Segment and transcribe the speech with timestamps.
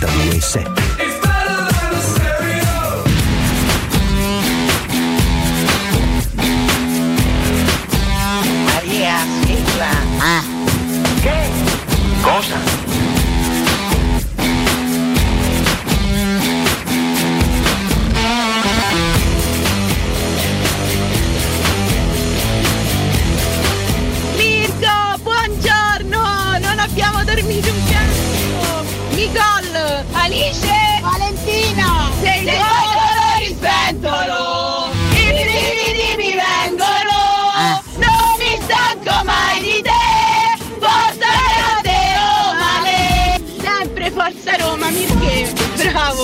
[0.00, 0.64] 92.7.
[0.98, 1.09] Maria,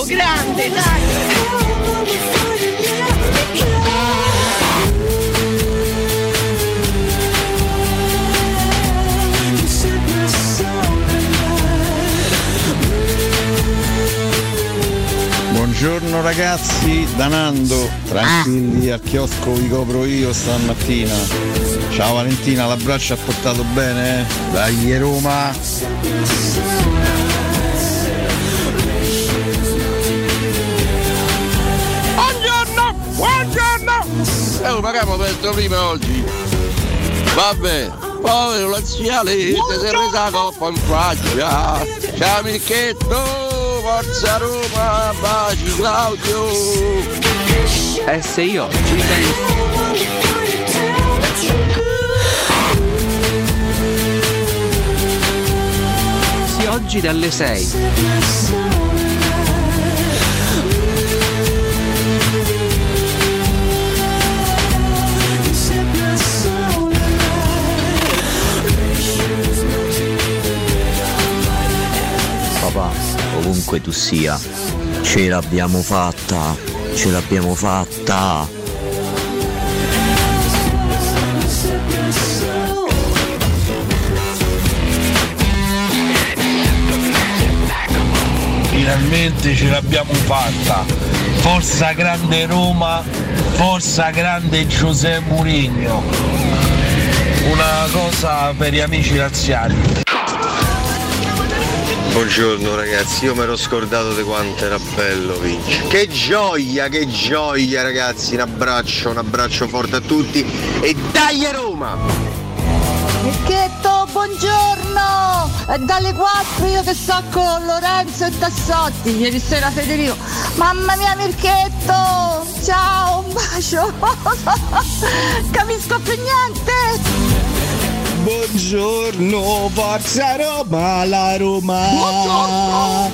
[0.07, 1.35] grande, dai!
[15.51, 21.13] Buongiorno ragazzi, da Nando, tranquilli al chiosco vi copro io stamattina.
[21.91, 24.21] Ciao Valentina, l'abbraccio ha portato bene?
[24.21, 24.25] eh?
[24.51, 26.76] Dai Roma!
[34.67, 36.21] Eh, che abbiamo detto prima oggi?
[37.33, 37.89] Vabbè,
[38.21, 41.85] povero laziale, ti sei resa coppa in faccia.
[42.17, 43.15] Ciao Mirchetto,
[43.81, 46.49] forza Roma, baci Claudio.
[48.07, 49.55] Eh se io ci penso.
[56.69, 58.66] Oggi dalle 6.
[73.57, 74.39] Ovunque tu sia,
[75.01, 76.55] ce l'abbiamo fatta,
[76.95, 78.47] ce l'abbiamo fatta.
[88.69, 90.85] Finalmente ce l'abbiamo fatta.
[91.37, 93.03] Forza grande Roma,
[93.53, 96.03] forza grande Giuseppe Mourinho.
[97.51, 100.05] Una cosa per gli amici laziali.
[102.17, 105.87] Buongiorno ragazzi, io mi ero scordato di quanto era bello vincere.
[105.87, 110.43] Che gioia, che gioia ragazzi, un abbraccio, un abbraccio forte a tutti
[110.81, 111.95] e dai a Roma!
[113.21, 115.51] Mirchetto, buongiorno!
[115.67, 120.17] È dalle 4 io che sto con Lorenzo e Tassotti, ieri sera Federico.
[120.55, 122.47] Mamma mia Mirchetto!
[122.65, 123.93] Ciao, un bacio!
[125.53, 127.26] Capisco più niente!
[128.27, 133.09] Buongiorno, forza Roma, la Roma.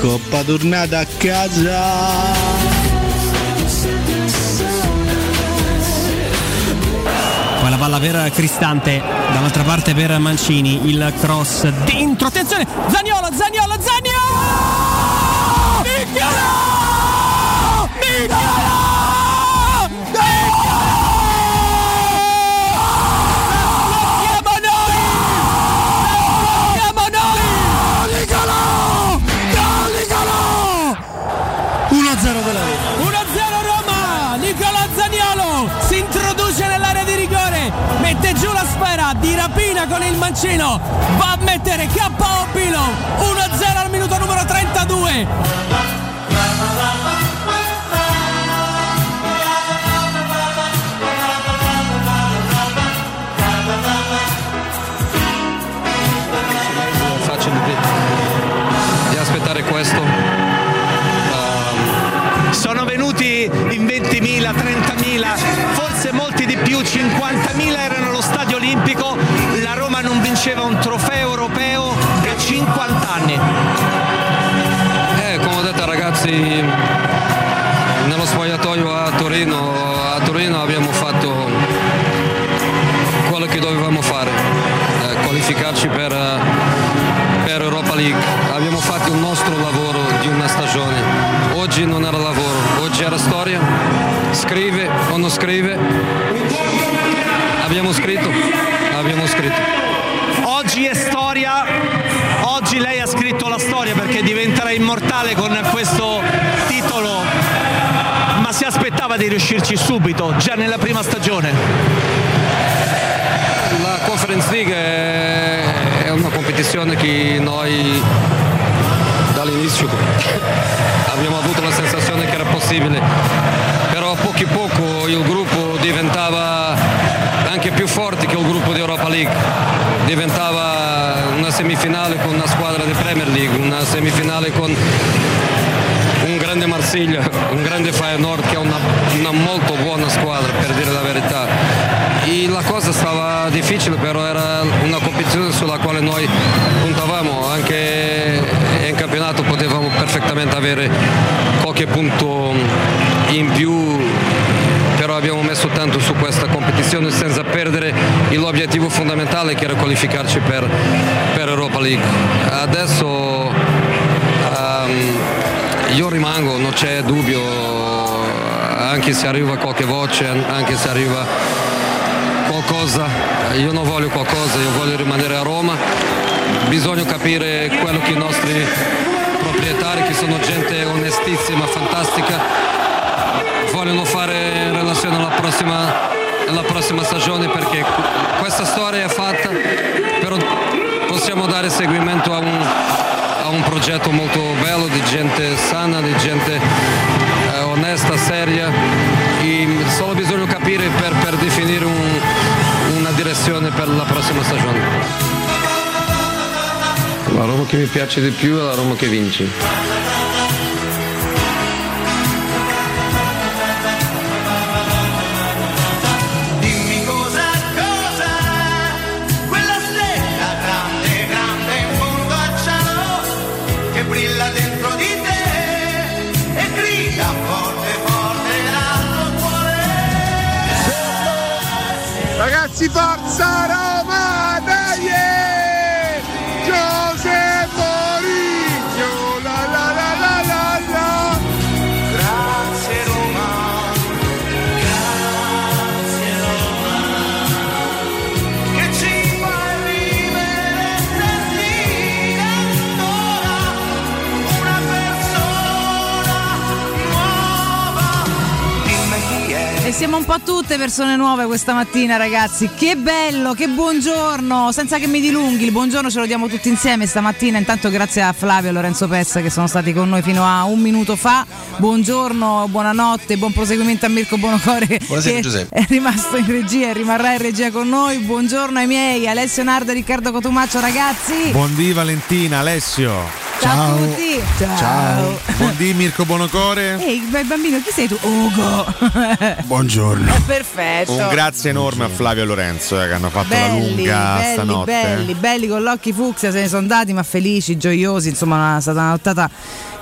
[0.00, 2.66] Coppa tornata a casa.
[7.68, 9.00] La palla per Cristante,
[9.32, 13.77] dall'altra parte per Mancini, il cross dentro, attenzione, Zaniolo, Zaniolo,
[40.58, 40.80] mancino,
[41.18, 42.80] va a mettere KO Pilo.
[43.20, 45.77] 1-0 al minuto numero 32.
[70.48, 73.38] Vinceva un trofeo europeo da 50 anni.
[75.20, 76.30] eh, come ho detto ragazzi,
[78.06, 79.74] nello spogliatoio a Torino,
[80.14, 81.50] a Torino abbiamo fatto
[83.28, 86.16] quello che dovevamo fare, eh, qualificarci per,
[87.44, 88.22] per Europa League.
[88.50, 90.96] Abbiamo fatto il nostro lavoro di una stagione.
[91.56, 93.60] Oggi non era lavoro, oggi era storia.
[94.30, 95.78] Scrive o non scrive.
[97.64, 98.30] Abbiamo scritto,
[98.96, 99.87] abbiamo scritto.
[100.78, 101.64] Oggi è storia,
[102.42, 106.22] oggi lei ha scritto la storia perché diventerà immortale con questo
[106.68, 107.20] titolo,
[108.40, 111.50] ma si aspettava di riuscirci subito, già nella prima stagione.
[113.82, 118.00] La Conference League è una competizione che noi
[119.36, 119.88] all'inizio
[121.10, 123.02] abbiamo avuto la sensazione che era possibile,
[123.90, 126.76] però a poco a poco il gruppo diventava
[127.50, 129.34] anche più forte che il gruppo di Europa League,
[130.08, 134.74] diventava una semifinale con una squadra di Premier League, una semifinale con
[136.24, 138.78] un grande Marsiglia, un grande Feyenoord che è una,
[139.18, 141.46] una molto buona squadra per dire la verità.
[142.24, 146.26] E la cosa stava difficile, però era una competizione sulla quale noi
[146.80, 148.42] puntavamo, anche
[148.88, 150.90] in campionato potevamo perfettamente avere
[151.62, 152.54] qualche punto
[153.28, 153.98] in più,
[155.18, 157.92] abbiamo messo tanto su questa competizione senza perdere
[158.30, 160.64] l'obiettivo fondamentale che era qualificarci per,
[161.34, 162.04] per Europa League.
[162.48, 163.50] Adesso
[164.56, 165.18] ehm,
[165.96, 167.42] io rimango, non c'è dubbio,
[168.76, 171.26] anche se arriva qualche voce, anche se arriva
[172.48, 173.06] qualcosa,
[173.56, 175.74] io non voglio qualcosa, io voglio rimanere a Roma,
[176.68, 178.64] bisogna capire quello che i nostri
[179.40, 182.86] proprietari, che sono gente onestissima, fantastica,
[183.78, 184.34] vogliono fare
[184.66, 186.10] in relazione alla prossima,
[186.48, 187.84] alla prossima stagione perché
[188.40, 189.50] questa storia è fatta,
[190.20, 190.36] però
[191.06, 192.60] possiamo dare seguimento a un,
[193.44, 196.54] a un progetto molto bello di gente sana, di gente
[197.54, 198.68] eh, onesta, seria
[199.42, 202.20] e solo bisogna capire per, per definire un-
[202.96, 204.80] una direzione per la prossima stagione.
[207.36, 209.97] La Roma che mi piace di più è la Roma che vince.
[233.38, 233.87] Ragazzi,
[260.28, 262.68] po' tutte persone nuove questa mattina, ragazzi.
[262.76, 264.70] Che bello, che buongiorno!
[264.72, 267.56] Senza che mi dilunghi, il buongiorno ce lo diamo tutti insieme stamattina.
[267.56, 270.80] Intanto grazie a Flavio e Lorenzo Pezza che sono stati con noi fino a un
[270.80, 271.46] minuto fa.
[271.78, 275.00] Buongiorno, buonanotte, buon proseguimento a Mirko Bonocore.
[275.06, 275.74] Buonasera, che Giuseppe.
[275.74, 278.18] È rimasto in regia e rimarrà in regia con noi.
[278.18, 281.52] Buongiorno ai miei, Alessio Nardo e Riccardo Cotumaccio, ragazzi.
[281.52, 283.47] Buondì Valentina, Alessio.
[283.60, 284.40] Ciao a tutti.
[284.56, 285.38] Ciao.
[285.56, 286.96] Buondì Mirko Bonocore.
[287.00, 288.16] Ehi, bel bambino, chi sei tu?
[288.22, 288.86] Ugo.
[289.66, 290.32] Buongiorno.
[290.46, 291.12] Perfetto.
[291.12, 294.52] Un grazie enorme a Flavio e Lorenzo eh, che hanno fatto la belli, lunga belli,
[294.52, 294.92] stanotte.
[294.92, 298.28] belli, belli con l'occhi fucsia, se ne sono andati, ma felici, gioiosi.
[298.28, 299.50] Insomma, è stata una nottata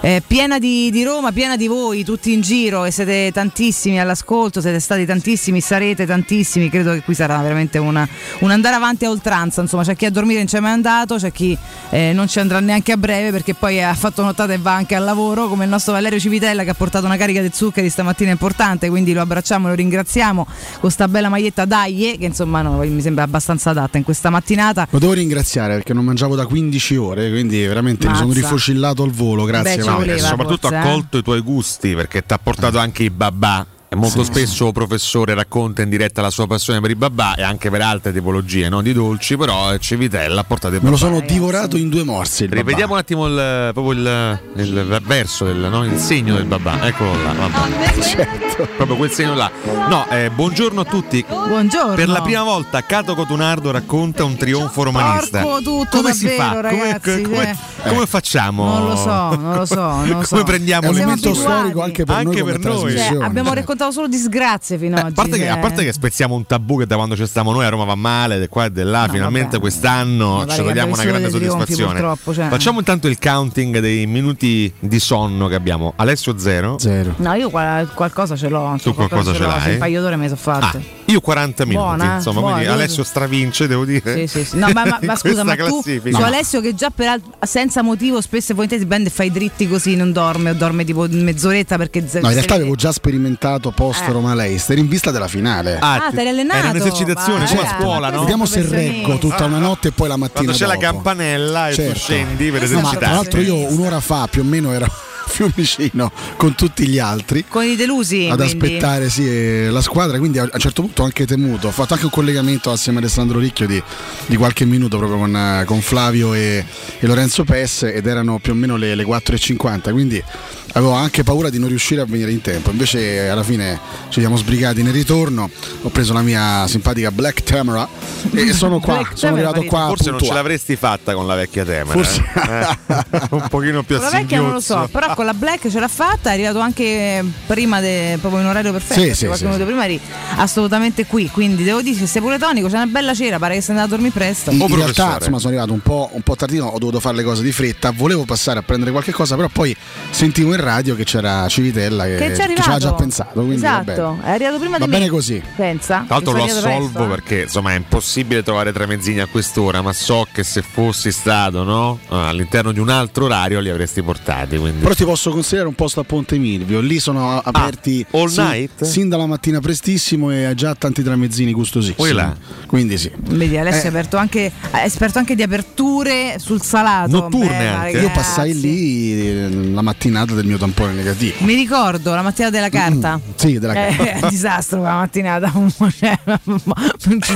[0.06, 4.60] eh, piena di, di Roma, piena di voi, tutti in giro e siete tantissimi all'ascolto,
[4.60, 6.68] siete stati tantissimi, sarete tantissimi.
[6.70, 8.08] Credo che qui sarà veramente una-
[8.40, 9.62] un andare avanti a oltranza.
[9.62, 11.58] Insomma, c'è chi a dormire non ci è mai andato, c'è chi
[11.90, 14.94] eh, non ci andrà neanche a breve perché poi ha fatto nottata e va anche
[14.94, 18.30] al lavoro, come il nostro Valerio Civitella che ha portato una carica di zuccheri stamattina
[18.30, 18.88] importante.
[18.88, 20.46] Quindi lo abbracciamo e lo ringraziamo
[20.78, 24.86] con sta bella maglietta Daglie, che insomma no, mi sembra abbastanza adatta in questa mattinata.
[24.88, 28.40] Lo devo ringraziare perché non mangiavo da 15 ore, quindi veramente mi sono Mazza.
[28.40, 29.42] rifocillato al volo.
[29.42, 29.95] Grazie, Beh.
[29.96, 30.92] Voleva, soprattutto forse, ha eh?
[30.92, 33.66] colto i tuoi gusti perché ti ha portato anche i babà.
[33.94, 37.42] Molto Sì, spesso il professore racconta in diretta la sua passione per i babà e
[37.42, 40.96] anche per altre tipologie, non di dolci, però eh, Civitella ha portato i Me lo
[40.96, 41.06] babà.
[41.06, 42.44] sono divorato in due morsi.
[42.46, 42.56] babà.
[42.56, 45.84] Rivediamo un attimo il, proprio il, il verso, del, no?
[45.84, 48.00] il segno del babà, eccolo là, vabbè.
[48.02, 48.68] Certo.
[48.76, 49.50] proprio quel segno là.
[49.88, 51.24] No, eh, buongiorno a tutti.
[51.26, 51.94] Buongiorno.
[51.94, 55.40] Per la prima volta Cato Cotunardo racconta un trionfo romanista.
[55.40, 56.48] Porco tutto, come si fa?
[56.48, 57.50] davvero, Come- ragazzi, come,
[57.84, 57.88] eh.
[57.88, 58.64] come facciamo?
[58.78, 60.42] Non lo so, non lo so, non lo come so.
[60.44, 61.34] prendiamo È un misure?
[61.34, 62.96] storico anche per noi come noi.
[62.96, 65.14] Cioè, abbiamo raccontato solo disgrazie fino ad A oggi.
[65.14, 65.48] parte, che, cioè.
[65.48, 67.94] a parte che spezziamo un tabù che da quando ci stiamo noi a Roma va
[67.94, 69.60] male, di qua e di là, finalmente vabbè.
[69.60, 72.00] quest'anno pare ci togliamo una grande soddisfazione.
[72.32, 72.48] cioè.
[72.48, 75.92] Facciamo intanto il counting dei minuti di sonno che abbiamo.
[75.96, 76.78] Alessio 0.
[76.78, 77.14] Zero.
[77.18, 78.76] No, io qual- qualcosa ce l'ho.
[78.82, 79.72] Tu qualcosa ce l'ho, l'hai?
[79.72, 80.76] Un paio d'ore me ne sono fatte.
[80.78, 84.26] Ah, io 40 minuti, Buona, insomma, buona, quindi Alessio stravince, devo dire.
[84.26, 84.58] Sì, sì, sì.
[84.58, 86.16] No, ma, ma- ma scusa, ma questa tu classifica.
[86.18, 89.30] su Alessio che già per al- senza motivo spesso e volentieri si prende e fai
[89.30, 93.65] dritti così, non dorme o dorme tipo mezz'oretta perché No, in realtà avevo già sperimentato
[93.70, 94.12] post Eh.
[94.12, 95.78] Roma Leicester in vista della finale.
[95.80, 96.58] Ah, ti eri allenato?
[96.58, 98.20] Era un'esercitazione, Ma come a ragazzi, scuola, no?
[98.20, 100.86] Vediamo se reggo tutta una notte e poi la mattina Quando c'è la dopo.
[100.86, 101.98] campanella e tu Certo.
[101.98, 104.86] scendi per No, ma tra l'altro io un'ora fa più o meno ero
[105.36, 107.44] Fiumicino con tutti gli altri.
[107.48, 108.28] Con i delusi.
[108.30, 108.64] ad quindi.
[108.64, 111.68] aspettare sì, eh, la squadra, quindi a un certo punto ho anche temuto.
[111.68, 113.82] Ho fatto anche un collegamento assieme a Alessandro Ricchio di,
[114.26, 116.64] di qualche minuto proprio con, eh, con Flavio e,
[116.98, 120.22] e Lorenzo Pes ed erano più o meno le, le 4.50, quindi
[120.76, 122.70] avevo anche paura di non riuscire a venire in tempo.
[122.70, 123.78] Invece eh, alla fine
[124.10, 125.48] ci siamo sbrigati nel ritorno,
[125.82, 127.88] ho preso la mia simpatica Black Tamara
[128.32, 129.86] e sono qua, Black sono Tamara, arrivato qua.
[129.88, 130.34] Forse non ce puntuale.
[130.34, 131.92] l'avresti fatta con la vecchia tema.
[131.92, 132.24] Forse-
[133.30, 135.80] un pochino più a Con la vecchia non lo so, però con la Black ce
[135.80, 139.00] l'ha fatta, è arrivato anche prima, de- proprio in orario perfetto.
[139.00, 139.98] Sì, sì, qualche sì, minuto prima eri
[140.36, 143.60] assolutamente qui, quindi devo dire che sei pure tonico, c'è una bella cera, pare che
[143.62, 144.50] sei andato a dormire presto.
[144.50, 147.22] In, in realtà insomma, sono arrivato un po', un po' tardino, ho dovuto fare le
[147.22, 149.74] cose di fretta, volevo passare a prendere qualche cosa, però poi
[150.10, 153.32] sentivo in radio che c'era Civitella che, Che che ci aveva già pensato.
[153.32, 154.98] Quindi va esatto, è arrivato prima Va di me.
[154.98, 155.42] bene così.
[155.56, 156.04] Pensa.
[156.06, 157.08] Tra l'altro lo assolvo presto.
[157.08, 161.98] perché insomma è impossibile trovare Tremezzini a quest'ora, ma so che se fossi stato no,
[162.08, 164.58] all'interno di un altro orario li avresti portati.
[164.58, 164.82] Quindi.
[164.82, 168.44] Però ti posso consigliare un posto a Ponte Milvio, lì sono aperti Ah, all sin,
[168.44, 168.84] night?
[168.84, 172.12] sin dalla mattina prestissimo e ha già tanti tramezzini gustosissimi.
[172.12, 172.34] Là.
[172.66, 173.10] Quindi sì.
[173.16, 173.88] Vedi, Alessio è, Eh.
[173.88, 177.28] aperto anche, è esperto anche di aperture sul salato.
[177.28, 181.36] Beh, Io passai lì eh, la mattinata del mio tampone negativo.
[181.44, 183.20] Mi ricordo la mattina della carta.
[183.36, 184.04] Sì, della Eh, carta.
[184.16, 185.52] È un disastro quella mattinata,
[185.98, 186.18] cioè,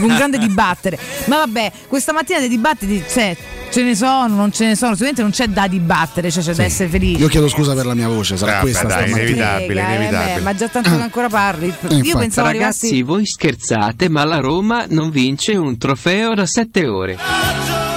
[0.00, 0.98] un grande dibattere.
[1.26, 3.36] Ma vabbè, questa mattina dei dibattiti c'è,
[3.70, 6.64] ce ne sono, non ce ne sono, sicuramente non c'è da dibattere, cioè c'è da
[6.64, 7.20] essere felici.
[7.20, 9.20] Io chiedo scusa per la mia voce, sarà Vabbè, questa dai, stamattina.
[9.22, 10.34] inevitabile, eh, inevitabile.
[10.34, 11.66] beh, ma già tanto che ancora parli.
[11.66, 12.12] Io infatti.
[12.16, 13.02] pensavo Ragazzi, arrivassi.
[13.02, 17.18] voi scherzate, ma la Roma non vince un trofeo da 7 ore.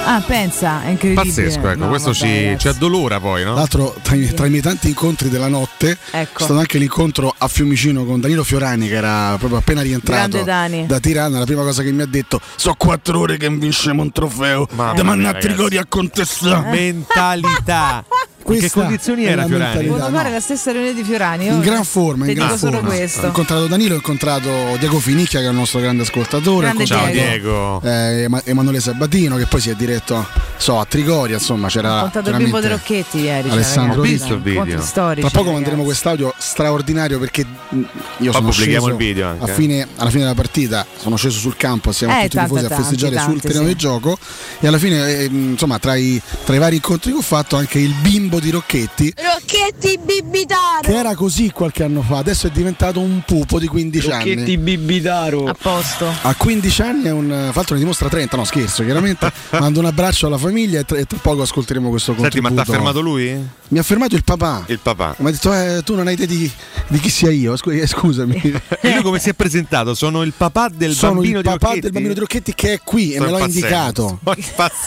[0.06, 1.24] Ah, pensa, è incredibile.
[1.28, 3.52] Pazzesco, ecco, No, questo vabbè, ci, ci addolora poi, no?
[3.52, 6.40] Tra l'altro, tra i, tra i miei tanti incontri della notte, Ecco.
[6.40, 11.00] è stato anche l'incontro a Fiumicino con Danilo Fiorani, che era proprio appena rientrato da
[11.00, 11.38] Tirana.
[11.38, 14.92] La prima cosa che mi ha detto: So quattro ore che vinciamo un trofeo, Mamma
[14.92, 15.88] da mia, mannà Trigori a Eh.
[15.88, 16.68] contestare.
[16.70, 18.04] Mentalità.
[18.46, 19.64] In che Questa condizioni era la Fiorani?
[19.74, 20.16] mentalità, Devo no.
[20.16, 21.44] fare la stessa riunione di Fiorani.
[21.46, 22.88] io In gran forma, in gran dico solo forma.
[22.88, 23.20] questo.
[23.22, 26.66] Ho incontrato Danilo, ho incontrato Diego Finicchia, che è il nostro grande ascoltatore.
[26.66, 27.80] Grande incontrato, Diego.
[27.82, 30.26] eh, Ema- Emanuele Sabatino, che poi si è diretto
[30.58, 31.36] so, a Trigoria.
[31.36, 31.98] Insomma, c'era.
[31.98, 33.44] Ho contato il bimbo dei Rocchetti ieri.
[33.44, 34.80] cioè, Alessandro ragazzi, Rizzo, il video.
[34.82, 35.52] storici, Tra poco ragazzi.
[35.52, 37.86] manderemo quest'audio straordinario perché mh, io
[38.18, 39.54] Poi sono pubblichiamo sceso il video anche, a eh.
[39.54, 42.64] fine- alla fine della partita sono sceso sul campo a Eh, tutti i tanti, tifosi
[42.64, 43.72] a festeggiare tanti, sul tanti, terreno sì.
[43.74, 44.18] di gioco
[44.60, 47.56] e alla fine eh, mh, insomma tra i, tra i vari incontri che ho fatto
[47.56, 50.80] anche il bimbo di Rocchetti Rocchetti bibitaro.
[50.82, 55.44] che era così qualche anno fa adesso è diventato un pupo di 15 anni bibitaro.
[55.44, 56.08] A posto.
[56.22, 60.26] a 15 anni è un l'altro ne dimostra 30 no scherzo chiaramente mando un abbraccio
[60.26, 63.00] alla famiglia e tra, e tra poco ascolteremo questo Senti, ma contributo ti ha fermato
[63.00, 63.48] lui?
[63.68, 65.14] Mi ha fermato il papà Il papà.
[65.18, 66.50] mi ha detto eh, tu non hai idea di,
[66.88, 68.34] di chi sia io eh, scusami
[68.80, 69.94] E lui come si è presentato?
[69.94, 71.80] Sono il papà del sono bambino il di papà Rocchetti?
[71.80, 74.18] del bambino di Rocchetti che è qui e Sto me l'ha indicato.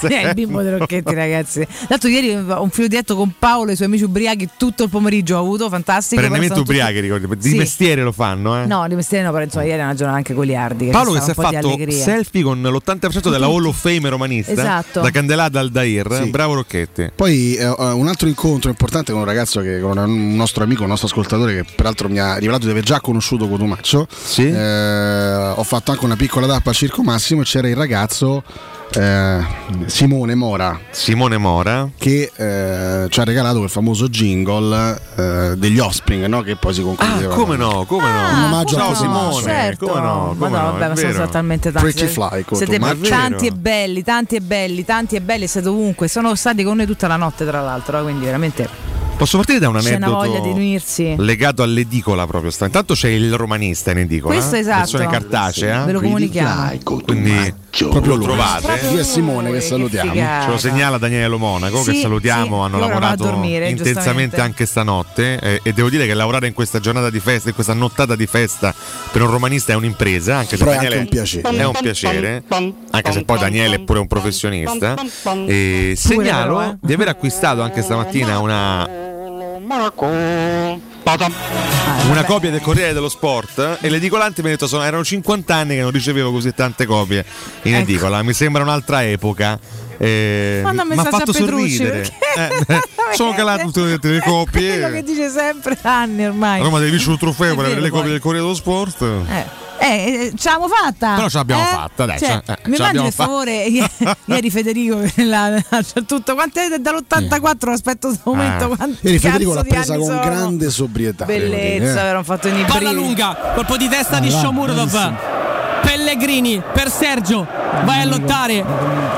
[0.08, 1.66] Eh, il bimbo dei Rocchetti, ragazzi.
[1.88, 5.36] Tanto ieri un filo diretto con Paolo e i suoi amici ubriachi tutto il pomeriggio
[5.38, 6.22] ho avuto, fantastico.
[6.22, 7.28] Stanno ubriachi, ricordi?
[7.38, 7.56] Di Sì.
[7.58, 8.66] mestiere lo fanno, eh?
[8.66, 10.86] No, di mestiere no, però insomma ieri è una giornata anche goliardi.
[10.86, 12.04] Che Paolo che si è fatto di allegria.
[12.04, 15.02] selfie con l'80% della Hall of Fame romanista Esatto.
[15.02, 16.22] da Candelata al Dair.
[16.24, 16.30] Sì.
[16.30, 17.12] Bravo Rocchetti.
[17.16, 20.90] Poi eh, un altro incontro importante con un ragazzo che con un nostro amico, un
[20.90, 24.08] nostro ascoltatore che peraltro mi ha rivelato di aver già conosciuto Cotumaccio.
[24.10, 24.48] Sì.
[24.48, 28.44] Eh, ho fatto anche una piccola tappa al Circo Massimo e c'era il ragazzo
[28.94, 29.40] eh,
[29.86, 31.90] Simone Mora Simone Mora.
[31.98, 36.42] che eh, ci ha regalato quel famoso jingle eh, degli Offspring no?
[36.42, 38.30] che poi si Ah, concludeva come no, come no.
[38.38, 39.88] Un omaggio Ciao Simone, certo.
[39.88, 41.14] come no, come ma no, no, vabbè, ma sono vero.
[41.14, 41.92] stati talmente tanti.
[41.94, 46.08] Pretty fly, siete ma tanti e belli, tanti e belli, tanti e belli, siete ovunque.
[46.08, 48.68] Sono stati con noi tutta la notte, tra l'altro, eh, quindi veramente
[49.18, 51.16] Posso partire da un c'è una aneddoto voglia di unirsi.
[51.18, 52.52] legato all'edicola proprio.
[52.52, 54.36] sta- Intanto c'è il romanista in edicola.
[54.36, 54.78] Questo esatto.
[54.78, 55.86] Versione cartacea.
[55.86, 56.78] Ve lo comunichiamo.
[57.04, 57.54] Quindi
[57.90, 58.68] proprio lo trovate.
[58.68, 60.14] Proprio Lui è Simone che salutiamo.
[60.14, 64.68] Ce lo segnala Daniele Monaco che Sì, salutiamo, sì, hanno ora lavorato dormire, intensamente anche
[64.68, 68.16] stanotte eh, e devo dire che lavorare in questa giornata di festa, in questa nottata
[68.16, 68.72] di festa
[69.12, 71.58] per un romanista è un'impresa, anche se Però è Daniele anche un piacere.
[71.58, 72.44] è un piacere,
[72.92, 74.94] anche se poi Daniele è pure un professionista.
[75.48, 76.78] E segnalo però, eh.
[76.82, 79.06] di aver acquistato anche stamattina una
[82.10, 85.76] una copia del Corriere dello Sport e l'edicolante mi ha detto sono, erano 50 anni
[85.76, 87.26] che non ricevevo così tante copie
[87.64, 87.84] in Ecco.
[87.84, 89.60] edicola, mi sembra un'altra epoca.
[90.00, 92.10] Eh, Manda un mi ha messaggio fatto a Petrucci, sorridere.
[92.36, 92.82] perché- Eh,
[93.16, 95.04] sono calate tutte le, le Quello che copie.
[95.04, 96.62] dice sempre da anni ormai.
[96.62, 98.12] Roma devi vincere un trofeo È per avere le copie poi.
[98.12, 99.02] del Corriere dello Sport.
[99.02, 99.66] Eh.
[99.88, 101.16] Eh, ce l'abbiamo fatta.
[101.16, 101.66] Però ce l'abbiamo Eh?
[101.66, 103.66] fatta, dai, Cioè, eh, mi mandi per favore
[104.26, 108.76] ieri, Federico la- c'è tutto quanto è dall'84 aspetto questo momento Eh.
[108.76, 110.20] quanti Ieri Federico l'ha di presa con sono?
[110.20, 111.26] grande sobrietà.
[111.26, 112.00] bellezza eh.
[112.00, 115.14] avevano fatto in Palla lunga, colpo di testa di Ah, va, Shomurdov.
[115.82, 117.48] Pellegrini per Sergio,
[117.86, 118.64] vai a lottare.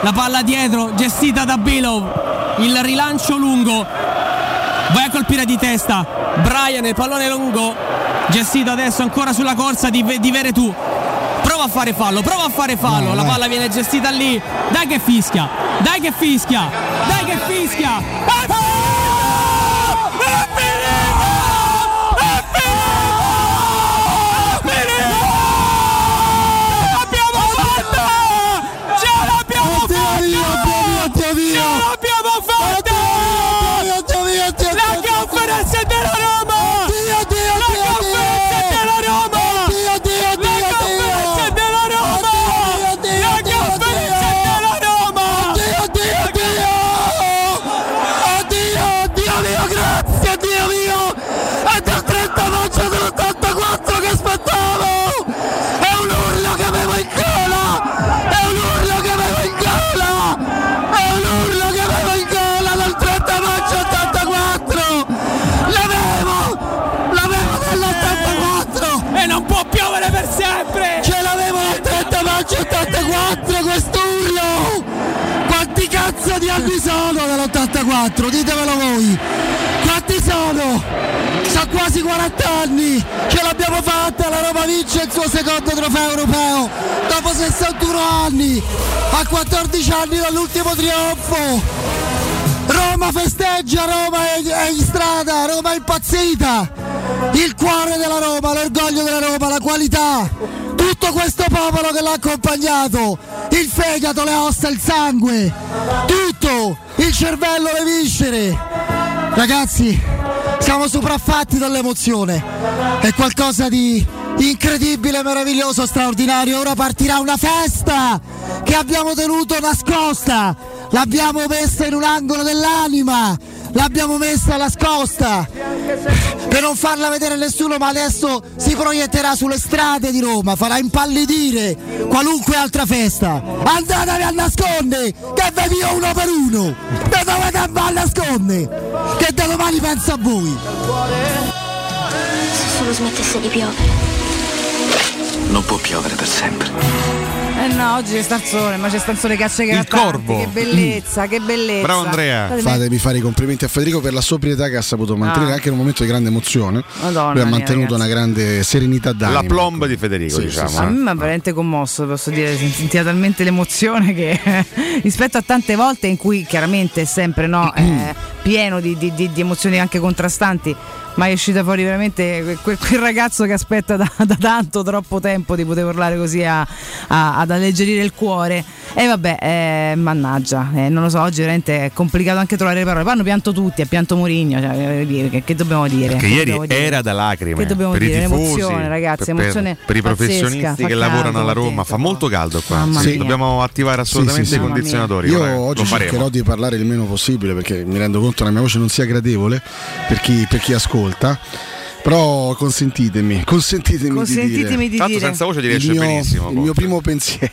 [0.01, 2.57] La palla dietro, gestita da Bilov.
[2.59, 3.85] Il rilancio lungo.
[4.91, 6.03] vai a colpire di testa
[6.41, 7.75] Brian il pallone lungo
[8.29, 10.73] gestito adesso ancora sulla corsa di, di Veretù.
[11.41, 13.13] Prova a fare fallo prova a fare fallo.
[13.13, 14.41] La palla viene gestita lì.
[14.69, 15.49] Dai che fischia
[15.79, 16.69] dai che fischia
[17.07, 17.91] dai che fischia.
[17.91, 18.38] L'abbiamo
[76.69, 78.29] anni sono dell'84?
[78.29, 79.17] Ditemelo voi!
[79.83, 80.83] Quanti sono?
[81.49, 83.03] Sono quasi 40 anni!
[83.27, 84.29] Ce l'abbiamo fatta!
[84.29, 86.69] La Roma vince il suo secondo trofeo europeo!
[87.09, 88.61] Dopo 61 anni!
[89.11, 91.98] A 14 anni dall'ultimo trionfo!
[92.99, 96.69] Roma festeggia, Roma è, è in strada, Roma è impazzita!
[97.31, 100.29] Il cuore della Roma, l'orgoglio della Roma, la qualità!
[100.75, 103.17] Tutto questo popolo che l'ha accompagnato!
[103.51, 105.53] Il fegato, le ossa, il sangue!
[106.07, 106.77] Tutto!
[106.97, 108.57] Il cervello, le viscere!
[109.33, 109.97] Ragazzi,
[110.59, 112.43] siamo sopraffatti dall'emozione!
[112.99, 114.05] È qualcosa di
[114.39, 116.59] incredibile, meraviglioso, straordinario!
[116.59, 118.19] Ora partirà una festa
[118.65, 120.78] che abbiamo tenuto nascosta!
[120.91, 123.37] L'abbiamo messa in un angolo dell'anima!
[123.73, 125.47] L'abbiamo messa nascosta
[126.49, 130.79] per non farla vedere a nessuno, ma adesso si proietterà sulle strade di Roma, farà
[130.79, 131.77] impallidire
[132.09, 133.41] qualunque altra festa.
[133.63, 136.75] Andatevi a nascondere, che vi io uno per uno!
[137.03, 138.69] E dovete andare a nascondere!
[139.19, 140.57] Che da domani penso a voi!
[142.51, 143.77] Se solo smettesse di piovere.
[145.49, 147.18] Non può piovere per sempre.
[147.61, 150.37] Eh no, oggi c'è sta il sole, ma c'è sta il sole caccia che corvo.
[150.39, 151.87] Che bellezza, che bellezza.
[151.87, 155.55] Fatemi- Fatemi fare i complimenti a Federico per la sobrietà che ha saputo mantenere Ah.
[155.55, 156.83] anche in un momento di grande emozione.
[157.01, 158.01] Madonna Lui ha mia, mantenuto ragazzi.
[158.01, 159.41] una grande serenità d'animo.
[159.41, 160.69] La plomba di Federico, Sì, diciamo.
[160.69, 160.89] sì, A eh.
[160.89, 164.39] me mi ha veramente commosso, posso dire, sentiva talmente l'emozione che
[165.03, 169.31] rispetto a tante volte in cui chiaramente è sempre no, eh, pieno di, di- di-
[169.33, 170.73] di emozioni anche contrastanti,
[171.15, 175.55] ma è uscita fuori veramente quel, quel ragazzo che aspetta da, da tanto, troppo tempo
[175.57, 176.65] di poter urlare così a-
[177.07, 178.63] a- ad alleggerire il cuore.
[178.93, 182.85] E vabbè, eh, mannaggia, eh, non lo so, oggi veramente è complicato anche trovare le
[182.85, 183.03] parole.
[183.03, 186.13] Poi hanno pianto tutti, ha pianto Mourinho, cioè, dire, che, che dobbiamo dire?
[186.13, 186.79] Perché Che ieri dobbiamo dire?
[186.85, 187.55] era da lacrime.
[187.55, 188.17] Che dobbiamo per dire?
[188.17, 191.83] i tifosi, Emozione, ragazzi, per, emozione per i pazzesca, professionisti fa che lavorano alla Roma.
[191.83, 192.87] Fa molto caldo qua.
[192.99, 193.17] Sì.
[193.17, 195.29] Dobbiamo attivare assolutamente Sì, sì, i condizionatori.
[195.29, 196.09] Io ora, eh, oggi faremo.
[196.09, 198.89] cercherò di parlare il meno possibile perché mi rendo conto che la mia voce non
[198.89, 199.61] sia gradevole
[200.07, 201.39] per chi, per chi ascolta.
[202.01, 204.97] Però consentitemi, consentitemi, Consentitemi di di dire.
[204.97, 205.25] Tanto dire.
[205.25, 207.51] senza voce ti riesce mio, benissimo, Il mio primo pensiero,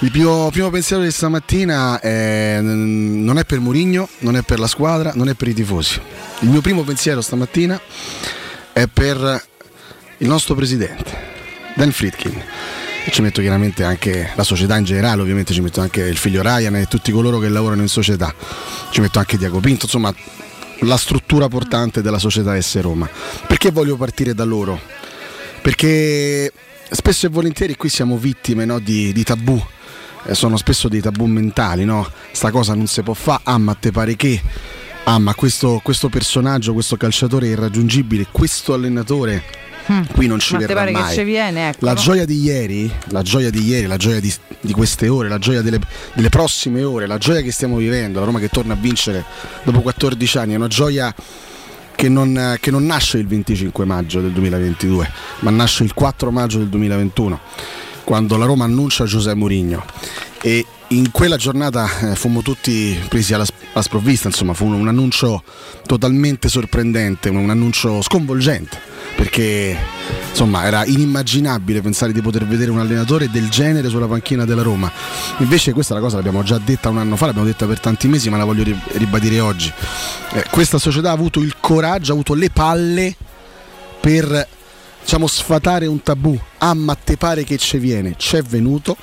[0.00, 4.66] il mio primo pensiero di stamattina è- non è per Mourinho, non è per la
[4.66, 6.00] squadra, non è per i tifosi.
[6.40, 7.78] Il mio primo pensiero stamattina
[8.72, 9.44] è per
[10.18, 11.12] il nostro presidente,
[11.76, 12.42] Dan Friedkin.
[13.06, 16.40] E ci metto chiaramente anche la società in generale, ovviamente ci metto anche il figlio
[16.40, 18.34] Ryan e tutti coloro che lavorano in società.
[18.90, 20.12] Ci metto anche Diaco Pinto, insomma
[20.84, 23.08] la struttura portante della società S Roma.
[23.46, 24.80] Perché voglio partire da loro?
[25.62, 26.52] Perché
[26.90, 29.60] spesso e volentieri qui siamo vittime no, di, di tabù.
[30.26, 32.08] Eh, sono spesso dei tabù mentali, no?
[32.32, 34.40] Sta cosa non si può fare, ah ma te pare che,
[35.04, 39.42] ah ma questo, questo personaggio, questo calciatore è irraggiungibile, questo allenatore
[40.12, 41.24] qui non ci Ma verrà mai.
[41.24, 41.84] viene, ecco.
[41.84, 42.00] La no?
[42.00, 45.62] gioia di ieri, la gioia di ieri, la gioia di, di queste ore, la gioia
[45.62, 45.78] delle,
[46.14, 49.24] delle prossime ore, la gioia che stiamo vivendo, la Roma che torna a vincere
[49.62, 51.14] dopo 14 anni, è una gioia
[51.94, 56.58] che non, che non nasce il 25 maggio del 2022, ma nasce il 4 maggio
[56.58, 57.40] del 2021,
[58.04, 59.84] quando la Roma annuncia Giuseppe Mourinho.
[60.42, 64.88] E in quella giornata eh, fummo tutti presi alla, alla sprovvista, insomma, fu un, un
[64.88, 65.42] annuncio
[65.86, 68.78] totalmente sorprendente, un, un annuncio sconvolgente,
[69.16, 69.76] perché
[70.30, 74.90] insomma era inimmaginabile pensare di poter vedere un allenatore del genere sulla panchina della Roma.
[75.38, 78.08] Invece questa è una cosa l'abbiamo già detta un anno fa, l'abbiamo detta per tanti
[78.08, 79.72] mesi, ma la voglio ri- ribadire oggi.
[80.32, 83.14] Eh, questa società ha avuto il coraggio, ha avuto le palle
[84.00, 84.48] per
[85.02, 86.38] diciamo sfatare un tabù.
[86.58, 88.16] Ah, ma te pare che ci viene?
[88.16, 88.96] C'è venuto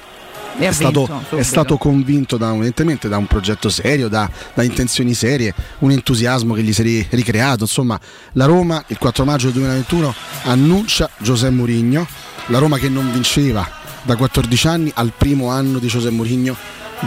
[0.57, 1.43] È, stato, vinto, è subito.
[1.43, 6.53] stato convinto da, un- evidentemente da un progetto serio, da, da intenzioni serie, un entusiasmo
[6.53, 7.63] che gli si è ri- ricreato.
[7.63, 7.99] Insomma,
[8.33, 12.07] la Roma il 4 maggio del 2021 annuncia Giuseppe Mourinho,
[12.47, 13.67] la Roma che non vinceva
[14.03, 16.55] da 14 anni al primo anno di Giuseppe Mourinho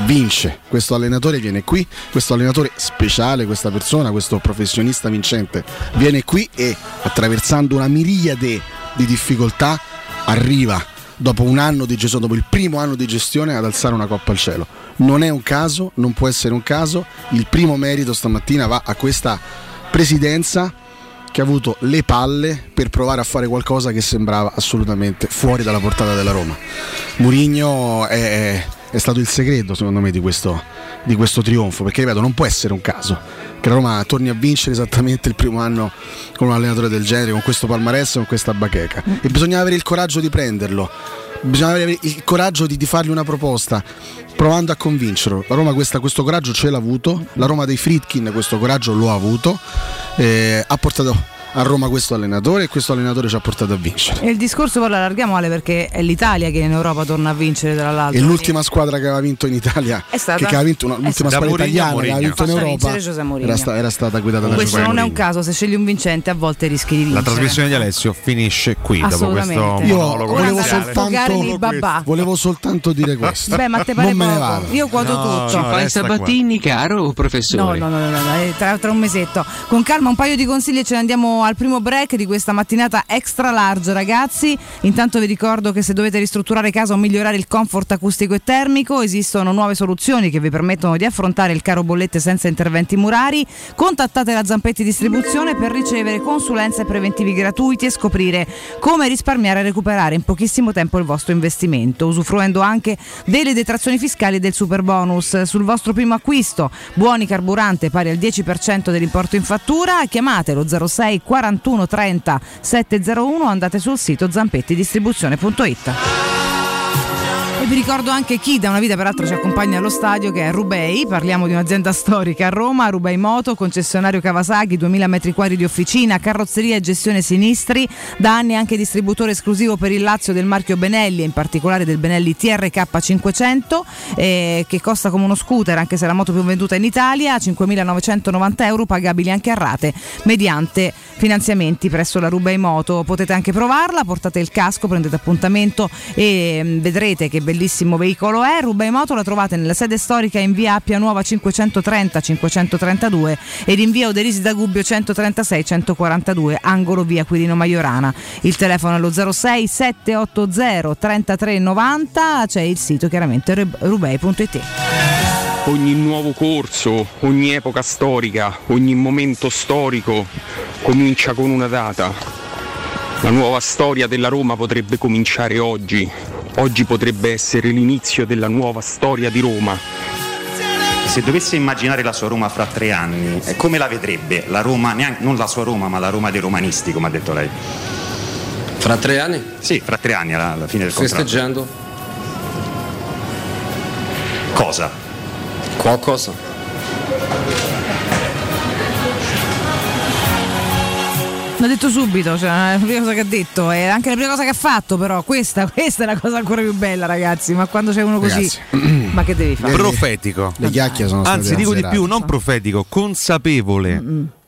[0.07, 0.59] vince.
[0.69, 6.77] Questo allenatore viene qui, questo allenatore speciale, questa persona, questo professionista vincente viene qui e
[7.03, 8.61] attraversando una miriade
[8.95, 9.81] di difficoltà
[10.27, 10.85] arriva
[11.17, 14.33] dopo un anno di gestione, dopo il primo anno di gestione ad alzare una coppa
[14.33, 14.67] al cielo.
[14.97, 18.95] Non è un caso, non può essere un caso, il primo merito stamattina va a
[18.95, 19.39] questa
[19.91, 20.73] presidenza
[21.35, 25.81] che ha avuto le palle per provare a fare qualcosa che sembrava assolutamente fuori dalla
[25.81, 26.57] portata della Roma.
[27.17, 30.63] Murigno è, è stato il segreto secondo me di questo,
[31.03, 33.19] di questo trionfo, perché ripeto non può essere un caso
[33.61, 35.91] che la Roma torni a vincere esattamente il primo anno
[36.37, 39.03] con un allenatore del genere, con questo palmarès, con questa bacheca.
[39.23, 40.91] E bisogna avere il coraggio di prenderlo,
[41.41, 43.83] bisogna avere il coraggio di, di fargli una proposta,
[44.37, 45.45] provando a convincerlo.
[45.49, 49.11] La Roma questa- questo coraggio ce l'ha avuto, la Roma dei Fritkin questo coraggio lo
[49.11, 49.59] ha avuto,
[50.17, 54.21] eh, ha portato a Roma questo allenatore e questo allenatore ci ha portato a vincere.
[54.23, 57.35] E il discorso poi lo allarghiamo Ale perché è l'Italia che in Europa torna a
[57.35, 58.19] vincere tra l'altro.
[58.19, 61.01] E l'ultima squadra che aveva vinto in Italia, È stata- che aveva vinto una- è
[61.01, 62.89] l'ultima stata- squadra a italiana che aveva vinto in Europa,
[63.41, 66.31] era, sta- era stata guidata da Questo non è un caso, se scegli un vincente
[66.31, 67.23] a volte rischi di vincere.
[67.25, 69.87] La trasmissione di Alessio finisce qui dopo questo Assolutamente.
[69.87, 72.03] Io volevo soltanto, il babà.
[72.05, 73.55] volevo soltanto dire questo.
[73.55, 74.45] Beh, ma te pare non me ne poco?
[74.45, 74.67] vado.
[74.73, 75.49] Io quoto tutto.
[75.51, 77.79] Ci fai Sabatini, caro No, professore?
[77.79, 79.45] no, no, no, no, eh, tra, tra un mesetto.
[79.69, 82.53] Con calma un paio di consigli e ce ne andiamo al primo break di questa
[82.53, 84.57] mattinata extra large, ragazzi.
[84.83, 89.01] Intanto vi ricordo che se dovete ristrutturare casa o migliorare il comfort acustico e termico,
[89.01, 93.47] esistono nuove soluzioni che vi permettono di affrontare il caro bollette senza interventi murari.
[93.75, 98.47] Contattate la Zampetti Distribuzione per ricevere consulenze preventivi gratuiti e scoprire
[98.81, 104.39] come risparmiare e recuperare in pochissimo tempo il vostro investimento, usufruendo anche delle detrazioni fiscali
[104.39, 106.71] del super bonus sul vostro primo acquisto.
[106.95, 113.99] Buoni carburante pari al 10% dell'importo in fattura, chiamatelo 06 41 30 701 andate sul
[113.99, 116.54] sito zampettidistribuzione.it.
[117.65, 120.51] E vi ricordo anche chi da una vita peraltro ci accompagna allo stadio che è
[120.51, 125.65] Rubei, parliamo di un'azienda storica a Roma, Rubei Moto, concessionario Kawasaki, 2000 metri quadri di
[125.65, 130.77] officina, carrozzeria e gestione sinistri, da anni anche distributore esclusivo per il Lazio del marchio
[130.77, 135.97] Benelli e in particolare del Benelli TRK 500 eh, che costa come uno scooter anche
[135.97, 140.93] se è la moto più venduta in Italia, 5.990 euro pagabili anche a rate mediante
[141.17, 143.05] finanziamenti presso la Rubei Moto.
[143.05, 148.61] Potete anche provarla, portate il casco, prendete appuntamento e mm, vedrete che bellissimo veicolo è.
[148.61, 154.09] Rubei Moto la trovate nella sede storica in via Appia Nuova 530-532 ed in via
[154.09, 158.13] Oderisi da Gubbio 136-142, angolo via Quirino Maiorana.
[158.41, 164.61] Il telefono è lo 06 780 3390, c'è il sito chiaramente rub- rubei.it.
[165.67, 170.27] Ogni nuovo corso, ogni epoca storica, ogni momento storico
[170.83, 172.13] comincia con una data.
[173.23, 176.07] La nuova storia della Roma potrebbe cominciare oggi.
[176.57, 179.77] Oggi potrebbe essere l'inizio della nuova storia di Roma.
[181.07, 184.45] Se dovesse immaginare la sua Roma fra tre anni, eh, come la vedrebbe?
[184.47, 187.33] La Roma, neanche- non la sua Roma, ma la Roma dei romanisti, come ha detto
[187.33, 187.49] lei.
[188.79, 189.43] Fra tre anni?
[189.59, 191.23] Sì, fra tre anni alla, alla fine del contratto.
[191.23, 191.67] Festeggiando?
[194.53, 194.91] Cosa?
[195.77, 196.33] Qualcosa.
[201.65, 204.29] L'ha detto subito, cioè, è la prima cosa che ha detto, è anche la prima
[204.29, 207.55] cosa che ha fatto, però questa, questa è la cosa ancora più bella, ragazzi.
[207.55, 208.51] Ma quando c'è uno così,
[209.13, 209.73] ma che devi fare?
[209.73, 210.53] Profetico.
[210.59, 214.03] Le chiacchiere sono state Anzi, dico di più, non profetico, consapevole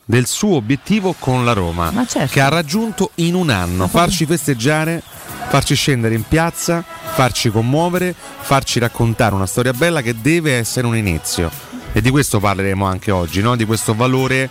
[0.05, 2.35] del suo obiettivo con la Roma, Ma certo.
[2.35, 5.03] che ha raggiunto in un anno, farci festeggiare,
[5.49, 10.95] farci scendere in piazza, farci commuovere, farci raccontare una storia bella che deve essere un
[10.95, 11.51] inizio.
[11.97, 13.57] E di questo parleremo anche oggi, no?
[13.57, 14.51] di questo valore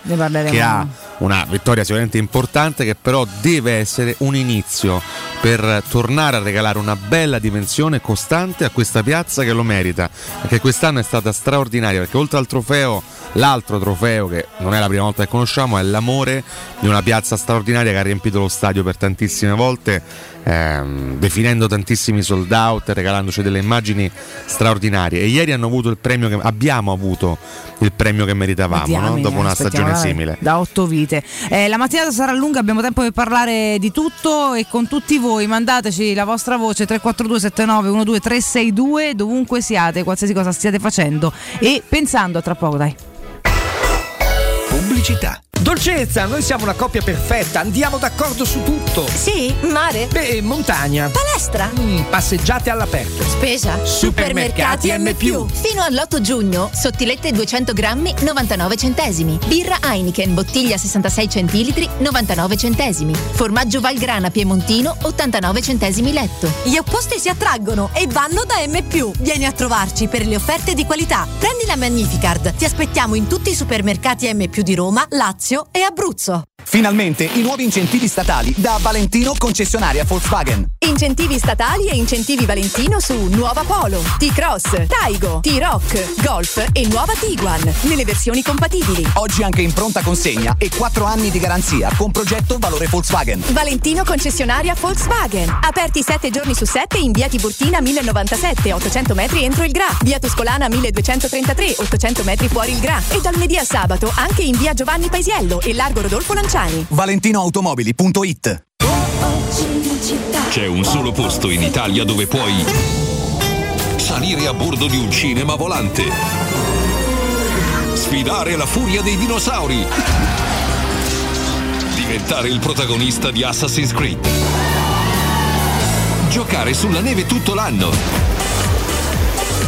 [0.50, 0.84] che ha
[1.18, 5.00] una vittoria sicuramente importante che però deve essere un inizio
[5.40, 10.58] per tornare a regalare una bella dimensione costante a questa piazza che lo merita perché
[10.58, 13.00] quest'anno è stata straordinaria perché oltre al trofeo
[13.36, 16.42] l'altro trofeo che non è la prima volta che conosciamo è l'amore
[16.80, 20.02] di una piazza straordinaria che ha riempito lo stadio per tantissime volte
[20.42, 24.10] ehm, definendo tantissimi sold out regalandoci delle immagini
[24.46, 27.38] straordinarie e ieri hanno avuto il premio che abbiamo avuto
[27.80, 28.86] il premio che meritavamo no?
[28.86, 31.22] Diamine, dopo una stagione simile Da otto vite.
[31.50, 35.46] Eh, la mattinata sarà lunga, abbiamo tempo per parlare di tutto e con tutti voi
[35.46, 41.82] mandateci la vostra voce 342 79 12 362 dovunque siate, qualsiasi cosa stiate facendo e
[41.86, 42.94] pensando a tra poco, dai.
[44.86, 45.45] Pubblicità.
[45.66, 49.04] Dolcezza, noi siamo una coppia perfetta, andiamo d'accordo su tutto.
[49.08, 50.06] Sì, mare.
[50.06, 51.10] Beh, montagna.
[51.10, 51.68] Palestra.
[51.76, 53.24] Mm, passeggiate all'aperto.
[53.24, 53.84] Spesa.
[53.84, 55.12] Supermercati M+.
[55.16, 59.40] Fino all'8 giugno, sottilette 200 grammi, 99 centesimi.
[59.44, 63.12] Birra Heineken, bottiglia 66 centilitri, 99 centesimi.
[63.12, 66.48] Formaggio Valgrana Piemontino, 89 centesimi letto.
[66.62, 69.12] Gli opposti si attraggono e vanno da M+.
[69.18, 71.26] Vieni a trovarci per le offerte di qualità.
[71.40, 72.54] Prendi la Magnificard.
[72.54, 76.42] Ti aspettiamo in tutti i supermercati M+, di Roma, Lazio e Abruzzo.
[76.68, 80.66] Finalmente i nuovi incentivi statali da Valentino concessionaria Volkswagen.
[80.78, 87.72] Incentivi statali e incentivi Valentino su Nuova Polo, T-Cross, Taigo, T-Rock, Golf e nuova Tiguan
[87.82, 89.06] nelle versioni compatibili.
[89.14, 93.42] Oggi anche in pronta consegna e 4 anni di garanzia con progetto valore Volkswagen.
[93.52, 95.58] Valentino concessionaria Volkswagen.
[95.62, 99.96] Aperti 7 giorni su 7 in via Tiburtina 1097, 800 metri entro il Gra.
[100.02, 103.00] Via Tuscolana 1233, 800 metri fuori il Gra.
[103.08, 106.86] E dal al sabato anche in via Giovanni Paisiello e largo Rodolfo Lanciani.
[106.88, 108.64] ValentinoAutomobili.it
[110.50, 112.64] C'è un solo posto in Italia dove puoi
[113.96, 116.02] salire a bordo di un cinema volante,
[117.94, 119.86] sfidare la furia dei dinosauri,
[121.94, 124.28] diventare il protagonista di Assassin's Creed,
[126.28, 128.45] giocare sulla neve tutto l'anno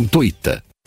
[0.00, 0.69] zampettidistribuzione.it.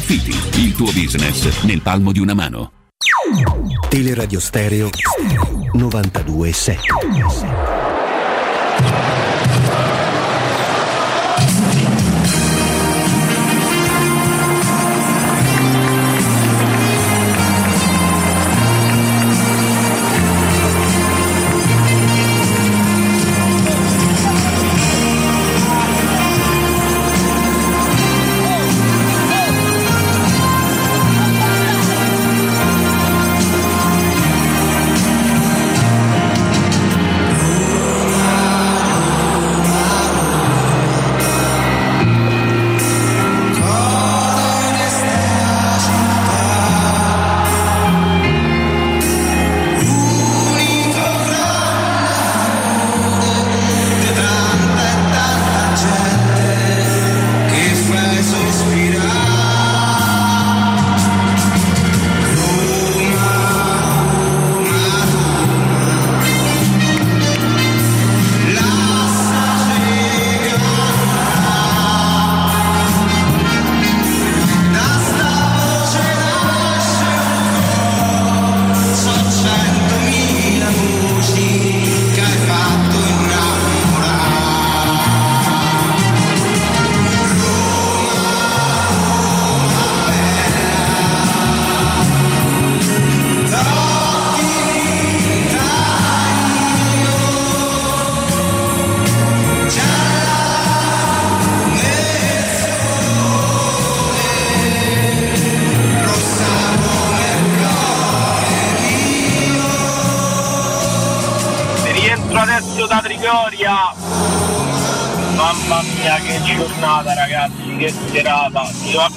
[0.00, 2.70] il tuo business nel palmo di una mano.
[3.88, 4.90] Teleradio Stereo
[5.72, 7.77] 927.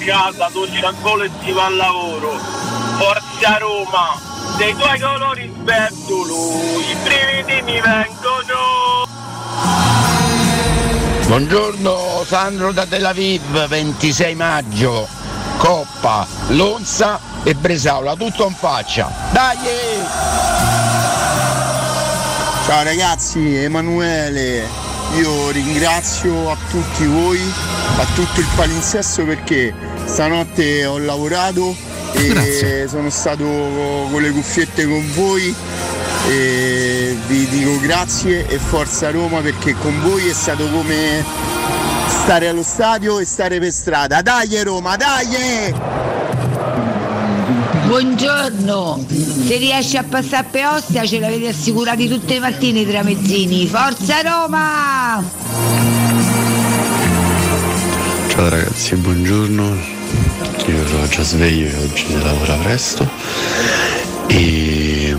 [0.01, 2.31] Io a casa, torno ancora e si va al lavoro.
[2.97, 4.19] Forza Roma,
[4.57, 6.35] dei tuoi colori spettolo,
[6.79, 9.05] i brividi mi vengono.
[11.27, 15.07] Buongiorno Sandro da Tel Aviv, 26 maggio,
[15.57, 19.11] Coppa, Lonza e Bresaula, tutto in faccia.
[19.31, 19.57] Dai!
[22.65, 24.67] Ciao ragazzi, Emanuele,
[25.15, 27.39] io ringrazio a tutti voi,
[27.97, 31.73] a tutto il palinsesto perché stanotte ho lavorato
[32.11, 32.87] e Grazie.
[32.89, 35.55] sono stato con le cuffiette con voi
[36.27, 41.23] e vi dico grazie e forza Roma perché con voi è stato come
[42.09, 44.21] stare allo stadio e stare per strada.
[44.21, 45.73] Dai Roma, dai!
[47.85, 49.05] Buongiorno,
[49.47, 53.65] se riesci a passare per Ostia ce l'avete assicurati tutte le mattine i tramezzini.
[53.65, 55.23] Forza Roma!
[58.27, 60.00] Ciao ragazzi, buongiorno.
[61.11, 63.07] Già sveglio e oggi si lavora presto.
[64.27, 65.15] E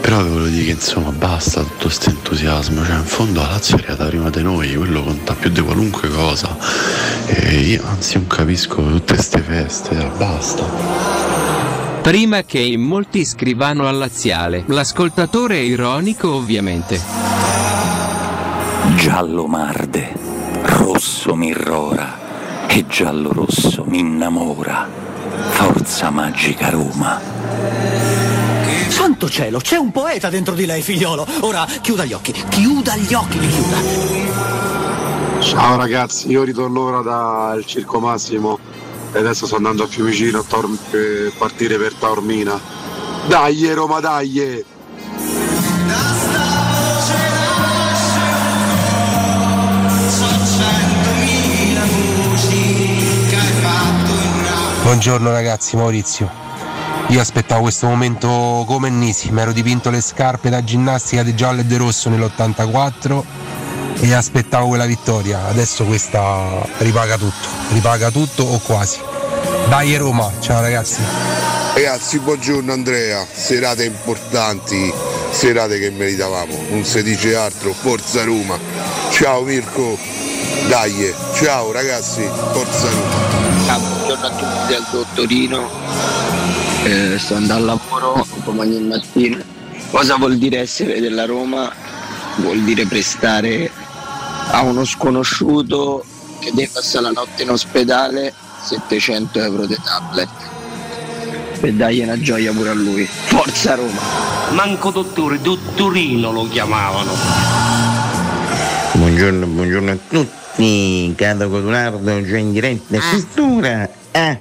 [0.00, 3.76] però vi volevo dire che insomma basta tutto questo entusiasmo, cioè in fondo la Lazio
[3.76, 6.56] è arrivata prima di noi, quello conta più di qualunque cosa.
[7.26, 10.64] E io anzi non capisco tutte queste feste, dai, basta.
[12.00, 14.64] Prima che in molti scrivano al laziale.
[14.66, 17.00] L'ascoltatore è ironico, ovviamente.
[18.96, 20.14] Giallo marde,
[20.62, 25.07] rosso mi irrora e giallo rosso mi innamora.
[25.58, 27.20] Forza magica Roma.
[28.88, 31.26] Santo cielo, c'è un poeta dentro di lei, figliolo.
[31.40, 35.40] Ora chiuda gli occhi, chiuda gli occhi, li chiuda.
[35.40, 38.60] Ciao ragazzi, io ritorno ora dal Circo Massimo
[39.12, 42.56] e adesso sto andando a Fiumicino a Tor- per partire per Taormina.
[43.26, 44.64] Dai Roma, dai!
[54.88, 56.30] Buongiorno ragazzi, Maurizio.
[57.08, 61.60] Io aspettavo questo momento come Nisi, mi ero dipinto le scarpe da ginnastica di giallo
[61.60, 63.22] e di rosso nell'84
[64.00, 65.44] e aspettavo quella vittoria.
[65.44, 68.98] Adesso questa ripaga tutto, ripaga tutto o quasi.
[69.68, 71.02] Dai Roma, ciao ragazzi.
[71.74, 74.90] Ragazzi, buongiorno Andrea, serate importanti,
[75.32, 78.58] serate che meritavamo, non si dice altro, forza Roma.
[79.10, 79.98] Ciao Mirko,
[80.66, 83.27] dai, ciao ragazzi, forza Roma.
[84.08, 85.70] Buongiorno a tutti dal dottorino,
[86.84, 89.36] eh, sto andando al lavoro come ogni mattina.
[89.90, 91.70] Cosa vuol dire essere della Roma?
[92.36, 93.70] Vuol dire prestare
[94.50, 96.02] a uno sconosciuto
[96.38, 100.30] che deve passare la notte in ospedale 700 euro di tablet.
[101.60, 103.04] Per dargli una gioia pure a lui.
[103.04, 104.00] Forza Roma!
[104.52, 107.12] Manco dottore, dottorino lo chiamavano.
[108.92, 111.12] Buongiorno, buongiorno a tutti.
[111.14, 113.97] Cado Codunardo già in diretta cultura.
[114.10, 114.38] Eh.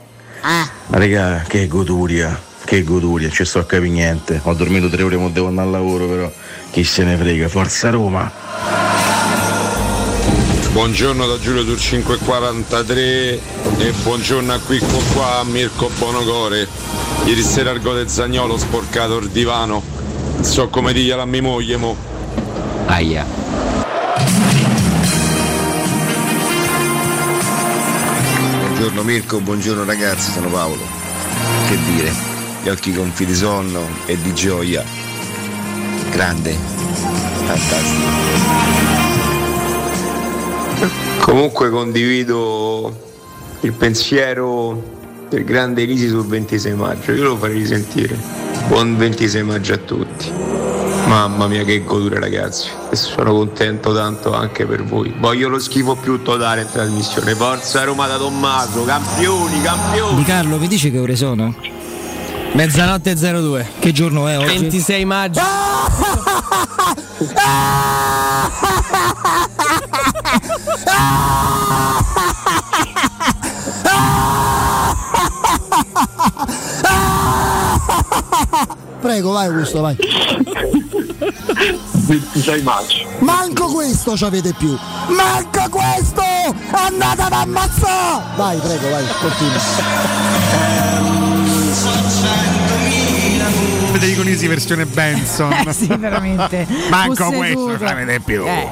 [0.88, 4.39] Ma raga, che goduria, che goduria, ci sto a capire niente.
[4.43, 6.32] Ho dormito tre ore ma devo andare al lavoro però.
[6.71, 8.32] Chi se ne frega, forza Roma.
[10.71, 13.01] Buongiorno da Giulio Dur 543
[13.77, 16.67] e buongiorno a qui qua, qua a Mirko Bonocore.
[17.25, 19.82] Ieri sera al gol Zagnolo ho sporcato il divano.
[20.36, 21.95] Non so come dirgliela a mia moglie mo.
[22.86, 23.25] Aia.
[28.77, 30.83] Buongiorno Mirko, buongiorno ragazzi, sono Paolo.
[31.67, 32.11] Che dire,
[32.61, 34.83] gli occhi gonfi di sonno e di gioia.
[36.11, 36.55] Grande,
[37.47, 38.07] fantastico.
[41.21, 42.95] Comunque condivido
[43.61, 48.15] il pensiero del grande Elisi sul 26 maggio, io lo farei risentire.
[48.67, 50.31] Buon 26 maggio a tutti.
[51.07, 55.13] Mamma mia che godure ragazzi, sono contento tanto anche per voi.
[55.17, 57.36] Voglio lo schifo più totale in trasmissione.
[57.36, 60.15] Forza Roma da Tommaso, campioni, campioni.
[60.15, 61.55] Di Carlo, mi dici che ore sono?
[62.53, 63.67] Mezzanotte 02.
[63.80, 64.57] Che giorno è oggi?
[64.57, 65.41] 26 maggio.
[78.99, 79.95] Prego, vai Augusto, vai.
[82.08, 83.05] 26 maggio.
[83.20, 84.78] Manco questo ci avete più.
[85.10, 86.24] Manco questo!
[86.72, 88.24] Andate ad ammazzare!
[88.38, 89.62] Vai, prego, vai, continua.
[94.00, 95.52] Federico Nisi versione Benson.
[95.66, 96.68] Eh sì, veramente.
[96.91, 98.45] Manco Fu questo avete più.
[98.45, 98.68] Eh.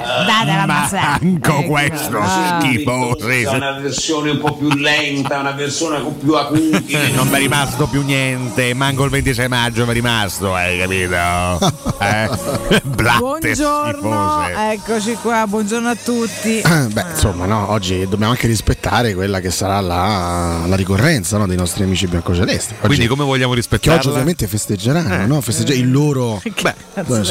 [0.68, 1.64] Manco Ecco.
[1.64, 2.60] questo, Ah.
[2.62, 3.42] schifosi.
[3.42, 6.94] È una versione un po' più lenta, una versione con più acuti.
[6.94, 10.78] Eh, Non mi è rimasto più niente, manco il 26 maggio mi è rimasto, hai
[10.78, 11.16] capito?
[11.98, 12.30] Eh?
[12.84, 14.72] Blatte Buongiorno, schifose.
[14.74, 16.60] eccoci qua, buongiorno a tutti.
[16.60, 21.48] Eh, Beh, insomma, no, oggi dobbiamo anche rispettare quella che sarà la, la ricorrenza no,
[21.48, 22.76] dei nostri amici biancocelesti.
[22.80, 24.00] Oggi- Quindi come vogliamo che rispettarla?
[24.00, 25.26] oggi ovviamente festeggeranno, Eh.
[25.26, 25.42] no?
[25.42, 26.74] Festeggiare il loro Beh,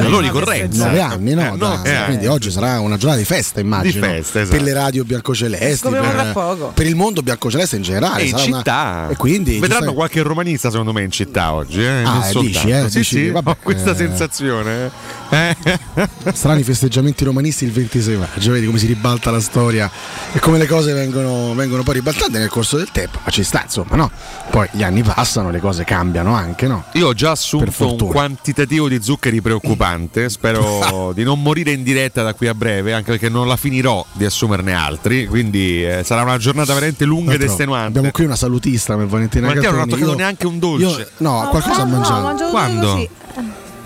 [0.03, 0.87] loro ricorrenza.
[0.87, 1.41] Nove anni, no?
[1.43, 2.05] Eh, no, Dai, eh.
[2.07, 4.07] Quindi oggi sarà una giornata di festa, immagino.
[4.07, 4.57] Di festa, esatto.
[4.57, 8.21] Per le radio biancocelesti, tra per, per il mondo biancoceleste in generale.
[8.21, 9.09] E in sarà una- città.
[9.11, 11.83] E quindi Vedranno giustamente- qualche romanista secondo me in città oggi.
[11.85, 12.03] Eh?
[12.05, 13.97] Ah, eh, dici, eh, Sì, dici, sì, vabbè, ho questa eh.
[13.97, 14.91] sensazione.
[15.31, 15.57] eh.
[16.33, 19.91] Strani festeggiamenti romanisti il 26 maggio, vedi come si ribalta la storia
[20.33, 23.63] e come le cose vengono, vengono poi ribaltate nel corso del tempo, ma ci sta
[23.65, 24.11] insomma, no?
[24.51, 26.85] Poi gli anni passano, le cose cambiano anche, no?
[26.93, 30.29] Io ho già Per assunto un quantitativo di zuccheri preoccupante.
[30.35, 34.05] Spero di non morire in diretta da qui a breve, anche perché non la finirò
[34.13, 35.27] di assumerne altri.
[35.27, 37.89] Quindi eh, sarà una giornata veramente lunga ed Tra l'altro, estenuante.
[37.99, 40.85] Abbiamo qui una salutista per Valentina Valentina non ha toccato Io- neanche un dolce.
[41.01, 42.21] io- no, qualcosa ha No, mangiato.
[42.23, 42.93] mangiato due Quando?
[42.93, 43.09] così.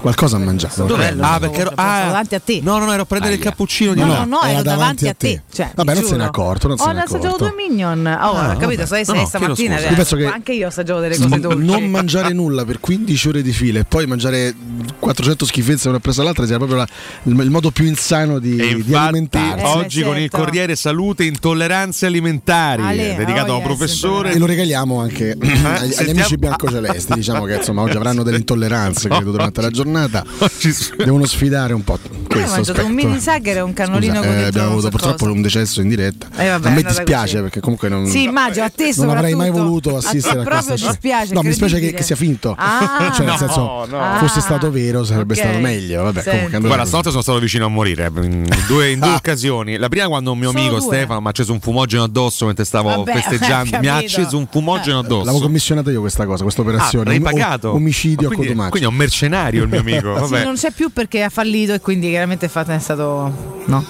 [0.01, 0.84] Qualcosa ha mangiato.
[0.84, 1.12] Dov'è?
[1.18, 2.61] Ah, perché ero, ah, davanti a te.
[2.62, 5.09] No, no, no, ero a prendere il cappuccino di No, No, no, ero davanti davanti
[5.09, 5.34] a te.
[5.34, 5.42] te.
[5.53, 6.24] Cioè, Vabbè, non se n'è giuro.
[6.28, 8.07] accorto, non Ho assaggiato due minion.
[8.07, 8.86] Oh, Ah, capito?
[8.86, 9.80] Sai, No, sei no, stamattina.
[9.80, 11.64] Io penso che- Anche io assaggiavo delle cose dolci.
[11.66, 14.55] non mangiare nulla per 15 ore di fila e poi mangiare
[15.01, 16.88] 400 schifezze una presso l'altra sia proprio la-
[17.24, 19.64] il, il modo più insano di, di alimentarsi.
[19.64, 20.38] Eh, oggi beh, con il certo.
[20.38, 24.32] Corriere Salute Intolleranze alimentari, Ale, dedicato a un oh, yes, professore.
[24.32, 27.14] E lo regaliamo anche agli, agli sentiamo- amici biancocelesti.
[27.14, 29.86] Diciamo che insomma oggi avranno delle intolleranze credo durante la giornata.
[30.39, 32.84] Oggi- Devono sfidare un po' ho questo aspetto.
[32.86, 35.30] un mini sacher e un cannolino Scusa, con eh, abbiamo avuto purtroppo cosa.
[35.32, 36.26] un decesso in diretta.
[36.36, 37.43] Eh, vabbè, a me dispiace così.
[37.43, 40.76] perché comunque non, Sì, immagino, a te non avrei mai voluto A- assistere a, questa
[40.76, 40.91] scena.
[40.91, 42.55] dispiace, No, mi dispiace che, che sia finto.
[42.59, 43.11] Ah.
[43.14, 44.16] cioè, nel No, senso, no.
[44.18, 45.41] fosse stato vero sarebbe Ok.
[45.41, 46.03] stato meglio.
[46.05, 46.36] Vabbè, Senti.
[46.47, 49.14] comunque Guarda, stanotte sono stato vicino a morire eh, in due, in due Ah.
[49.14, 49.76] occasioni.
[49.76, 50.80] La prima quando un mio amico due?
[50.80, 53.78] Stefano mi ha acceso un fumogeno addosso mentre stavo Vabbè, festeggiando.
[53.78, 55.24] Mi ha acceso un fumogeno addosso.
[55.24, 57.05] L'avevo commissionata io questa cosa, questa Ah, operazione.
[57.11, 57.72] l'hai pagato?
[57.72, 60.14] Omicidio a quindi è un mercenario il mio amico.
[60.14, 60.45] Sì, Vabbè.
[60.45, 63.62] non c'è più perché ha fallito e quindi chiaramente è fatto- è stato.
[63.66, 63.85] No.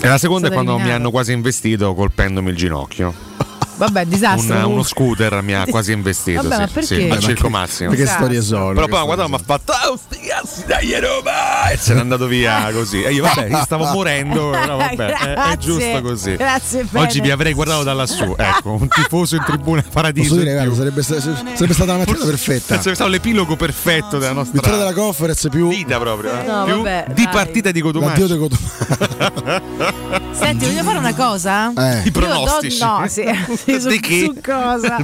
[0.00, 1.02] E la seconda è quando mi eliminato.
[1.02, 3.14] hanno quasi investito colpendomi il ginocchio.
[3.76, 4.68] Vabbè, Un, disastro.
[4.68, 6.42] uno scooter mi ha quasi investito.
[6.48, 6.86] Vabbè, sì, ma perché?
[6.86, 7.92] sì, al Circo che- Massimo.
[7.92, 8.18] Esatto.
[8.24, 8.72] storie sono?
[8.72, 11.68] Però poi guarda, mi ha fatto "Ah, sti cazzi, dai Roma!
[11.70, 13.02] E se n'è andato via così.
[13.02, 16.36] E io vabbè, io stavo morendo, però vabbè, è- è, giusto così.
[16.36, 17.04] Grazie, bene.
[17.06, 20.28] Oggi vi avrei guardato da lassù, ecco, un tifoso in tribuna paradiso.
[20.34, 22.76] Posso dire, guarda, sarebbe, sta- sarebbe stata una mattina perfetta.
[22.78, 26.32] Sarebbe stato l'epilogo perfetto della nostra Vittoria della conference più vita proprio.
[26.40, 26.44] eh.
[26.46, 27.32] No, più vabbè, di dai.
[27.32, 28.26] partita di Cotumaccio.
[28.26, 29.64] di Cotumaccio.
[30.32, 31.72] Senti, voglio fare una cosa?
[31.76, 32.00] Eh.
[32.00, 32.78] I Io pronostici.
[32.78, 33.24] do- no, sì,
[33.74, 34.20] sì, su, Di chi?
[34.24, 34.98] su cosa?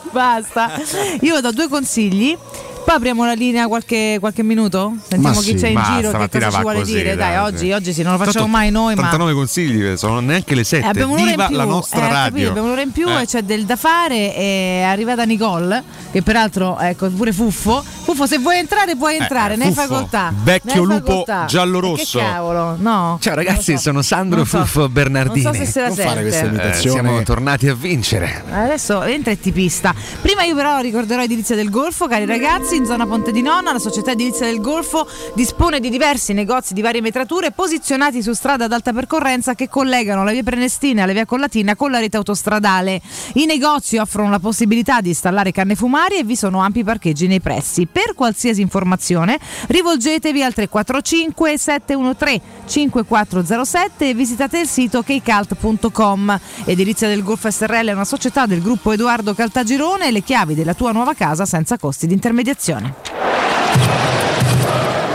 [0.12, 0.80] Basta.
[1.20, 2.36] Io do due consigli.
[2.84, 4.94] Poi apriamo la linea qualche, qualche minuto?
[5.08, 5.54] Sentiamo Ma chi sì.
[5.54, 7.16] c'è in Ma giro, che cosa ci vuole così, dire.
[7.16, 7.70] Dai, dai, oggi, sì.
[7.72, 10.84] oggi sì, non lo facciamo Tanto mai noi, ma 89 consigli, sono neanche le 7.
[10.84, 12.48] Eh, abbiamo un'ora in Viva più, la nostra eh, capito, radio.
[12.50, 13.22] abbiamo un'ora in più Eh.
[13.22, 14.34] e c'è del da fare.
[14.34, 15.82] È arrivata Nicole,
[16.12, 17.82] che peraltro ecco pure Fuffo.
[18.04, 20.30] Fuffo, se vuoi entrare, puoi entrare, ne hai Eh, facoltà.
[20.42, 21.44] vecchio Ne lupo facoltà.
[21.46, 22.18] giallo-rosso.
[22.18, 23.16] Che cavolo, no.
[23.20, 23.78] Ciao ragazzi, so.
[23.80, 24.58] sono Sandro Non so.
[24.58, 25.42] Fuffo Bernardini.
[25.42, 26.56] Non so se se la Non fare questa sente.
[26.60, 27.00] Eh, imitazione.
[27.00, 28.42] siamo tornati a vincere.
[28.50, 29.94] Adesso entra e ti pista.
[30.20, 33.78] Prima io però ricorderò Edilizia del Golfo, cari ragazzi, in zona Ponte di Nonna, la
[33.78, 38.72] società Edilizia del Golfo dispone di diversi negozi di varie metrature posizionati su strada ad
[38.72, 43.00] alta percorrenza che collegano la via Prenestina e la via Collatina con la rete autostradale.
[43.34, 47.40] I negozi offrono la possibilità di installare canne fumarie e vi sono ampi parcheggi nei
[47.40, 47.86] pressi.
[47.86, 56.40] Per qualsiasi informazione rivolgetevi al 345 713 5407 e visitate il sito keicalt.com.
[56.64, 60.74] Edilizia del Golfo SRL è una società del gruppo Edoardo Caltagirone e le chiavi della
[60.74, 64.03] tua nuova casa senza costi di intermediazione situazione.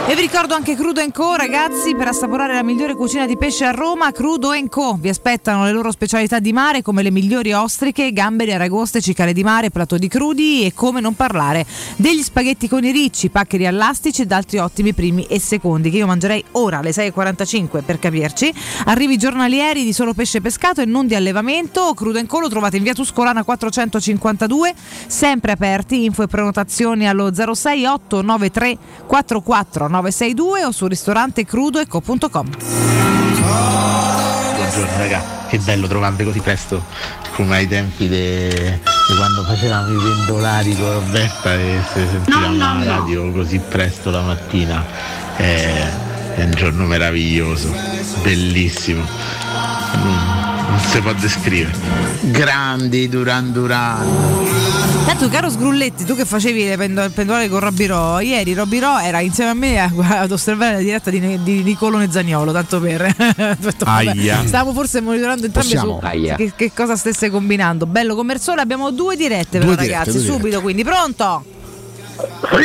[0.09, 3.69] E vi ricordo anche Crudo Co, ragazzi, per assaporare la migliore cucina di pesce a
[3.69, 4.97] Roma, Crudo Co.
[4.99, 9.43] Vi aspettano le loro specialità di mare come le migliori ostriche, gamberi, aragoste, cicale di
[9.43, 11.63] mare, plato di crudi e come non parlare
[11.95, 16.07] degli spaghetti con i ricci, paccheri allastici ed altri ottimi primi e secondi che io
[16.07, 18.51] mangerei ora alle 6.45 per capirci.
[18.85, 21.93] Arrivi giornalieri di solo pesce pescato e non di allevamento.
[21.93, 24.73] Crudo Co lo trovate in via Tuscolana 452,
[25.05, 32.49] sempre aperti, info e prenotazioni allo 06893 44 962 o sul ristorante crudoeco.com.
[34.55, 36.83] Buongiorno raga, che bello trovarvi così presto
[37.33, 38.49] come ai tempi di
[39.15, 44.85] quando facevamo i pendolari con Roberta e se sentivamo la radio così presto la mattina.
[45.35, 45.91] È,
[46.35, 47.73] è un giorno meraviglioso,
[48.21, 49.03] bellissimo.
[49.95, 50.17] Non,
[50.69, 51.75] non si può descrivere.
[52.21, 54.88] Grandi Duran Duran.
[55.05, 59.19] Tanto caro Sgrulletti, tu che facevi le pendo- il pendolare con Robiro, ieri Robiro era
[59.21, 63.07] insieme a me a- ad osservare la diretta di, di Nicolo Zagnolo, tanto per...
[64.45, 65.99] Stavamo forse monitorando entrambi Possiamo.
[65.99, 66.35] su Aia.
[66.35, 67.85] che, che cosa stesse combinando.
[67.87, 70.39] Bello commerciale, abbiamo due dirette però Due dirette, ragazzi, due dirette.
[70.41, 71.43] subito quindi, pronto?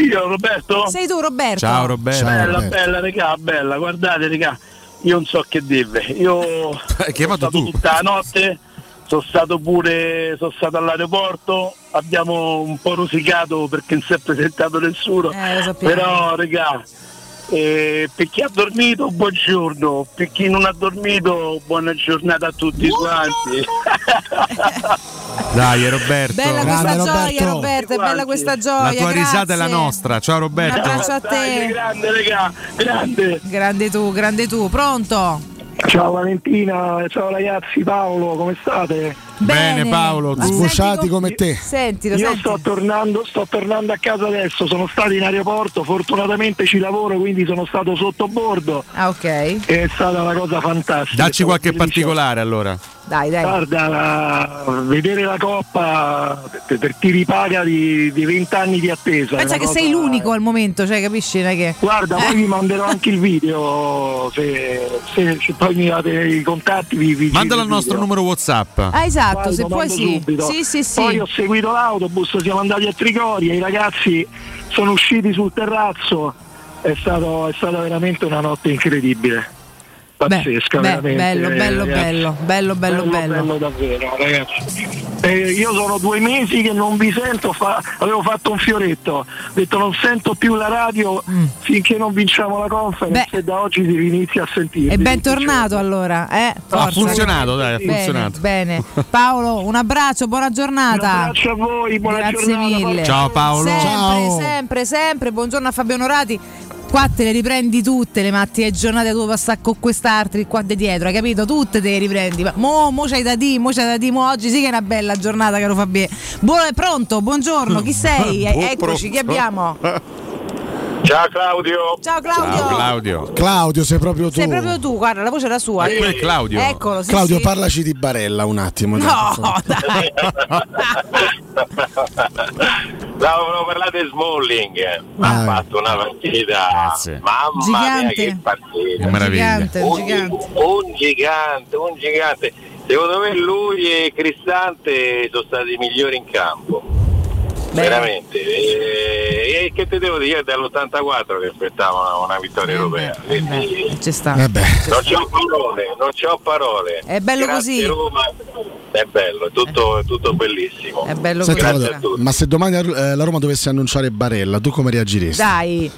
[0.09, 0.89] Io Roberto?
[0.91, 1.67] Sei tu Roberto?
[1.97, 4.57] Bella, bella, regà, bella, guardate regà,
[5.03, 6.21] io non so che dirvi.
[6.21, 7.71] Io Hai chiamato tu.
[7.71, 8.59] tutta la notte,
[9.07, 14.79] sono stato pure, sono stato all'aeroporto, abbiamo un po' rosicato perché non si è presentato
[14.79, 15.31] nessuno.
[15.31, 15.75] Eh.
[15.79, 16.83] Però regà,
[17.51, 22.89] eh, per chi ha dormito buongiorno, per chi non ha dormito buona giornata a tutti
[22.89, 23.65] quanti.
[25.53, 26.35] Dai, Roberto.
[26.35, 28.93] Bella questa gioia Roberto, è bella questa gioia.
[28.93, 29.83] La tua risata è la grazie.
[29.83, 30.21] nostra.
[30.21, 30.79] Ciao Un Roberto.
[30.79, 31.67] abbraccio a te.
[31.69, 33.41] grande, regà, grande.
[33.43, 35.53] Grande tu, grande tu, pronto?
[35.77, 39.15] Ciao Valentina, ciao ragazzi, Paolo, come state?
[39.39, 40.37] Bene, Paolo.
[40.39, 41.55] Sbocciati come te.
[41.55, 42.41] Sentilo, Io senti.
[42.41, 47.45] sto tornando, sto tornando a casa adesso, sono stato in aeroporto, fortunatamente ci lavoro, quindi
[47.45, 48.85] sono stato sotto bordo.
[48.95, 49.67] Ah, ok.
[49.67, 51.23] È stata una cosa fantastica.
[51.23, 52.79] Dacci qualche particolare allora.
[53.07, 53.43] Dai, dai.
[53.43, 59.37] Guarda, vedere la coppa per, per ti ripaga di, di 20 anni di attesa.
[59.37, 61.43] Pensa che cosa- sei l'unico al momento, cioè capisci?
[61.43, 61.75] Che...
[61.81, 66.97] Guarda, poi vi manderò anche il video, se, se- se poi mi date i contatti
[66.97, 68.79] vi, vi Mandalo al il nostro numero WhatsApp.
[68.79, 69.97] Ah, esatto, Vai, se puoi sì.
[70.21, 70.51] subito.
[70.51, 71.01] Sì, sì, sì.
[71.01, 74.27] Poi ho seguito l'autobus, siamo andati a Trigoria, i ragazzi
[74.69, 76.33] sono usciti sul terrazzo,
[76.81, 79.47] è, stato- è stata veramente una notte incredibile.
[80.17, 81.17] Pazzesca, Beh, veramente.
[81.17, 82.01] bello, bello, ragazzi.
[82.05, 83.35] bello, bello, bello, bello.
[83.35, 85.03] bello davvero, ragazzi.
[85.23, 89.27] Eh, io sono due mesi che non vi sento, fa- avevo fatto un fioretto, ho
[89.55, 91.45] detto non sento più la radio Mm.
[91.61, 94.93] finché non vinciamo la conference e da oggi si inizia a sentire.
[94.95, 96.55] E bentornato allora, eh?
[96.67, 96.91] Forza.
[97.01, 98.39] funzionato, dai, ha funzionato.
[98.41, 98.85] Bene.
[99.09, 101.07] Paolo, un abbraccio, buona giornata.
[101.09, 103.03] Un abbraccio a voi, buona Grazie giornata, mille.
[103.05, 103.69] Ciao, Paolo.
[103.69, 104.39] Sempre, Ciao.
[104.39, 105.33] sempre, sempre.
[105.33, 106.41] Buongiorno a Fabio Onorati.
[106.95, 110.77] Qua te le riprendi tutte le mattine e giornate tu passare con quest'altri qua di
[110.77, 111.45] dietro, hai capito?
[111.45, 112.45] Tutte te le riprendi.
[112.45, 114.69] Ma Mo, mo c'hai da di, mo c'hai da di, mo oggi sì che è
[114.69, 116.07] una bella giornata, caro Fabio.
[116.39, 118.49] Buon, pronto, buongiorno, chi sei?
[118.49, 119.77] Buon Eccoci, chi abbiamo?
[121.05, 121.99] Ciao Claudio.
[122.01, 122.67] Ciao Claudio.
[122.67, 123.33] Claudio.
[123.35, 124.35] Claudio, sei proprio tu.
[124.41, 125.87] Sei proprio tu, guarda, la voce era sua.
[125.87, 126.61] Eh, quello è Claudio.
[126.61, 127.43] Eccolo, sì, Claudio, sì.
[127.43, 128.97] parlaci di Barella un attimo.
[128.97, 129.63] dai, No, favore.
[133.17, 135.03] No, volevo parlare di Smalling.
[135.17, 136.95] Ma ha fatto una partita.
[137.21, 138.05] Mamma Gigante.
[138.05, 139.05] mia, che partita!
[139.05, 139.45] Che meraviglia.
[139.57, 140.47] Gigante, un gigante.
[140.55, 142.53] Un gigante, un gigante.
[142.87, 146.83] Secondo me lui e Cristante sono stati i migliori in campo.
[147.75, 148.41] Veramente.
[148.41, 150.41] E, e che te devo dire?
[150.41, 153.17] È dall'84 che aspettavo una, una vittoria europea.
[153.27, 154.35] Quindi Ci sta.
[154.37, 154.61] Eh beh.
[154.89, 157.03] non c'ho parole, non c'ho parole.
[157.05, 157.87] È bello Grazie così.
[157.87, 158.33] Roma.
[158.91, 161.05] È bello, è tutto, è tutto bellissimo.
[161.05, 161.91] È bello Senti, così.
[162.19, 165.43] Ma se domani eh, la Roma dovesse annunciare Barella, tu come reagiresti?
[165.43, 165.91] Dai,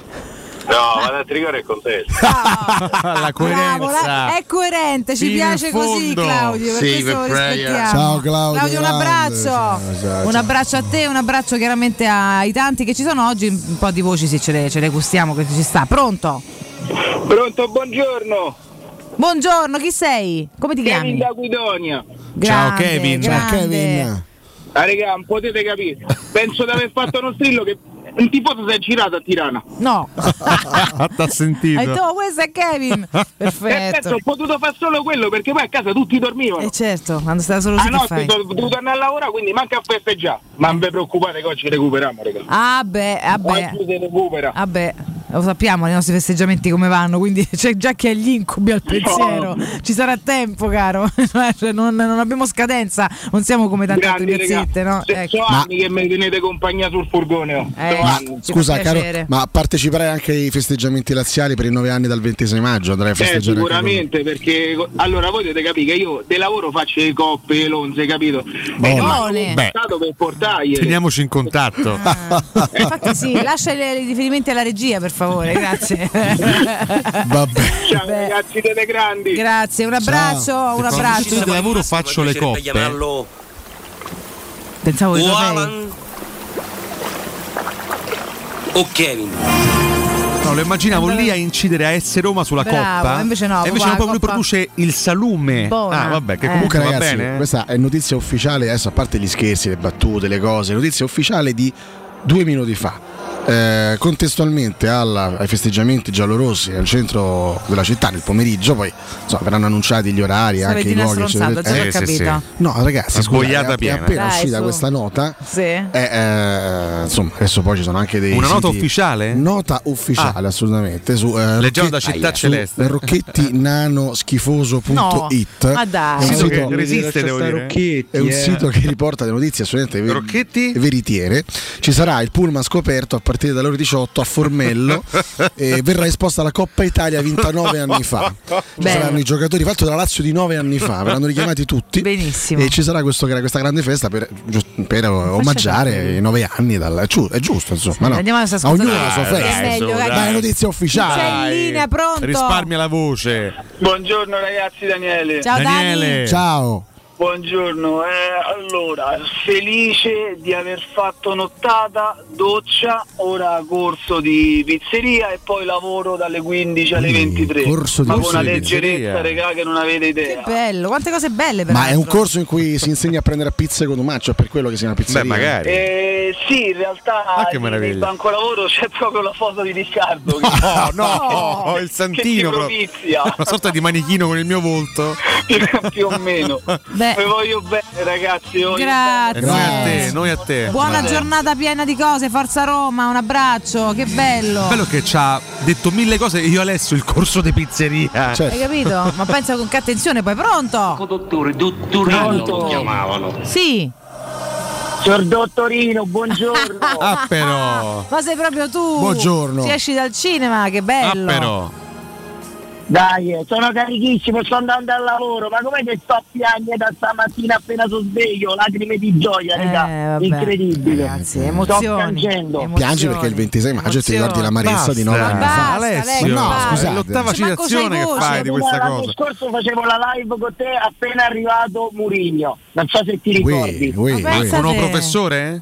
[0.67, 2.13] No, vado a Trigore e contesto.
[2.21, 6.13] la bravo, la- è coerente, ci Fino piace così.
[6.13, 7.55] Claudio, per Sì, questo lo per prayer.
[7.55, 7.89] rispettiamo.
[7.89, 8.87] Ciao, Claudio, un grande.
[8.87, 9.43] abbraccio.
[9.43, 10.41] Ciao, ciao, un ciao.
[10.41, 14.01] abbraccio a te, un abbraccio chiaramente ai tanti che ci sono oggi, un po' di
[14.01, 15.85] voci sì ce le, ce le gustiamo, che ci sta.
[15.87, 16.41] Pronto?
[17.27, 18.55] Pronto, buongiorno.
[19.15, 20.47] Buongiorno, chi sei?
[20.59, 21.17] Come ti Kevin chiami?
[21.17, 22.03] da Guidonia.
[22.33, 24.23] Grande, grande.
[24.73, 26.05] Ah, raga, non potete capire.
[26.31, 27.77] Penso di aver fatto uno strillo che
[28.17, 29.63] un tifoso si è girato a Tirana.
[29.77, 30.09] No.
[31.15, 31.79] T'ha sentito.
[31.79, 33.07] Hai detto, oh, questo è Kevin.
[33.11, 34.15] Perfetto, Perfetto.
[34.15, 36.63] ho potuto fare solo quello perché poi a casa tutti dormivano.
[36.63, 39.81] Eh certo, quando stai solo Ah no, ho dovuto tornare a lavorare, quindi manca a
[39.83, 40.39] festeggiare.
[40.55, 42.41] Ma non vi preoccupate che oggi recuperiamo, raga.
[42.47, 43.65] Ah beh, ah beh.
[43.65, 44.51] Oggi si recupera.
[44.55, 44.93] Vabbè,
[45.29, 48.81] lo sappiamo i nostri festeggiamenti come vanno, quindi c'è già chi ha gli incubi al
[48.81, 49.55] pensiero.
[49.81, 51.09] Ci sarà tempo, caro.
[51.57, 55.01] Cioè, non, non abbiamo scadenza, non siamo come tante altre Grandi, piazzette, no?
[55.05, 55.37] Se- Ecco.
[55.37, 57.53] So anni che mi tenete compagnia sul furgone.
[57.55, 57.71] oh.
[57.75, 62.21] Eh, Ma scusa, caro, ma parteciperai anche ai festeggiamenti laziali per i nove anni dal
[62.21, 62.91] 26 maggio?
[62.93, 66.71] Andrai a Eh, festeggiare anche sicuramente, perché allora voi dovete capire che io del lavoro
[66.71, 68.43] faccio le coppe, l'onze, capito?
[68.77, 69.51] Buone.
[69.51, 69.69] E ma Beh.
[69.73, 70.77] sono stato per portargli.
[70.77, 71.99] Teniamoci in contatto.
[72.77, 76.09] Infatti sì, lascia i riferimenti alla regia per favore, grazie.
[76.13, 77.61] Vabbè.
[77.89, 79.33] Ciao ragazzi delle grandi.
[79.33, 81.43] Grazie, un abbraccio, un Quando abbraccio.
[81.43, 82.61] di lavoro faccio le coppe.
[84.83, 85.35] Pensavo trofei.
[85.35, 85.91] Alan
[88.73, 89.29] o Kevin.
[90.43, 93.19] No, lo immaginavo lì a incidere a S Roma sulla Bravo, coppa.
[93.19, 95.67] invece no, E invece no, poi lui produce il salume.
[95.67, 96.05] Buona.
[96.05, 96.49] Ah, vabbè, che Eh.
[96.49, 97.33] comunque Comunque, va ragazzi, bene.
[97.33, 97.37] eh.
[97.37, 98.69] questa è notizia ufficiale.
[98.69, 101.73] Adesso, a parte gli scherzi, le battute, le cose, notizia ufficiale di
[102.21, 102.97] due minuti fa.
[103.47, 108.91] Eh, contestualmente alla- ai festeggiamenti giallorossi al centro della città nel pomeriggio, poi
[109.23, 111.21] insomma, verranno annunciati gli orari, Stavi anche i luoghi.
[111.21, 111.59] eccetera.
[111.61, 112.41] Eh, sì, capita.
[112.45, 112.53] sì.
[112.57, 113.99] No, ragazzi, scusa, è, è piena.
[114.01, 114.63] appena Dai, uscita su.
[114.63, 115.33] questa nota.
[115.43, 115.61] Sì.
[115.61, 118.33] Eh, eh, insomma, adesso poi ci sono anche dei.
[118.33, 119.33] Una nota ufficiale?
[119.33, 121.15] Nota ufficiale, assolutamente.
[121.15, 122.87] Su, eh, Leggiamo Rocchetti- da Città Celeste.
[122.87, 125.27] rocchetti-nano-schifoso.it No,
[125.73, 126.19] ma dai.
[126.19, 127.67] È un Sito che resiste, devo dire.
[128.11, 131.43] è un sito che riporta le notizie assolutamente ver- veritiere.
[131.79, 135.03] Ci sarà il pullman scoperto a partire dalle ore 18 a Formello
[135.55, 138.33] e verrà esposta la Coppa Italia vinta nove anni fa.
[138.45, 142.01] Ci saranno i giocatori, fatto dalla Lazio di nove anni fa, verranno richiamati tutti.
[142.01, 142.63] Benissimo.
[142.63, 144.27] E ci sarà questo- questa grande festa per,
[144.87, 146.77] per omaggiare i nove anni.
[146.77, 148.07] Dal, è, giu- è giusto, insomma.
[148.07, 148.15] no?
[148.15, 149.61] Andiamo a ognuno la sua festa.
[149.61, 150.07] È meglio, dai.
[150.07, 150.07] dai.
[150.09, 151.21] Dai, notizie ufficiali.
[151.21, 152.25] C'è in linea, pronto?
[152.25, 153.53] Risparmia la voce.
[153.77, 155.41] Buongiorno ragazzi Daniele.
[155.41, 156.07] Ciao Daniele.
[156.07, 156.27] Dani.
[156.27, 156.85] Ciao.
[157.17, 158.09] Buongiorno, eh,
[158.55, 166.39] allora felice di aver fatto nottata, doccia, ora corso di pizzeria e poi lavoro dalle
[166.41, 167.63] 15 alle Mm, 23.
[167.63, 168.89] corso di Ma con corso una di pizzeria.
[168.91, 170.41] leggerezza, regà, che non avete Che idea.
[170.45, 173.49] bello, quante cose belle per Ma è un corso in cui si insegna a prendere
[173.49, 175.23] a pizze con un è per quello che si chiama pizzeria.
[175.23, 175.69] Beh, magari.
[175.69, 178.05] Eh, sì, in realtà Ah, che nel meraviglia.
[178.05, 180.37] banco lavoro c'è proprio la foto di Riccardo.
[180.37, 183.23] che- Oh, no, il che santino propizia.
[183.35, 185.15] Una sorta di manichino con il mio volto.
[185.89, 186.61] più o meno.
[186.93, 187.05] Beh.
[187.15, 188.61] Vi voglio bene ragazzi.
[188.61, 189.39] voglio Grazie.
[189.39, 190.67] E noi a te, noi a te.
[190.71, 194.67] Buona giornata piena di cose, Forza Roma, un abbraccio, che bello.
[194.67, 196.39] Bello che ci ha detto mille cose.
[196.41, 198.33] Io Alessio il corso di pizzeria.
[198.33, 198.43] Certo.
[198.53, 199.11] Hai capito?
[199.15, 201.05] Ma pensa con che attenzione, poi pronto?
[201.07, 202.57] Dottore, dottorino Pronto?
[202.57, 203.33] lo chiamavano.
[203.43, 203.89] Sì.
[205.03, 206.79] Signor Dottorino, buongiorno.
[206.99, 208.05] Ah, però.
[208.09, 208.99] Ma sei proprio tu.
[208.99, 209.61] Buongiorno.
[209.63, 211.25] Si esci dal cinema, che Ah, bello.
[211.25, 211.69] però.
[212.89, 216.89] Dai, eh, sono carichissimo, sto andando al lavoro, ma come che sto a piangere da
[216.95, 218.55] stamattina appena sono sveglio?
[218.55, 220.17] Lacrime di gioia, Eh, raga.
[220.23, 221.05] Incredibile.
[221.05, 221.81] Ragazzi, Sto emozioni.
[221.95, 222.61] piangendo.
[222.61, 224.41] emozioni, Piangi perché il 26 maggio ti ricordi emozioni.
[224.63, 225.33] l'amarezza di nove Basta.
[225.35, 225.47] anni fa.
[225.57, 226.87] Basta, Alessio, no, scusate.
[226.87, 229.11] è l'ottava citazione che fai di questa L'anno cosa.
[229.11, 232.57] scorso facevo la live con te appena arrivato Murigno.
[232.71, 233.93] Non so se ti ricordi.
[233.97, 234.39] Ui, ui, Ma ui.
[234.39, 235.61] pensa Con un professore?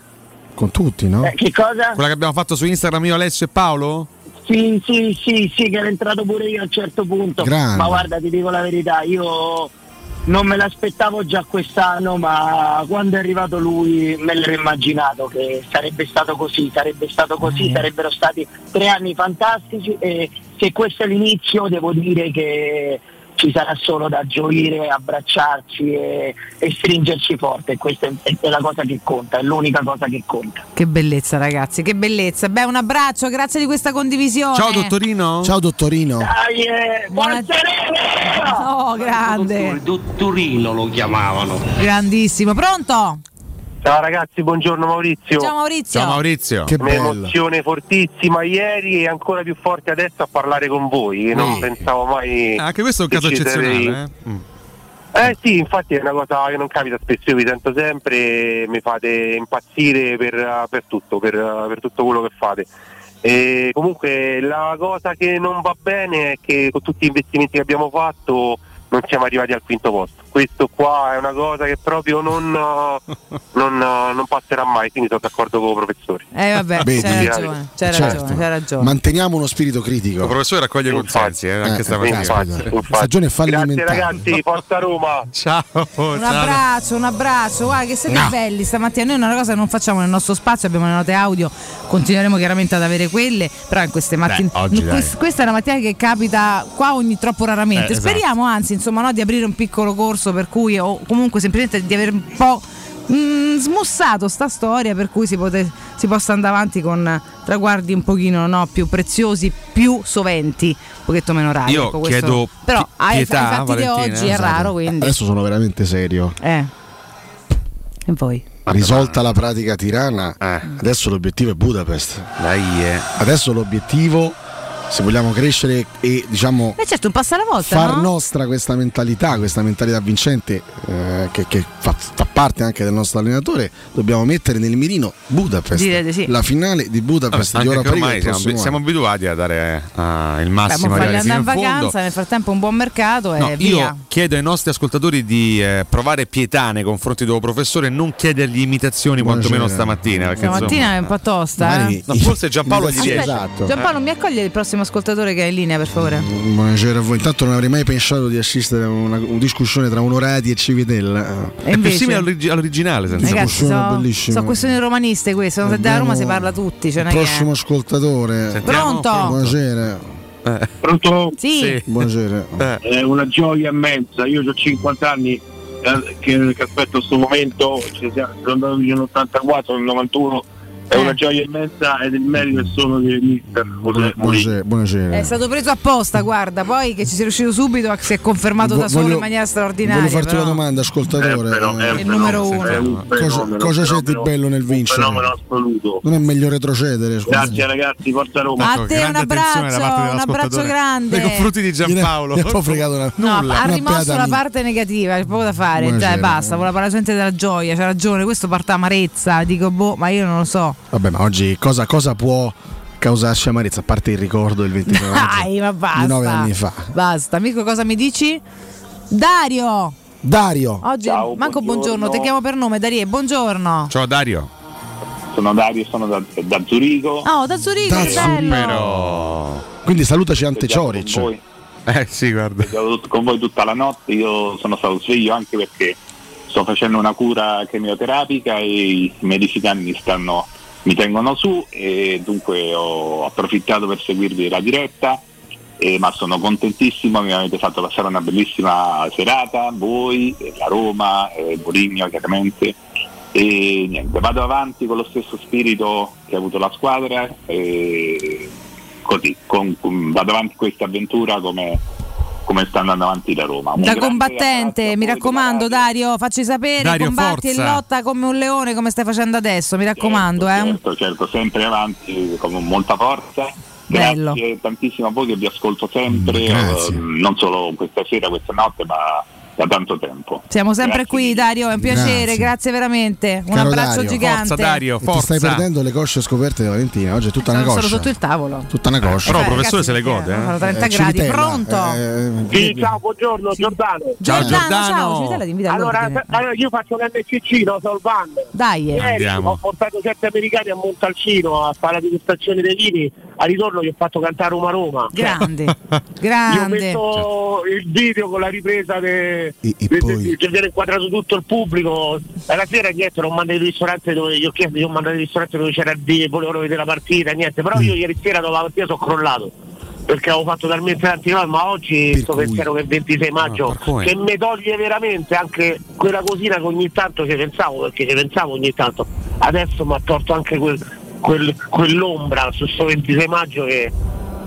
[0.54, 1.26] Con tutti, no?
[1.26, 1.90] Eh, che cosa?
[1.94, 4.08] Quella che abbiamo fatto su Instagram io, Alessio e Paolo?
[4.46, 7.44] Sì, sì, sì, sì, che ero entrato pure io a un certo punto.
[7.44, 7.78] Grande.
[7.78, 9.70] Ma guarda, ti dico la verità, io
[10.26, 16.06] non me l'aspettavo già quest'anno, ma quando è arrivato lui me l'ero immaginato che sarebbe
[16.06, 17.74] stato così, sarebbe stato così, Eh.
[17.74, 23.00] sarebbero stati tre anni fantastici e se questo è l'inizio devo dire che
[23.36, 28.84] ci sarà solo da gioire, abbracciarci e, e stringerci forte, questa è, è la cosa
[28.84, 30.64] che conta, è l'unica cosa che conta.
[30.74, 32.50] Che bellezza, ragazzi, che bellezza.
[32.50, 34.56] Beh, un abbraccio, grazie di questa condivisione.
[34.56, 35.44] Ciao dottorino.
[35.44, 36.18] Ciao dottorino.
[36.18, 38.88] Dai, eh, Buona- Roma!
[38.90, 39.82] Oh, grande.
[39.84, 41.60] Dottorino lo chiamavano.
[41.80, 42.54] Grandissimo.
[42.54, 43.20] Pronto?
[43.86, 45.40] Ciao ragazzi, buongiorno Maurizio.
[45.40, 46.00] Ciao Maurizio.
[46.00, 46.64] Ciao Maurizio.
[46.64, 47.10] Che bello.
[47.12, 51.36] Un'emozione fortissima ieri e ancora più forte adesso a parlare con voi.
[51.36, 52.58] Non pensavo mai.
[52.58, 53.84] Ah, Anche questo è un caso eccezionale.
[53.84, 53.88] sarei-
[54.26, 54.30] Eh?
[54.30, 54.38] Mm.
[55.12, 58.16] Eh sì, infatti è una cosa che non capita spesso, io vi sento sempre
[58.64, 62.66] e mi fate impazzire per, per tutto, per, per tutto quello che fate.
[63.22, 67.62] E comunque la cosa che non va bene è che con tutti gli investimenti che
[67.62, 68.58] abbiamo fatto
[68.90, 70.24] non siamo arrivati al quinto posto.
[70.36, 75.62] Questo qua è una cosa che proprio non, non, non passerà mai, quindi sono d'accordo
[75.62, 76.26] con i professori.
[76.36, 77.02] Eh vabbè, Vedi?
[77.02, 78.02] c'hai ragione, c'hai Certo.
[78.18, 78.84] ragione, c'hai ragione.
[78.84, 80.28] Manteniamo uno spirito Il critico.
[80.28, 82.18] professore raccoglie consensi eh, anche Eh, stamattina.
[82.18, 82.86] infatti, infatti.
[82.94, 83.86] Stagione Grazie fallimentare.
[83.88, 85.24] ragazzi, forza Roma!
[85.32, 85.64] Ciao.
[85.96, 88.28] Un abbraccio, un abbraccio, guarda che siete No.
[88.30, 89.06] belli stamattina.
[89.06, 91.50] Noi una cosa che non facciamo nel nostro spazio, abbiamo le note audio,
[91.88, 94.50] continueremo chiaramente ad avere quelle, però in queste mattine.
[94.52, 94.84] oggi
[95.18, 97.88] questa è una mattina che capita qua ogni troppo raramente.
[97.88, 98.10] Eh, esatto.
[98.10, 101.94] Speriamo anzi, insomma, no, di aprire un piccolo corso per cui, o comunque semplicemente di
[101.94, 102.62] avere un po'.
[103.12, 108.04] mm, smussato sta storia per cui si, pote- si possa andare avanti con traguardi un
[108.04, 111.72] pochino no, più preziosi, più soventi, un pochetto meno rari.
[111.74, 114.42] Io ecco, questo- chiedo però pi- ai, ai pietà, fatti di oggi è esatto.
[114.42, 116.34] raro, quindi Adesso sono veramente serio.
[116.42, 116.66] eh.
[118.08, 118.44] E voi?
[118.66, 120.62] Risolta la pratica tirana, Eh.
[120.78, 122.22] adesso l'obiettivo è Budapest.
[122.42, 123.00] Dai, eh.
[123.18, 124.34] Adesso l'obiettivo,
[124.90, 128.02] se vogliamo crescere e diciamo Beh certo, un passo alla volta, far no?
[128.02, 133.20] nostra questa mentalità, questa mentalità vincente eh, che, che fa, fa parte anche del nostro
[133.20, 135.82] allenatore, dobbiamo mettere nel mirino Budapest.
[135.84, 136.26] Direi di sì.
[136.28, 140.48] La finale di Budapest Vabbè, di ormai del siamo, siamo abituati a dare eh, il
[140.48, 141.62] Beh, massimo, fino andare in fondo.
[141.62, 143.68] vacanza, nel frattempo un buon mercato e No, via.
[143.68, 148.14] io chiedo ai nostri ascoltatori di eh, provare pietà nei confronti del professore e non
[148.16, 149.48] chiedergli imitazioni Buonasera.
[149.56, 150.28] quantomeno stamattina.
[150.28, 151.88] Perché, Stamattina è un po' tosta.
[151.88, 152.04] Eh?
[152.06, 153.22] No, forse Giampaolo gli riesce.
[153.22, 153.66] esatto.
[153.66, 156.20] Giampaolo mi accoglie il prossimo prossimo ascoltatore che è in linea, per favore.
[156.20, 157.18] Buonasera a voi.
[157.18, 161.52] Intanto non avrei mai pensato di assistere a una, una discussione tra Onorati e Civitella.
[161.64, 164.40] E invece- simile all'origi- all'originale, senza Ragazzi, discussione sono, bellissima.
[164.40, 165.62] so questioni romaniste queste.
[165.62, 166.92] Sono da Roma si parla tutti.
[166.92, 168.62] Cioè non è Prossimo ascoltatore.
[168.64, 169.10] Pronto?
[169.10, 170.00] Buonasera.
[170.80, 171.32] Pronto?
[171.38, 171.82] Sì.
[171.86, 172.80] Buonasera.
[172.80, 175.34] È una gioia immensa, io ho 50 anni
[175.82, 180.44] eh, che, che aspetto questo momento, ci siamo, sono andato nell'84, nel 91,
[180.88, 184.14] è una gioia immensa ed il merito è solo di mister José.
[184.16, 184.64] Buonasera.
[184.64, 185.18] buonasera.
[185.18, 188.82] È stato preso apposta, guarda, poi che ci sia riuscito subito si è confermato Vo-
[188.82, 190.02] da solo voglio- in maniera straordinaria.
[190.04, 190.42] Voglio farti però.
[190.42, 191.30] una domanda, ascoltatore.
[191.96, 193.06] È il numero uno.
[193.08, 195.02] Cosa, cosa c'è di bello nel vincere?
[195.02, 196.00] fenomeno assoluto.
[196.04, 197.22] Non è meglio retrocedere?
[197.28, 198.74] Grazie ragazzi, forza Roma.
[198.74, 201.18] A te un abbraccio, un abbraccio grande.
[201.18, 202.36] Nei confronti di Giampaolo.
[202.36, 203.62] Mi ha un po' fregato una, No, nulla.
[203.62, 205.84] ha rimosso la parte negativa, c'è poco da fare.
[205.86, 206.12] Buonasera.
[206.12, 208.24] Dai, basta, voleva parlare solamente della gioia, c'ha ragione.
[208.24, 209.44] Questo parte amarezza.
[209.44, 210.75] Dico, boh, ma io non lo so.
[210.90, 212.52] Vabbè, ma oggi cosa, cosa può
[212.98, 213.82] causarci amarezza?
[213.82, 216.00] A parte il ricordo del 29 maggio Dai, ma basta.
[216.02, 216.72] di nove anni fa.
[216.94, 218.40] Basta, Mirko, cosa mi dici?
[219.08, 219.94] Dario!
[220.20, 220.80] Dario.
[220.84, 221.98] Oggi Ciao, manco buongiorno.
[221.98, 222.10] buongiorno.
[222.10, 223.88] ti chiamo per nome, Dario, buongiorno.
[223.90, 224.50] Ciao Dario.
[225.36, 227.22] Sono Dario, sono da, da Zurigo.
[227.26, 229.62] Oh, da Zurigo, che bello.
[229.84, 231.38] Quindi salutaci Ante Cioric.
[231.84, 232.66] Eh sì, guarda.
[232.80, 235.96] Ho con voi tutta la notte, io sono stato sveglio anche perché
[236.48, 240.48] sto facendo una cura chemioterapica e i medicinali mi, stanno,
[240.86, 245.20] mi tengono su e dunque ho approfittato per seguirvi la diretta,
[245.78, 251.60] eh, ma sono contentissimo, mi avete fatto passare una bellissima serata, voi, la Roma, eh,
[251.62, 252.74] Mourinho chiaramente.
[253.32, 258.50] E niente, vado avanti con lo stesso spirito che ha avuto la squadra e
[259.02, 261.78] così, con- con- vado avanti questa avventura come,
[262.46, 263.74] come sta andando avanti la Roma.
[263.74, 267.74] Un Da combattente, mi raccomando, Dario, facci sapere, Dario, combatti e forza.
[267.74, 270.62] lotta come un leone come stai facendo adesso, mi raccomando, eh.
[270.64, 273.52] Certo, certo, sempre avanti con molta forza.
[273.88, 274.34] Bello.
[274.34, 278.84] Grazie tantissimo a voi che vi ascolto sempre, eh, non solo questa sera, questa notte,
[278.86, 278.96] ma
[279.56, 280.42] da tanto tempo.
[280.48, 281.18] Siamo sempre Grazie.
[281.18, 282.38] qui, Dario, è un piacere, Grazie.
[282.38, 283.44] grazie, veramente.
[283.46, 284.10] Un Caro abbraccio Dario.
[284.10, 284.56] gigante.
[284.56, 287.14] Ti stai perdendo le cosce scoperte di Valentina.
[287.16, 287.88] Oggi è tutta una Sono coscia.
[287.88, 288.66] sotto il tavolo.
[288.68, 289.32] Tutta una coscia.
[289.32, 290.36] Però il Eh, professore ragazzi, se le gode, eh.
[290.36, 291.76] fanno 30 Eh, gradi, Civitella, pronto?
[291.96, 294.00] eh, Sì, ciao, buongiorno, Giordano.
[294.18, 296.24] Giordano, ciao, ti invita Allora, all'ordine.
[296.30, 298.30] allora, io faccio l'MCC, no, sono il van.
[298.52, 298.94] Dai, eh.
[298.96, 299.50] Ieri Andiamo.
[299.52, 303.88] ho portato sette americani a Montalcino a fare la degustazione dei vini, a ritorno gli
[303.88, 305.08] ho fatto cantare Roma Roma.
[305.12, 305.66] grande,
[306.20, 306.78] grande.
[306.78, 309.00] messo il video con la ripresa
[309.60, 312.18] de- E- e poi- viene inquadrato tutto il pubblico.
[312.48, 315.16] E la sera niente, non mandai il ristorante dove gli ho chiesto di non mandare
[315.16, 317.62] il ristorante dove c'era D, volevano vedere la partita, niente.
[317.62, 317.82] Però Mm.
[317.84, 319.52] io ieri sera dopo la partita sono crollato.
[320.06, 322.46] Perché avevo fatto talmente tanti nomi, ma oggi Per sto cui?
[322.46, 324.06] pensiero che il 26 maggio, per come?
[324.06, 328.52] che mi toglie veramente anche quella cosina che ogni tanto ci pensavo, perché ci pensavo
[328.54, 329.08] ogni tanto.
[329.40, 330.80] Adesso mi ha tolto anche quel-
[331.20, 333.92] quel- quell'ombra su sto 26 maggio che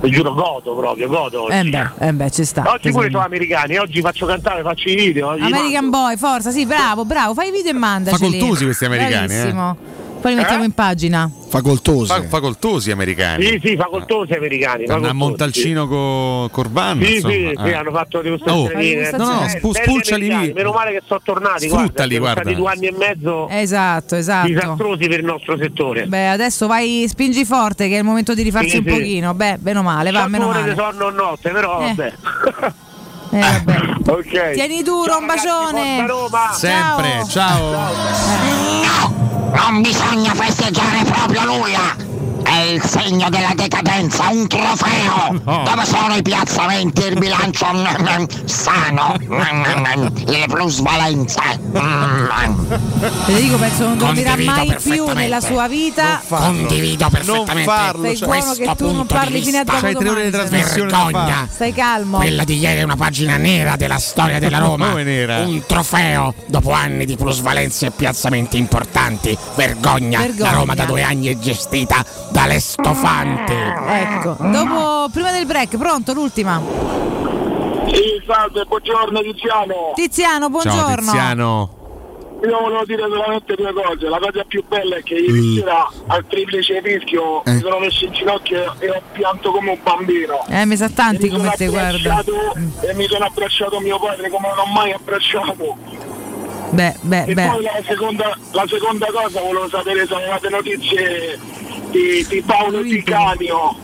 [0.00, 1.44] vi giuro godo proprio, godo.
[1.44, 1.56] oggi.
[1.56, 2.64] Eh beh, eh beh, ci sta.
[2.66, 5.30] Oggi pure sono americani, oggi faccio cantare, faccio i video.
[5.30, 5.90] American mando.
[5.90, 8.32] Boy, forza, sì, bravo, bravo, fai i video e mandaceli.
[8.32, 9.76] Facoltosi questi americani, eh.
[10.20, 10.66] Poi li mettiamo Eh?
[10.66, 11.30] in pagina.
[11.48, 12.06] Facoltosi.
[12.06, 13.44] Fa- facoltosi americani.
[13.46, 14.84] Sì, sì, facoltosi americani.
[14.86, 17.00] Vanno a facoltosi, Montalcino con Corvan.
[17.02, 17.32] Sì, insomma.
[17.32, 17.74] sì, sì, eh.
[17.74, 18.22] hanno fatto Oh.
[18.22, 20.52] degustazione di No, no, eh, spu- spulciali lì.
[20.52, 22.18] Meno male che sono tornati, Sfruttali, guarda, guarda.
[22.18, 24.46] sono stati due anni e mezzo Esatto, esatto.
[24.48, 26.06] disastrosi per il nostro settore.
[26.06, 28.90] Beh, adesso vai, spingi forte che è il momento di rifarsi Sì, un sì.
[28.90, 29.34] pochino.
[29.34, 30.74] Beh, meno male, va, meno male.
[30.74, 31.94] sonno a notte, però Eh.
[31.94, 32.12] vabbè.
[33.30, 33.80] Eh, vabbè.
[34.10, 34.50] ok.
[34.52, 36.06] Tieni duro, Ciao, un ragazzi, bacione.
[36.06, 36.50] Roma.
[36.52, 39.26] Sempre, ciao.
[39.54, 42.17] Non bisogna festeggiare proprio nulla!
[42.48, 45.38] È il segno della decadenza, un trofeo!
[45.44, 45.64] No.
[45.64, 51.40] Dove sono i piazzamenti, il bilancio mm, mm, sano, mm, le plusvalenze?
[53.26, 56.22] Federico penso non dormirà mai più nella sua vita.
[56.26, 59.80] Condivido perfettamente farlo, Sei cioè, buono questo che tu non parli fino a vista.
[59.80, 61.48] C'hai tre ore di trasmissione da Vergogna!
[61.50, 62.16] Stai calmo.
[62.16, 64.88] Quella di ieri è una pagina nera della storia della Roma.
[64.88, 65.40] Come nera?
[65.40, 69.36] Un trofeo dopo anni di plusvalenze e piazzamenti importanti.
[69.54, 70.20] Vergogna.
[70.20, 70.50] Vergogna.
[70.50, 72.02] La Roma da due anni è gestita
[72.38, 73.52] dalle stofanti.
[73.52, 76.62] Ecco, dopo, prima del break, pronto l'ultima.
[77.88, 79.92] Sì, salve, buongiorno Tiziano.
[79.94, 80.94] Tiziano, Ciao buongiorno.
[81.10, 81.72] Tiziano.
[82.40, 84.08] Io volevo dire solamente due cose.
[84.08, 88.12] La cosa più bella è che ieri sera al triplice rischio mi sono messo in
[88.12, 90.44] ginocchio e ho pianto come un bambino.
[90.48, 92.22] Eh, mi sa tanti mi come sono te, guarda.
[92.82, 95.76] E mi sono abbracciato mio padre come non ho mai abbracciato.
[96.70, 97.48] Beh, beh, E beh.
[97.48, 101.38] poi la seconda, la seconda cosa volevo sapere se avevate notizie
[101.90, 103.76] di, di Paolo Di Canio.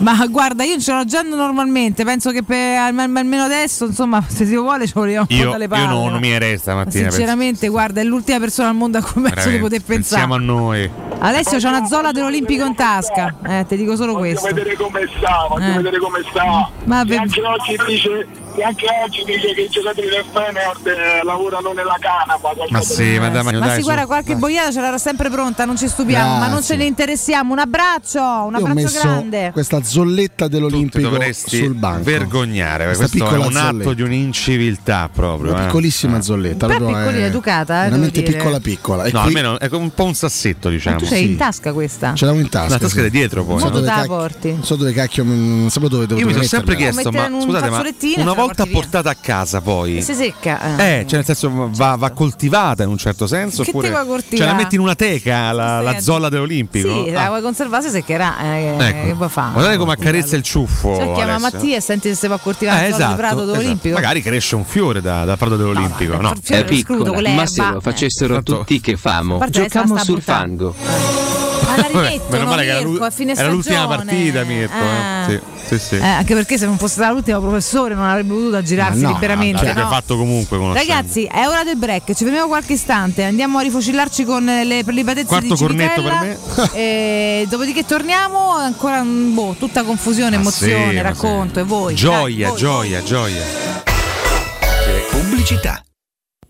[0.00, 4.46] Ma guarda, io ce l'ho già normalmente, penso che per, al- almeno adesso, insomma, se
[4.46, 5.86] si vuole ci vogliamo un po' Io, dalle io palle.
[5.86, 7.10] non, non mi resta Ma stamattina.
[7.10, 10.20] Sinceramente, guarda, è l'ultima persona al mondo a cui penso di poter pensare.
[10.26, 10.88] Pensiamo a noi.
[11.20, 13.34] Alessio c'ha una zola dell'Olimpico in tasca.
[13.44, 14.54] Eh, ti dico solo Voglio questo.
[14.54, 15.76] vedere come sta, voglio Eh.
[15.76, 16.70] vedere come sta.
[16.84, 17.12] Vabbè.
[17.12, 21.72] E anche oggi dice, e anche oggi dice che i giocatori del Feyenoord eh, lavorano
[21.72, 22.52] nella canapa.
[22.68, 25.64] Ma sì, ma dai, ma Ma dai, sì, guarda, qualche boiata ce l'era sempre pronta,
[25.64, 26.76] non ci stupiamo, ma non Grazie.
[26.76, 27.37] ce ne interessiamo.
[27.40, 29.50] Un abbraccio, un Io ho abbraccio messo grande.
[29.52, 32.02] questa zolletta dell'Olimpico dovresti sul banco.
[32.04, 32.84] vergognare.
[32.84, 33.92] Questa Questo è un atto zolletta.
[33.94, 35.50] di un'inciviltà proprio.
[35.52, 35.64] Una eh.
[35.66, 36.66] piccolissima zolletta.
[36.66, 39.04] Però proprio, piccolina, eh, educata, eh, veramente piccola piccola.
[39.04, 40.98] E No, qui almeno è un po' un sassetto, diciamo.
[40.98, 42.14] Tu sei in tasca questa?
[42.14, 42.68] ce l'avevo in tasca.
[42.74, 43.02] La tasca sì.
[43.02, 43.58] di dietro poi.
[43.58, 43.70] Non so no?
[43.70, 44.52] Dove dove te la cacchio- porti?
[44.52, 47.40] Non so dove cacchio, non sapevo dove devo Io mi sono sempre chiesto, ma un
[47.42, 47.82] scusate, ma
[48.22, 50.02] una volta portata a casa poi.
[50.02, 50.76] Si secca.
[50.78, 50.98] eh.
[51.00, 53.62] Eh, cioè nel senso va, va coltivata in un certo senso.
[53.62, 53.92] Che oppure?
[54.34, 57.04] Cioè la metti in una teca la, la Sì, zolla dell'Olimpico?
[57.04, 58.38] Sì, Ah, la vuoi conservare, si seccherà.
[58.40, 59.06] Eh, ecco.
[59.06, 59.52] Che vuoi fare?
[59.52, 60.94] Guardate come accarezza il ciuffo.
[60.96, 61.58] Cioè, chiama Alessio.
[61.58, 63.50] Mattia e senti se si va a coltivare Eh, il esatto, esatto, prato esatto.
[63.58, 63.94] dell'Olimpico.
[63.94, 66.20] Magari cresce un fiore da, da prato dell'Olimpico.
[66.20, 67.30] No, fiore È l'erba.
[67.32, 69.38] ma se lo facessero Tanto- tutti che famo.
[69.48, 70.74] Giocamo sta sul fango.
[72.30, 74.74] Meno male che era, Mirko, l'u- a fine era l'ultima partita, Mirko.
[74.74, 75.32] eh.
[75.34, 75.40] Eh.
[75.66, 75.94] Sì, sì, sì.
[75.96, 79.14] Eh, anche perché se non fosse stato l'ultimo professore non avrebbe potuto girarsi Ma no,
[79.14, 79.56] liberamente.
[79.64, 79.88] l'avrebbe no?
[79.88, 80.58] fatto comunque.
[80.72, 85.26] Ragazzi, è ora del break, ci fermiamo qualche istante, andiamo a rifocillarci con le prelibatezze
[85.26, 86.38] Quarto di cornetto per
[86.72, 91.94] e dopodiché torniamo, ancora boh, tutta confusione, Ma emozione, racconto e voi.
[91.94, 93.42] Gioia, Dai, voi, gioia, gioia.
[95.10, 95.82] Pubblicità.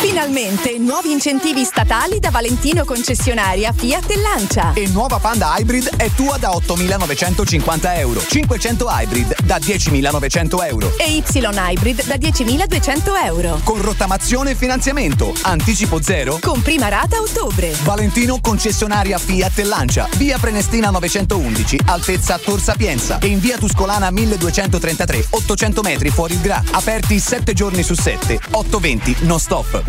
[0.00, 4.72] Finalmente nuovi incentivi statali da Valentino concessionaria Fiat e Lancia.
[4.72, 8.24] E nuova Panda Hybrid è tua da 8.950 euro.
[8.26, 10.96] 500 Hybrid da 10.900 euro.
[10.96, 13.60] E Y Hybrid da 10.200 euro.
[13.62, 15.34] Con rottamazione e finanziamento.
[15.42, 16.38] Anticipo zero.
[16.40, 17.76] Con prima rata a ottobre.
[17.82, 20.08] Valentino concessionaria Fiat e Lancia.
[20.16, 23.18] Via Prenestina 911, altezza Tor Sapienza.
[23.18, 26.64] E in via Tuscolana 1233, 800 metri fuori il Gra.
[26.70, 28.40] Aperti 7 giorni su 7.
[28.52, 29.88] 820 non stop.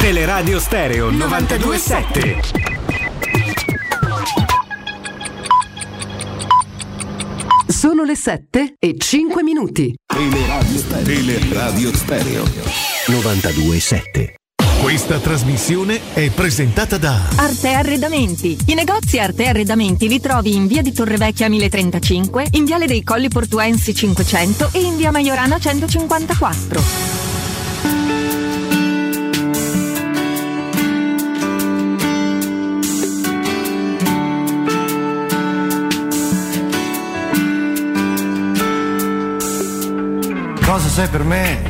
[0.00, 2.40] Teleradio Stereo 927.
[7.66, 9.94] Sono le 7 e 5 minuti.
[10.06, 11.04] Teleradio Stereo.
[11.04, 12.44] Teleradio Stereo
[13.08, 14.34] 927.
[14.80, 18.56] Questa trasmissione è presentata da Arte Arredamenti.
[18.68, 23.28] I negozi Arte Arredamenti li trovi in via di Torrevecchia 1035, in viale dei Colli
[23.28, 27.19] Portuensi 500 e in via Maiorana 154.
[41.00, 41.62] Sei per me?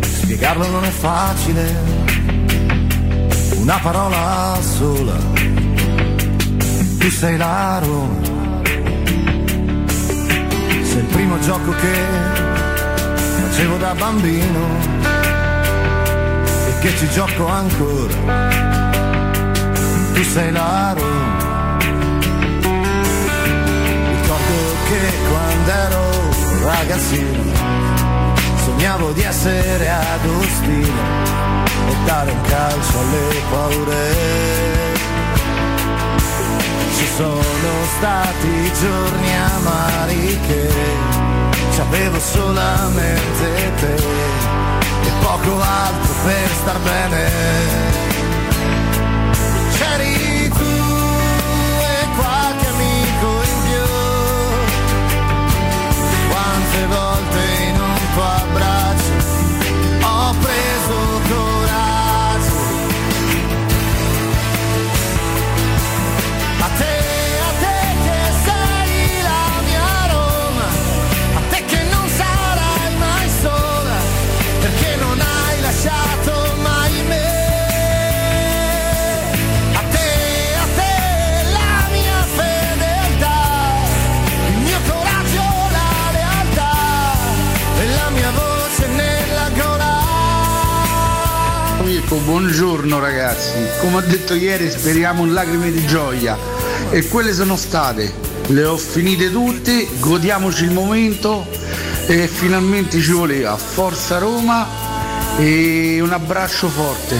[0.00, 1.62] Spiegarlo non è facile,
[3.58, 5.16] una parola sola.
[6.98, 8.60] Tu sei la Roma.
[10.82, 11.94] Sei il primo gioco che
[13.40, 14.66] facevo da bambino
[16.66, 18.14] e che ci gioco ancora.
[20.12, 21.78] Tu sei la Roma.
[24.10, 24.56] Ricordo
[24.88, 26.02] che quando ero
[26.64, 27.73] ragazzino
[28.84, 31.24] sognavo di essere ad Ospino
[31.88, 34.12] e dare un calcio alle paure.
[36.94, 40.68] Ci sono stati giorni amari che
[41.72, 48.03] ci avevo solamente te e poco altro per star bene.
[92.24, 93.52] Buongiorno ragazzi.
[93.80, 96.36] Come ho detto ieri, speriamo in lacrime di gioia.
[96.90, 98.12] E quelle sono state.
[98.46, 101.46] Le ho finite tutte, godiamoci il momento
[102.06, 103.56] e finalmente ci voleva.
[103.56, 104.66] Forza Roma
[105.38, 107.16] e un abbraccio forte.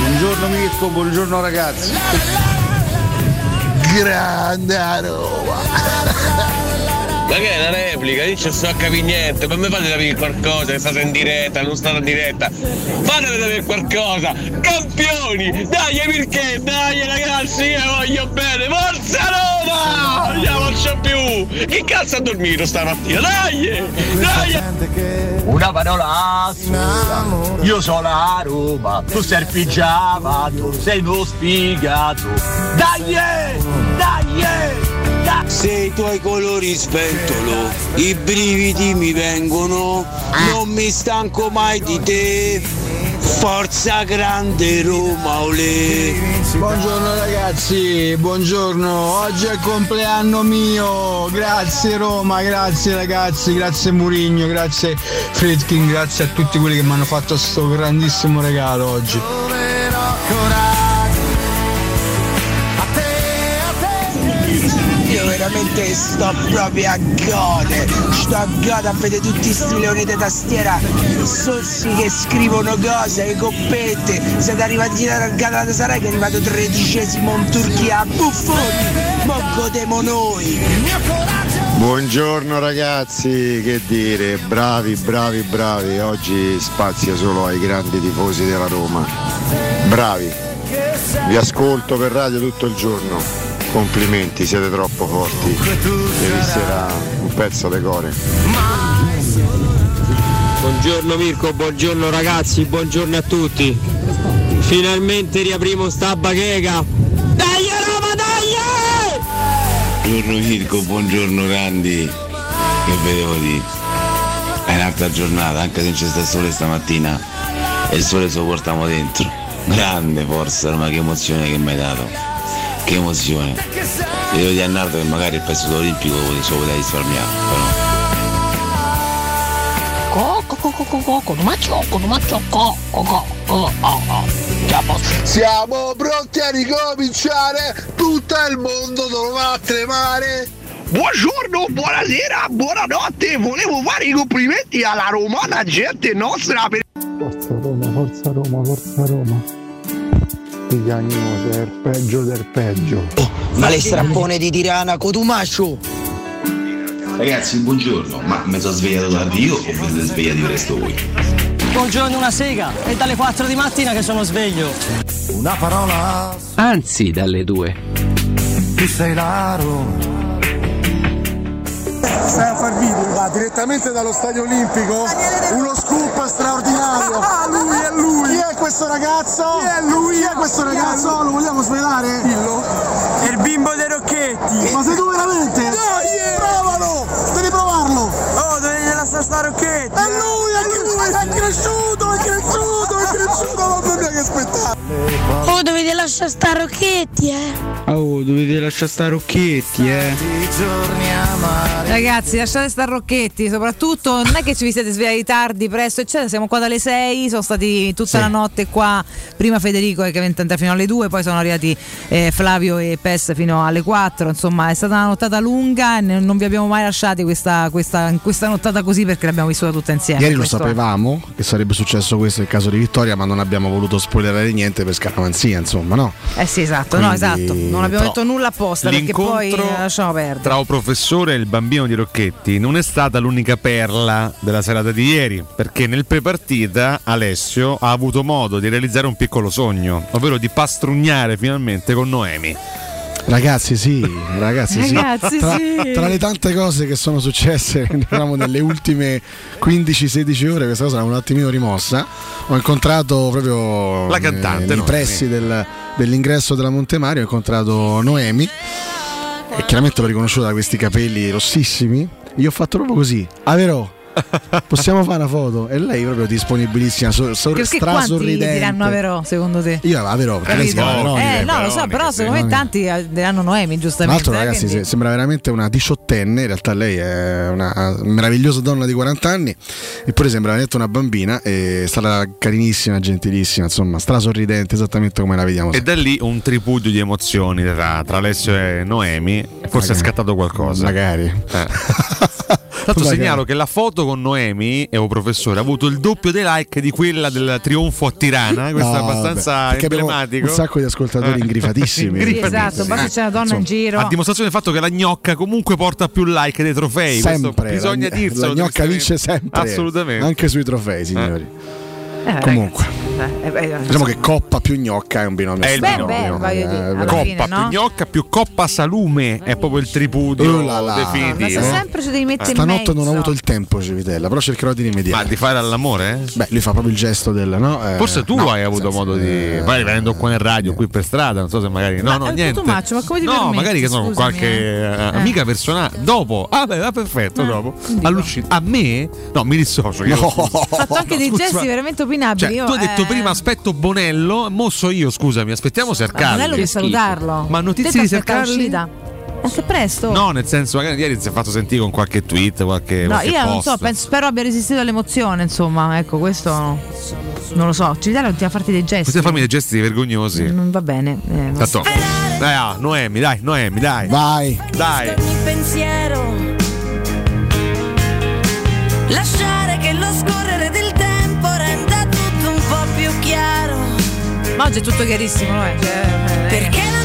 [0.00, 1.92] Buongiorno Mirko, buongiorno ragazzi.
[3.94, 5.91] Grande Roma!
[7.28, 8.24] Ma che è una replica?
[8.24, 11.62] Io non so a capire niente, ma mi fate capire qualcosa che state in diretta,
[11.62, 12.50] non state in diretta.
[12.50, 14.34] Fatemi sapere qualcosa!
[14.60, 15.66] Campioni!
[15.66, 16.60] Dai perché?
[16.62, 18.66] Dai ragazzi, io voglio bene!
[18.66, 20.32] Forza Roma!
[20.32, 21.66] Non la faccio più!
[21.66, 23.20] Che cazzo ha dormito stamattina?
[23.20, 23.82] Dai!
[24.14, 24.60] Dai!
[25.44, 27.24] Una parola sola,
[27.62, 32.22] io sono la Roma, tu sei il pigiama, tu sei uno sfigato.
[32.76, 33.12] Dai!
[33.96, 34.21] Dai!
[35.52, 40.04] Se i tuoi colori sventolo, i brividi mi vengono,
[40.50, 42.60] non mi stanco mai di te.
[43.20, 46.14] Forza grande Roma, olè.
[46.56, 48.90] Buongiorno ragazzi, buongiorno.
[48.90, 51.28] Oggi è il compleanno mio.
[51.30, 57.04] Grazie Roma, grazie ragazzi, grazie Murigno, grazie Fredkin, grazie a tutti quelli che mi hanno
[57.04, 59.20] fatto questo grandissimo regalo oggi.
[65.52, 70.80] Veramente sto proprio a gode, sto a gode a vedere tutti questi leoni di tastiera,
[71.22, 77.50] sossi che scrivono cose, le coppette, siete arrivati da Galatasaray che è arrivato tredicesimo in
[77.50, 80.58] Turchia, buffoni, mo godemo noi.
[81.76, 89.06] Buongiorno ragazzi, che dire, bravi, bravi, bravi, oggi spazio solo ai grandi tifosi della Roma.
[89.88, 90.32] Bravi,
[91.28, 93.51] vi ascolto per radio tutto il giorno.
[93.72, 95.48] Complimenti, siete troppo forti.
[95.48, 98.12] Ieri sera un pezzo de core.
[100.60, 103.74] Buongiorno Mirko, buongiorno ragazzi, buongiorno a tutti.
[104.60, 106.84] Finalmente riaprimo sta bacheca.
[106.84, 108.50] Dai Roma, dai!
[110.02, 112.04] Buongiorno Mirko, buongiorno Randy.
[112.06, 113.62] Che vedevo di.
[114.66, 117.18] È un'altra giornata, anche se non c'è sta sole stamattina.
[117.88, 119.26] E il sole se lo portiamo dentro.
[119.64, 122.31] Grande forza, ma che emozione che mi hai dato.
[122.84, 123.54] Che emozione.
[124.32, 127.90] Devo dire a Nardo che magari il pezzo olimpico se lo poteva risparmiare, però.
[135.22, 140.48] Siamo pronti a ricominciare, tutto il mondo dovrà tremare.
[140.90, 146.82] Buongiorno, buonasera, buonanotte, volevo fare i complimenti alla romana gente nostra per...
[147.18, 149.61] Forza Roma, forza Roma, forza Roma.
[150.76, 153.02] Diagnosi è il peggio del peggio.
[153.56, 155.76] Ma le strappone di Tirana, Cotumascio!
[157.18, 160.94] Ragazzi, buongiorno, ma mi sono svegliato tardi io o vi siete svegliati presto voi?
[161.72, 164.70] Buongiorno una sega, è dalle 4 di mattina che sono sveglio.
[165.28, 167.74] Una parola, Anzi, dalle due.
[168.74, 170.10] tu sei la Roma.
[172.24, 175.04] Stai a far video, va direttamente dallo stadio olimpico.
[175.52, 177.20] Uno scoop straordinario.
[177.32, 178.01] Ah, lui è lui.
[178.62, 179.58] È questo ragazzo?
[179.58, 180.18] Chi è lui?
[180.18, 181.24] Chi è questo ragazzo?
[181.24, 182.22] Lo vogliamo svelare?
[182.22, 182.62] Dillo.
[183.18, 184.70] È il bimbo dei Rocchetti.
[184.72, 185.62] Ma sei tu veramente?
[185.62, 186.36] Dai!
[186.36, 187.04] Provalo!
[187.34, 188.08] Devi provarlo!
[188.36, 189.92] Oh, devi lasciare sta Rocchetti!
[189.92, 190.82] È lui, è lui!
[190.92, 191.91] cresciuto, è cresciuto,
[196.12, 197.72] Lasciare sta Rocchetti, eh!
[197.86, 200.14] Oh, dovete lasciare stare Rocchetti, eh.
[201.86, 206.28] Ragazzi, lasciate stare Rocchetti, soprattutto non è che ci vi siete svegliati tardi, presto, eccetera.
[206.28, 209.02] Siamo qua dalle 6, sono stati tutta la notte qua.
[209.36, 211.76] Prima Federico che è entrato fino alle 2, poi sono arrivati
[212.08, 214.28] eh, Flavio e Pes fino alle 4.
[214.28, 218.48] Insomma, è stata una nottata lunga e non vi abbiamo mai lasciati questa, questa, questa
[218.48, 220.20] nottata così perché l'abbiamo vissuta tutta insieme.
[220.20, 223.98] Ieri lo sapevamo che sarebbe successo questo nel caso di Vittoria, ma non abbiamo voluto
[223.98, 226.01] spoilerare niente per scaramanzia, insomma, no?
[226.36, 227.54] Eh sì, esatto, no, Quindi, esatto.
[227.54, 230.40] Non abbiamo detto nulla apposta perché poi lasciamo perdere.
[230.40, 234.92] Tra un professore e il bambino di Rocchetti non è stata l'unica perla della serata
[234.92, 240.38] di ieri, perché nel pre-partita Alessio ha avuto modo di realizzare un piccolo sogno, ovvero
[240.38, 242.56] di pastrugnare finalmente con Noemi.
[243.24, 244.04] Ragazzi, sì,
[244.38, 244.94] ragazzi, sì.
[244.94, 245.92] Ragazzi, tra, sì.
[245.92, 249.22] tra le tante cose che sono successe diciamo, nelle ultime
[249.62, 252.06] 15-16 ore, questa cosa è un attimino rimossa.
[252.48, 255.64] Ho incontrato proprio La cantante, eh, nei pressi del-
[255.96, 258.48] dell'ingresso della Montemario, ho incontrato Noemi
[259.56, 262.06] e chiaramente l'ho riconosciuta da questi capelli rossissimi.
[262.36, 264.00] Io ho fatto proprio così, Averò.
[264.66, 265.68] Possiamo fare una foto?
[265.68, 268.52] E lei proprio disponibilissima, so, so, Perché quanti strasorridente.
[268.54, 269.78] diranno Averò, secondo te?
[269.82, 270.92] Io Averò, perché lei si chiama?
[270.96, 271.38] Veronica.
[271.40, 274.22] eh, no, lo so, però secondo me tanti eh, diranno Noemi, Tra giustamente.
[274.24, 276.40] l'altro, eh, ragazzi, quindi- se- sembra veramente una diciottenne.
[276.42, 279.54] In realtà, lei è una meravigliosa donna di 40 anni,
[280.04, 281.40] eppure sembra veramente una bambina.
[281.40, 285.72] È stata carinissima, gentilissima, insomma, strasorridente, esattamente come la vediamo.
[285.72, 289.42] E da lì un tripudio di emozioni tra, tra Alessio e Noemi.
[289.68, 289.98] Forse è Magari.
[289.98, 290.84] scattato qualcosa.
[290.84, 291.24] Magari.
[291.24, 291.66] Eh.
[292.82, 293.22] Tra l'altro Magari.
[293.22, 296.80] segnalo che la foto con Noemi e un professore ha avuto il doppio dei like
[296.80, 298.70] di quella del trionfo a Tirana.
[298.70, 300.46] Questo No, è abbastanza vabbè, emblematico.
[300.46, 301.42] Un sacco di ascoltatori Eh.
[301.42, 302.20] ingrifatissimi.
[302.32, 303.98] Sì, esatto, basta c'è una donna in giro.
[303.98, 307.20] A dimostrazione del fatto che la gnocca comunque porta più like dei trofei.
[307.20, 307.70] Questo Sempre.
[307.70, 308.54] bisogna la, dirselo.
[308.54, 309.60] La gnocca vince sempre.
[309.60, 310.24] Assolutamente.
[310.24, 311.42] Anche sui trofei, signori.
[311.42, 311.81] Eh.
[312.24, 316.06] Eh, eh, eh, Diciamo che Coppa più gnocca è un binomio È il beh, no?
[316.06, 317.68] voglio dire, Eh, alla però- fine, Coppa no?
[317.68, 320.94] più gnocca più coppa salume è proprio il tripudio Oh là là.
[320.96, 321.60] Ma definitivo.
[321.60, 324.72] se sempre ci devi mettere in Stanotte non ho avuto il tempo, Civitella, però cercherò
[324.72, 325.22] di rimediare.
[325.24, 326.24] Ma di fare all'amore?
[326.34, 327.86] Beh, lui fa proprio il gesto del no.
[327.86, 329.26] eh, Forse tu no, hai avuto modo di.
[329.28, 331.96] eh, Vai venendo qua in radio, qui per strada, non so se magari.
[332.02, 332.62] No, Ma no, niente.
[332.64, 334.86] much, ma come ti no, permetti, magari che sono con scusami, qualche
[335.18, 335.98] amica personale.
[336.00, 336.46] Dopo.
[336.50, 337.74] Ah, beh, perfetto, dopo.
[338.02, 338.56] All'uscita.
[338.56, 339.08] A me?
[339.32, 340.04] No, mi dissocio.
[340.04, 342.38] io- Ho fatto anche dei gesti veramente opinabili.
[342.46, 346.36] Cioè, Io, tu hai detto eh, prima aspetto Bonello, mosso io, scusami, aspettiamo Sercalli.
[346.36, 347.46] Bonello devi salutarlo.
[347.48, 348.70] Ma notizie di Sercalli?
[349.44, 350.12] Anche presto.
[350.12, 353.02] No, nel senso, magari ieri si è fatto sentire con qualche tweet, qualche.
[353.02, 353.68] No, qualche io non post.
[353.70, 356.50] so, penso- spero abbia resistito all'emozione, insomma, ecco, questo
[357.54, 357.96] non lo so.
[357.98, 359.04] Civitale continua a farti dei gesti.
[359.06, 360.44] Potete farmi dei gesti vergognosi.
[360.52, 361.18] Non va bene.
[361.28, 361.66] eh, non Tanto.
[361.66, 361.82] so.
[362.38, 364.06] Dai, ah, Noemi, dai, Noemi, dai.
[364.06, 364.60] Vai.
[364.76, 365.08] Dai.
[365.08, 366.34] ogni pensiero.
[369.08, 369.61] Lasciare
[374.64, 375.64] Oggi è tutto chiarissimo, no?
[375.80, 377.01] Cioè, Perché la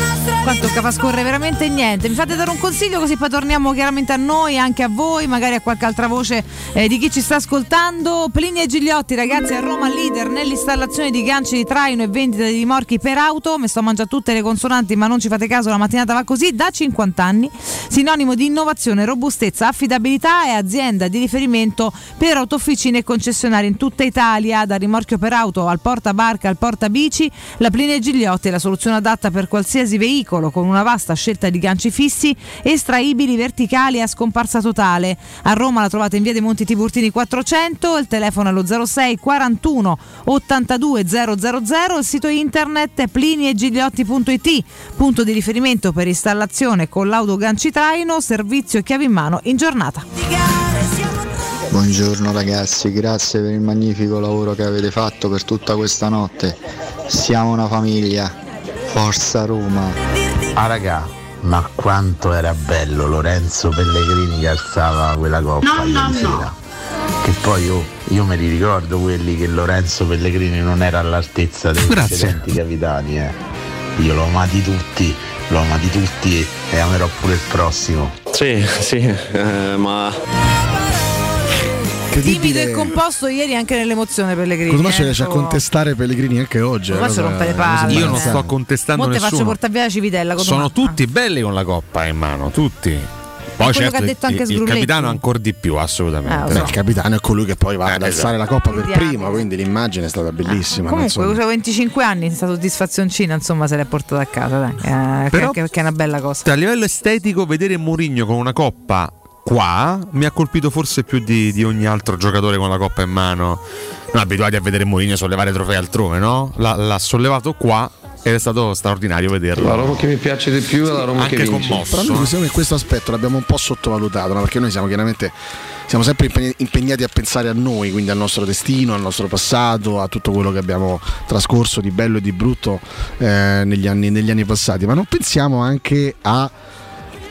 [0.47, 2.07] Qua tocca fa scorrere veramente niente.
[2.07, 5.55] Mi fate dare un consiglio così poi torniamo chiaramente a noi, anche a voi, magari
[5.55, 6.41] a qualche altra voce
[6.71, 8.29] eh, di chi ci sta ascoltando.
[8.31, 12.59] Plini e Gigliotti, ragazzi, a Roma leader nell'installazione di ganci di traino e vendita di
[12.59, 13.57] rimorchi per auto.
[13.57, 16.55] Mi sto mangiando tutte le consonanti, ma non ci fate caso, la mattinata va così.
[16.55, 17.51] Da 50 anni,
[17.89, 24.05] sinonimo di innovazione, robustezza, affidabilità e azienda di riferimento per autofficine e concessionari in tutta
[24.05, 27.29] Italia, dal rimorchio per auto al porta barca al porta bici.
[27.57, 31.49] La Plini e Gigliotti è la soluzione adatta per qualsiasi veicolo con una vasta scelta
[31.49, 35.17] di ganci fissi estraibili verticali a scomparsa totale.
[35.43, 39.17] A Roma la trovate in via dei Monti Tiburtini 400, il telefono è lo 06
[39.17, 44.63] 41 82 000, il sito internet pliniegigliotti.it,
[44.95, 50.05] punto di riferimento per installazione con l'auto ganci traino, servizio chiavi in mano in giornata.
[51.69, 56.57] Buongiorno ragazzi, grazie per il magnifico lavoro che avete fatto per tutta questa notte.
[57.07, 58.45] Siamo una famiglia.
[58.87, 60.26] Forza Roma.
[60.53, 61.07] Ah raga,
[61.41, 66.13] ma quanto era bello Lorenzo Pellegrini che alzava quella coppa No, no, ieri no.
[66.13, 66.53] sera.
[67.23, 71.83] Che poi io, io me li ricordo quelli che Lorenzo Pellegrini non era all'altezza dei
[71.85, 73.31] precedenti capitani, eh.
[73.97, 75.13] Io l'ho amati tutti,
[75.49, 78.11] l'ho amati tutti e amerò pure il prossimo.
[78.31, 78.97] Sì, sì,
[79.31, 80.11] eh, ma
[82.21, 84.75] Timido e composto ieri anche nell'emozione Pellegrini.
[84.75, 86.91] Come ci eh, riesce a proprio- contestare Pellegrini anche oggi?
[86.91, 87.93] Come eh, cosa- rompere le palle?
[87.93, 89.49] Io non sto contestando Mo te faccio nessuno.
[89.49, 90.35] portare via la Civitella.
[90.35, 92.97] con Sono tutti belli con la coppa in mano, tutti.
[93.57, 96.31] Poi certo che ha detto il- anche il, capitano ancora di più, assolutamente.
[96.35, 96.63] Ah, lo Beh, so.
[96.65, 98.37] il capitano è colui che poi va ad Eh, alzare esatto.
[98.37, 100.89] la coppa per prima, quindi l'immagine è stata bellissima.
[100.89, 101.25] Comunque, insomma.
[101.31, 105.25] avevo 25 anni, sta soddisfazioncina, insomma, se l'è portata a casa, dai.
[105.25, 106.51] Eh, Però- che- che è una bella cosa.
[106.51, 109.11] A livello estetico, vedere Mourinho con una coppa
[109.47, 113.09] qua mi ha colpito forse più di, di ogni altro giocatore con la coppa in
[113.09, 113.61] mano.
[114.11, 116.51] Non abituati a vedere Mourinho sollevare trofei altrove, no?
[116.57, 117.89] L'ha, l'ha sollevato qua
[118.23, 119.69] ed è stato straordinario vederlo.
[119.69, 121.65] La Roma che mi piace di più è la Roma Anche che vince.
[121.69, 121.95] commosso.
[121.95, 124.41] Però noi secondo me questo aspetto l'abbiamo un po' sottovalutato, no?
[124.41, 125.31] perché noi siamo chiaramente
[125.85, 130.09] siamo sempre impegnati a pensare a noi, quindi al nostro destino, al nostro passato, a
[130.09, 132.81] tutto quello che abbiamo trascorso di bello e di brutto
[133.17, 136.51] eh, negli, anni, negli anni passati, ma non pensiamo anche a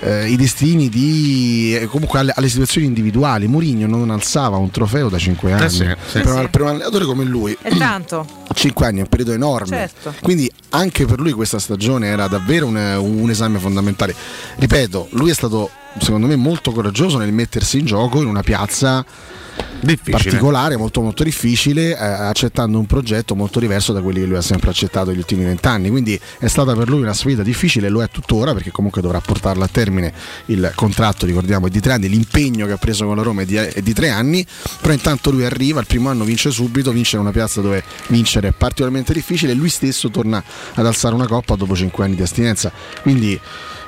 [0.06, 3.48] eh, i destini di eh, comunque alle, alle situazioni individuali.
[3.48, 5.64] Mourinho non alzava un trofeo da 5 anni.
[5.64, 6.20] Eh sì, sì.
[6.20, 8.26] Per, un- Eh per un allenatore come lui, È tanto.
[8.54, 9.76] 5 anni è un periodo enorme.
[9.76, 10.14] Certo.
[10.22, 14.14] Quindi anche per lui questa stagione era davvero un, un esame fondamentale.
[14.56, 19.04] Ripeto, lui è stato secondo me molto coraggioso nel mettersi in gioco in una piazza
[20.10, 24.42] particolare, molto molto difficile, eh, accettando un progetto molto diverso da quelli che lui ha
[24.42, 25.90] sempre accettato negli ultimi vent'anni.
[25.90, 29.64] Quindi è stata per lui una sfida difficile, lo è tuttora perché comunque dovrà portarla
[29.64, 30.12] a termine
[30.46, 33.44] il contratto, ricordiamo, è di tre anni, l'impegno che ha preso con la Roma è
[33.44, 34.44] di, è di tre anni,
[34.80, 38.48] però intanto lui arriva, il primo anno vince subito, vince in una piazza dove vincere
[38.48, 40.42] è particolarmente difficile lui stesso torna
[40.74, 42.72] ad alzare una coppa dopo cinque anni di astinenza.
[43.02, 43.38] Quindi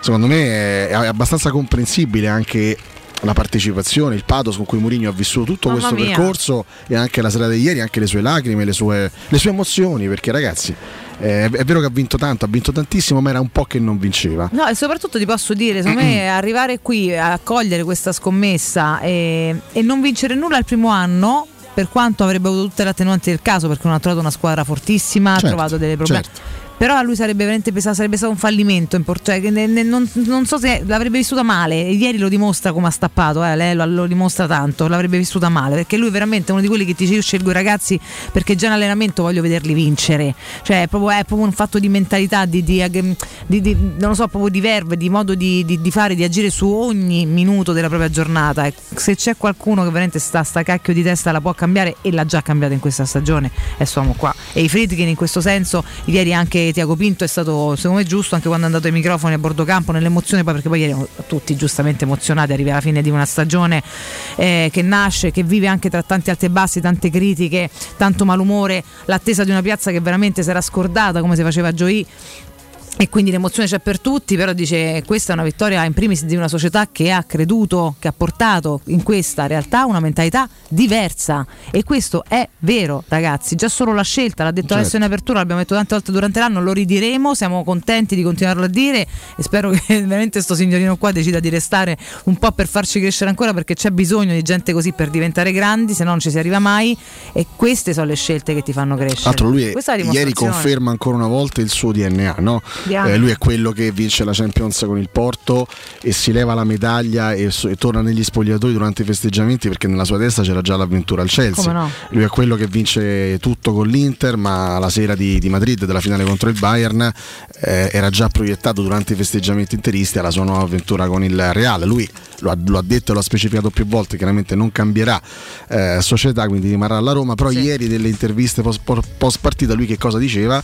[0.00, 2.76] secondo me è abbastanza comprensibile anche
[3.22, 6.14] la partecipazione, il pathos con cui Mourinho ha vissuto tutto Mamma questo mia.
[6.16, 9.50] percorso e anche la serata di ieri, anche le sue lacrime, le sue, le sue
[9.50, 10.74] emozioni, perché ragazzi
[11.20, 13.78] eh, è vero che ha vinto tanto, ha vinto tantissimo, ma era un po' che
[13.80, 14.48] non vinceva.
[14.52, 19.54] No, e soprattutto ti posso dire, secondo me arrivare qui a cogliere questa scommessa e,
[19.72, 23.40] e non vincere nulla il primo anno, per quanto avrebbe avuto tutte le attenuanti del
[23.42, 26.22] caso, perché non ha trovato una squadra fortissima, ha Certo, trovato delle problemi.
[26.24, 26.40] certo.
[26.78, 29.00] Però a lui sarebbe veramente pesato, sarebbe stato un fallimento.
[29.22, 31.74] cioè, ne- ne- non, non so se l'avrebbe vissuta male.
[31.80, 34.86] Ieri lo dimostra come ha stappato, eh, lei lo, lo dimostra tanto.
[34.86, 37.50] L'avrebbe vissuta male perché lui è veramente uno di quelli che ti dice: Io scelgo
[37.50, 37.98] i ragazzi
[38.32, 40.34] perché già in allenamento voglio vederli vincere.
[40.62, 44.14] Cioè, è proprio, è proprio un fatto di mentalità, di, di- di- di- non lo
[44.14, 48.08] so, proprio di verve, di modo di, fare, di agire su ogni minuto della propria
[48.08, 48.66] giornata.
[48.66, 52.12] E se c'è qualcuno che veramente sta sta cacchio di testa la può cambiare e
[52.12, 54.32] l'ha già cambiata in questa stagione, è Suomo qua.
[54.52, 58.34] E i Friedkin in questo senso, ieri anche Tiago Pinto è stato secondo me giusto
[58.34, 60.94] anche quando è andato ai microfoni a bordo campo nell'emozione, poi perché poi ieri
[61.26, 63.82] tutti giustamente emozionati, arriva alla fine di una stagione
[64.36, 68.82] eh, che nasce, che vive anche tra tanti alti e bassi, tante critiche, tanto malumore,
[69.06, 72.06] l'attesa di una piazza che veramente era scordata come si faceva Gioì
[73.00, 76.34] e quindi l'emozione c'è per tutti, però dice questa è una vittoria in primis di
[76.34, 81.84] una società che ha creduto, che ha portato in questa realtà una mentalità diversa e
[81.84, 84.82] questo è vero ragazzi, già solo la scelta, l'ha detto Certo.
[84.82, 88.64] Alessio in apertura, l'abbiamo detto tante volte durante l'anno, lo ridiremo, siamo contenti di continuarlo
[88.64, 89.06] a dire
[89.36, 93.30] e spero che veramente sto signorino qua decida di restare un po' per farci crescere
[93.30, 96.38] ancora perché c'è bisogno di gente così per diventare grandi, se no non ci si
[96.38, 96.98] arriva mai
[97.32, 99.20] e queste sono le scelte che ti fanno crescere.
[99.20, 102.60] Tra l'altro lui è- ieri conferma ancora una volta il suo DNA, no?
[102.88, 105.66] Eh, lui è quello che vince la Champions con il Porto
[106.00, 110.04] e si leva la medaglia e, e torna negli spogliatoi durante i festeggiamenti perché nella
[110.04, 111.72] sua testa c'era già l'avventura al Chelsea.
[111.72, 111.90] No?
[112.10, 116.00] Lui è quello che vince tutto con l'Inter, ma la sera di, di Madrid della
[116.00, 117.12] finale contro il Bayern
[117.60, 121.86] eh, era già proiettato durante i festeggiamenti interisti alla sua nuova avventura con il Real.
[121.86, 122.08] Lui
[122.40, 125.20] lo ha, lo ha detto e lo ha specificato più volte, chiaramente non cambierà
[125.68, 128.80] eh, società, quindi rimarrà alla Roma, però ieri delle interviste post,
[129.16, 130.62] post partita lui che cosa diceva?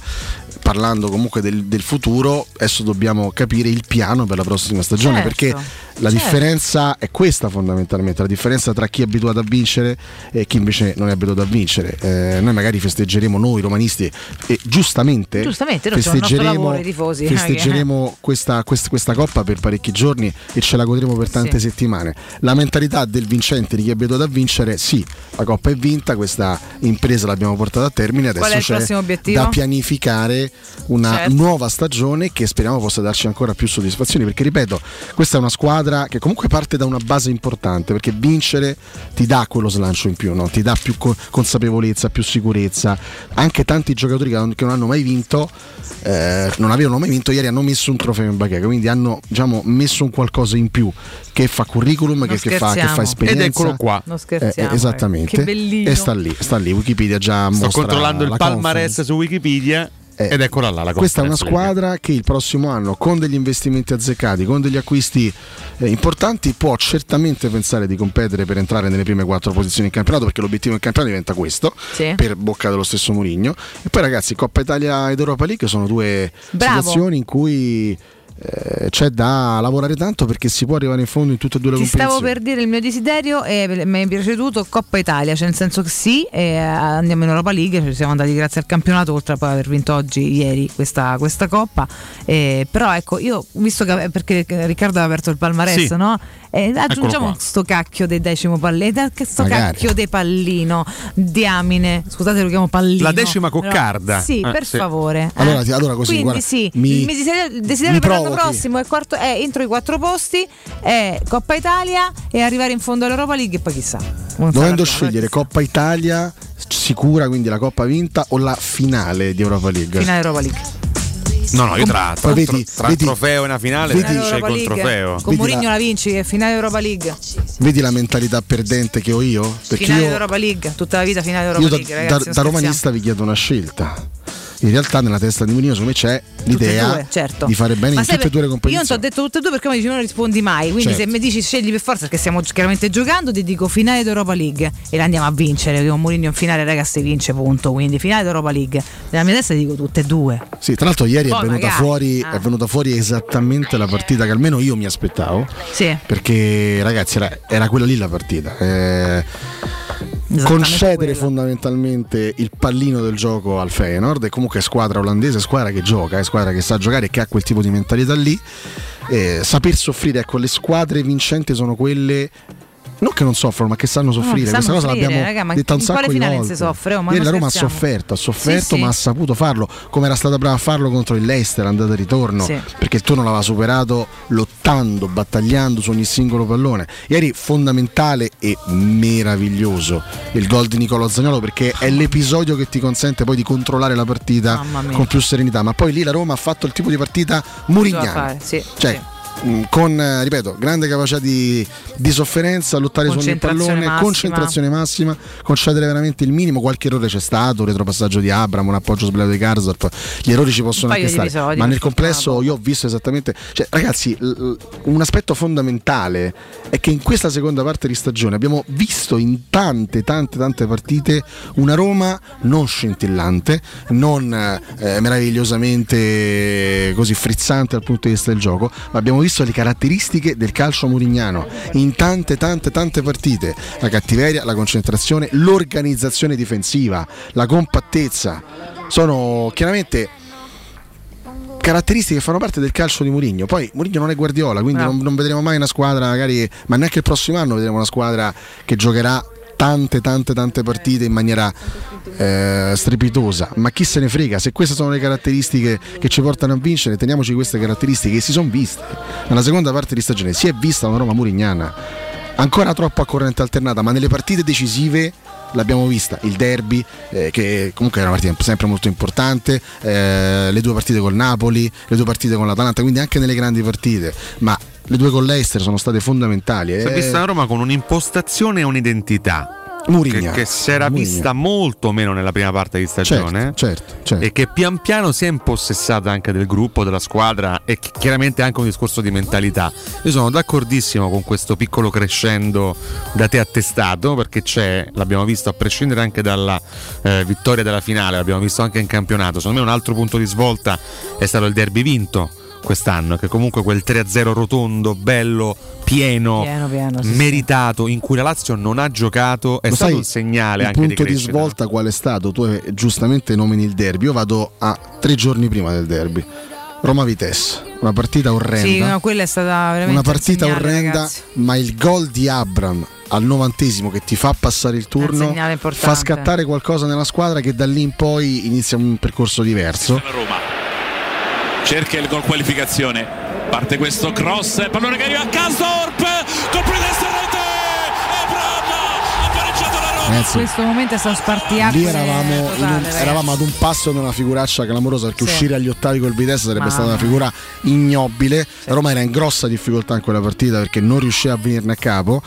[0.65, 5.29] Parlando comunque del, del futuro, adesso dobbiamo capire il piano per la prossima stagione Certo,
[5.29, 5.49] perché
[5.99, 6.25] la certo.
[6.25, 9.95] differenza è questa fondamentalmente, la differenza tra chi è abituato a vincere
[10.33, 11.97] e chi invece non è abituato a vincere.
[12.01, 14.11] Eh, noi magari festeggeremo noi romanisti
[14.47, 20.33] e giustamente, Giustamente, festeggeremo, lavoro, i tifosi, festeggeremo questa, quest- questa coppa per parecchi giorni
[20.55, 21.69] e ce la godremo per tante Sì.
[21.69, 22.15] settimane.
[22.41, 25.05] La mentalità del vincente, di chi è abituato a vincere, sì,
[25.37, 30.51] la coppa è vinta, questa impresa l'abbiamo portata a termine, adesso c'è da pianificare
[30.87, 31.35] una Certo.
[31.35, 34.81] nuova stagione che speriamo possa darci ancora più soddisfazioni perché ripeto
[35.15, 38.77] questa è una squadra che comunque parte da una base importante perché vincere
[39.15, 40.49] ti dà quello slancio in più no?
[40.49, 42.99] ti dà più co- consapevolezza più sicurezza
[43.35, 45.49] anche tanti giocatori che non, hanno mai vinto
[46.03, 49.63] eh, non avevano mai vinto ieri hanno messo un trofeo in bacheca quindi hanno diciamo,
[49.65, 50.91] messo un qualcosa in più
[51.33, 54.03] che fa curriculum che, che fa, che fa esperienza Ed eccolo qua.
[54.05, 55.89] Non scherziamo, Eh, esattamente Che bellino.
[55.91, 60.71] e sta lì sta lì Wikipedia già Sto controllando il palmarès su Wikipedia ed eccola
[60.71, 64.61] là la Questa è una squadra che il prossimo anno, con degli investimenti azzeccati, con
[64.61, 65.33] degli acquisti
[65.79, 70.25] eh, importanti, può certamente pensare di competere per entrare nelle prime quattro posizioni in campionato,
[70.25, 72.13] perché l'obiettivo in campionato diventa questo, Sì.
[72.17, 73.55] per bocca dello stesso Mourinho.
[73.83, 76.81] E poi ragazzi, Coppa Italia ed Europa League sono due Bravo.
[76.81, 77.97] situazioni in cui
[78.37, 81.71] eh, c'è da lavorare tanto perché si può arrivare in fondo in tutte e due
[81.73, 82.33] le Ti stavo competizioni.
[82.35, 85.89] per dire il mio desiderio e mi è piaciuto Coppa Italia, cioè nel senso che
[85.89, 89.51] sì, eh, andiamo in Europa League, ci siamo andati grazie al campionato, oltre a poi
[89.51, 91.87] aver vinto oggi, ieri, questa, questa Coppa.
[92.25, 95.97] Eh, però ecco, io visto che perché Riccardo ha aperto il palmarès, Sì.
[95.97, 96.19] no?
[96.57, 97.37] Eh, aggiungiamo qua.
[97.37, 99.73] sto cacchio del decimo pallino, sto Magari.
[99.73, 103.03] cacchio de pallino, diamine, scusate lo chiamo pallino.
[103.03, 104.21] La decima però- coccarda.
[104.21, 104.77] Sì, Eh, per sì.
[104.77, 105.23] favore.
[105.25, 105.31] eh.
[105.43, 109.17] Allora, ti- allora così, Quindi guarda, sì, mi- il desiderio, per l'anno prossimo è, quarto-
[109.17, 110.47] è entro i quattro posti,
[110.81, 113.99] è Coppa Italia e arrivare in fondo all'Europa League e poi chissà.
[114.37, 116.33] Dovendo scegliere Coppa Italia
[116.69, 119.99] sicura, quindi la Coppa vinta o la finale di Europa League?
[119.99, 120.61] Finale Europa League.
[121.53, 124.65] No, no, io tra, tra, vedi- tra vedi- trofeo e una finale vedi- il League.
[124.65, 125.19] trofeo.
[125.23, 127.15] Con Mourinho la- vinci, è finale Europa League.
[127.59, 129.59] Vedi la mentalità perdente che ho io?
[129.69, 132.17] Perché finale io, Europa League, tutta la vita finale Europa io da, League, da- ragazzi.
[132.17, 132.51] da scherziamo.
[132.57, 133.95] romanista vi chiedo una scelta.
[134.65, 137.45] In realtà nella testa di Mourinho secondo me c'è l'idea due, certo.
[137.45, 139.01] di fare bene Ma in tutte e due le per- Io non ti ho competizioni.
[139.03, 140.71] detto tutte e due perché mi dici non rispondi mai.
[140.71, 140.99] Quindi Certo.
[141.01, 144.73] se mi dici scegli per forza perché stiamo chiaramente giocando, ti dico finale d'Europa League
[144.89, 145.87] e la andiamo a vincere.
[145.87, 147.73] Con Mourinho in finale, ragazzi, vince, punto.
[147.73, 148.83] Quindi finale d'Europa League.
[149.11, 150.41] Nella mia testa ti dico tutte e due.
[150.59, 152.31] Sì, tra l'altro ieri è venuta, magari, fuori, ah.
[152.33, 155.47] è venuta fuori esattamente la partita che almeno io mi aspettavo.
[155.73, 155.95] Sì.
[156.07, 158.57] Perché ragazzi era, era quella lì la partita.
[158.57, 159.25] Eh,
[160.43, 165.83] concedere fondamentalmente il pallino del gioco al Feyenoord e comunque è squadra olandese, squadra che
[165.83, 168.39] gioca, è squadra che sa giocare e che ha quel tipo di mentalità lì.
[169.09, 172.31] Eh, saper soffrire, ecco, le squadre vincenti sono quelle
[172.99, 174.45] non che non soffrono, ma che sanno soffrire.
[174.45, 176.57] che Questa sanno cosa soffrire, l'abbiamo raga, ma detta un sacco di volte.
[176.57, 176.95] soffre?
[176.95, 178.81] Oh, Ieri la Roma ha sofferto, ha sofferto, Sì, sì.
[178.81, 181.97] ma ha saputo farlo, come era stata brava a farlo contro il Leicester, andata e
[181.97, 182.59] ritorno, Sì.
[182.79, 186.87] perché il turno l'aveva superato lottando, battagliando su ogni singolo pallone.
[187.09, 190.03] Ieri fondamentale e meraviglioso
[190.33, 194.05] il gol di Nicolo Zagnolo perché è l'episodio che ti consente poi di controllare la
[194.05, 194.63] partita
[194.93, 198.37] con più serenità, ma poi lì la Roma ha fatto il tipo di partita murignana.
[198.41, 199.13] sì, Cioè, sì.
[199.69, 201.67] Con eh, ripeto grande capacità di,
[201.97, 204.01] di sofferenza lottare su ogni pallone massima.
[204.01, 206.61] concentrazione massima concedere veramente il minimo.
[206.61, 209.89] Qualche errore c'è stato un retropassaggio di Abram un appoggio sbagliato di Karsdorp.
[210.23, 213.67] Gli errori ci possono anche stare episodi, ma nel complesso io ho visto esattamente cioè
[213.71, 216.35] ragazzi l- un aspetto fondamentale
[216.71, 221.23] è che in questa seconda parte di stagione abbiamo visto in tante tante tante partite
[221.57, 224.33] una Roma non scintillante non
[224.79, 230.37] eh, meravigliosamente così frizzante dal punto di vista del gioco ma abbiamo visto le caratteristiche
[230.37, 237.47] del calcio murignano in tante tante tante partite la cattiveria la concentrazione l'organizzazione difensiva la
[237.47, 238.43] compattezza
[238.89, 240.09] sono chiaramente
[241.59, 243.47] caratteristiche che fanno parte del calcio di Mourinho.
[243.47, 244.97] Poi Mourinho non è Guardiola, quindi Bravo.
[244.97, 248.35] non, non vedremo mai una squadra, magari, ma neanche il prossimo anno vedremo una squadra
[248.67, 249.25] che giocherà
[249.57, 251.53] tante tante tante partite in maniera
[252.17, 253.51] eh, strepitosa.
[253.57, 254.39] Ma chi se ne frega?
[254.39, 258.33] Se queste sono le caratteristiche che ci portano a vincere, teniamoci queste caratteristiche che si
[258.33, 258.83] sono viste.
[259.29, 261.75] Nella seconda parte di stagione si è vista una Roma Murignana
[262.37, 265.13] ancora troppo a corrente alternata, ma nelle partite decisive
[265.53, 270.61] l'abbiamo vista, il derby eh, che comunque è una partita sempre molto importante, eh, le
[270.61, 274.59] due partite col Napoli, le due partite con l'Atalanta, quindi anche nelle grandi partite, ma
[274.87, 276.79] le due con l'Ester sono state fondamentali.
[276.81, 276.95] Si è eh.
[276.95, 279.61] vista la Roma con un'impostazione e un'identità.
[279.87, 280.31] Murigna.
[280.31, 281.11] Che, che si era Murigna.
[281.11, 284.25] vista molto meno nella prima parte di stagione Certo, certo.
[284.25, 288.41] e che pian piano si è impossessata anche del gruppo, della squadra e chi- chiaramente
[288.41, 289.71] anche un discorso di mentalità.
[290.05, 292.75] Io sono d'accordissimo con questo piccolo crescendo
[293.13, 296.59] da te attestato perché c'è, l'abbiamo visto a prescindere anche dalla
[297.03, 299.39] eh, vittoria della finale, l'abbiamo visto anche in campionato.
[299.39, 300.79] Secondo me un altro punto di svolta
[301.19, 302.31] è stato il derby vinto
[302.65, 308.25] quest'anno, che comunque quel 3-0 rotondo, bello, pieno, Pieno, pieno, sì, meritato, in cui la
[308.25, 311.19] Lazio non ha giocato, è Lo stato sai, un segnale il anche punto di di,
[311.19, 312.33] svolta qual è stato?
[312.33, 316.25] Tu eh, giustamente nomini il derby, io vado a tre giorni prima del derby.
[316.81, 318.67] Roma-Vitesse, una partita orrenda.
[318.67, 321.23] Sì, no, quella è stata veramente una un partita segnale, orrenda, ragazzi.
[321.35, 325.35] ma il gol di Abram al novantesimo che ti fa passare il turno
[325.73, 330.01] fa scattare qualcosa nella squadra che da lì in poi inizia un percorso diverso.
[330.11, 330.54] Roma
[331.65, 333.07] cerca il gol qualificazione
[333.51, 335.99] parte questo cross pallone che arriva a Kasdorp
[336.51, 341.17] colpo di testa rete e Brava ha pareggiato la Roma Ragazzi, questo momento è stato
[341.17, 343.03] spartiacque Lì eravamo, in un- totale, ragazzi.
[343.03, 345.31] eravamo ad un passo da una figuraccia clamorosa perché Sì.
[345.31, 347.33] uscire agli ottavi col Vitesse sarebbe Mamma stata una figura
[347.63, 348.47] ignobile.
[348.65, 351.77] La Roma era in grossa difficoltà in quella partita perché non riusciva a venirne a
[351.77, 352.23] capo.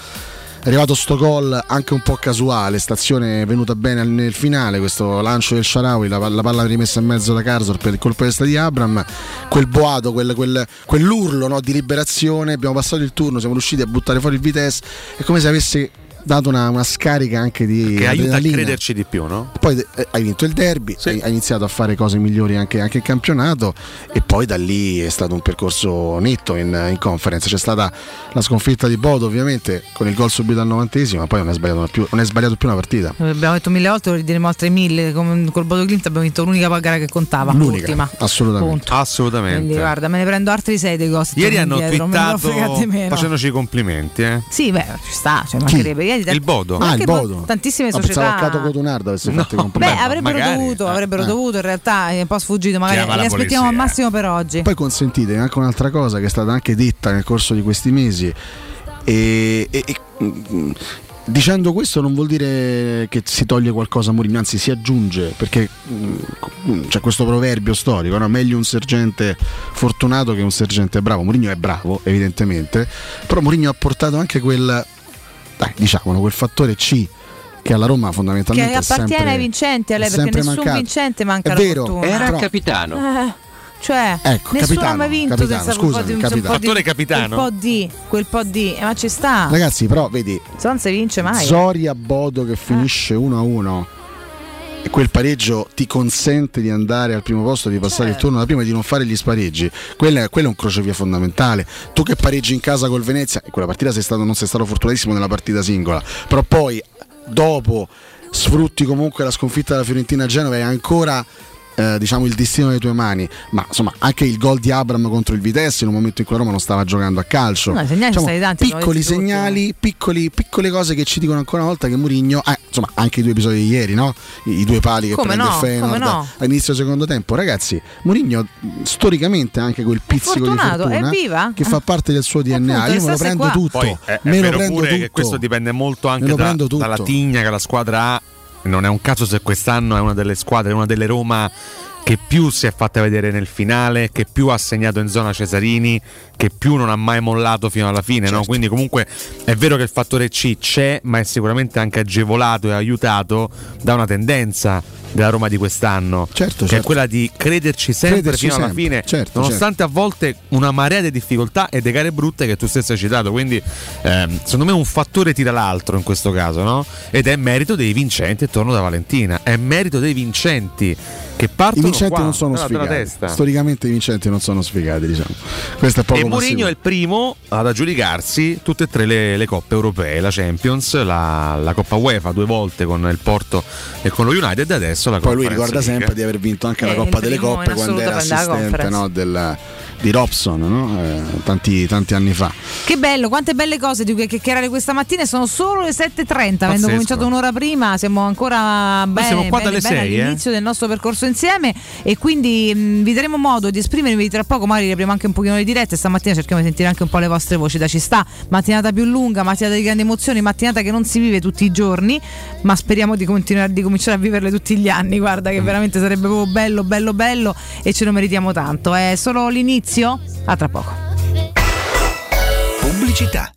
[0.60, 5.54] È arrivato sto gol anche un po' casuale, stazione venuta bene nel finale, questo lancio
[5.54, 8.58] del Sharawi, la, la palla rimessa in mezzo da Karsor per il colpo di di
[8.58, 9.04] Abram,
[9.50, 13.86] quel boato, quel- quel- quell'urlo no, di liberazione, abbiamo passato il turno, siamo riusciti a
[13.86, 14.82] buttare fuori il Vitesse,
[15.16, 15.92] è come se avesse
[16.28, 19.52] dato una, una scarica anche di Che aiuta a crederci di più, no?
[19.60, 22.98] Poi eh, hai vinto il derby, hai, hai iniziato a fare cose migliori anche, anche
[22.98, 23.74] in campionato
[24.14, 27.48] e poi da lì è stato un percorso netto in, in conference.
[27.50, 27.92] C'è stata
[28.34, 31.54] la sconfitta di Bodo ovviamente con il gol subito al novantesimo, ma poi non è
[31.54, 33.14] sbagliato più, non è sbagliato più una partita.
[33.18, 35.14] Abbiamo detto mille volte, lo ridiremo altre mille.
[35.14, 37.54] Come col Bodo Clint abbiamo vinto l'unica gara che contava.
[37.54, 38.10] L'unica, l'ultima.
[38.20, 38.70] assolutamente.
[38.70, 38.94] Punto.
[38.94, 39.58] Assolutamente.
[39.58, 41.40] Quindi guarda, me ne prendo altri sei dei costi.
[41.40, 42.50] Ieri hanno indietro, twittato
[43.10, 44.42] facendoci i complimenti, eh.
[44.50, 46.04] Sì, beh, ci sta, cioè mancherebbe.
[46.04, 46.78] Ieri da- Il Bodo.
[46.78, 47.44] ma Ah, il Bodo.
[47.46, 48.36] Tantissime Ah, pensavo società.
[48.36, 50.02] a Cato Cotunardo avesse fatto i Beh, complimenti.
[50.02, 50.58] avrebbero magari.
[50.58, 51.26] dovuto, avrebbero Eh.
[51.26, 54.62] dovuto, in realtà è un po' sfuggito, magari Chiama li aspettiamo al massimo per oggi.
[54.62, 58.34] Poi consentite anche un'altra cosa che è stata anche detta nel corso di questi mesi
[59.04, 60.72] e, e- e- mm,
[61.30, 65.68] dicendo questo non vuol dire che si toglie qualcosa a Mourinho, anzi si aggiunge perché
[65.92, 68.28] mm, c'è questo proverbio storico, no?
[68.28, 69.36] meglio un sergente
[69.72, 71.24] fortunato che un sergente bravo.
[71.24, 72.88] Mourinho è bravo, evidentemente,
[73.26, 74.86] però Mourinho ha portato anche quel
[75.58, 77.06] dai, diciamolo, quel fattore C
[77.62, 80.76] che alla Roma fondamentalmente Che è appartiene sempre- ai vincenti, a lei, perché nessun mancato.
[80.78, 82.08] vincente manca È la vero, fortuna.
[82.08, 82.96] Era Però- capitano.
[83.28, 83.34] Eh,
[83.80, 86.42] cioè, Ecco, nessuno capitano, ha mai vinto capitano, senza quel po' scusami, di, un capitano.
[86.54, 87.36] po' di Fattore capitano?
[87.36, 89.48] quel po' di, quel po' di, eh, ma ci sta.
[89.52, 91.46] Ragazzi, però vedi, Se non si vince mai.
[91.46, 93.88] Zoria Bodo che finisce 1 a 1
[94.82, 98.46] e quel pareggio ti consente di andare al primo posto, di passare il turno da
[98.46, 99.70] prima e di non fare gli spareggi.
[99.98, 101.66] Quello è, quello è un crocevia fondamentale.
[101.94, 104.66] Tu che pareggi in casa col Venezia, in quella partita sei stato, non sei stato
[104.66, 106.82] fortunatissimo nella partita singola, però poi
[107.28, 107.88] dopo
[108.30, 111.26] sfrutti comunque la sconfitta della Fiorentina a Genova e ancora
[111.80, 113.28] eh, diciamo il destino nelle tue mani.
[113.52, 116.36] Ma insomma anche il gol di Abram contro il Vitesse in un momento in cui
[116.36, 117.72] la Roma non stava giocando a calcio.
[117.72, 121.62] No, segnali Diciamo, sono stati tanti, piccoli segnali piccoli- piccole cose che ci dicono ancora
[121.62, 124.14] una volta che Mourinho eh, insomma anche i due episodi di ieri no?
[124.46, 126.28] I, i due pali che Come prende no, il Feyenoord no.
[126.40, 127.36] all'inizio del secondo tempo.
[127.36, 132.42] Ragazzi Mourinho mh, storicamente anche quel pizzico fortunato, di fortuna che fa parte del suo
[132.42, 133.52] DNA Appunto, io me lo prendo qua.
[133.52, 133.80] tutto.
[133.80, 135.02] Poi è, è me lo vero prendo pure tutto.
[135.02, 138.22] che questo dipende molto anche lo da- dalla tigna che la squadra ha.
[138.68, 141.50] Non è un caso se quest'anno è una delle squadre, una delle Roma
[142.04, 146.02] che più si è fatta vedere nel finale, che più ha segnato in zona Cesarini,
[146.38, 148.28] che più non ha mai mollato fino alla fine.
[148.28, 148.36] Certo.
[148.38, 148.46] no?
[148.46, 149.06] Quindi comunque
[149.44, 153.50] è vero che il fattore C c'è, ma è sicuramente anche agevolato e aiutato
[153.82, 156.86] da una tendenza della Roma di quest'anno, Certo, che è certo.
[156.86, 161.02] quella di crederci sempre Crederci fino alla sempre, fine, certo, nonostante a volte una marea
[161.02, 163.32] di difficoltà e di gare brutte che tu stesso hai citato.
[163.32, 163.62] Quindi,
[164.04, 166.86] ehm, secondo me, un fattore tira l'altro in questo caso, no?
[167.10, 170.96] Ed è merito dei vincenti, e torno da Valentina, è merito dei vincenti
[171.38, 173.28] che i partono vincenti qua, non sono sfigati testa.
[173.28, 175.30] storicamente i vincenti non sono sfigati diciamo
[175.78, 176.24] questo è poco E.
[176.26, 181.02] Mourinho è il primo ad aggiudicarsi tutte e tre le, le coppe europee, la Champions,
[181.04, 183.64] la, la Coppa UEFA due volte con il Porto
[184.02, 186.00] e con lo United e adesso la poi lui Conference ricorda League.
[186.00, 189.58] sempre di aver vinto anche Eh, la Coppa delle Coppe quando era assistente no, del-
[190.02, 191.04] di Robson no?
[191.04, 192.52] Eh, tanti, tanti anni fa
[192.86, 196.88] Che bello, quante belle cose di cui chiacchierare questa mattina sono solo le 7.30, avendo
[196.88, 200.22] cominciato un'ora prima, siamo ancora bene, siamo qua bene, dalle bene sei, eh.
[200.22, 204.68] all'inizio del nostro percorso insieme e quindi mh, vi daremo modo di esprimervi tra poco,
[204.68, 207.28] magari apriamo anche un pochino le dirette, stamattina cerchiamo di sentire anche un po' le
[207.28, 211.04] vostre voci da ci sta, mattinata più lunga, mattinata di grandi emozioni, mattinata che non
[211.04, 212.20] si vive tutti i giorni,
[212.62, 215.54] ma speriamo di continuare di cominciare a viverle tutti gli anni, guarda Mm.
[215.54, 219.87] che veramente sarebbe proprio bello, bello, bello e ce lo meritiamo tanto, è solo l'inizio?
[220.46, 220.92] A tra poco.
[222.82, 223.57] Pubblicità.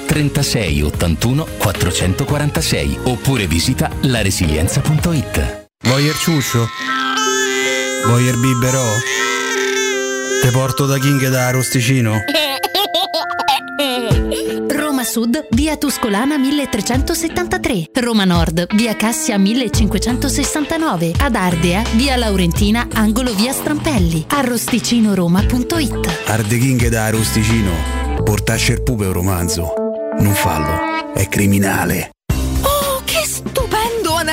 [0.11, 5.69] 36 81 446 oppure visita laresilienza.it.
[5.87, 6.67] Voyer ciuscio?
[8.07, 8.83] Voyer biberò?
[10.41, 12.17] Te porto da King da Arosticino?
[14.67, 17.91] Roma Sud, via Tuscolana 1373.
[17.93, 21.13] Roma Nord, via Cassia 1569.
[21.19, 24.25] Ad Ardea, via Laurentina, angolo via Strampelli.
[24.27, 26.25] Arrosticinoroma.it.
[26.25, 27.71] Arde King da Arosticino.
[28.25, 29.90] Portasce il pupe un romanzo.
[30.19, 32.11] Non fallo, è criminale.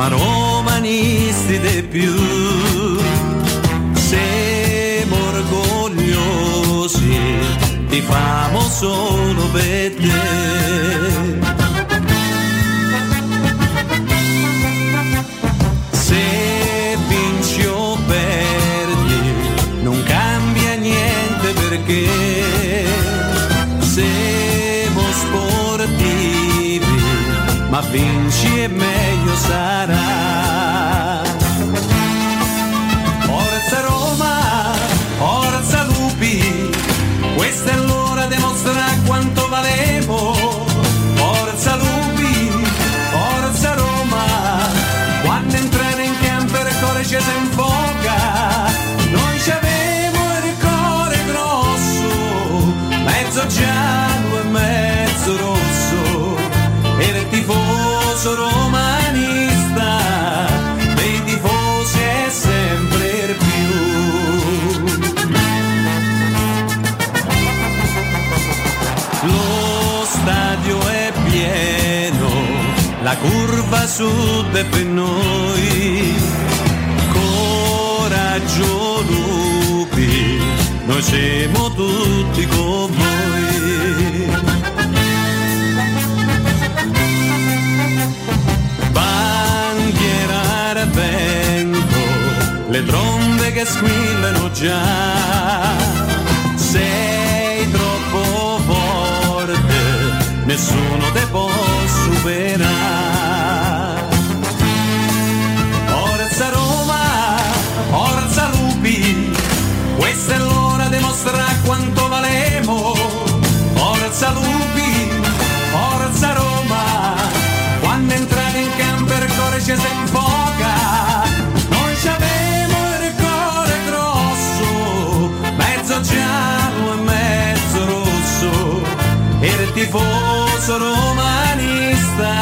[0.00, 2.14] Ma romanisti di più.
[3.92, 7.18] Siamo orgogliosi,
[7.90, 11.09] ti famo solo per te.
[27.80, 30.09] Ma vinci e meglio sarà.
[73.98, 76.14] È per noi.
[77.12, 80.38] Coraggio lupi,
[80.86, 84.30] noi siamo tutti con voi.
[88.92, 91.78] Bandiera vento,
[92.68, 95.76] le trombe che squillano già.
[96.54, 101.50] Sei troppo forte, nessuno te può
[102.04, 103.09] superare.
[129.70, 132.32] Il tifoso romanista,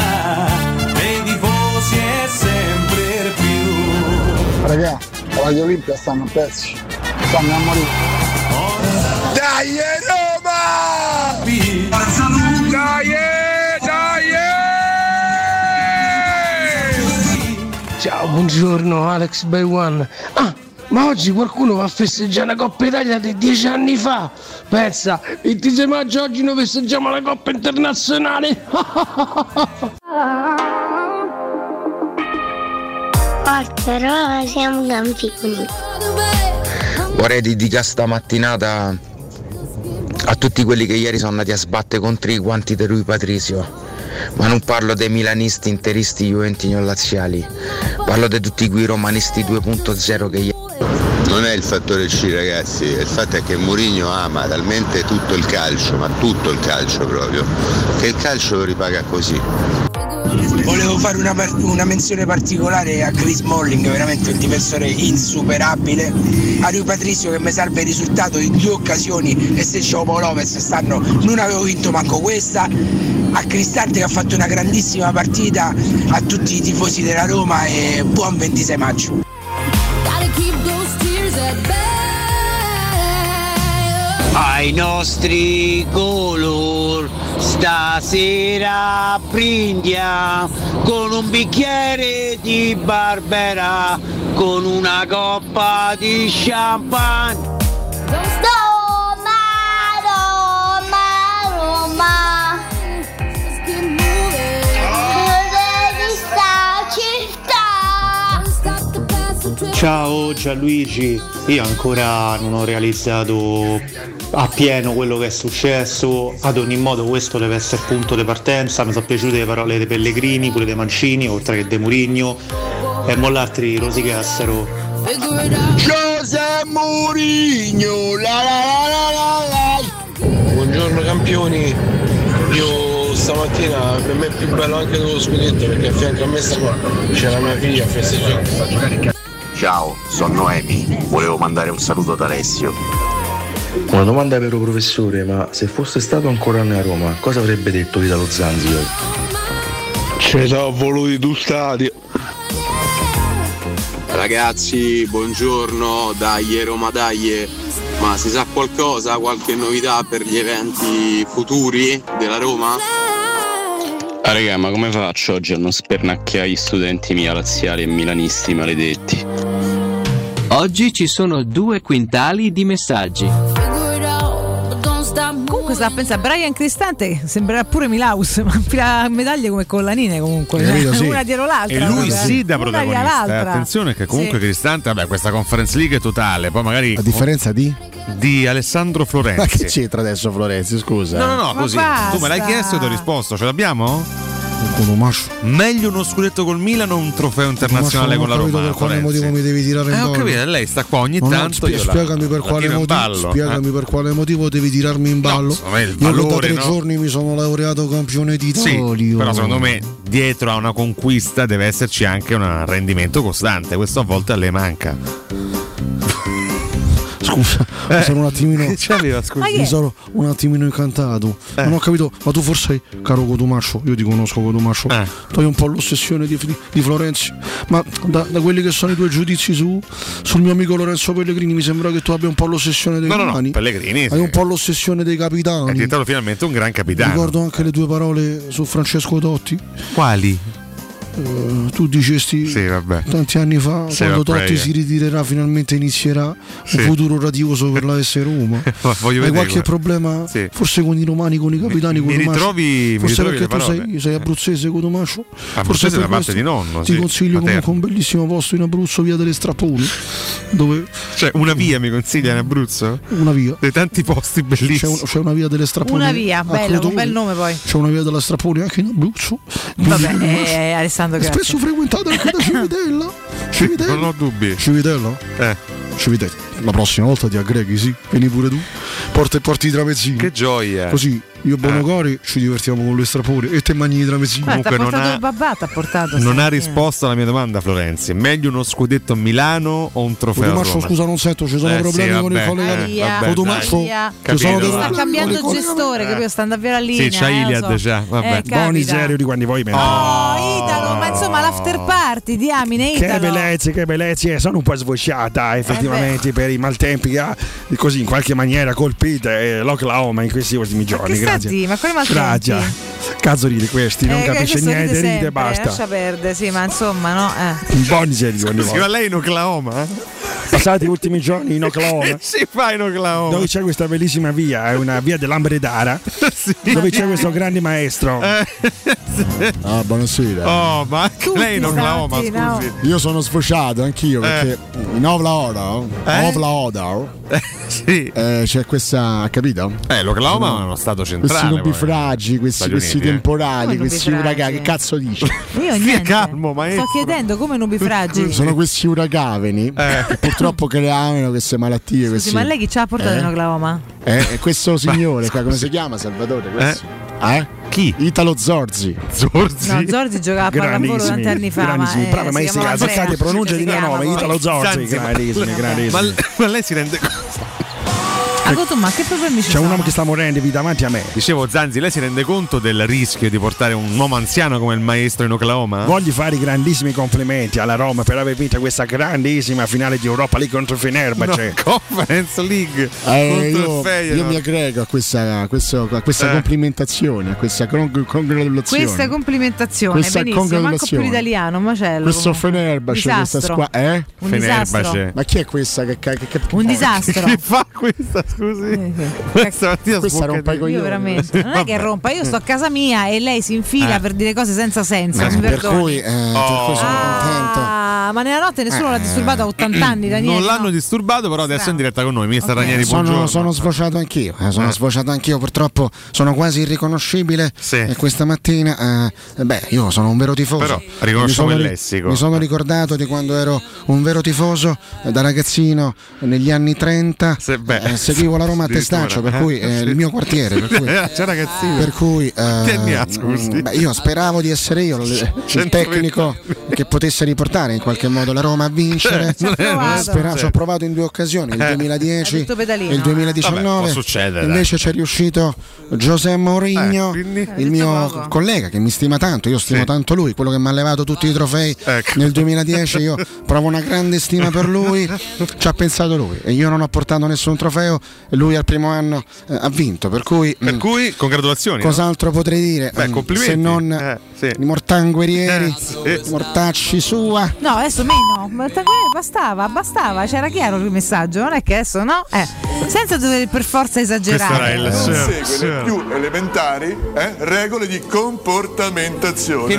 [0.95, 4.67] dei tifosi è sempre più.
[4.67, 4.99] Raga,
[5.35, 6.77] la Radio Olimpia stanno a pezzi.
[7.29, 7.87] Stanno a morire.
[9.35, 9.77] Dai
[10.09, 11.37] Roma!
[12.71, 13.17] Dai,
[18.01, 20.09] Ciao, buongiorno Alex One.
[20.35, 20.55] Ah,
[20.89, 24.31] ma oggi qualcuno va a festeggiare la Coppa Italia di dieci anni fa.
[24.69, 28.65] Pensa, il 26 maggio oggi noi festeggiamo la Coppa Internazionale.
[33.45, 35.67] Forza Roma, siamo campioni.
[37.17, 38.97] Vorrei dedicare sta mattinata
[40.25, 43.87] a tutti quelli che ieri sono andati a sbattere contro i guanti di Rui Patrizio.
[44.35, 47.47] Ma non parlo dei milanisti, interisti, juventini o laziali.
[48.05, 50.68] Parlo di tutti quei romanisti 2.0 che ieri...
[51.29, 55.45] Non è il fattore C ragazzi, il fatto è che Mourinho ama talmente tutto il
[55.45, 57.45] calcio, ma tutto il calcio proprio,
[58.01, 59.39] che il calcio lo ripaga così.
[60.65, 66.13] Volevo fare una, una menzione particolare a Chris Molling, veramente un difensore insuperabile.
[66.61, 70.29] A lui Patrizio che mi salva il risultato in due occasioni e se c'ho Paolo
[70.29, 72.69] Lopez stanno non avevo vinto manco questa.
[73.33, 75.75] A Cristante che ha fatto una grandissima partita,
[76.09, 79.28] a tutti i tifosi della Roma e buon 26 maggio.
[84.33, 87.09] Ai nostri color
[87.39, 90.51] stasera brindiamo
[90.85, 93.99] con un bicchiere di Barbera
[94.35, 97.57] con una coppa di champagne.
[98.09, 98.68] Roma,
[109.79, 113.81] Ciao Gianluigi, io ancora non ho realizzato
[114.33, 118.83] appieno quello che è successo, ad ogni modo questo deve essere il punto di partenza,
[118.83, 122.37] mi sono piaciute le parole dei Pellegrini, quelle dei Mancini, oltre che dei Murigno
[123.07, 124.67] e mollatri rosicassero.
[125.77, 130.55] José Mourinho, la la la la la la.
[130.55, 131.73] Buongiorno campioni,
[132.53, 136.41] io stamattina per me è più bello anche dello scudetto perché a fianco a me
[136.41, 136.77] sta qua
[137.13, 139.18] c'è la mia figlia a festeggiare.
[139.59, 142.73] Ciao, sono Noemi, volevo mandare un saluto ad Alessio.
[143.91, 148.25] Una domanda vero professore, ma se fosse stato ancora a Roma, cosa avrebbe detto Italo
[148.25, 148.85] Zanzibar?
[150.19, 151.91] Ci sono voluti due stadi.
[154.07, 157.49] Ragazzi, buongiorno, dai Roma dai,
[157.99, 162.77] ma si sa qualcosa, qualche novità per gli eventi futuri della Roma?
[164.23, 168.53] Ah raga, ma come faccio oggi a non spernacchiare gli studenti mia laziali e milanisti
[168.53, 169.48] maledetti?
[170.59, 173.31] Oggi ci sono due quintali di messaggi.
[175.47, 180.63] Comunque sta a pensare, Brian Cristante sembrerà pure Milaus, ma infila medaglie come collanine comunque.
[180.63, 181.07] Capito, sì.
[181.07, 181.77] Una dietro l'altra.
[181.77, 183.03] E lui proprio, sì da protagonista.
[183.03, 183.51] l'altra.
[183.51, 184.45] Attenzione che comunque Sì.
[184.47, 187.73] Cristante, vabbè, questa conference league è totale, poi magari A differenza di?
[188.17, 189.41] di Alessandro Florenzi.
[189.41, 191.19] Ma che c'entra adesso Florenzi, scusa?
[191.19, 191.77] No, no, no, Ma così.
[191.77, 192.17] basta.
[192.17, 193.37] Tu me l'hai chiesto e ti ho risposto.
[193.37, 194.05] Ce l'abbiamo?
[194.77, 195.31] Conomascio.
[195.43, 198.61] Meglio uno scudetto col Milan o un trofeo internazionale con la Roma?
[198.61, 199.03] per quale Florenzi?
[199.03, 200.19] motivo mi devi tirare in Eh, ho ballo.
[200.25, 201.53] capito, lei sta qua ogni Non tanto.
[201.55, 202.85] spie- io la- spiegami per quale motivo.
[202.85, 203.73] ballo, Spiegami eh.
[203.73, 205.57] per quale motivo devi tirarmi in ballo.
[205.73, 206.63] me il Io che da valore, tre no?
[206.63, 209.17] giorni mi sono laureato campione Sì, d'Italia.
[209.17, 213.75] però secondo me dietro a una conquista deve esserci anche un rendimento costante.
[213.77, 214.97] Questo a volte a lei manca.
[217.29, 218.03] Scusa, Eh.
[218.03, 218.65] sono un attimino.
[218.69, 219.47] Che c'aveva, scusa?
[219.47, 221.37] Mi sono un attimino incantato.
[221.55, 221.65] Eh.
[221.65, 225.07] Non ho capito, ma tu forse, caro Cotumaccio, io ti conosco Cotumaccio, Eh.
[225.33, 226.39] tu hai un po' l'ossessione di,
[226.73, 227.33] di Florenzi.
[227.69, 229.81] Ma da, da quelli che sono i tuoi giudizi su,
[230.23, 233.17] sul mio amico Lorenzo Pellegrini, mi sembra che tu abbia un po' l'ossessione dei No,
[233.17, 233.51] no, no, romani.
[233.51, 234.17] Pellegrini, Hai sì.
[234.19, 235.73] un po' l'ossessione dei È capitani.
[235.73, 237.13] diventato finalmente un gran capitano.
[237.13, 239.59] Ricordo anche le tue parole su Francesco Totti.
[239.95, 240.39] Quali?
[241.23, 243.03] Eh, tu dicesti Sì, vabbè.
[243.11, 244.59] tanti anni fa, Sì, quando Totti io.
[244.59, 246.35] si ritirerà, finalmente inizierà
[246.65, 246.77] Sì.
[246.77, 248.63] un futuro radioso per la S Roma.
[248.65, 249.63] Hai vedere, qualche guarda.
[249.63, 250.27] problema?
[250.29, 250.49] Sì.
[250.51, 252.33] Forse con i romani, con i capitani, con mi i Tomascio?
[252.39, 252.63] ritrovi-
[252.93, 255.25] mi Forse ritrovi perché tu sei, sei abruzzese con Tomascio?
[255.55, 258.63] Abruzzese per da parte questo di nonno, Ti sì, consiglio comunque un bellissimo posto in
[258.63, 259.87] Abruzzo, via delle Strapponi,
[260.51, 260.85] dove
[261.17, 263.01] Cioè, una via mi consiglia in Abruzzo?
[263.09, 263.57] una via.
[263.59, 264.93] Dei tanti posti C'è, bellissimi.
[264.93, 266.01] un- c'è una via delle Strapponi.
[266.03, 267.57] Una via, bello, un bel nome poi.
[267.65, 269.39] C'è una via della Strapponi anche in Abruzzo.
[269.77, 271.33] Vabbè, eh, Alessandro, grazie.
[271.33, 273.13] Spesso frequentata anche da Civitella.
[273.51, 273.95] Civitella.
[273.95, 274.57] Non ho dubbi.
[274.57, 275.19] Civitella?
[275.39, 275.57] Eh.
[275.97, 276.33] Civitella.
[276.61, 277.95] La prossima volta ti aggreghi, sì.
[278.11, 278.59] Vieni pure tu.
[279.13, 280.17] Porta e porti i tramezzini.
[280.17, 280.89] Che gioia.
[280.89, 281.83] Così io e Bono Eh.
[281.83, 284.45] Cori ci divertiamo con le strapone e te mangi i tramezzini.
[284.45, 286.17] Ma ti ha Comunque non ha- ha portato.
[286.17, 286.49] Non ha stamattina.
[286.49, 288.11] risposto alla mia domanda, Florenzi.
[288.11, 290.87] È meglio uno scudetto a Milano o un trofeo a Fotomascio, Roma?
[290.87, 292.91] scusa, non sento, ci sono Eh, problemi sì, con il vabbè, collegamento.
[292.91, 294.39] eh, vabbè, dai.
[294.39, 296.29] ci sono dei Sta cambiando il gestore, capito?
[296.29, 297.11] Sta andando via la linea.
[297.11, 297.75] Sì, c'ha eh, Iliad so.
[297.77, 298.27] già, vabbè.
[298.27, 298.65] Eh, capita.
[298.65, 303.21] Boni serio di quando voi me Oh, Italo, ma insomma l'after party, diamine Che Italo.
[303.21, 307.37] bellezze, che bellezze, eh, sono un po' svociata effettivamente per i maltempi che ha
[307.77, 311.17] così in qualche maniera colpite eh, l'Oklahoma in questi ultimi giorni.
[311.37, 311.67] Di?
[311.67, 312.21] Ma quali maltempi?
[312.21, 312.87] Grazie.
[313.21, 315.65] Cazzo ride questi, non Eh, capisce niente, ride e sempre, basta.
[315.65, 317.33] Lascia perdere, sì, ma insomma, no?
[317.37, 318.13] Eh.
[318.13, 319.87] Serio quando Scusi, ma lei in Oklahoma?
[320.51, 322.17] Passati gli ultimi giorni in Oklahoma.
[322.21, 323.31] si fa in Oklahoma?
[323.35, 326.01] Dove c'è questa bellissima via, è una via dell'Ambredara,
[326.73, 328.21] dove c'è questo grande maestro.
[329.63, 330.49] Ah, buonasera.
[330.49, 332.55] Oh, ma anche Tutti lei in Oklahoma, santi, no?
[332.61, 332.73] scusi.
[332.89, 334.59] Io sono sfociato anch'io perché
[334.95, 336.27] in Oklahoma, Eh?
[336.27, 337.17] Oklahoma
[337.67, 338.11] sì.
[338.15, 339.71] eh, c'è questa, capito?
[339.89, 341.49] Eh, l'Oklahoma è uno stato Questi centrale.
[341.49, 341.57] poi.
[341.59, 343.01] nubifragi, questi, questi eh.
[343.03, 345.25] temporali, Come questi uragani, che cazzo dici?
[345.61, 346.03] Io niente.
[346.03, 346.85] calmo, maestro.
[346.87, 348.33] Sto chiedendo come nubifragi.
[348.33, 350.19] Sono questi uragani Eh.
[350.39, 351.99] Che purtroppo creavano queste malattie.
[351.99, 353.19] Scusi, questi- ma lei chi ci ha portato Eh?
[353.19, 353.81] in Oklahoma?
[354.05, 356.49] Eh, questo signore qua, come si chiama Salvatore?
[356.51, 356.87] Questo?
[357.21, 357.47] Eh?
[357.69, 357.93] Chi?
[357.99, 358.97] Italo Zorzi.
[359.11, 359.73] Zorzi?
[359.73, 361.63] No, Zorzi giocava a pallavolo tanti anni fa.
[361.63, 363.17] Ma, grandissimi, eh, bravi si maestri, chiamava azzeccate Andrea.
[363.19, 364.15] pronunce Si di mio chiama nome, poi.
[364.15, 365.11] Italo Zorzi, Zanzibar.
[365.13, 365.91] grandissimi, grandissimi.
[365.91, 367.11] Ma, ma lei si rende Ah,
[368.55, 371.03] Cotto, ma che problemi ci C'è un uomo che sta morendo di davanti a me.
[371.13, 374.81] Dicevo, Zanzi, lei si rende conto del rischio di portare un uomo anziano come il
[374.81, 375.85] maestro in Oklahoma?
[375.85, 380.39] Voglio fare i grandissimi complimenti alla Roma per aver vinto questa grandissima finale di Europa
[380.39, 381.55] League contro il Fenerbahce.
[381.65, 384.17] No, Conference League Eh, io, Feyenoord.
[384.17, 386.33] io mi aggrego a questa, a questo- a questa Eh.
[386.33, 388.85] complimentazione, a questa con- congratulazione.
[388.85, 392.03] Questa complimentazione, Questa benissimo, manco più l'italiano, macello.
[392.05, 392.33] Questo.
[392.33, 393.53] Fenerbahce, questa Disastro.
[393.55, 393.81] squadra.
[393.95, 394.05] Eh?
[394.21, 394.79] Un disastro.
[394.83, 395.13] Fenerbahce.
[395.15, 397.23] Ma chi è questa che, che, che Un disastro.
[397.27, 398.93] Che fa questa, scusi?
[399.33, 400.77] Questa mattina Questa sbocca rompa i coglioni.
[400.77, 403.97] Io veramente non è che rompa, io sto a casa mia e lei si infila
[403.97, 404.01] Eh.
[404.01, 405.25] per dire cose senza senso.
[405.25, 405.81] mi per perdoni.
[405.81, 407.87] cui, eh, per cui sono contento.
[408.13, 410.35] Ma nella notte nessuno l'ha disturbato a 80 anni, Daniele.
[410.35, 410.71] Non l'hanno no?
[410.71, 412.27] disturbato, però adesso è in diretta con noi.
[412.27, 413.27] Mister Ranieri, Sono, buongiorno.
[413.29, 414.73] sono sfociato anch'io, eh, sono Eh.
[414.73, 417.77] sfociato anch'io, purtroppo sono quasi irriconoscibile Sì.
[417.77, 420.63] e questa mattina, eh, beh, io sono un vero tifoso.
[420.65, 422.09] Però riconosciamo Mi sono il lessico.
[422.09, 427.37] Mi sono ricordato di quando ero un vero tifoso eh, da ragazzino negli anni 30,
[427.39, 430.79] Se- beh, eh, seguivo la Roma a testaccio, per cui eh, il mio quartiere, per
[430.79, 430.87] cui,
[431.19, 431.77] C'è ragazzino.
[431.79, 436.37] per cui eh, mm, beh, io speravo di essere io il, il 120 tecnico
[436.71, 439.35] che potesse riportare in qualche modo la Roma a vincere.
[439.37, 439.47] Ci
[440.37, 441.67] ci ho provato in due occasioni, il Eh.
[441.75, 442.91] 2010 Ha detto pedalino.
[442.91, 443.63] e il 2019.
[443.63, 445.55] Vabbè, può succedere, Invece c'è riuscito
[445.91, 448.29] José Mourinho, Eh, il mio poco.
[448.29, 449.87] collega che mi stima tanto, io stimo Sì.
[449.87, 452.13] tanto lui, quello che mi ha levato tutti i trofei Ecco.
[452.17, 453.17] nel 2010, io
[453.47, 455.09] provo una grande stima per lui,
[455.59, 457.99] ci ha pensato lui e io non ho portato nessun trofeo
[458.29, 461.83] e lui al primo anno eh, ha vinto, per cui, Per mm, cui, congratulazioni.
[461.83, 461.89] no?
[461.89, 463.51] cos'altro potrei dire Beh, Mm, complimenti.
[463.51, 464.53] se non Eh, sì.
[464.61, 465.75] i mortanguerieri, Eh,
[466.21, 466.27] sì.
[466.27, 467.53] i mortacci sua.
[467.61, 468.67] No, adesso meno.
[468.67, 468.83] Eh,
[469.13, 472.25] bastava, bastava, c'era chiaro il messaggio, non è che adesso no?
[472.31, 472.47] Eh,
[472.87, 474.75] senza dover per forza esagerare.
[474.75, 475.83] il non Sir- segue le Sir.
[475.85, 479.75] più elementari eh, regole di comportamentazione.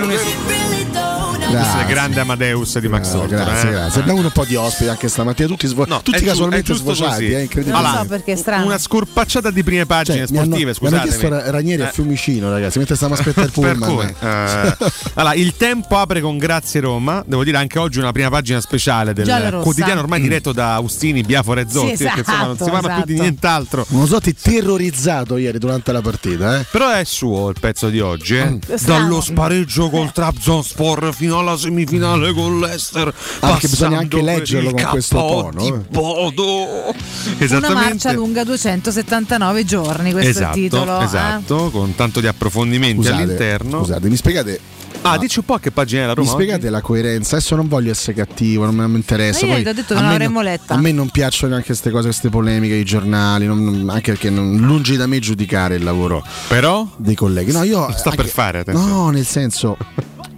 [1.50, 3.44] Questo è il grande Amadeus di Max Tortora.
[3.44, 3.72] grazie, eh.
[3.72, 4.00] grazie.
[4.00, 7.80] Abbiamo un po' di ospiti anche stamattina, tutti, svo- No, tutti casualmente svociati, è incredibile.
[7.82, 8.64] Non so perché è strano.
[8.66, 11.92] Una scorpacciata di prime pagine Cioè, mi hanno, sportive, mi hanno chiesto Ranieri a Eh.
[11.92, 13.94] Fiumicino, ragazzi, mentre stiamo aspettando il Per pullman.
[13.94, 14.76] cui, eh,
[15.14, 17.22] allora, il tempo apre con Grazie Roma.
[17.26, 21.60] Devo dire anche oggi una prima pagina speciale del quotidiano ormai diretto da Austini, Biafora
[21.62, 21.96] e Zotti.
[21.96, 23.86] Sì, perché insomma non si parla esatto, più di nient'altro.
[23.90, 26.66] Uno Zotti terrorizzato ieri durante la partita, eh?
[26.70, 28.36] Però è suo il pezzo di oggi.
[28.36, 28.58] eh.
[28.76, 28.98] Strano.
[29.00, 33.12] Dallo spareggio col Trabzonspor fino alla semifinale con l'Ester.
[33.40, 35.72] Ah, perché bisogna anche leggerlo con questo tono, eh.
[35.90, 36.94] Bodo.
[37.50, 41.00] Una marcia lunga 279 giorni, questo esatto, è il titolo.
[41.00, 41.04] eh?
[41.04, 43.78] esatto, con tanto di approfondimenti Scusate, all'interno.
[43.78, 44.60] Scusate, mi spiegate,
[45.02, 46.30] Ah, dici un po' che pagina è la mi Roma?
[46.30, 47.36] spiegate la coerenza?
[47.36, 49.46] Adesso non voglio essere cattivo, non mi interessa.
[49.46, 50.74] Ma io Poi ho detto che non me l'avremmo letta.
[50.74, 54.56] A me non piacciono neanche queste cose, queste polemiche, i giornali, non- anche perché non,
[54.58, 56.86] lungi da me giudicare il lavoro Però?
[56.96, 57.50] dei colleghi.
[57.52, 58.90] No, io Lo sta per fare, attenzione.
[58.90, 59.76] No, nel senso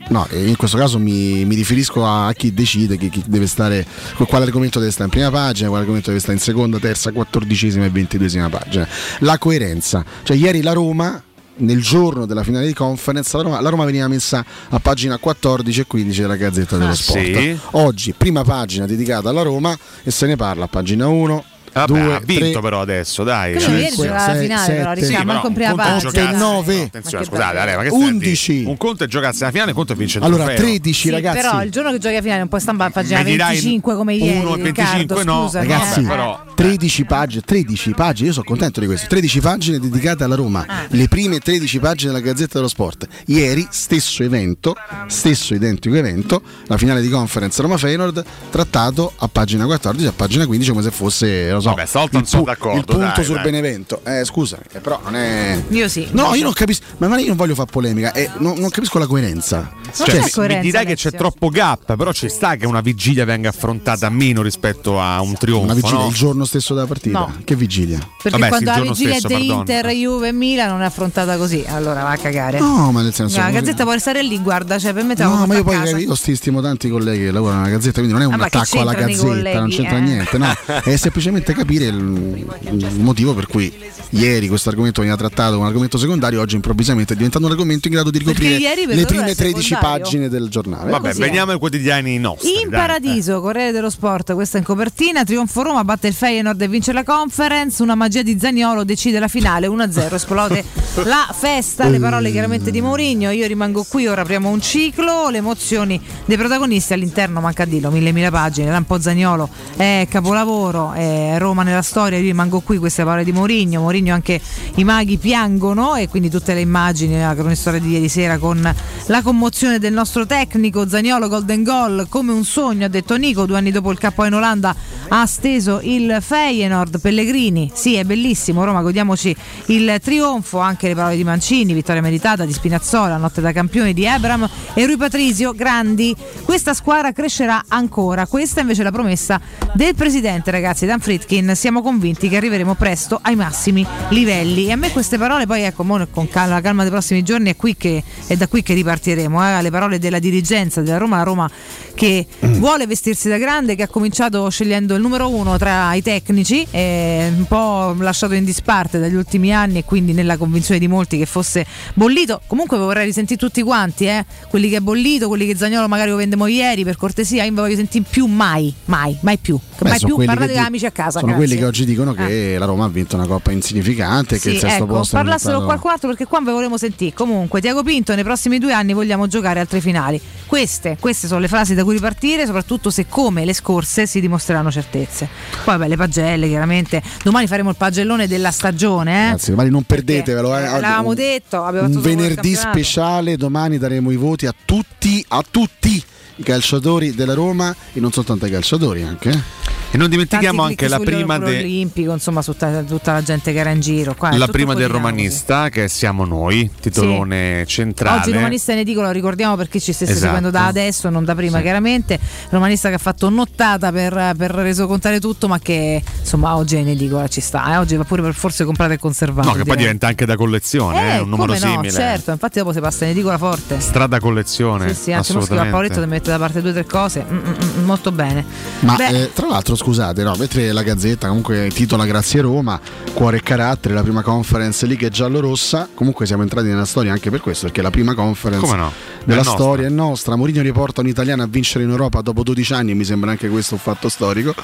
[0.08, 4.26] No, in questo caso mi, mi riferisco a chi decide chi, chi deve stare, con
[4.26, 7.84] quale argomento deve stare in prima pagina, quale argomento deve stare in seconda, terza, quattordicesima
[7.84, 8.86] e ventiduesima pagina.
[9.20, 10.04] La coerenza.
[10.22, 11.22] Cioè ieri la Roma
[11.62, 15.80] nel giorno della finale di conference la Roma, la Roma veniva messa a pagina 14
[15.80, 17.18] e 15 della Gazzetta dello Ah, Sport.
[17.20, 17.58] sì?
[17.72, 22.14] Oggi prima pagina dedicata alla Roma e se ne parla a pagina 1, Vabbè, 2,
[22.14, 23.54] ha vinto 3, però adesso, dai.
[23.54, 26.76] Quindi ieri c'era la finale, però, Riccardo, manco in prima un Nove.
[26.76, 27.58] no, attenzione, Ma che scusate.
[27.58, 28.12] Ale, ma che stai a dire?
[28.14, 28.64] 11.
[28.66, 30.62] Un conto è giocarsi la finale, un conto è vincere Allora, trofeo.
[30.64, 31.36] 13 Sì, ragazzi.
[31.40, 33.94] però il giorno che giochi a finale non puoi stampare a pagina Mi dirai 25
[33.94, 34.38] come ieri.
[34.38, 36.02] 1 e 25 Riccardo, no, scusami, Ragazzi, eh.
[36.02, 39.06] però- 13 pagine, 13 pagine, io sono contento di questo.
[39.08, 40.84] 13 pagine dedicate alla Roma, Ah.
[40.88, 43.06] le prime 13 pagine della Gazzetta dello Sport.
[43.26, 44.76] Ieri, stesso evento,
[45.06, 50.46] stesso identico evento, la finale di conference Roma Feyenoord, trattato a pagina 14, a pagina
[50.46, 53.34] 15, come se fosse, so, Vabbè, stavolta non il, sono d'accordo, il punto dai, sul
[53.36, 53.44] dai.
[53.44, 54.00] Benevento.
[54.04, 55.62] Eh, scusami, eh, però non è.
[55.68, 56.08] Io sì.
[56.12, 58.58] No, io non capisco, ma non è che io non voglio fare polemica, eh, non,
[58.58, 59.70] non capisco la coerenza.
[59.92, 62.80] Cioè, c'è mi- coerenza, mi direi che c'è troppo gap, però ci sta che una
[62.80, 65.64] vigilia venga affrontata meno rispetto a un trionfo.
[65.64, 66.06] Una vigilia no?
[66.08, 67.18] il giorno stesso della partita.
[67.18, 67.34] No.
[67.44, 67.98] Che vigilia?
[68.22, 69.48] Perché Vabbè, quando la vigilia stesso, di.
[69.48, 72.58] Inter, Juve e Milan non è affrontata così, allora va a cagare.
[72.58, 73.38] No, ma nel senso.
[73.38, 76.14] la gazzetta può restare lì, guarda, cioè per me te No, ma io poi io
[76.14, 78.92] sti- stimo tanti colleghi che lavorano alla Gazzetta, quindi non è un Ah, attacco alla
[78.94, 80.00] Gazzetta, non c'entra eh?
[80.00, 80.52] niente, no,
[80.84, 83.72] è semplicemente capire il, il motivo per cui
[84.10, 87.88] ieri questo argomento veniva trattato come un argomento secondario, oggi improvvisamente è diventato un argomento
[87.88, 90.04] in grado di ricoprire le prime è 13 secondario.
[90.04, 90.90] pagine del giornale.
[90.90, 91.24] Vabbè, così è.
[91.24, 92.60] veniamo ai quotidiani nostri.
[92.60, 92.80] In dai.
[92.80, 97.04] paradiso, Corriere dello Sport, questa in copertina, Trionfo Roma batte il Feyenoord e vince la
[97.04, 100.64] conference, una magia di Zagnolo decide la finale 1-0, esplode
[101.04, 105.38] la festa, le parole chiaramente di Mourinho, io rimango qui, ora apriamo un ciclo, le
[105.38, 111.38] emozioni dei protagonisti all'interno, manca a dirlo, mille mille pagine, Lampo Zagnolo è capolavoro, è
[111.42, 114.40] Roma nella storia, io rimango qui, queste parole di Mourinho, Mourinho anche
[114.76, 118.74] i maghi piangono e quindi tutte le immagini, la cronistoria di ieri sera con
[119.06, 123.58] la commozione del nostro tecnico Zagnolo Golden Goal come un sogno ha detto Nico due
[123.58, 124.74] anni dopo il capo in Olanda
[125.08, 127.00] ha steso il Feyenoord.
[127.00, 129.34] Pellegrini sì è bellissimo Roma godiamoci
[129.66, 134.04] il trionfo anche le parole di Mancini vittoria meritata di Spinazzola notte da campioni di
[134.04, 136.14] Ebram e Rui Patrizio grandi.
[136.44, 139.40] Questa squadra crescerà ancora questa invece è la promessa
[139.74, 144.66] del presidente ragazzi Dan Fritkin siamo convinti che arriveremo presto ai massimi livelli.
[144.66, 147.56] E a me queste parole poi ecco con cal- la calma dei prossimi giorni è,
[147.56, 151.22] qui che, è da qui che ripartiremo eh, le parole della dirigenza della Roma la
[151.22, 151.50] Roma
[151.94, 156.66] che vuole vestirsi da grande che ha cominciato scegliendo il numero uno tra i tecnici
[156.70, 161.18] eh, un po' lasciato in disparte dagli ultimi anni e quindi nella convinzione di molti
[161.18, 162.40] che fosse bollito.
[162.46, 166.16] Comunque vorrei risentire tutti quanti eh, quelli che è bollito quelli che Zagnolo magari lo
[166.16, 169.58] vendemo ieri per cortesia io non voglio sentire più mai mai mai più.
[169.78, 171.46] Beh, mai più parlate di- amici a casa Sono grazie.
[171.46, 174.54] quelli che oggi dicono che la Roma ha vinto una coppa insignificante e che Sì,
[174.56, 177.12] il sesto ecco, posto parlassero qualcun altro perché qua ve volevo sentire.
[177.14, 180.20] Comunque, Tiago Pinto, nei prossimi due anni vogliamo giocare altre finali.
[180.46, 184.70] Queste, queste sono le frasi da cui ripartire, soprattutto se come le scorse si dimostreranno
[184.70, 185.28] certezze.
[185.64, 187.00] Poi, vabbè, le pagelle, chiaramente.
[187.22, 189.24] Domani faremo il pagellone della stagione, eh?
[189.26, 190.56] Ragazzi, domani non perdetevelo.
[190.56, 190.62] eh.
[190.62, 196.02] Eh, l'avevamo Un- detto, un venerdì speciale, domani daremo i voti a tutti, a tutti
[196.36, 199.30] i calciatori della Roma e non soltanto ai calciatori anche.
[199.30, 199.60] eh.
[199.94, 203.22] E non dimentichiamo Tanti anche la prima, sull'Euro de- Olimpico, insomma, su tutta, tutta la
[203.22, 204.14] gente che era in giro.
[204.14, 208.20] Qua la prima del romanista, che siamo noi, titolone centrale.
[208.20, 210.24] Oggi romanista in edicola, lo ricordiamo per chi ci stesse Esatto.
[210.32, 212.18] seguendo da adesso, non da prima chiaramente.
[212.48, 216.78] Romanista che ha fatto nottata per, per reso contare tutto, ma che insomma oggi è
[216.78, 217.74] in edicola, ci sta.
[217.74, 217.76] eh.
[217.76, 219.48] Oggi va pure per forse comprato e conservato.
[219.48, 221.90] No, che poi diventa anche da collezione, Eh, eh, un numero come no, simile.
[221.92, 223.78] certo, infatti dopo si passa in edicola forte.
[223.78, 224.94] Strada collezione.
[224.94, 226.00] Sì, sì, anzi, uno scrive a Paoletto assolutamente.
[226.02, 227.24] ti mette da parte due o tre cose.
[227.28, 228.44] Mm, mm, mm, molto bene.
[228.80, 232.80] Ma Beh, eh, tra l'altro, scusate, no, mentre la Gazzetta comunque titola Grazie Roma,
[233.12, 235.88] Cuore e Carattere, la prima conference Liga giallo-rossa.
[235.94, 238.92] Comunque siamo entrati nella storia anche per questo, perché la prima conference Come no?
[239.24, 239.62] della È nostra.
[239.62, 240.36] storia è nostra.
[240.36, 243.48] Mourinho riporta un italiano a vincere in Europa dopo 12 anni e mi sembra anche
[243.48, 244.54] questo un fatto storico,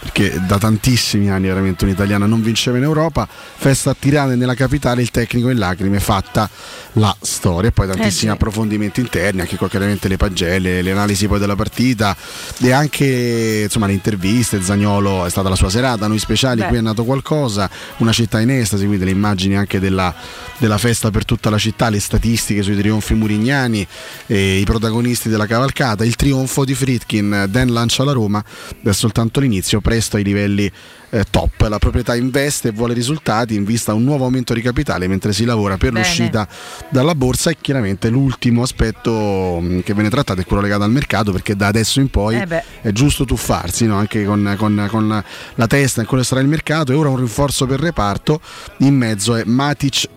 [0.00, 3.26] perché da tantissimi anni veramente un italiano non vinceva in Europa.
[3.28, 6.48] Festa a Tirana nella capitale, il tecnico in lacrime, fatta
[6.92, 7.70] la storia.
[7.70, 8.28] E poi tantissimi sì.
[8.28, 12.16] approfondimenti interni, anche qua chiaramente le pagelle, le analisi poi della partita
[12.60, 14.62] e anche insomma le interviste.
[14.62, 16.68] Zagnolo è stata la sua serata, noi speciali, Beh.
[16.68, 17.68] qui è nato qualcosa,
[17.98, 20.14] una città in estasi, quindi le immagini anche della,
[20.58, 23.86] della festa per tutta la città, le statistiche sui trionfi murignani,
[24.26, 28.42] e i protagonisti della cavalcata, il trionfo di Fritkin, Dan lancia la Roma,
[28.82, 30.70] è soltanto l'inizio, presto ai livelli
[31.14, 34.60] eh, top, la proprietà investe e vuole risultati in vista a un nuovo aumento di
[34.60, 36.04] capitale mentre si lavora per Bene.
[36.04, 36.48] l'uscita
[36.88, 41.30] dalla borsa e chiaramente l'ultimo aspetto mh, che viene trattato è quello legato al mercato
[41.30, 43.96] perché da adesso in poi Eh è giusto tuffarsi no?
[43.96, 45.24] anche con con, con-
[45.54, 48.40] la testa in quello sarà il mercato e ora un rinforzo per reparto
[48.78, 50.08] in mezzo è Matic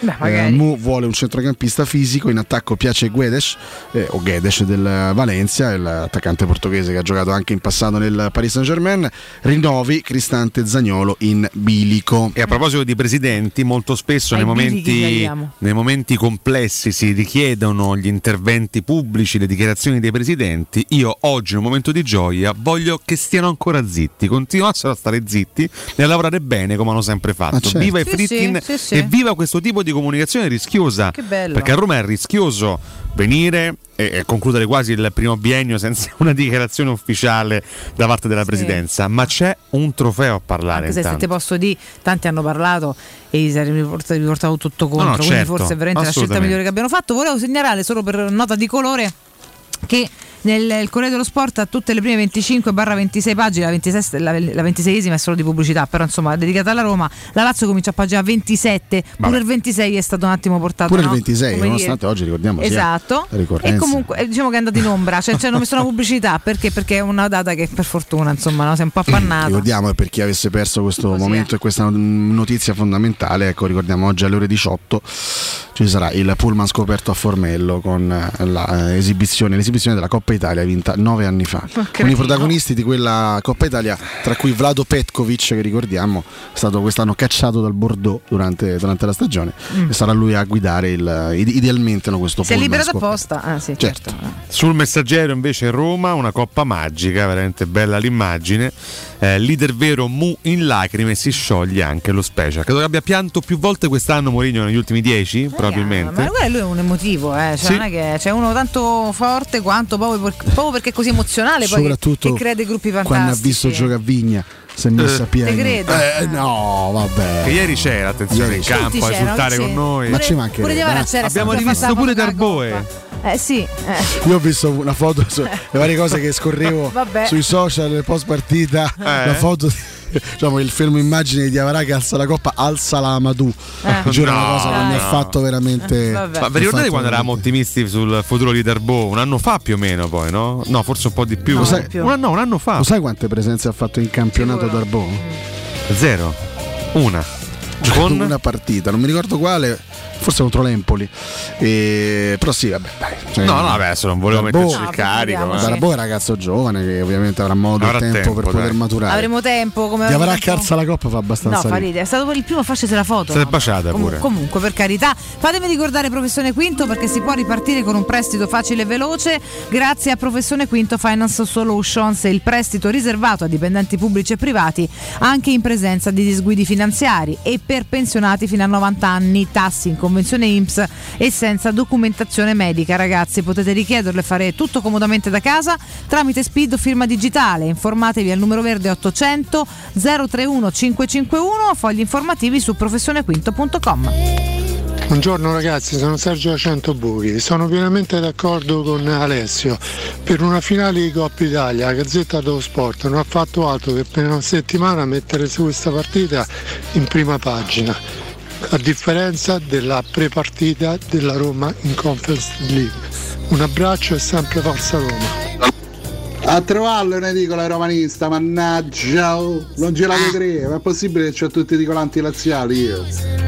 [0.00, 0.54] Beh, magari.
[0.54, 3.56] Mu vuole un centrocampista fisico in attacco piace Guedes
[3.92, 8.52] eh, o Guedes del Valencia l'attaccante portoghese che ha giocato anche in passato nel Paris
[8.52, 9.08] Saint Germain
[9.42, 15.74] rinnovi Cristante Zagnolo in bilico E a proposito di presidenti, molto spesso nei momenti, nei
[15.74, 20.82] momenti complessi si richiedono gli interventi pubblici, le dichiarazioni dei presidenti.
[20.92, 25.24] Io oggi, in un momento di gioia, voglio che stiano ancora zitti, continuassero a stare
[25.26, 27.56] zitti e a lavorare bene come hanno sempre fatto.
[27.56, 27.78] Ah, certo.
[27.78, 28.94] Viva i Sì, Fritkin sì, sì, sì.
[28.94, 31.10] e viva questo tipo di comunicazione rischiosa.
[31.10, 31.52] Che bello.
[31.52, 32.80] Perché a Roma è rischioso
[33.12, 37.64] venire e concludere quasi il primo biennio senza una dichiarazione ufficiale
[37.96, 40.86] da parte della presidenza, ma c'è un trofeo a parlare.
[40.86, 42.94] Anche se, se ti posso dire, tanti hanno parlato
[43.28, 46.38] e gli portati, portato tutto contro, No, no, quindi certo, forse è veramente la scelta
[46.38, 47.14] migliore che abbiano fatto.
[47.14, 49.12] Volevo segnalare solo per nota di colore
[49.86, 50.08] che
[50.42, 54.62] nel Corriere dello Sport a tutte le prime 25 26 pagine, la, 26 la, la
[54.62, 57.92] 26esima è solo di pubblicità, però insomma è dedicata alla Roma, la Lazio comincia a
[57.92, 59.38] pagina 27, pure Vabbè.
[59.38, 60.90] il 26 è stato un attimo portato.
[60.90, 61.08] pure no?
[61.08, 62.10] il 26 Come nonostante dire.
[62.10, 63.26] oggi ricordiamo Esatto.
[63.62, 66.38] E comunque eh, diciamo che è andato in ombra, cioè, cioè, hanno messo una pubblicità
[66.38, 66.70] perché?
[66.70, 69.46] Perché è una data che per fortuna insomma no, si è un po' appannata.
[69.46, 74.36] Ricordiamo per chi avesse perso questo momento e questa notizia fondamentale, ecco, ricordiamo oggi alle
[74.36, 75.02] ore 18
[75.84, 80.64] ci sarà il pullman scoperto a Formello con la, eh, esibizione, l'esibizione della Coppa Italia
[80.64, 81.66] vinta nove anni fa.
[81.92, 86.22] Con i protagonisti di quella Coppa Italia, tra cui Vlado Petkovic, che ricordiamo
[86.52, 89.90] è stato quest'anno cacciato dal Bordeaux durante, durante la stagione, Mm.
[89.90, 93.42] e sarà lui a guidare il, ide- idealmente no, questo Si è liberato apposta.
[93.42, 94.10] Ah, sì, Certo.
[94.10, 94.26] certo.
[94.48, 98.72] Sul messaggero invece Roma, una coppa magica, veramente bella l'immagine.
[99.20, 102.62] Eh, leader vero Mu in lacrime si scioglie anche lo special.
[102.64, 106.22] Credo che abbia pianto più volte quest'anno Mourinho negli ultimi dieci, probabilmente.
[106.30, 107.56] Ma lui è un emotivo, eh.
[107.56, 107.72] cioè, Sì.
[107.72, 111.66] non è che c'è uno tanto forte quanto proprio, per- proprio perché è così emozionale
[111.66, 113.46] poi che, Soprattutto che crea dei gruppi quando ha fantastici.
[113.48, 115.56] visto giocare a Vigna si è messo a piedi.
[115.56, 115.92] Te credo.
[115.92, 117.42] Eh, no, vabbè.
[117.44, 118.78] Che ieri c'era, attenzione, Ieri in c'era.
[118.78, 119.60] campo a esultare sì.
[119.60, 120.08] con noi.
[120.08, 121.04] Ma ci mancherebbe, Pure Diavara eh.
[121.04, 122.86] c'era, Abbiamo rivisto pure Darboe.
[123.24, 124.28] Eh sì, eh.
[124.28, 126.92] Io ho visto una foto, su, le varie cose che scorrevo
[127.26, 129.26] sui social post partita, Eh.
[129.26, 129.74] la foto, di-
[130.32, 133.52] diciamo il fermo immagine di Diavara che alza la coppa, alza la Amadou.
[133.82, 134.10] Eh.
[134.10, 136.10] Giuro No, una cosa che mi ha fatto veramente...
[136.12, 136.40] Vabbè.
[136.40, 139.06] Ma vi ricordate quando eravamo ottimisti sul futuro di Darbo?
[139.06, 140.62] Un anno fa più o meno poi, no?
[140.66, 141.56] No, forse un po' di più.
[141.58, 142.04] No, sai- più.
[142.04, 142.78] Un, anno, un anno fa.
[142.78, 145.06] Lo sai quante presenze ha fatto in campionato Darbo?
[145.92, 146.34] Zero.
[146.92, 147.37] Una.
[147.94, 149.78] Con una partita, non mi ricordo quale,
[150.18, 151.08] forse contro l'Empoli.
[151.58, 153.12] E- Però sì, vabbè, dai.
[153.32, 155.54] cioè- No, no, vabbè, adesso non volevo Darboe- metterci il carico.
[155.54, 155.60] eh.
[155.60, 158.62] Darboe è un ragazzo giovane che ovviamente avrà modo e Avrà tempo, tempo, per poter
[158.68, 158.76] dai.
[158.76, 159.12] maturare.
[159.14, 161.84] Avremo tempo come avremo che alza la coppa fa No, abbastanza fa ridere.
[161.86, 162.04] ridere.
[162.04, 163.32] È stato il primo a farsi la foto.
[163.32, 163.48] Si è no?
[163.48, 164.18] baciata Comu- pure.
[164.18, 168.82] Comunque, per carità, fatemi ricordare Professione Quinto perché si può ripartire con un prestito facile
[168.82, 169.40] e veloce
[169.70, 174.88] grazie a Professione Quinto Finance Solutions, il prestito riservato a dipendenti pubblici e privati
[175.20, 179.98] anche in presenza di disguidi finanziari e per pensionati fino a 90 anni, tassi in
[179.98, 180.84] convenzione IMSS
[181.18, 182.96] e senza documentazione medica.
[182.96, 185.76] Ragazzi, potete richiederlo e fare tutto comodamente da casa
[186.06, 187.66] tramite Speed o firma digitale.
[187.66, 189.66] Informatevi al numero verde 800
[190.00, 194.57] 031 551 o fogli informativi su professionequinto.com.
[195.08, 197.40] Buongiorno ragazzi, sono Sergio Acento Buchi.
[197.40, 199.78] Sono pienamente d'accordo con Alessio.
[200.22, 204.04] Per una finale di Coppa Italia, la Gazzetta dello Sport non ha fatto altro che
[204.04, 206.46] per una settimana mettere su questa partita
[206.92, 207.96] in prima pagina,
[208.68, 212.92] a differenza della prepartita della Roma in Conference League.
[213.48, 215.46] Un abbraccio e sempre Forza Roma.
[216.44, 221.48] A trovarlo in edicola romanista, mannaggia, oh, non ce la vedremo, è possibile che c'ho
[221.48, 223.47] tutti i ricolanti laziali io.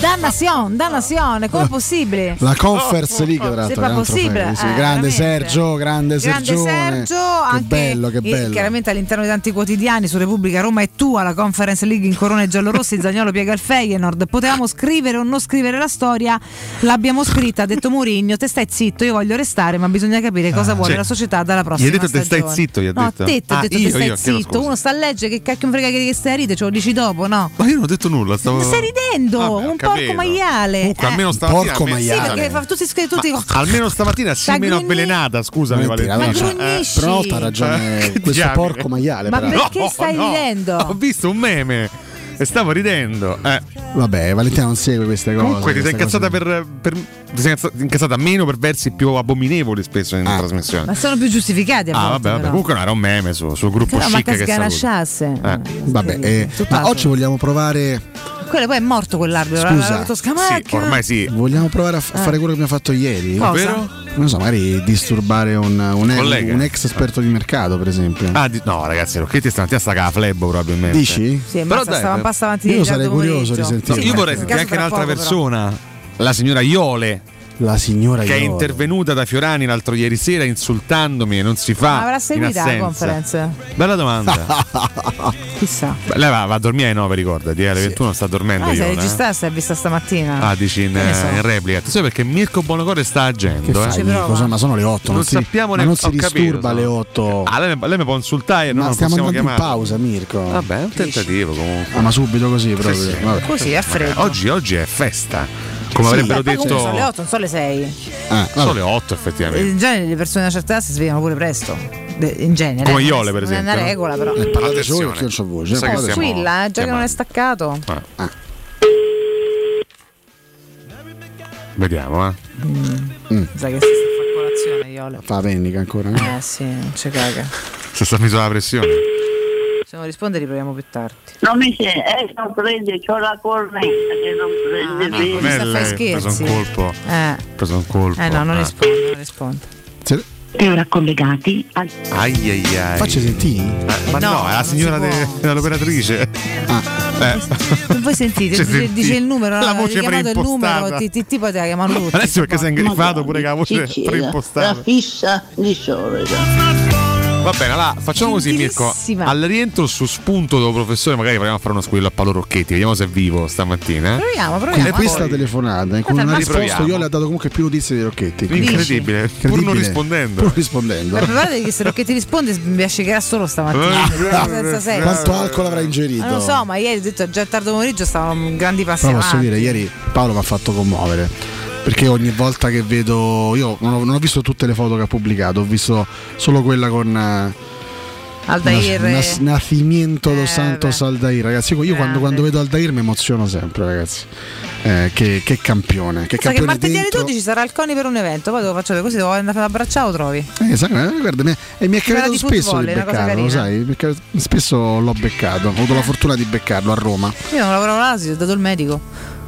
[0.00, 2.36] Dannazione, dannazione, come è possibile?
[2.40, 4.66] La Conference League, tra l'altro, un possibile, sì.
[4.66, 5.10] eh, grande veramente.
[5.10, 6.44] Sergio, grande, Grande.
[6.44, 7.14] Sergio, che
[7.44, 8.50] anche bello, che bello.
[8.50, 12.48] chiaramente all'interno di tanti quotidiani su Repubblica Roma è tua la Conference League in corone
[12.48, 14.26] giallorossi, Zagnolo piega il Feyenoord.
[14.28, 16.38] Potevamo scrivere o non scrivere la storia,
[16.80, 20.74] l'abbiamo scritta, ha detto Mourinho, te stai zitto, io voglio restare, ma bisogna capire cosa
[20.74, 22.54] vuole cioè, la società dalla gli prossima hai detto te stai stagione.
[22.54, 23.24] zitto, gli ha no, detto?
[23.24, 25.42] te ti ho Ah, detto io, te stai io, zitto, uno sta a leggere che
[25.42, 27.50] cacchio frega che stai a ridere, ce lo dici dopo, no?
[27.56, 28.60] Ma io non ho detto nulla, stavo.
[28.62, 30.04] Stai ridendo, Vabbè, un capito.
[30.06, 30.78] porco maiale.
[30.78, 31.10] Comunque, Eh.
[31.10, 31.62] almeno stamattina.
[31.72, 32.28] Porco Sì, maiale.
[32.34, 36.16] perché fa tutti, tutti Almeno stamattina si Sta meno avvelenata, scusami, Valentina.
[36.16, 36.94] no, grugnisci.
[37.00, 39.30] però una volta ha ragione Eh, questo porco maiale.
[39.30, 39.68] Ma peraltro.
[39.70, 40.76] perché stai ridendo?
[40.76, 41.88] Ho visto un meme
[42.38, 43.38] e stavo ridendo.
[43.42, 43.60] Eh.
[43.94, 45.44] Vabbè, Valentina non segue queste cose.
[45.46, 49.82] Comunque ti sei incazzata per, per- ti sei incazza- incazzata meno per versi più abominevoli
[49.82, 50.84] spesso in trasmissione.
[50.84, 52.36] Ma sono più giustificati Ah, vabbè, vabbè.
[52.36, 52.48] però.
[52.48, 55.32] Comunque no, era un meme su- sul gruppo Però chic manca che sganasciasse.
[55.42, 55.58] Eh.
[55.84, 58.02] Vabbè, eh, ma oggi vogliamo provare
[58.48, 59.68] Quello poi è morto quell'arbitro.
[59.68, 61.02] Scusa, detto Scamacca.
[61.02, 61.28] sì.
[61.30, 62.18] Vogliamo provare a f- Eh.
[62.18, 63.36] fare quello che abbiamo fatto ieri?
[63.36, 63.50] Cosa?
[63.50, 63.88] Ovvero?
[64.16, 66.54] Non so, magari disturbare un, un, Collega.
[66.54, 68.28] un ex esperto di mercato, per esempio.
[68.32, 70.96] Ah, di- no, ragazzi, Rocchetti stamattina sta con la flebbo probabilmente.
[70.96, 71.42] Dici?
[71.46, 73.98] Sì, Però dai, stava un passo avanti io sarei curioso di sentire.
[73.98, 75.18] No, io vorrei sentire anche un'altra poco, però.
[75.20, 75.76] persona,
[76.16, 77.20] la signora Iole.
[77.60, 78.44] La signora che è Iole.
[78.50, 81.88] intervenuta da Fiorani l'altro ieri sera insultandomi e non si fa.
[81.92, 83.50] Ma avrà in seguito la conference?
[83.74, 84.64] Bella domanda.
[85.58, 85.96] Chissà.
[86.06, 88.66] Beh, lei va, va a dormire alle 9, ricordati, eh, alle 21 sta dormendo.
[88.66, 88.94] Ah, si è Iole, eh.
[88.96, 90.40] registrata, si è vista stamattina.
[90.48, 91.26] Ah, dici in, so.
[91.34, 91.80] in replica.
[91.80, 93.80] Tu sai perché Mirko Buonocore sta agendo.
[93.80, 94.20] Che eh?
[94.26, 95.06] Cosa- ma sono le 8.
[95.06, 96.76] Non Non, si, sappiamo ma ne- non si capito, disturba no.
[96.76, 97.42] alle 8.
[97.44, 99.76] Ah, lei, lei mi può insultare e non ma lo stiamo possiamo andando in chiamare.
[99.78, 100.42] pausa, Mirko.
[100.50, 101.98] Vabbè, è un tentativo comunque.
[101.98, 102.94] Ah, ma subito così proprio.
[102.94, 103.16] Sì, sì.
[103.24, 103.46] Vabbè.
[103.46, 104.20] Così, a freddo.
[104.20, 105.46] Oggi, oggi è festa.
[105.96, 106.14] Come Sì.
[106.14, 106.78] avrebbero detto.
[106.78, 107.94] sono le 8, non sono le 6.
[108.28, 109.66] Ah, Sono le 8 effettivamente.
[109.70, 111.76] In genere le persone di una certa età si svegliano pure presto.
[112.18, 112.90] In genere.
[112.90, 114.34] Come eh, Iole, per non è esempio, una regola, però.
[114.34, 114.84] Eh, parlate Attenzione.
[114.84, 115.78] solo perché non c'ho voce.
[115.78, 117.78] Parlate siamo- Tranquilla, eh, già che non è staccato.
[118.16, 118.30] Ah.
[121.74, 122.32] Vediamo, eh.
[123.54, 125.18] Sai che si sta a fare colazione, Iole.
[125.22, 126.08] Fa vendica ancora.
[126.08, 126.16] no?
[126.16, 127.46] Eh sì, non ci caga.
[127.92, 128.86] Se sta messo la pressione.
[129.96, 131.14] Se non risponde riproviamo più tardi.
[131.38, 135.32] Non mi sente, eh, non prende, c'ho la corrente che non prende Ah, bene.
[135.32, 136.92] Non è sta a fare lei, ha preso un colpo.
[137.08, 137.36] Eh.
[137.56, 138.20] Preso un colpo.
[138.20, 138.58] Eh no, non Ah.
[138.58, 139.74] risponde, non risponde.
[140.58, 141.88] E ora collegati al...
[142.10, 142.96] Ai ai ai.
[142.98, 143.62] Facci sentire?
[143.86, 145.38] Eh, ma No, no, è la signora si de- può.
[145.40, 146.20] dell'operatrice.
[146.20, 146.28] Eh.
[147.88, 148.92] Non voi sentite, Ci dice, sentì.
[148.92, 150.78] dice il numero, La no, voce chiamato il preimpostata.
[150.80, 152.08] numero, ti, ti, ti poteva chiamare lui.
[152.12, 154.74] Adesso perché sei ingrifato pure con la voce preimpostata.
[154.74, 157.05] la fissa di solito.
[157.46, 158.92] Va bene, allora facciamo così, Mirko.
[159.18, 162.72] Al rientro su spunto del professore, magari proviamo a fare uno squillo a Paolo Rocchetti.
[162.72, 164.16] Vediamo se è vivo stamattina.
[164.16, 164.18] eh.
[164.18, 164.90] Proviamo, Con proviamo.
[164.96, 166.88] questa telefonata, con Guarda, una ma- risposta, Riproviamo.
[166.92, 168.48] io le ho dato comunque più notizie di Rocchetti.
[168.50, 170.42] Incredibile, pur non rispondendo.
[170.42, 171.14] Pur rispondendo.
[171.14, 174.08] Ma preparate che se Rocchetti risponde mi ascicherà solo stamattina.
[174.10, 175.02] senza senso.
[175.02, 176.24] Quanto alcol avrà ingerito?
[176.24, 179.28] Non lo so, ma ieri ho detto già tardo pomeriggio stavamo grandi passi Però posso
[179.36, 179.46] avanti.
[179.48, 181.54] dire, ieri Paolo mi ha fatto commuovere.
[181.86, 183.54] Perché ogni volta che vedo.
[183.54, 186.04] Io non ho, non ho visto tutte le foto che ha pubblicato, ho visto
[186.34, 187.16] solo quella con.
[187.16, 187.74] eh,
[188.48, 191.74] Aldair Nas- e- Nas- Nacimiento dos Eh, Santos Aldair, ragazzi.
[191.74, 194.24] Io, io quando, quando vedo Aldair mi emoziono sempre, ragazzi.
[194.82, 196.26] Eh, che, che campione.
[196.26, 197.20] Che Sa che campione martedì alle dentro.
[197.20, 200.06] 12 sarà il Coni per un evento, poi devo faccio così, devo andare ad abbracciare,
[200.06, 200.44] lo trovi.
[200.68, 203.78] Eh, sai, eh, guarda, mi, e mi è capitato spesso football, di beccarlo, lo sai?
[203.82, 207.32] perché spesso l'ho beccato, ho avuto la fortuna di beccarlo a Roma.
[207.52, 209.00] Io non lavoravo là, si è dato il medico.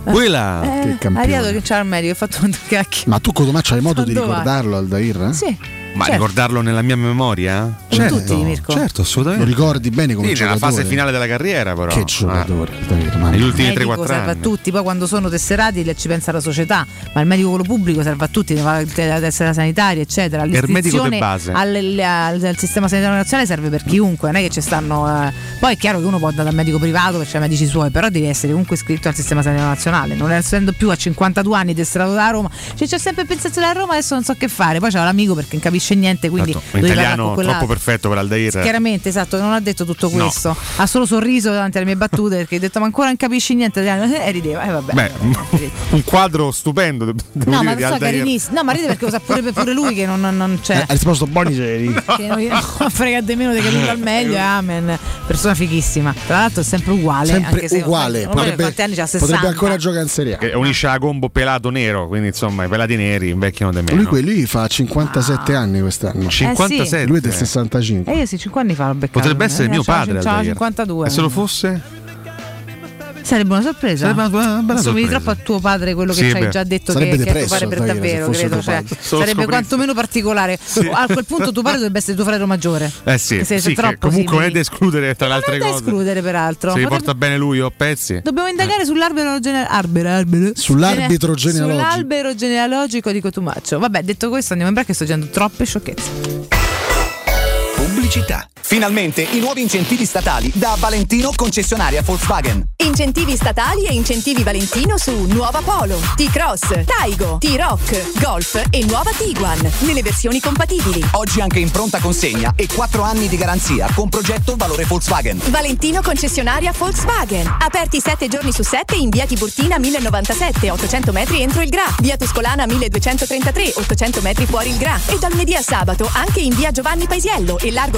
[0.04, 0.62] Quella!
[0.62, 1.20] Eh, Che campione.
[1.20, 3.04] Arrivato che c'era il medico, ho fatto un cacchio.
[3.06, 5.22] Ma tu Cotomaccio hai modo di ricordarlo Aldair?
[5.22, 5.32] eh?
[5.32, 5.58] Sì.
[5.94, 6.20] Ma Certo.
[6.20, 7.76] ricordarlo nella mia memoria?
[7.90, 8.72] Come tutti, Mirko.
[8.72, 9.44] Certo, Lo assolutamente.
[9.46, 11.92] ricordi bene come Sì, nella fase finale della carriera, però.
[11.92, 14.40] Che giocatore, Aldair, mamma Negli ultimi il medico 3-4 serve a anni.
[14.40, 18.24] tutti, poi quando sono tesserati ci pensa la società, ma il medico quello pubblico serve
[18.24, 20.44] a tutti, la tessera sanitaria, eccetera.
[20.44, 21.50] il medico L'iscrizione di base.
[21.52, 25.08] al, al- al sistema sanitario nazionale serve per chiunque, non è che ci stanno.
[25.26, 27.90] eh, Poi è chiaro che uno può andare dal medico privato perché c'è medici suoi,
[27.90, 31.74] però devi essere comunque iscritto al sistema sanitario nazionale, non essendo più a 52 anni
[31.74, 32.48] tesserato da Roma.
[32.76, 34.78] Cioè, c'è sempre pensazione a Roma, adesso non so che fare.
[34.78, 38.08] Poi c'è l'amico perché non capisce niente, quindi Esatto, In parlare con italiano troppo perfetto
[38.08, 38.50] per Aldair.
[38.60, 40.22] Chiaramente, esatto, non ha detto tutto No.
[40.24, 40.56] questo.
[40.76, 43.80] Ha solo sorriso davanti alle mie battute perché ha detto: Ma ancora non capisci niente
[43.80, 44.12] italiano?
[44.14, 44.92] E rideva, e vabbè.
[44.92, 45.10] Beh,
[45.90, 48.54] un quadro stupendo, de- devo No, dire, ma di so, carinissimo.
[48.56, 50.84] No, ma ride perché lo sa pure, pure lui che non, non- non Eh, c'è.
[50.86, 51.94] ha risposto buoni seri.
[52.18, 54.98] Che non frega di meno di capire al meglio, eh, amen.
[55.26, 56.14] Persona fighissima.
[56.26, 57.26] Tra l'altro è sempre uguale.
[57.32, 58.24] Sempre anche se uguale.
[58.24, 59.26] Non Potrebbe, quanti anni c'ha 60.
[59.26, 60.38] potrebbe ancora giocare in Serie A.
[60.38, 63.96] Che unisce la combo pelato nero, quindi insomma i pelati neri invecchiano di meno.
[63.96, 66.28] Lui, que- lui fa 57 anni quest'anno.
[66.28, 67.06] 57?
[67.06, 68.12] Lui è del 65.
[68.12, 69.18] Eh io sì, 5 anni fa l'ho beccato.
[69.20, 70.18] Potrebbe essere Eh, mio padre.
[70.18, 70.46] Aldair.
[70.46, 71.06] 52.
[71.06, 71.80] E se lo fosse?
[73.28, 74.06] Sarebbe una sorpresa.
[74.06, 75.24] Sarebbe una bella- bella Assomigli sorpresa.
[75.24, 77.24] troppo a tuo padre, quello che Sì, ci hai già detto Sarebbe che, che è
[77.24, 78.62] tuo depresso, padre per davvero, credo.
[78.62, 80.58] Cioè, sarebbe quantomeno particolare.
[80.92, 82.90] A quel punto tuo padre dovrebbe essere tuo fratello maggiore.
[83.04, 85.56] Eh sì, Se sì che troppo comunque non è da escludere tra le Non altre
[85.56, 85.76] è da cose.
[85.84, 86.72] escludere, peraltro.
[86.72, 88.20] Se li porta bene lui o a pezzi.
[88.22, 90.52] Dobbiamo indagare sull'arbitro genealogico.
[90.54, 91.78] Sull'arbitro genealogico.
[91.82, 93.78] Sull'albero genealogico di Cotumaccio.
[93.78, 96.67] Vabbè, detto questo, andiamo in break che sto dicendo troppe sciocchezze.
[98.08, 98.48] Pubblicità.
[98.60, 102.72] Finalmente i nuovi incentivi statali da Valentino concessionaria Volkswagen.
[102.84, 109.58] Incentivi statali e incentivi Valentino su Nuova Polo, T-Cross, Taigo, T-Rock, Golf e nuova Tiguan
[109.80, 111.02] nelle versioni compatibili.
[111.12, 115.40] Oggi anche in pronta consegna e 4 anni di garanzia con progetto valore Volkswagen.
[115.46, 117.56] Valentino concessionaria Volkswagen.
[117.60, 121.94] Aperti 7 giorni su 7 in via Tiburtina 1097, 800 metri entro il Gra.
[122.00, 124.98] Via Tuscolana 1233, 800 metri fuori il Gra.
[125.06, 127.97] E dal lunedì a sabato anche in via Giovanni Paisiello e largo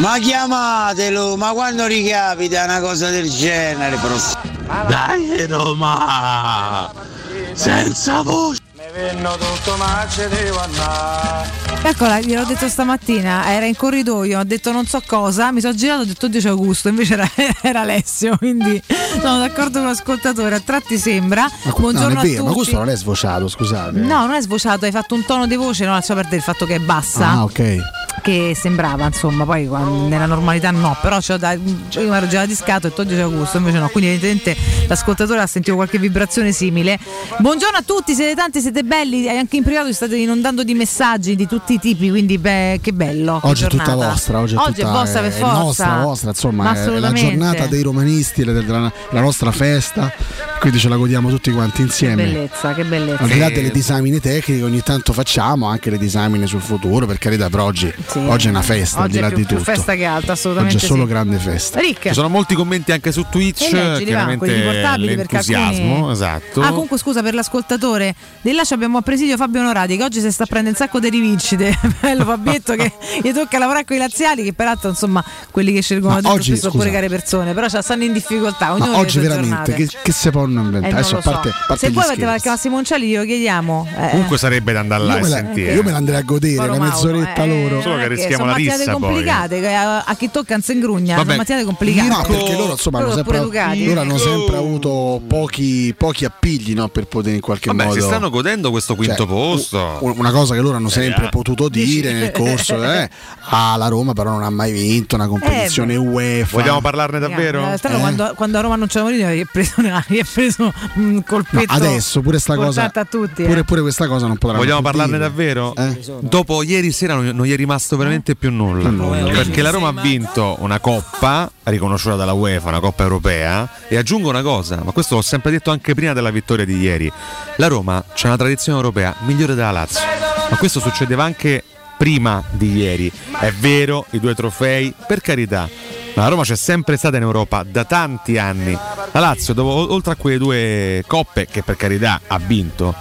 [0.00, 3.96] Ma chiamatelo, ma quando ricapita una cosa del genere?
[4.88, 6.90] Dai Roma!
[7.52, 8.73] Senza voce!
[11.82, 16.02] Eccola, gliel'ho detto stamattina, era in corridoio, ha detto non so cosa, mi sono girato
[16.02, 17.28] e ho detto oddio c'è Augusto, invece era,
[17.60, 18.80] era Alessio, quindi
[19.20, 21.42] sono d'accordo con l'ascoltatore, a tratti sembra.
[21.42, 22.48] Ma, no, Buongiorno a vero, tutti.
[22.48, 23.98] ma questo non è svociato, scusate.
[23.98, 26.64] No, non è svociato, hai fatto un tono di voce, non lascia perdere il fatto
[26.64, 27.30] che è bassa.
[27.30, 27.76] Ah, ok.
[28.22, 31.54] Che sembrava, insomma, poi nella normalità no, però c'ho da,
[31.88, 35.40] cioè, io mi ero già discato e oddio c'è Augusto, invece no, quindi evidentemente l'ascoltatore
[35.40, 36.98] ha sentito qualche vibrazione simile.
[37.38, 41.36] Buongiorno a tutti, siete tanti, siete belli, anche in privato vi state inondando di messaggi
[41.36, 43.40] di tutti i tipi, quindi beh, che bello.
[43.42, 45.58] che Oggi è tutta vostra, oggi è, tutta, vostra per è forza.
[45.58, 48.52] nostra, vostra, insomma, Ma è la giornata dei romanisti, la,
[49.10, 50.10] la- nostra festa,
[50.60, 52.24] quindi ce la godiamo tutti quanti Che insieme.
[52.24, 53.22] bellezza, che bellezza.
[53.22, 57.18] Al di là delle disamine tecniche, ogni tanto facciamo anche le disamine sul futuro, per
[57.18, 58.26] carità, per oggi, Sì.
[58.28, 59.70] oggi è una festa, al Oggi di è là più, di più tutto.
[59.72, 60.76] festa che altro, assolutamente.
[60.76, 61.08] Oggi è solo sì.
[61.08, 61.80] grande festa.
[61.80, 62.08] Rick.
[62.08, 66.60] Ci sono molti commenti anche su Twitch, quelli chiaramente portabili, perché l'entusiasmo, alcuni- esatto.
[66.60, 68.14] Ah, comunque scusa per l'ascoltatore.
[68.40, 71.00] Di là ci abbiamo a presidio Fabio Onorati che oggi si sta prendendo un sacco
[71.00, 71.76] di rivincite.
[72.00, 72.92] Bello Fabietto che
[73.22, 76.70] gli tocca lavorare con i laziali, che peraltro insomma quelli che scelgono di oggi, spesso
[76.70, 76.78] scusa.
[76.78, 78.72] pure care persone, però ci stanno in difficoltà.
[78.74, 80.92] Ognuno oggi veramente che, che si possono Eh, inventare?
[80.92, 81.54] non Adesso lo a parte, so.
[81.56, 82.24] a parte Se vuoi avete scherzi.
[82.42, 83.88] qualche Massimonicelli glielo chiediamo.
[83.98, 85.74] Eh, Comunque sarebbe da andare là Io e me, la, sentire.
[85.74, 87.80] io me la andrei a godere, Mauro, mezz'oretta eh, loro.
[87.94, 89.00] Solo che perché rischiamo sono la rissa poi.
[89.00, 90.56] complicate, che a, a chi tocca
[91.14, 91.30] Vabbè.
[91.30, 92.08] sono mattinate complicate.
[92.08, 93.84] No, perché loro insomma hanno Loro sempre, pure educati.
[93.86, 98.00] loro hanno sempre avuto pochi, pochi appigli no, per poter in qualche Vabbè, modo.
[98.00, 99.98] si stanno godendo questo quinto Cioè, posto.
[100.00, 101.30] u- Una cosa che loro hanno Serie sempre A.
[101.30, 103.08] potuto dire nel corso, eh,
[103.50, 106.56] ah, la Roma però non ha mai vinto una competizione UEFA.
[106.58, 107.72] Vogliamo parlarne davvero?
[107.72, 107.78] Eh?
[107.98, 109.74] quando, quando a Roma non c'è Mourinho gli è preso,
[110.08, 111.72] gli è preso un No, colpetto.
[111.72, 113.42] adesso pure sta cosa, tutti.
[113.42, 113.46] eh.
[113.46, 115.72] pure, pure questa cosa non potrà Vogliamo parlarne davvero?
[116.20, 118.88] Dopo ieri sera non, non gli è rimasto veramente più nulla.
[119.30, 123.68] Perché la Roma ha vinto una coppa riconosciuta dalla UEFA, una coppa europea.
[123.88, 127.12] E aggiungo una cosa, ma questo l'ho sempre detto anche prima della vittoria di ieri.
[127.56, 130.00] La Roma c'ha una tradizione europea migliore della Lazio.
[130.50, 131.62] Ma questo succedeva anche
[131.96, 133.10] prima di ieri.
[133.38, 135.68] È vero, i due trofei, per carità.
[136.14, 138.72] La Roma c'è sempre stata in Europa da tanti anni.
[139.12, 142.94] La Lazio, dopo- oltre a quelle due coppe, che per carità ha vinto,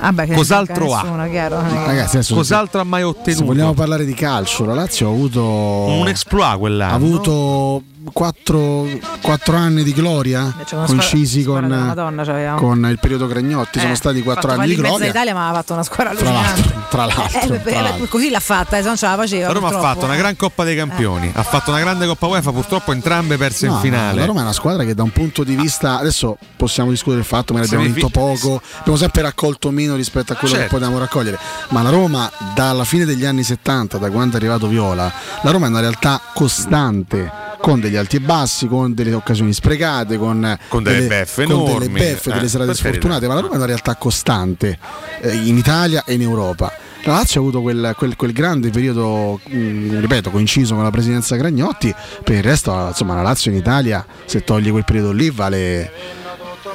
[0.00, 1.02] Vabbè, che Cos'altro ha?
[1.02, 3.44] nessuno, chiaro, Ragazzi, cos'altro ha mai se ottenuto?
[3.44, 6.92] vogliamo parlare di calcio, la Lazio ha avuto Un exploit quell'anno.
[6.92, 8.86] ha avuto quattro,
[9.22, 12.58] quattro anni di gloria C'è una coincisi squadra- con, Madonna c'avevamo.
[12.58, 13.78] con il periodo Gragnotti.
[13.80, 15.04] Sono Eh, stati quattro fatto anni di gloria.
[15.04, 18.06] all'Italia, ma ha fatto una squadra Tra l'altro, tra l'altro, Eh, tra l'altro.
[18.06, 19.46] così l'ha fatta, eh, se non ce la faceva.
[19.48, 19.94] La Roma ha purtroppo.
[19.94, 23.66] fatto una gran Coppa dei Campioni, ha fatto una grande Coppa UEFA, purtroppo entrambe perse
[23.66, 24.20] No, in finale.
[24.20, 27.26] La Roma è una squadra che da un punto di vista adesso possiamo discutere del
[27.26, 30.68] fatto che abbiamo Semifi- vinto poco, abbiamo sempre raccolto meno rispetto a quello Certo.
[30.68, 31.38] che potevamo raccogliere,
[31.70, 35.12] ma la Roma dalla fine degli anni 70, da quando è arrivato Viola,
[35.42, 40.16] la Roma è una realtà costante con degli alti e bassi, con delle occasioni sprecate,
[40.18, 43.54] con, Con delle beffe con delle enormi, beffe, eh, delle serate sfortunate, ma la Roma
[43.54, 44.78] è una realtà costante
[45.20, 46.72] eh, in Italia e in Europa.
[47.04, 51.36] La Lazio ha avuto quel, quel- quel grande periodo, mh, ripeto, coinciso con la presidenza
[51.36, 55.90] Gragnotti, per il resto insomma la Lazio in Italia, se togli quel periodo lì, vale,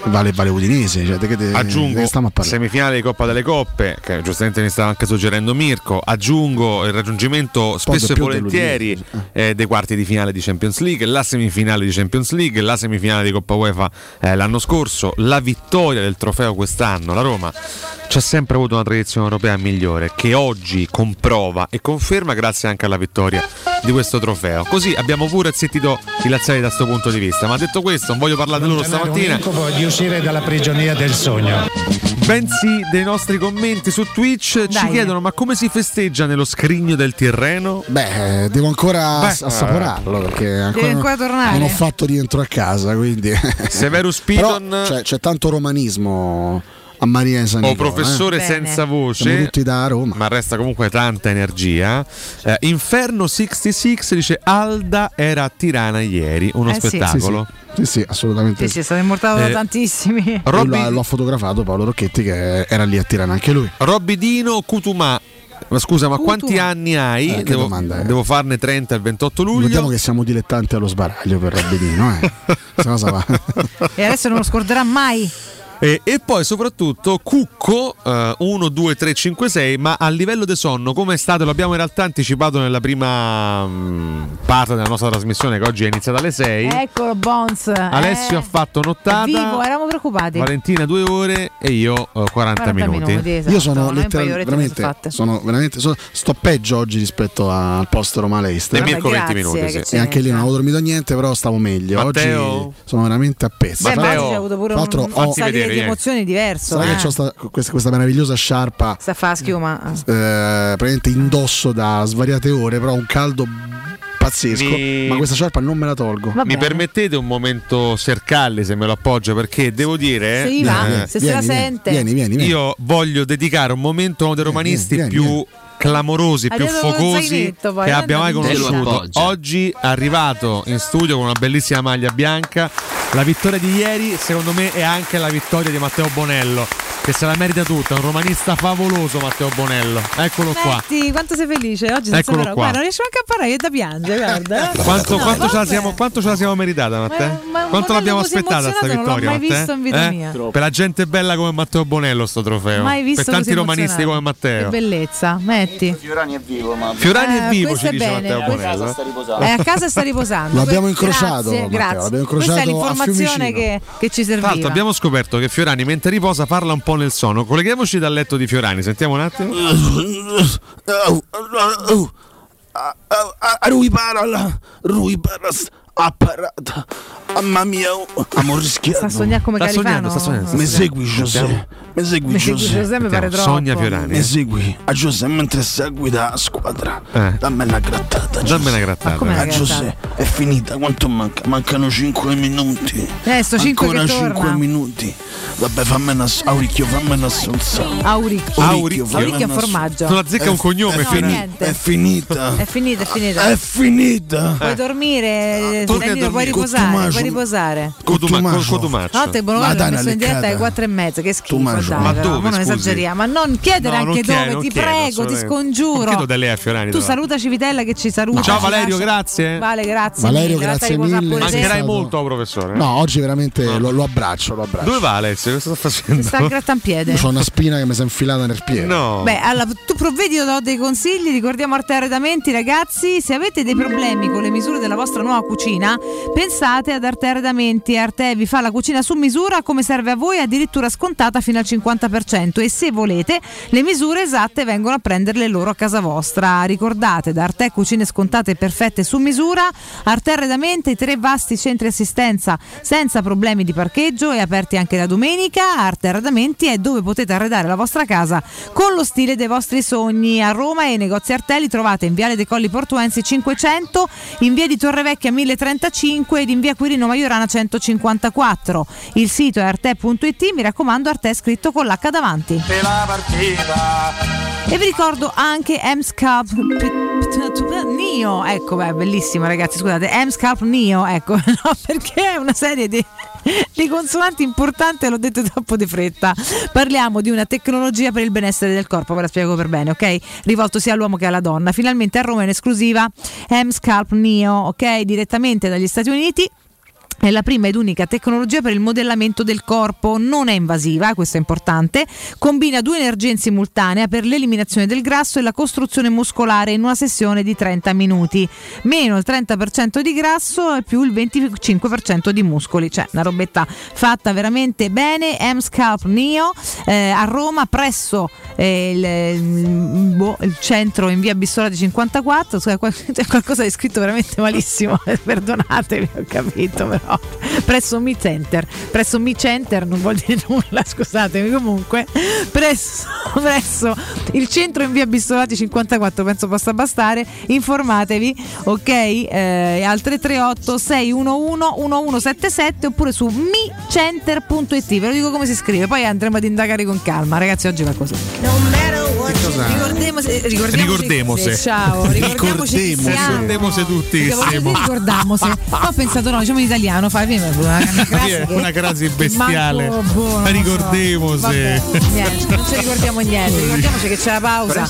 [0.05, 1.05] vale, vale Udinese.
[1.05, 2.05] Cioè, che Aggiungo
[2.41, 5.99] semifinale di Coppa delle Coppe, che giustamente mi stava anche suggerendo Mirko.
[6.03, 9.01] Aggiungo il raggiungimento spesso e volentieri
[9.31, 13.23] eh, dei quarti di finale di Champions League, la semifinale di Champions League, la semifinale
[13.23, 17.13] di Coppa UEFA eh, l'anno scorso, la vittoria del trofeo quest'anno.
[17.13, 17.51] La Roma
[18.07, 22.85] ci ha sempre avuto una tradizione europea migliore che oggi comprova e conferma grazie anche
[22.85, 23.41] alla vittoria
[23.84, 24.64] di questo trofeo.
[24.65, 27.47] Così abbiamo pure zittito i laziali da questo punto di vista.
[27.47, 29.39] Ma detto questo, non voglio parlare di loro stamattina.
[29.76, 31.68] di uscire dalla prigionia del sogno.
[32.26, 34.89] Bensì dei nostri commenti su Twitch ci Dai.
[34.91, 37.84] chiedono ma come si festeggia nello scrigno del Tirreno?
[37.88, 41.57] Beh, devo ancora Beh, ass- assaporarlo perché ancora, ancora tornare.
[41.57, 43.34] non ho fatto rientro a casa, quindi
[43.68, 46.61] Severus Però Piton c'è, c'è tanto romanismo
[47.03, 48.45] a Maria San o Nicola, professore eh.
[48.45, 50.15] senza Siamo voce, tutti da Roma.
[50.15, 52.05] ma resta comunque tanta energia.
[52.43, 56.88] Eh, Inferno 66 dice Alda era a Tirana ieri, uno Eh sì.
[56.88, 57.45] spettacolo.
[57.75, 60.41] Sì, sì, assolutamente Sì, sì, è stato immortato da Eh, tantissimi.
[60.43, 63.69] L'ha, l'ha fotografato Paolo Rocchetti che era lì a Tirana anche lui.
[63.77, 65.19] Robby Dino Cutumà.
[65.69, 67.31] Ma scusa, ma quanti anni hai?
[67.31, 68.03] Eh, che devo, domanda è?
[68.03, 69.57] devo farne 30 il 28 luglio.
[69.59, 72.31] Ricordiamo che siamo dilettanti allo sbaraglio per eh.
[72.75, 73.25] Questa cosa va.
[73.95, 75.30] E adesso non lo scorderà mai.
[75.84, 80.55] E, e poi soprattutto Cucco eh, 1, 2, 3, 5, 6, ma a livello di
[80.55, 81.43] sonno come è stato?
[81.43, 85.88] Lo abbiamo in realtà anticipato nella prima mm, parte della nostra trasmissione che oggi è
[85.88, 86.69] iniziata alle 6.
[86.69, 87.68] Eccolo, Bones.
[87.68, 88.39] Alessio eh.
[88.39, 90.39] ha fatto nottata, vivo, eravamo preoccupati.
[90.39, 93.53] Valentina 2 ore e io eh, 40, 40 minuti, esatto.
[93.53, 98.80] Io sono letteralmente veramente, sono veramente so- sto peggio oggi rispetto al post Roma Leicester.
[98.80, 99.95] E Mirko Vabbè, 20 grazie, minuti, sì.
[99.95, 102.01] E anche lì non avevo dormito niente, però stavo meglio.
[102.01, 102.45] Matteo?
[102.45, 103.84] Oggi sono veramente a pezzi.
[103.84, 105.87] Matteo, tra l'altro un, ho- vedere, di vieni.
[105.89, 106.77] emozioni diverso.
[106.79, 106.95] Sai eh.
[106.95, 109.81] che ho sta- questa, questa meravigliosa sciarpa Sta a fare la schiuma.
[109.83, 113.45] eh, praticamente indosso da svariate ore, però un caldo
[114.17, 114.63] pazzesco.
[114.63, 116.31] Mi- Ma questa sciarpa non me la tolgo.
[116.33, 116.59] Va Mi bene.
[116.59, 121.07] permettete un momento Sercalli se me lo appoggio perché devo dire Se gli va, eh,
[121.07, 121.89] se se la vieni, sente.
[121.91, 122.49] Vieni, vieni, vieni.
[122.49, 125.45] io voglio dedicare un momento a uno dei romanisti vieni, più vieni.
[125.84, 129.05] Clamorosi, più focosi poi, che eh, abbia mai conosciuto.
[129.14, 132.72] Oggi è arrivato in studio con una bellissima maglia bianca.
[133.11, 136.65] La vittoria di ieri, secondo me, è anche la vittoria di Matteo Bonello,
[137.03, 137.95] che se la merita tutta.
[137.95, 140.01] È un romanista favoloso, Matteo Bonello.
[140.17, 140.75] Eccolo qua.
[140.88, 142.11] Metti, quanto sei felice oggi?
[142.11, 142.53] Eccolo qua.
[142.53, 144.71] Guarda, non riesci manco a parlare, che da piange, guarda.
[144.71, 144.77] eh.
[144.84, 147.41] Quanto, No, quanto ce siamo, quanto ce la siamo meritata, Matteo?
[147.51, 149.30] Ma- ma quanto l'abbiamo aspettata sta emozionato non l'ho vittoria?
[149.30, 149.57] mai Matteo?
[149.57, 150.11] visto in vita Eh?
[150.11, 150.31] mia.
[150.51, 152.84] Per la gente bella come Matteo Bonello, sto trofeo.
[152.84, 154.63] Mai visto per tanti così romanisti come Matteo.
[154.63, 155.95] Che bellezza, metti.
[155.99, 158.21] Fiorani è vivo, ma Fiorani Eh, è vivo, questo ci è dice bene.
[158.35, 158.85] Matteo Bonello.
[159.39, 159.43] eh.
[159.45, 160.55] È a casa e sta riposando.
[160.55, 164.47] Lo abbiamo Que- incrociato, Grazie, l'abbiamo Questa è l'informazione che, che ci Tra serviva.
[164.49, 167.45] l'altro abbiamo scoperto che Fiorani mentre riposa parla un po' nel sonno.
[167.45, 169.53] Colleghiamoci dal letto di Fiorani, sentiamo un attimo.
[173.59, 175.49] A lui parla, lui parla,
[175.93, 176.85] ha parato.
[177.33, 178.97] Mamma mia, abbiamo rischiato.
[178.97, 179.87] Sta sognando come Sta Califano.
[179.87, 180.83] sognando, sta sognando, sta Mi sognando.
[180.95, 182.81] segui Giuseppe, mi segui Mi segui Giuseppe.
[182.81, 183.43] Giuseppe, pare troppo.
[183.49, 184.13] Sogna Fiorani.
[184.13, 187.01] Mi segui a Giuseppe mentre segui la squadra.
[187.11, 187.33] Eh.
[187.39, 188.41] Dammi una grattata.
[188.41, 188.69] Dammi Giuseppe.
[188.69, 189.39] una grattata.
[189.41, 191.43] A Giuseppe è finita, quanto manca?
[191.47, 193.07] Mancano 5 minuti.
[193.23, 194.33] Eh, sto cinque Ancora che torna.
[194.33, 195.13] 5 minuti.
[195.55, 197.85] Vabbè, fammi una Auricchio, fammi una assunza.
[198.01, 198.63] Auricchio.
[198.63, 199.07] Auricchio.
[199.17, 200.07] Auricchio è un formaggio.
[200.09, 201.65] Non azzecca un cognome, è, No, fini- niente.
[201.65, 202.55] è finita.
[202.57, 203.49] È finita, è finita.
[203.49, 204.55] È finita.
[204.57, 207.93] Puoi dormire, Torni a puoi riposare, puoi riposare.
[208.03, 208.79] Col Codumaccio.
[209.11, 210.57] Notte messo una in diretta alle leccata.
[210.57, 211.55] 4 e mezza, che schifo.
[211.88, 214.61] Dai, Ma dove, ma non esageriamo, ma non chiedere No, non anche chiedo, dove, non
[214.61, 216.03] ti chiedo, prego, ti scongiuro.
[216.03, 216.91] Non chiedo lei a Fiorani.
[216.91, 218.41] Tu saluta Civitella che ci saluta.
[218.41, 219.57] Ciao ci Valerio, grazie.
[219.57, 220.23] Vale, grazie.
[220.23, 221.39] Valerio, mille, grazie riposare mille.
[221.39, 222.76] Mancherai stato- molto, professore.
[222.76, 224.85] No, oggi veramente lo, lo abbraccio, lo abbraccio.
[224.85, 225.53] Dove va Alessio?
[225.53, 226.23] Cosa sta facendo?
[226.23, 227.19] Sta a grattanpiede.
[227.22, 228.85] Ho una spina che mi si è infilata nel piede.
[228.85, 229.22] No.
[229.23, 233.76] Beh, allora, tu provvedi, io do dei consigli, ricordiamo Arte Arredamenti, ragazzi, se avete dei
[233.76, 235.97] problemi con le misure della vostra nuova cucina,
[236.34, 240.39] pensate ad Arte Arredamenti, Arte vi fa la cucina su misura come serve a voi,
[240.39, 243.39] addirittura scontata fino al 50% e se volete
[243.69, 246.63] le misure esatte vengono a prenderle loro a casa vostra.
[246.63, 249.69] Ricordate, da Arte cucine scontate perfette su misura,
[250.03, 255.77] Arte Arredamenti, tre vasti centri assistenza senza problemi di parcheggio e aperti anche la domenica,
[255.77, 258.43] Arte Arredamenti è dove potete arredare la vostra casa
[258.73, 260.41] con lo stile dei vostri sogni.
[260.41, 264.09] A Roma e negozi Artelli trovate in Viale dei Colli Portuensi 500,
[264.39, 268.85] in via di Torrevecchia 1035 ed in via Quirino Maiorana 154.
[269.13, 272.61] Il sito è arte.it, mi raccomando Arte è scritto con l'H davanti.
[274.68, 276.52] E vi ricordo anche M-Scalp
[277.85, 283.03] Neo, ecco, beh, bellissimo ragazzi, scusate, M-Scalp Neo, ecco, no, perché è una serie di,
[283.73, 286.34] di consonanti importanti, l'ho detto troppo di fretta.
[286.72, 290.18] Parliamo di una tecnologia per il benessere del corpo, ve la spiego per bene, ok?
[290.45, 291.72] Rivolto sia all'uomo che alla donna.
[291.72, 293.07] Finalmente a Roma in esclusiva
[293.49, 295.02] M-Scalp Neo, ok?
[295.02, 296.49] Direttamente dagli Stati Uniti.
[297.23, 301.37] È la prima ed unica tecnologia per il modellamento del corpo, non è invasiva, questo
[301.37, 302.05] è importante,
[302.37, 306.95] combina due energie in simultanea per l'eliminazione del grasso e la costruzione muscolare in una
[306.95, 308.45] sessione di 30 minuti.
[308.81, 314.33] Meno il 30% di grasso e più il 25% di muscoli, cioè una robetta fatta
[314.33, 315.37] veramente bene.
[315.39, 316.51] M-Scalp Neo
[316.85, 322.91] eh, a Roma presso eh, il, boh, il centro in via Bissolati 54, Scusa, qua-
[322.91, 327.19] c'è qualcosa di scritto veramente malissimo, perdonatemi, ho capito però.
[327.65, 332.05] Presso Mi Center, presso Mi Center non vuol dire nulla, scusatemi comunque,
[332.51, 333.07] presso,
[333.41, 333.95] presso
[334.34, 338.89] il centro in via Bissolati 54, penso possa bastare, informatevi, ok?
[338.89, 346.05] Eh, al 338 611 1177 oppure su micenter.it, ve lo dico come si scrive, poi
[346.05, 348.42] andremo ad indagare con calma, ragazzi oggi va così.
[349.53, 351.51] Ricordiamoci, ricordiamoci, Ricordemose.
[351.51, 352.95] eh, Ciao, ricordiamoci.
[352.95, 355.51] Ricordemose tutti ricordamose.
[355.69, 359.87] Poi ho pensato no, diciamo in italiano, fai prima una, una crasi Una crasi bestiale.
[359.89, 360.51] manco, boh, non so.
[360.51, 361.81] Ricordemose.
[361.83, 364.87] Vabbè, niente, non ci ricordiamo niente, ricordiamoci che c'è la pausa.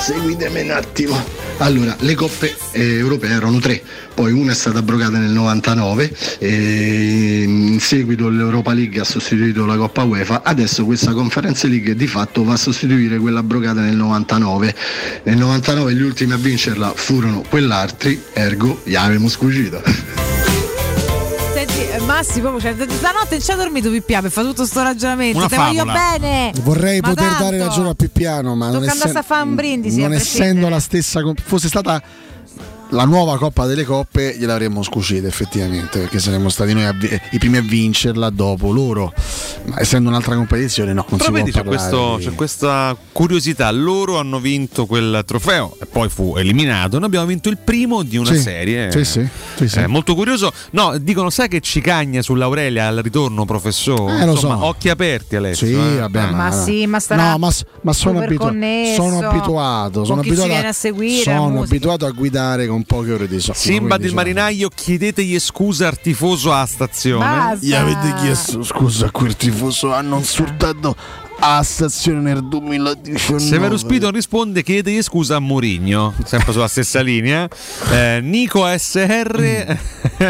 [0.00, 1.22] Seguitemi un attimo.
[1.58, 3.82] Allora, le coppe eh, europee erano tre,
[4.14, 9.76] poi una è stata abrogata nel 99, e in seguito l'Europa League ha sostituito la
[9.76, 14.74] Coppa UEFA, adesso questa Conference League di fatto va a sostituire quella abrogata nel 99.
[15.24, 20.37] Nel 99 gli ultimi a vincerla furono quell'altri, ergo gli avevamo sfuggito.
[21.80, 25.38] Eh, Massimo, cioè, stanotte non ci ha dormito Pippia per fare tutto sto ragionamento.
[25.38, 26.52] Una Te voglio bene.
[26.62, 27.44] Vorrei Ma poter tanto.
[27.44, 30.68] dare ragione a Pippiano, ma non, Tocca andasse essen- a fare un brindisi, non essendo
[30.68, 32.02] la stessa, fosse stata
[32.90, 37.58] la nuova Coppa delle Coppe, gliel'avremmo scucita effettivamente, perché saremmo stati noi vi- i primi
[37.58, 39.12] a vincerla dopo loro.
[39.66, 42.96] Ma essendo un'altra competizione, no, non Però si vedi può c'è, questo- di- c'è questa
[43.12, 48.02] curiosità, loro hanno vinto quel trofeo e poi fu eliminato, noi abbiamo vinto il primo
[48.02, 48.90] di una Sì, serie.
[48.90, 49.78] sì, sì, sì, sì.
[49.80, 50.50] Eh, molto curioso.
[50.70, 54.20] No, dicono sai che ci cagna sull'Aurelia al ritorno professore?
[54.22, 54.64] Eh, lo Insomma, so.
[54.64, 55.66] occhi aperti Alessio.
[55.66, 55.98] Sì, eh.
[55.98, 56.30] vabbè, Eh.
[56.30, 57.50] Ma sì, ma starà No, ma,
[57.82, 60.04] ma sono, abitu- sono abituato.
[60.04, 63.56] Sono abituato, a seguire, sono abituato a guidare con poche ore di sonno.
[63.56, 67.24] Simba del marinaio, chiedetegli scusa al tifoso a stazione.
[67.24, 67.66] Basta.
[67.66, 70.96] Gli avete chiesto scusa a quel tifoso, hanno insultato
[71.40, 73.38] a stazione nel 2019.
[73.38, 77.48] Severo Spito risponde chiedetegli scusa a Mourinho, sempre sulla stessa linea.
[77.90, 79.78] Eh, Nico SR,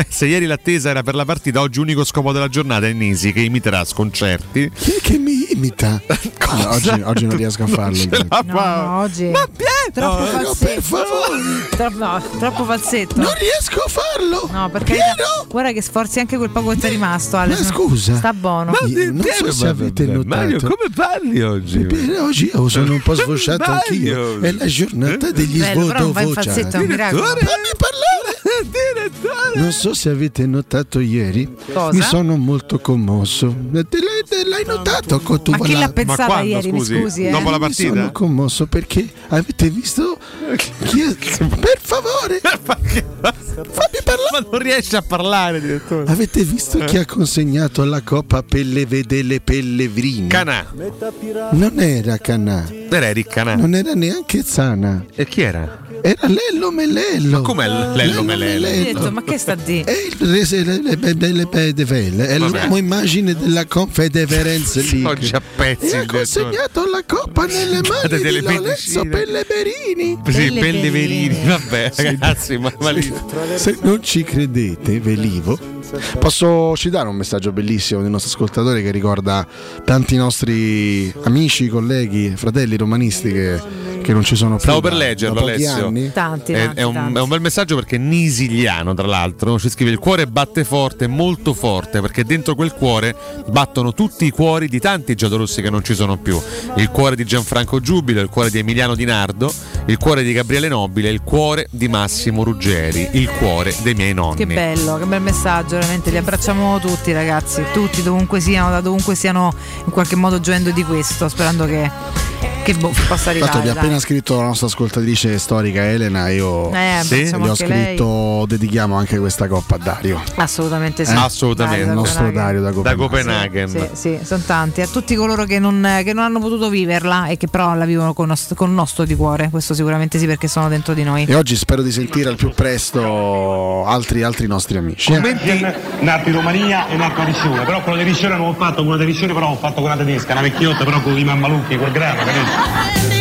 [0.08, 3.40] se ieri l'attesa era per la partita, oggi unico scopo della giornata è Nisi che
[3.40, 4.70] imiterà sconcerti.
[4.74, 6.00] Chi è che mi imita?
[6.48, 7.98] No, oggi, oggi non riesco a farlo.
[8.30, 9.30] No, no, oggi
[9.92, 10.64] troppo No, falsetto.
[10.64, 11.68] per favore.
[11.68, 13.20] Troppo, no, troppo falsetto.
[13.20, 14.48] Non riesco a farlo.
[14.50, 14.96] No, perché
[15.46, 17.50] guarda che sforzi anche quel poco che ti è rimasto, Ale.
[17.54, 18.16] Ma scusa.
[18.16, 18.72] Sta buono.
[18.86, 20.26] Io non so se avete notato.
[20.26, 21.78] Mario, come parli oggi?
[21.78, 24.40] Beh, oggi io sono un po' sfosciato anch'io.
[24.40, 26.32] È la giornata degli svodovociati.
[26.32, 27.22] falsetto, è un miracolo.
[27.22, 28.37] Fammi parlare.
[29.54, 31.48] Non so se avete notato ieri.
[31.72, 31.92] Cosa?
[31.96, 33.54] Mi sono molto commosso.
[33.72, 35.20] Te l'hai, te l'hai notato?
[35.40, 36.72] tu Ma chi pensata quando, ieri?
[36.72, 37.00] Mi scusi?
[37.00, 37.30] scusi, eh.
[37.30, 37.88] Dopo la Mi partita?
[37.94, 40.18] sono commosso perché avete visto
[40.48, 43.02] Per favore, fammi
[44.04, 44.26] parlare.
[44.32, 46.10] Ma non riesce a parlare, direttore.
[46.10, 50.28] Avete visto chi ha consegnato la Coppa Pelle Vedele Pellegrini?
[50.28, 50.66] Canà.
[51.52, 53.54] Non era Canà, Era Eric Canà.
[53.56, 55.04] non era neanche Zana.
[55.14, 55.86] E chi era?
[56.02, 57.38] Era Lello Melello.
[57.38, 58.66] Ma com'è Lello Melello?
[58.68, 59.84] Detto, ma che sta dire?
[59.84, 60.62] È il rese
[61.16, 65.04] delle pedefelle, è l'uomo immagine della Confederenza League.
[65.08, 69.04] Oggi a pezzi E ha consegnato la coppa nelle mani delle di Lorenzo.
[69.04, 70.18] Pelleverini.
[70.26, 73.12] Sì, Pelleverini, vabbè, ragazzi, ma, ma lì-
[73.56, 75.76] Se non ci credete, velivo.
[76.18, 79.46] Posso citare un messaggio bellissimo di un nostro ascoltatore che ricorda
[79.84, 83.58] tanti nostri amici, colleghi, fratelli romanisti che,
[84.02, 84.64] che non ci sono più.
[84.64, 85.87] Stavo per leggerlo, Alessio.
[85.88, 86.12] Anni.
[86.12, 87.18] Tanti, È, tanti, è un, tanti.
[87.18, 89.58] è un bel messaggio perché è nisiliano, tra l'altro.
[89.58, 93.14] Ci scrive: Il cuore batte forte, molto forte, perché dentro quel cuore
[93.48, 96.40] battono tutti i cuori di tanti giallorossi che non ci sono più.
[96.76, 99.52] Il cuore di Gianfranco Giubilo, il cuore di Emiliano Di Nardo,
[99.86, 104.36] il cuore di Gabriele Nobile, il cuore di Massimo Ruggeri, il cuore dei miei nonni.
[104.36, 109.14] Che bello, che bel messaggio, veramente li abbracciamo tutti ragazzi, tutti dovunque siano, da dovunque
[109.14, 109.52] stiano
[109.84, 111.90] in qualche modo gioendo di questo, sperando che,
[112.64, 113.60] che boh, possa arrivare.
[113.60, 117.24] vi ha appena scritto la nostra ascoltatrice storica Elena, io Eh, Sì?
[117.24, 117.84] gli ho anche lei.
[117.96, 120.22] scritto dedichiamo anche questa coppa a Dario.
[120.36, 121.12] Assolutamente sì.
[121.12, 121.16] Eh?
[121.16, 121.78] Assolutamente.
[121.80, 122.44] Dario Il nostro Copenaghen.
[122.44, 123.66] Dario da Da Copenaghen.
[123.66, 123.96] Copenaghen.
[123.96, 127.36] Sì, sì, sono tanti, a tutti coloro che non, che non hanno potuto viverla e
[127.36, 130.48] che però la vivono con, nos- con il nostro di cuore, questo sicuramente sì perché
[130.48, 131.24] sono dentro di noi.
[131.24, 135.12] E oggi spero di sentire al più presto altri, altri nostri amici.
[135.12, 135.74] eh.
[136.00, 138.96] nato in Romania e nato a Riccione, però quello di Riccione non ho fatto con
[138.98, 141.92] di Riccione, però ho fatto con una tedesca, una vecchiotta, però con i mammalucchi, quel
[141.92, 143.17] grano, capito?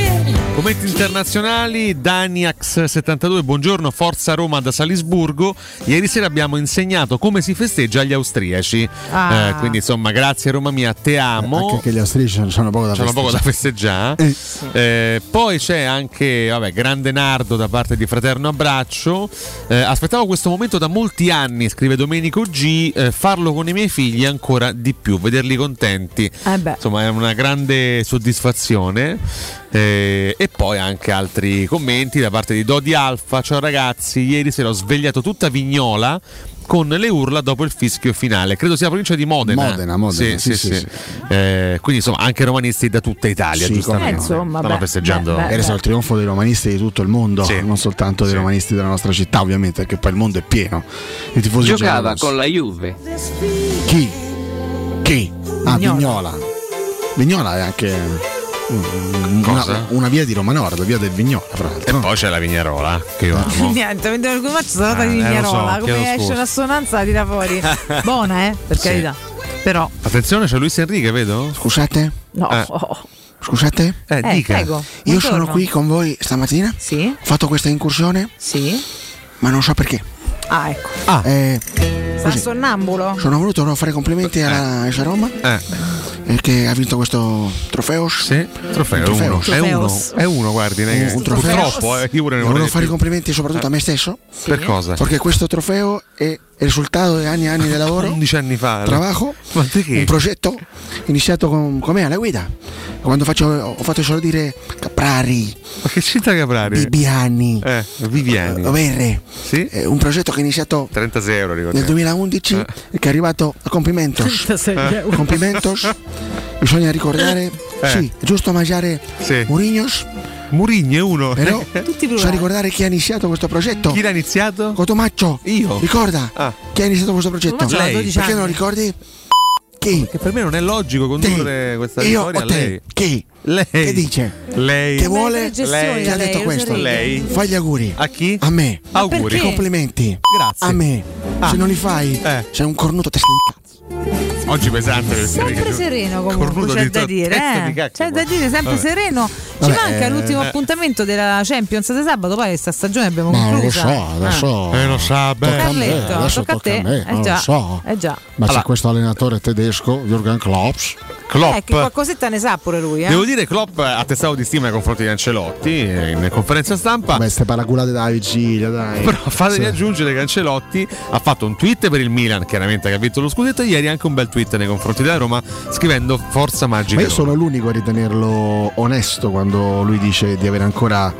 [0.58, 5.54] Commenti internazionali, Daniax72, buongiorno, Forza Roma da Salisburgo.
[5.84, 8.90] Ieri sera abbiamo insegnato come si festeggia agli austriaci.
[9.12, 9.50] Ah.
[9.50, 11.70] Eh, quindi insomma, grazie Roma mia, te amo.
[11.70, 14.16] Anche che gli austriaci hanno poco da C'hanno poco da festeggiare.
[14.16, 15.16] festeggiare.
[15.16, 19.30] Eh, poi c'è anche vabbè, grande Nardo da parte di Fraterno Abbraccio.
[19.68, 22.94] Eh, aspettavo questo momento da molti anni, scrive Domenico G.
[22.96, 26.26] eh, farlo con i miei figli ancora di più, vederli contenti.
[26.46, 26.72] Eh beh.
[26.78, 29.56] Insomma, è una grande soddisfazione.
[29.70, 33.42] Eh, e poi anche altri commenti da parte di Dodi Alfa.
[33.42, 36.20] Ciao ragazzi, ieri sera ho svegliato tutta Vignola
[36.66, 38.56] con le urla dopo il fischio finale.
[38.56, 39.62] Credo sia la provincia di Modena.
[39.70, 40.88] Modena, Modena, Sì, sì, sì, sì, sì.
[41.30, 44.10] Eh, quindi insomma anche romanisti da tutta Italia, Sì, giustamente.
[44.12, 45.36] Eh, insomma, Stanno beh, festeggiando.
[45.36, 45.62] beh, beh.
[45.62, 49.12] Stato il trionfo dei romanisti di tutto il mondo, non soltanto dei romanisti della nostra
[49.12, 50.84] città, ovviamente, perché poi il mondo è pieno.
[51.34, 52.96] I tifosi Giocava con la Juve.
[53.86, 54.10] Chi?
[55.02, 55.32] Chi?
[55.66, 56.38] Ah, Vignola.
[57.16, 57.58] Vignola.
[57.58, 58.37] È anche?
[58.70, 62.00] Una, una via di Roma Nord, via del Vignola, fra E l'altro.
[62.00, 63.72] poi c'è la Vignarola, che io amo.
[63.72, 66.98] Niente, mentre il match sono stata Eh, di eh, lo so, Vignarola, come esce un'assonanza
[66.98, 67.62] la tira fuori.
[68.04, 68.88] Buona, eh, per Sì.
[68.88, 69.16] carità.
[69.64, 71.52] Però Attenzione, c'è Luis Enrique, vedo?
[71.54, 72.12] Scusate?
[72.32, 72.50] no.
[72.50, 72.66] Eh.
[72.68, 73.08] oh,
[73.40, 73.94] Scusate?
[74.08, 74.54] Eh, Eh, dica.
[74.56, 74.84] prego.
[75.04, 76.74] Io sono qui con voi stamattina.
[76.76, 77.06] Sì.
[77.16, 78.30] Ho fatto questa incursione.
[78.36, 78.82] Sì.
[79.40, 80.02] Ma non so perché.
[80.48, 80.90] Ah, ecco.
[81.24, 81.60] Eh,
[82.18, 83.16] Sta sonnambulo?
[83.20, 85.60] Sono voluto fare complimenti alla Esa Roma Eh, eh,
[86.42, 88.08] che ha vinto questo trofeo.
[88.10, 89.42] sì, trofeo, trofeo.
[89.42, 90.84] È uno, è uno, guardi.
[90.84, 91.56] che- Un trofeo.
[91.56, 94.18] Purtroppo, eh, io pure ne Volevo fare i complimenti soprattutto a me stesso.
[94.44, 94.94] Per cosa?
[94.96, 98.84] Perché questo trofeo è il risultato di anni e anni di lavoro, 11 anni fa.
[98.86, 100.56] trabajo, un progetto
[101.06, 102.50] iniziato con, con me alla guida.
[103.02, 106.80] Quando faccio, ho fatto solo dire Caprari, Ma che c'entra Caprari?
[106.80, 108.66] Bibiani, Eh, Viviani.
[108.66, 109.22] Overre.
[109.46, 109.66] Sì?
[109.66, 111.88] È un progetto che è iniziato 36 euro, nel ricordiamo.
[111.88, 112.66] 2011 Eh.
[112.92, 114.44] e che è arrivato a complimentos.
[114.46, 115.16] 36 euro.
[115.16, 115.90] Complimentos.
[116.60, 117.52] Bisogna ricordare,
[117.82, 117.88] Eh.
[117.88, 119.46] sì, è giusto mangiare Sì.
[119.48, 120.06] Murignos,
[120.50, 121.34] Murigno è uno.
[121.34, 123.92] però Tutti bisogna ricordare chi ha iniziato questo progetto.
[123.92, 124.74] Chi l'ha iniziato?
[124.74, 125.40] Cotomaccio.
[125.44, 125.78] Io.
[125.80, 126.54] Ricorda Ah.
[126.74, 127.66] chi ha iniziato questo progetto?
[127.66, 128.94] 12 Perché non ricordi?
[129.80, 130.08] Chi?
[130.10, 132.54] Che per me non è logico condurre questa Io storia o a te?
[132.54, 132.82] lei.
[132.94, 133.26] Chi?
[133.44, 133.66] Lei.
[133.70, 134.34] Che dice?
[134.56, 134.98] Lei.
[134.98, 135.52] Che vuole?
[135.52, 136.76] Gestioni Chi ha lei, detto lo questo?
[136.76, 137.20] Lei.
[137.26, 137.94] Fai gli auguri.
[137.96, 138.38] A chi?
[138.42, 138.82] A me.
[138.92, 139.22] Auguri.
[139.22, 139.40] perché?
[139.40, 140.20] Complimenti.
[140.38, 140.68] Grazie.
[140.68, 141.04] A me.
[141.40, 141.50] Ah.
[141.52, 142.46] Se non li fai, Eh.
[142.52, 143.67] sei un cornuto testa di cazzo.
[144.50, 147.74] Oggi pesante per Sempre sereno comunque Cornuto c'è di da dire, di eh.
[147.74, 148.78] cacca, c'è da dire, sempre Vabbè.
[148.78, 149.28] sereno.
[149.28, 150.48] Ci Vabbè, manca eh, l'ultimo eh.
[150.48, 153.82] appuntamento della Champions di sabato, poi questa stagione abbiamo Ma lo conclusa.
[153.82, 154.74] so, adesso.
[154.74, 155.52] Eh, lo sa bene.
[155.58, 156.78] Tocca Carletto, adesso tocca a tocca te.
[156.78, 157.82] a me, Eh già, lo so.
[157.86, 158.18] eh già.
[158.36, 158.60] Ma Allora.
[158.60, 160.96] c'è questo allenatore tedesco, Jürgen Klopps.
[161.28, 161.56] Klopp.
[161.58, 163.10] Eh, che qualcosetta ne sa pure lui, eh.
[163.10, 167.14] Devo dire Klopp ha attestato di stima nei confronti di Ancelotti eh, in conferenza stampa.
[167.18, 169.02] Vabbè, ste paraculate dalla vigilia, dai.
[169.02, 169.70] Però fatemi Sì.
[169.72, 173.28] aggiungere che Ancelotti ha fatto un tweet per il Milan, chiaramente che ha vinto lo
[173.28, 175.42] scudetto, e ieri anche un bel tweet nei confronti della Roma,
[175.72, 176.96] scrivendo Forza Magica.
[176.96, 177.20] Ma io Roma".
[177.22, 181.14] sono l'unico a ritenerlo onesto quando lui dice di avere ancora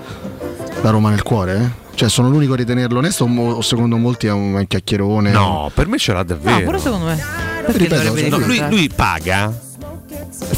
[0.82, 1.56] la Roma nel cuore?
[1.58, 1.86] eh?
[1.96, 5.32] Cioè, sono l'unico a ritenerlo onesto o secondo molti è un chiacchierone?
[5.32, 6.58] No, per me ce l'ha davvero.
[6.60, 7.24] No, pure secondo me.
[7.66, 9.52] Ripeto, cioè, No, lui, lui paga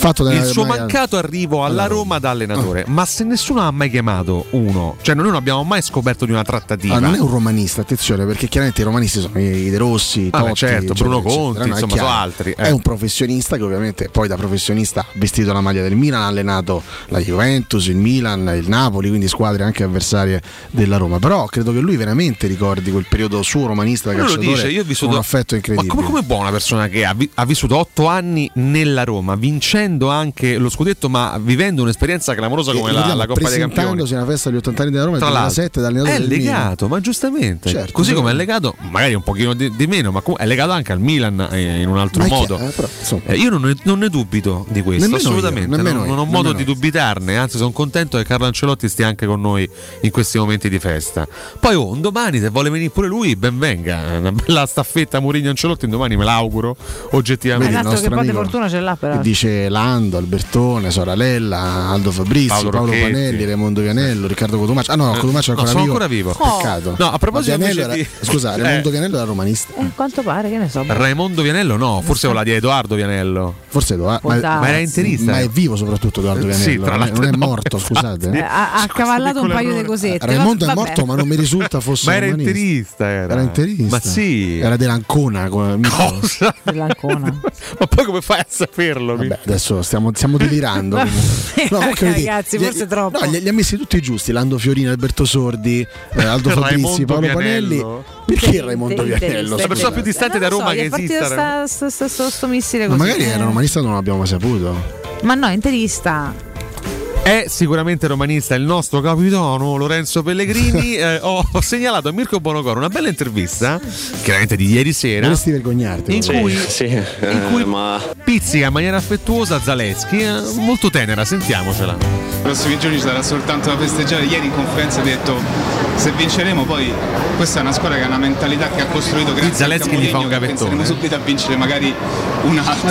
[0.01, 2.85] Il suo mancato arrivo alla Roma da allenatore.
[2.87, 6.43] Ma se nessuno ha mai chiamato uno, cioè noi non abbiamo mai scoperto di una
[6.43, 6.95] trattativa.
[6.95, 10.53] Ah, non è un romanista, attenzione, perché chiaramente i romanisti sono i De Rossi, Totti,
[10.55, 11.41] certo, eccetera, Bruno eccetera.
[11.41, 12.55] Conti, è insomma, sono altri, eh.
[12.55, 16.27] È un professionista che ovviamente poi da professionista ha vestito la maglia del Milan, ha
[16.27, 21.19] allenato la Juventus, il Milan, il Napoli, quindi squadre anche avversarie della Roma.
[21.19, 24.71] Però credo che lui veramente ricordi quel periodo suo romanista da Lui lo calciatore dice,
[24.73, 25.93] io ho vissuto un affetto Ma incredibile.
[25.93, 30.09] come, come può una persona che ha, vi- ha vissuto otto anni nella Roma, vincendo
[30.09, 33.73] anche lo scudetto, ma vivendo un'esperienza clamorosa come la, Ricordiamo, la Coppa dei Campioni?
[33.73, 36.87] presentandosi alla festa degli 80 anni della Roma Tra l'altro, 2007 da allenatore è legato,
[36.87, 37.69] ma giustamente.
[37.69, 40.91] Certo, Così come è legato, magari un pochino di, di meno, ma è legato anche
[40.91, 42.55] al Milan eh, in un altro Ma modo.
[42.55, 43.21] chiaro, eh, però.
[43.25, 45.75] Eh, io non ne, non ne dubito di questo, Nemmeno io, assolutamente.
[45.75, 49.07] nemmeno non, io, non ho modo di dubitarne, anzi sono contento che Carlo Ancelotti stia
[49.07, 49.67] anche con noi
[50.01, 51.27] in questi momenti di festa.
[51.59, 54.17] Poi oh, un domani se vuole venire pure lui, ben venga.
[54.19, 56.75] Una bella staffetta Mourinho Ancelotti, un domani me l'auguro
[57.11, 57.77] oggettivamente.
[57.77, 59.17] Esatto, che poi di fortuna ce l'ha però.
[59.47, 63.11] Dice Lando, Albertone, Soralella, Aldo Fabrizi, Paolo Paolo, Rocchetti.
[63.11, 64.91] Panelli, Raimondo Vianello, Riccardo Cotumaccio.
[64.91, 65.93] Ah no, Eh, Cotumaccio è no, ancora sono vivo.
[65.93, 66.31] ancora vivo.
[66.57, 66.95] Peccato.
[66.97, 68.61] No, a proposito Vianello era- di- Scusa, Eh.
[68.61, 69.73] Raimondo Vianello era romanista.
[69.77, 70.83] Eh, quanto pare, che ne so.
[70.85, 73.55] Raimondo Vianello no, forse con la di Edoardo Vianello.
[73.69, 74.59] Forse Edoardo, Può ma.
[74.59, 75.31] Ma era interista.
[75.31, 78.31] ma è vivo soprattutto Edoardo Eh, sì, Vianello, tra non non è no, morto, scusate.
[78.31, 80.25] Eh, ha, ha cavallato un paio di cosette.
[80.25, 82.49] Raimondo è morto, ma non mi risulta fosse Ma era romanista.
[82.51, 83.07] interista.
[83.07, 83.83] Era, Era interista.
[83.89, 84.59] Ma sì.
[84.59, 85.49] Era dell'Ancona.
[85.49, 86.53] come- Cosa?
[86.63, 87.39] Dell'Ancona.
[87.79, 89.15] Ma poi come fai a saperlo?
[89.15, 90.97] Vabbè, adesso stiamo, stiamo delirando.
[90.97, 93.23] Vedi, ragazzi, gli- forse troppo.
[93.23, 97.77] No, li, ha messi tutti giusti: Lando Fiorino, Alberto Sordi, eh, Aldo Fabrizi, Paolo Vianello.
[97.77, 98.17] Panelli.
[98.29, 99.57] Perché Raimondo Interista, Vianello?
[99.57, 101.65] La persona più distante Eh, da Roma so, che partito esista.
[101.65, 103.07] sta, sta, sta, sto, missile Ma così.
[103.09, 103.33] magari Eh.
[103.33, 104.97] era romanista, non l'abbiamo mai saputo.
[105.23, 106.47] Ma no, interista.
[107.21, 110.95] È sicuramente romanista il nostro capitano Lorenzo Pellegrini.
[110.99, 113.79] Eh, ho ho segnalato a Mirko Bonocoro una bella intervista,
[114.23, 116.15] chiaramente di ieri sera, Dovresti vergognarti.
[116.15, 117.65] in cui, eh, in cui
[118.23, 121.93] pizzica in maniera affettuosa Zaleschi, eh, molto tenera, sentiamocela.
[121.93, 124.25] I prossimi giorni ci sarà soltanto da festeggiare.
[124.25, 125.37] Ieri in conferenza ha detto
[125.99, 126.93] se vinceremo poi
[127.35, 130.17] questa è una squadra che ha una mentalità che ha costruito grazie Zaleschi gli fa
[130.19, 130.69] un Mourinho, che gavettone.
[130.69, 131.93] Penseremo subito a vincere magari
[132.43, 132.89] un altro.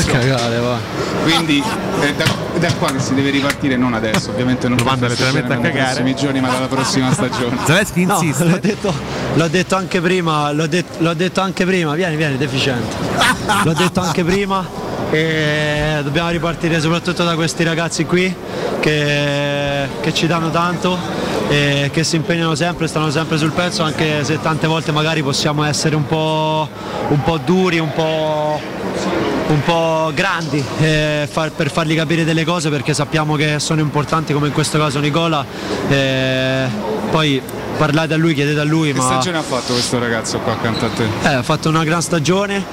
[1.22, 1.62] Quindi
[2.00, 4.28] è da, è da qua che si deve ripartire, non adesso.
[4.30, 5.84] Ovviamente non Lo manda letteralmente a cagare.
[5.84, 7.56] prossimi giorni, ma dalla prossima stagione.
[7.64, 8.44] Zaleschi No, insiste.
[8.44, 8.92] l'ho detto,
[9.34, 12.94] l'ho detto anche prima, l'ho, det- l'ho detto anche prima, vieni, vieni, deficiente.
[13.64, 14.66] L'ho detto anche prima
[15.10, 18.34] e dobbiamo ripartire soprattutto da questi ragazzi qui
[18.80, 20.98] che, che ci danno tanto
[21.48, 25.62] e che si impegnano sempre, stanno sempre sul pezzo, anche se tante volte magari possiamo
[25.62, 26.68] essere un po',
[27.10, 28.60] un po' duri, un po'
[29.46, 34.32] un po' grandi eh, far- per fargli capire delle cose perché sappiamo che sono importanti
[34.32, 35.46] come in questo caso Nicola.
[35.88, 36.66] Eh,
[37.08, 37.40] poi
[37.76, 40.86] parlate a lui, chiedete a lui Che ma stagione ha fatto questo ragazzo qua accanto
[40.86, 41.04] a te?
[41.22, 42.64] eh, ha fatto una gran stagione.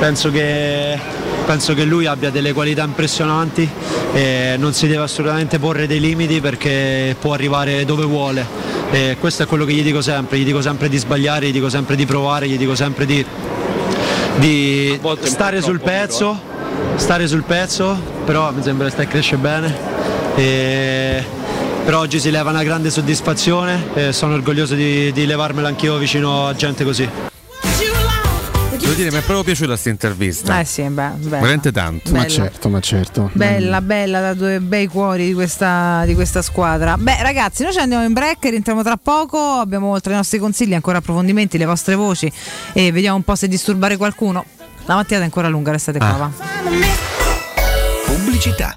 [0.00, 0.98] Penso che,
[1.46, 3.68] penso che lui abbia delle qualità impressionanti
[4.14, 9.44] e non si deve assolutamente porre dei limiti perché può arrivare dove vuole e questo
[9.44, 12.06] è quello che gli dico sempre gli dico sempre di sbagliare, gli dico sempre di
[12.06, 13.24] provare gli dico sempre di
[14.36, 16.40] di stare sul pezzo,
[16.96, 19.76] stare sul pezzo, però mi sembra che stai cresce bene.
[20.34, 21.24] E-
[21.84, 26.46] però oggi si leva una grande soddisfazione e sono orgoglioso di, di levarmela anch'io vicino
[26.46, 27.29] a gente così.
[28.90, 30.58] Devo dire, mi è proprio piaciuta questa intervista.
[30.58, 31.28] Eh sì, beh, bella.
[31.28, 32.10] Veramente tanto.
[32.10, 32.28] Ma Bella.
[32.28, 33.30] certo, ma certo.
[33.34, 36.96] Bella, bella, da due bei cuori di questa, di questa squadra.
[36.96, 39.38] Beh, ragazzi, noi ci andiamo in break, rientriamo tra poco.
[39.38, 42.32] Abbiamo oltre ai nostri consigli, ancora approfondimenti, le vostre voci
[42.72, 44.44] e vediamo un po' se disturbare qualcuno.
[44.86, 46.10] La mattinata è ancora lunga, restate qua.
[46.10, 46.30] va.
[48.06, 48.76] Pubblicità.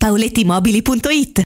[0.00, 1.45] paolettimobili.it.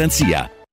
[0.00, 0.59] garantia.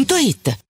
[0.00, 0.69] otticasalvagente.it.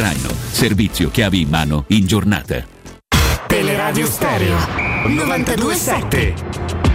[0.51, 2.65] Servizio chiavi in mano in giornata.
[3.45, 4.57] Teleradio Stereo
[5.05, 6.90] 927.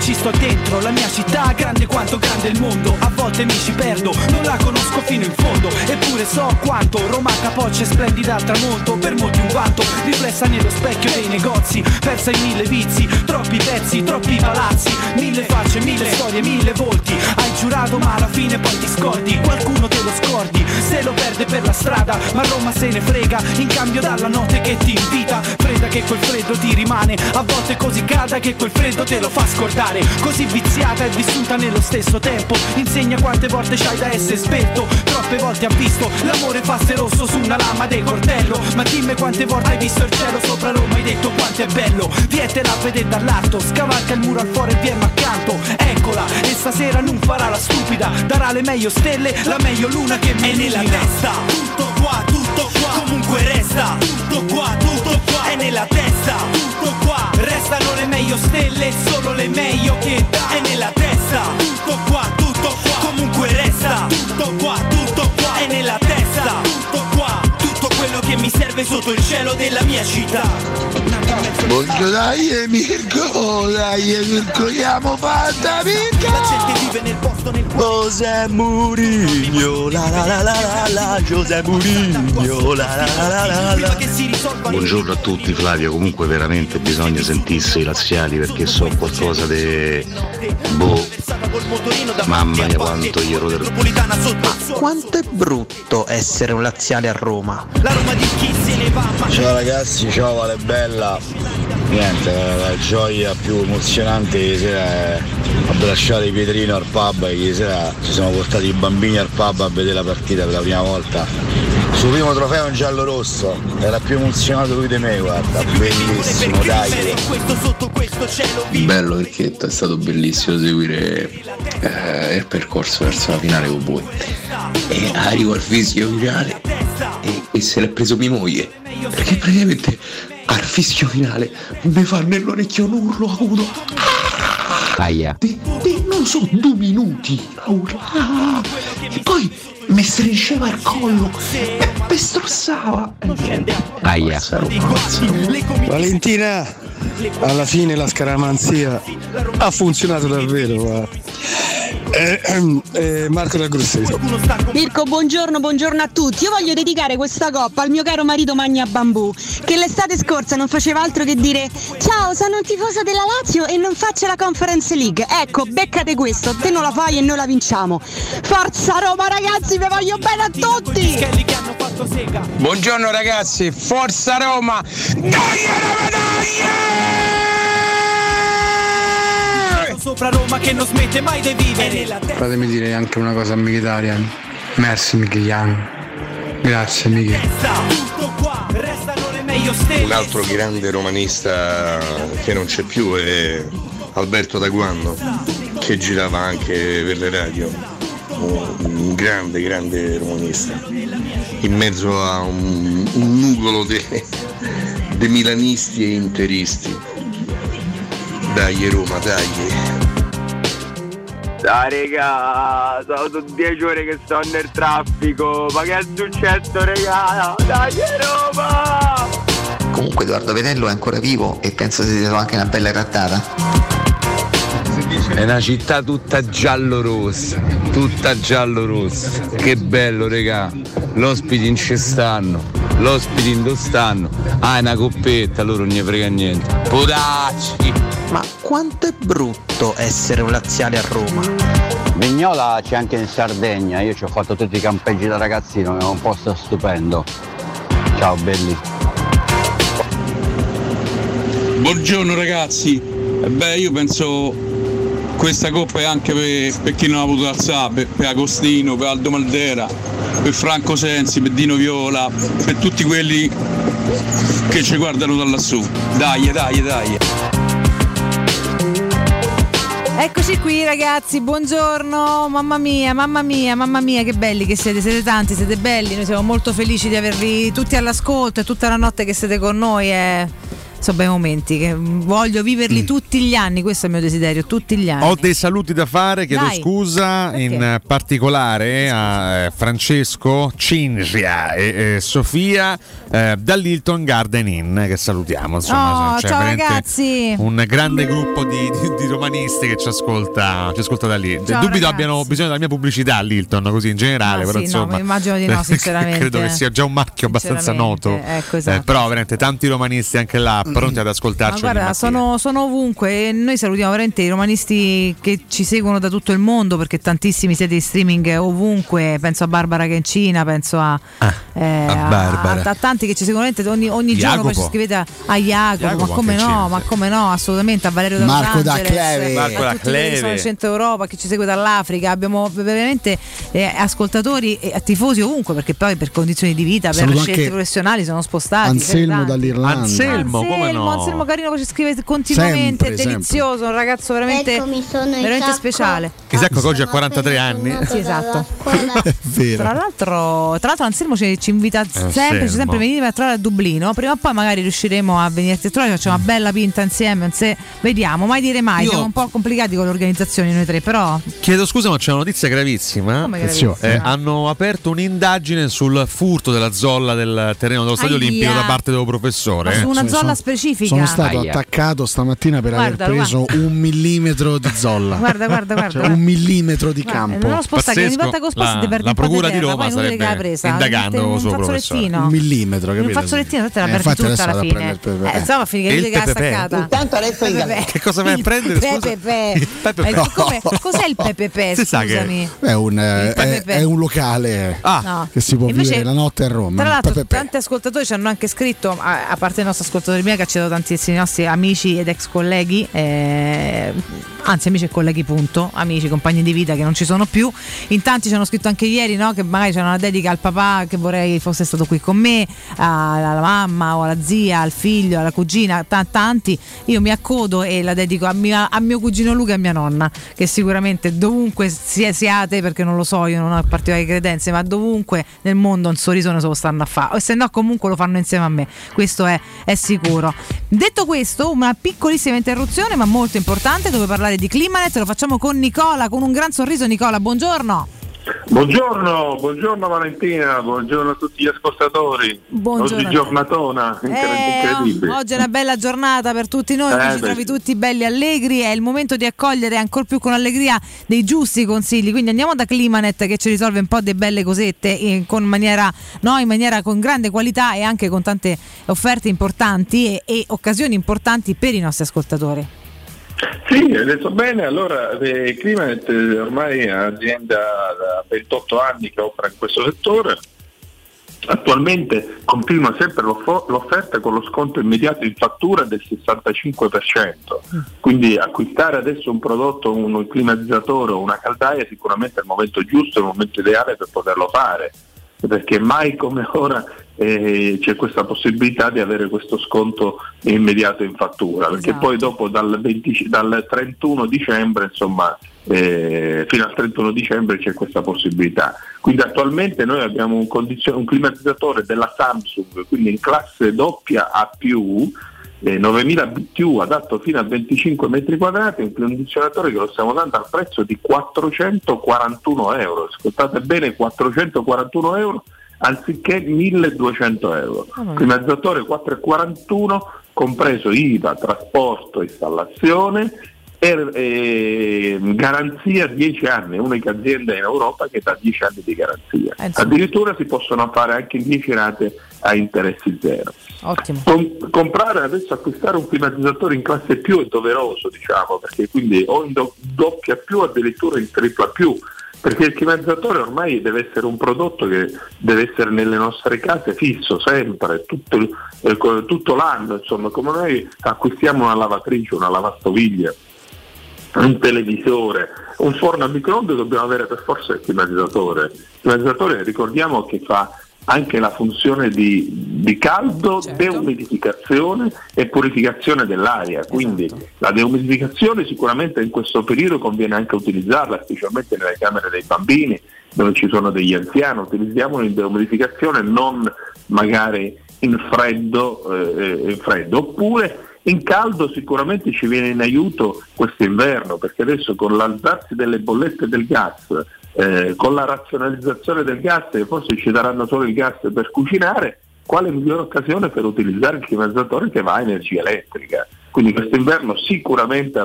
[0.00, 2.96] Ci sto dentro La mia città grande quanto grande il mondo.
[3.00, 5.68] A volte mi ci perdo Non la conosco fino in fondo.
[5.86, 11.10] Eppure so quanto Roma capoccia splendida al tramonto Per molti un vanto Riflessa nello specchio
[11.12, 16.72] dei negozi Persa in mille vizi Troppi pezzi, troppi palazzi Mille facce, mille storie, mille
[16.72, 17.14] volti.
[17.36, 21.44] Hai giurato ma alla fine poi ti scordi Qualcuno te lo scordi Se lo perde
[21.44, 25.40] per la strada Ma Roma se ne frega In cambio dalla notte che ti invita
[25.42, 29.28] Fredda che quel freddo ti rimane A volte così calda che quel freddo te lo
[29.28, 29.89] fa scordare
[30.20, 32.54] Così viziata e vissuta nello stesso tempo.
[32.74, 37.38] Insegna quante volte c'hai da essere esperto Troppe volte ha visto l'amore fasse rosso su
[37.38, 41.02] una lama del cortello Ma dimmi quante volte hai visto il cielo sopra Roma Hai
[41.02, 42.08] detto quanto è bello.
[42.28, 45.58] Vietela a vedere dall'alto Scavalca il muro al fuori e viene accanto.
[45.76, 50.34] Eccola e stasera non farà la stupida Darà le meglio stelle, la meglio luna che
[50.34, 51.32] mi È nella testa.
[51.46, 53.02] Tutto qua, tutto qua.
[53.04, 53.96] Comunque resta.
[53.98, 55.50] Tutto qua, tutto qua.
[55.50, 56.36] È nella testa.
[56.52, 57.30] Tutto qua.
[57.34, 61.42] Restano le meglio stelle Solo le meglio che dà È nella testa.
[61.56, 64.06] Tutto qua, tutto qua Comunque resta.
[64.08, 66.89] Tutto qua, tutto qua È nella testa
[68.00, 70.40] quello che mi serve sotto il cielo della mia città
[71.66, 76.26] Voglio dai Mirko, dai Mirko, chiamo fatta Mirko!
[77.76, 83.74] José Mourinho, la la la la la la, José Mourinho, la la la la la
[83.76, 84.70] la.
[84.70, 90.04] Buongiorno a tutti Flavio, comunque veramente bisogna sentirsi i laziali perché so qualcosa di...
[90.74, 91.06] Boh,
[92.26, 93.72] mamma mia quanto io ero del...
[94.72, 97.66] Quanto è brutto essere un laziale a Roma?
[99.30, 101.18] Ciao ragazzi, ciao Vale Bella.
[101.88, 105.20] Niente, la, gioia più emozionante ieri sera è
[105.68, 109.68] abbracciare Pietrino al pub e ieri sera ci siamo portati i bambini al pub a
[109.68, 111.26] vedere la partita per la prima volta.
[111.92, 117.14] Sul primo trofeo in giallo rosso, era più emozionato lui di me, guarda, bellissimo, dai.
[118.84, 121.30] Bello perché è stato bellissimo seguire
[121.80, 124.02] eh, il percorso verso la finale con voi.
[124.88, 126.60] E arrivo al fischio finale
[127.20, 128.70] e, e se l'è preso mia moglie.
[129.10, 129.98] Perché praticamente
[130.46, 131.50] al fischio finale
[131.82, 134.29] mi fa nell'orecchio un urlo acuto.
[135.00, 135.34] Aia.
[135.38, 137.40] Di, di, non so, due minuti.
[139.10, 139.50] E poi
[139.88, 143.14] mi stringeva il collo e mi strozzava.
[144.02, 144.42] Aia.
[145.86, 146.66] Valentina,
[147.40, 149.00] alla fine la scaramanzia
[149.56, 150.74] ha funzionato davvero.
[150.74, 151.08] guarda.
[152.12, 154.18] Eh, ehm, eh, Marco da Grosseto.
[154.72, 156.44] Mirko, buongiorno, buongiorno a tutti.
[156.44, 159.32] Io voglio dedicare questa coppa al mio caro marito Magna Bambù,
[159.64, 163.76] che l'estate scorsa non faceva altro che dire Ciao, sono un tifoso della Lazio e
[163.76, 165.24] non faccio la Conference League.
[165.40, 168.00] Ecco, beccate questo, te non la fai e noi la vinciamo.
[168.00, 171.26] Forza Roma ragazzi, vi voglio bene a tutti!
[172.56, 174.82] Buongiorno ragazzi, forza Roma!
[180.20, 184.30] Sopra Roma che non smette mai di vivere Fatemi dire anche una cosa a Mkhitaryan.
[184.74, 186.60] Merci Mkhitaryan.
[186.60, 187.38] Grazie Mkhi.
[190.04, 191.98] Un altro grande romanista
[192.44, 193.64] che non c'è più è
[194.12, 195.16] Alberto Daguanno,
[195.78, 197.70] che girava anche per le radio.
[198.28, 200.78] Un grande, grande romanista.
[201.60, 206.94] In mezzo a un, un nugolo di milanisti e interisti.
[208.52, 210.09] Dai Roma, dai.
[211.60, 217.54] Dai regà, sono dieci ore che sto nel traffico, ma che è successo regà?
[217.66, 219.28] Dai Roma!
[219.92, 223.42] Comunque Edoardo Vetello è ancora vivo e penso sia stato anche una bella grattata.
[225.34, 227.60] È una città tutta giallo-rossa,
[227.92, 229.28] tutta giallo-rossa.
[229.56, 230.72] Che bello, regà.
[231.14, 231.96] L'ospiti in ci
[233.00, 234.28] l'ospiti in dove stanno.
[234.60, 236.88] Ah, è una coppetta, loro non ne frega niente.
[236.88, 237.92] Podacci!
[238.30, 241.42] Ma quanto è brutto essere un laziale a Roma?
[242.16, 246.04] Vignola c'è anche in Sardegna, io ci ho fatto tutti i campeggi da ragazzino, è
[246.04, 247.24] un posto stupendo.
[248.18, 248.76] Ciao belli.
[251.78, 253.00] Buongiorno ragazzi,
[253.42, 254.54] Eh beh io penso
[255.38, 259.06] questa coppa è anche per, per chi non ha potuto alzare, per, per Agostino, per
[259.06, 259.88] Aldo Maldera,
[260.42, 262.30] per Franco Sensi, per Dino Viola,
[262.64, 263.50] per tutti quelli
[264.68, 265.86] che ci guardano da lassù.
[266.16, 267.18] Dai, dai, dai.
[270.22, 275.22] Eccoci qui ragazzi, buongiorno, mamma mia, mamma mia, mamma mia, che belli che siete, siete
[275.22, 279.24] tanti, siete belli, noi siamo molto felici di avervi tutti all'ascolto e tutta la notte
[279.24, 280.46] che siete con noi, è,
[281.00, 284.96] sono bei momenti che voglio viverli tutti gli anni, questo è il mio desiderio, tutti
[284.96, 285.24] gli anni.
[285.24, 286.78] Ho dei saluti da fare, chiedo Dai.
[286.80, 292.98] scusa in particolare a eh, Francesco, Cinzia e eh, Sofia
[293.30, 295.76] eh, dall'Hilton Garden Inn che salutiamo.
[295.76, 297.54] Insomma, Oh, c'è ciao ragazzi.
[297.58, 301.52] Un grande gruppo di, di- di romanisti che ci ascolta, ci ascolta da lì.
[301.54, 302.04] Ciao, Dubito ragazzi.
[302.04, 305.18] abbiano bisogno della mia pubblicità all'Hilton, così in generale, Ah, però sì, no, insomma.
[305.18, 306.38] immagino di no, sinceramente.
[306.50, 308.38] Credo che sia già un marchio abbastanza noto.
[308.44, 308.98] ecco, esatto.
[308.98, 311.80] Eh, però veramente tanti romanisti anche là pronti ad ascoltarci.
[311.80, 316.52] guarda, sono, sono ovunque e noi salutiamo veramente i romanisti che ci seguono da tutto
[316.52, 320.64] il mondo perché tantissimi siete in streaming ovunque, penso a Barbara che è in Cina,
[320.64, 322.82] penso a, eh, a Barbara.
[322.82, 326.06] a- a tanti che ci seguono ogni, ogni giorno, poi ci scrivete a, a Jacopo,
[326.06, 329.54] Jacopo ma come no, Cina, ma come no, assolutamente, a Valerio da Marco da Cleve.
[329.54, 330.58] Marco da che sono in Cleve.
[330.58, 333.38] centro Europa, che ci segue dall'Africa, abbiamo veramente
[333.70, 338.24] eh, ascoltatori e tifosi ovunque perché poi per condizioni di vita, per Saluto scelte professionali
[338.24, 338.88] sono spostati.
[338.90, 340.00] Anselmo dall'Irlanda.
[340.00, 341.10] Anselmo, come Anselmo, no?
[341.18, 345.56] Anselmo Carino che ci scrive continuamente, Sempre, è delizioso, un ragazzo veramente, Eccomi, sono veramente
[345.56, 345.72] Isacco.
[345.72, 346.30] speciale.
[346.50, 347.96] Isacco che oggi ha 43 anni.
[348.08, 348.66] Sì, esatto.
[349.76, 353.58] Tra l'altro, tra l'altro Anselmo ci, ci invita sempre, ci sempre venire a trovare a
[353.58, 354.12] Dublino.
[354.14, 357.50] Prima o poi magari riusciremo a venirti a trovare, facciamo una bella pinta insieme.
[357.52, 359.04] se- vediamo, mai dire mai.
[359.04, 362.30] Io- Siamo un po' complicati con le organizzazioni noi tre, però Chiedo scusa, ma c'è
[362.30, 363.42] una notizia gravissima.
[363.42, 363.96] Come gravissima?
[364.00, 368.46] Eh, hanno aperto un'indagine sul furto della zolla del terreno dello stadio Aia.
[368.46, 369.90] olimpico da parte del professore.
[369.94, 371.14] Ma su una Eh, zolla specifica.
[371.14, 371.70] Sono stato Aia.
[371.72, 375.36] attaccato stamattina per Guarda, aver preso un millimetro di zolla.
[375.40, 376.20] Guarda, guarda, guarda.
[376.20, 377.66] Cioè, un millimetro di Eh, campo.
[377.66, 379.78] non lo spostare, che ogni volta che lo sposti La- la un di procura di
[379.78, 380.88] Roma che starebbe presa.
[380.88, 382.42] indagando un suo fazzolettino.
[382.42, 383.40] Un millimetro, Un capito?
[383.40, 385.18] fazzolettino, te la Eh, perdi tutta alla fine.
[385.52, 386.96] Eh, insomma, finché E il che staccata.
[386.98, 389.00] Intanto adesso Che cosa vai a prendere?
[389.00, 389.18] scusa?
[389.20, 389.72] Pepe.
[389.80, 390.28] Il pepe.
[390.28, 391.94] Eh, come- Cos'è il pepe?
[391.94, 392.68] Si sa che- Scusami.
[392.80, 395.48] È un, eh, un locale No.
[395.52, 397.00] che si può vivere la notte a Roma.
[397.02, 400.56] Tra l'altro, tanti ascoltatori ci hanno anche scritto, a, a parte i nostri ascoltatori miei,
[400.60, 404.12] che ci hanno tantissimi nostri amici ed ex colleghi, eh,
[404.64, 407.70] anzi amici e colleghi, punto, amici, compagni di vita che non ci sono più.
[408.08, 411.06] In tanti ci hanno scritto anche ieri no, che magari c'è una dedica al papà
[411.08, 412.66] che vorrei fosse stato qui con me,
[412.96, 416.78] alla mamma o alla zia, al figlio, alla cugina, ta- tanti.
[417.06, 419.92] Io mi accodo e la dedico a, mia- a mio cugino Luca e a mia
[419.92, 424.70] nonna, che sicuramente dovunque sia- siate, perché non lo so, io non ho particolari credenze,
[424.70, 427.36] ma dovunque nel mondo un sorriso ne so stanno a fare.
[427.36, 430.49] O se no comunque lo fanno insieme a me, questo è, è sicuro.
[430.88, 435.78] Detto questo, una piccolissima interruzione, ma molto importante, dove parlare di Climanet, lo facciamo con
[435.78, 438.08] Nicola, con un gran sorriso Nicola, buongiorno.
[438.68, 442.58] Buongiorno, buongiorno Valentina, buongiorno a tutti gli ascoltatori.
[442.68, 443.16] Buongiorno.
[443.16, 445.32] Oggi giornatona, Eh, incredibile.
[445.32, 448.90] oggi è una bella giornata per tutti noi, Eh, ci trovi tutti belli allegri, è
[448.90, 453.46] il momento di accogliere ancora più con allegria dei giusti consigli, quindi andiamo da Climanet
[453.46, 456.10] che ci risolve un po' di belle cosette eh, con maniera,
[456.40, 461.14] no, in maniera con grande qualità e anche con tante offerte importanti e, e occasioni
[461.14, 462.86] importanti per i nostri ascoltatori.
[463.88, 469.40] Sì, hai detto bene, allora eh, Climanet eh, ormai è un'azienda da 28 anni che
[469.40, 470.56] opera in questo settore.
[471.66, 479.50] Attualmente continua sempre l'offerta con lo sconto immediato in fattura del 65%, quindi acquistare adesso
[479.50, 483.80] un prodotto, un climatizzatore o una caldaia sicuramente è il momento giusto, è il momento
[483.80, 485.12] ideale per poterlo fare,
[485.66, 487.04] perché mai come ora
[487.36, 492.26] eh, c'è questa possibilità di avere questo sconto immediato in fattura, perché Esatto.
[492.26, 498.20] poi dopo dal, 20 dal 31 dicembre, insomma, eh, fino al 31 dicembre c'è questa
[498.20, 498.94] possibilità.
[499.20, 504.70] Quindi attualmente noi abbiamo un, un climatizzatore della Samsung, quindi in classe doppia A+,
[505.82, 510.56] eh, 9000 BTU adatto fino a 25 metri quadrati, un condizionatore che lo stiamo dando
[510.56, 513.24] al prezzo di 441 euro.
[513.24, 515.64] Ascoltate bene, 441 euro
[515.98, 518.06] anziché 1200 euro.
[518.12, 523.52] Ah, Climatizzatore 441 compreso IVA, trasporto, installazione
[524.02, 529.74] e eh, garanzia 10 anni, unica azienda in Europa che dà 10 anni di garanzia.
[529.78, 529.90] Eh.
[529.92, 533.74] Addirittura si possono fare anche in 10 rate a interessi zero.
[534.44, 539.64] Com- comprare adesso acquistare un climatizzatore in classe più è doveroso, diciamo, perché quindi o
[539.64, 542.18] in do- doppia più addirittura in tripla più.
[542.58, 547.58] Perché il climatizzatore ormai deve essere un prodotto che deve essere nelle nostre case fisso
[547.58, 548.70] sempre, tutto, il-
[549.02, 553.54] eh, tutto l'anno, insomma, come noi acquistiamo una lavatrice, una lavastoviglie,
[554.54, 558.90] un televisore, un forno a microonde dobbiamo avere per forza il climatizzatore.
[558.92, 560.90] Il climatizzatore ricordiamo che fa
[561.24, 567.04] anche la funzione di, di caldo, deumidificazione e purificazione dell'aria.
[567.04, 567.48] Quindi
[567.78, 573.20] la deumidificazione sicuramente in questo periodo conviene anche utilizzarla, specialmente nelle camere dei bambini
[573.52, 576.90] dove ci sono degli anziani, utilizziamolo in deumidificazione, non
[577.26, 580.38] magari in freddo, eh, in freddo.
[580.38, 586.18] Oppure in caldo sicuramente ci viene in aiuto questo inverno, perché adesso con l'alzarsi delle
[586.18, 587.26] bollette del gas,
[587.72, 592.40] eh, con la razionalizzazione del gas, e forse ci daranno solo il gas per cucinare,
[592.64, 596.46] quale migliore occasione per utilizzare il climatizzatore che va a energia elettrica?
[596.70, 598.40] Quindi quest'inverno sicuramente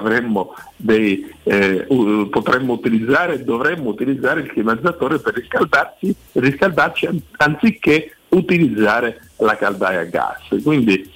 [0.77, 9.21] dei, eh, uh, potremmo utilizzare, dovremmo utilizzare il climatizzatore per riscaldarci, riscaldarci an- anziché utilizzare
[9.37, 10.61] la caldaia a gas.
[10.63, 11.13] Quindi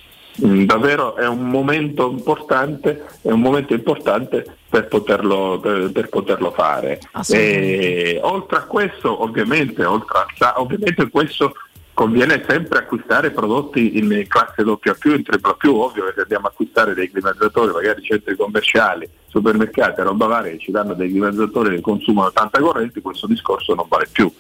[0.66, 7.00] davvero è un momento importante, è un momento importante per poterlo, per, per poterlo fare.
[7.28, 11.54] E, oltre a questo, ovviamente, oltre a, ovviamente questo
[11.94, 16.48] conviene sempre acquistare prodotti in classe doppia più, in tripla più, ovvio che se andiamo
[16.48, 21.76] a acquistare dei climatizzatori, magari centri commerciali, supermercati, roba varia che ci danno dei climatizzatori
[21.76, 24.32] che consumano tanta corrente, questo discorso non vale più.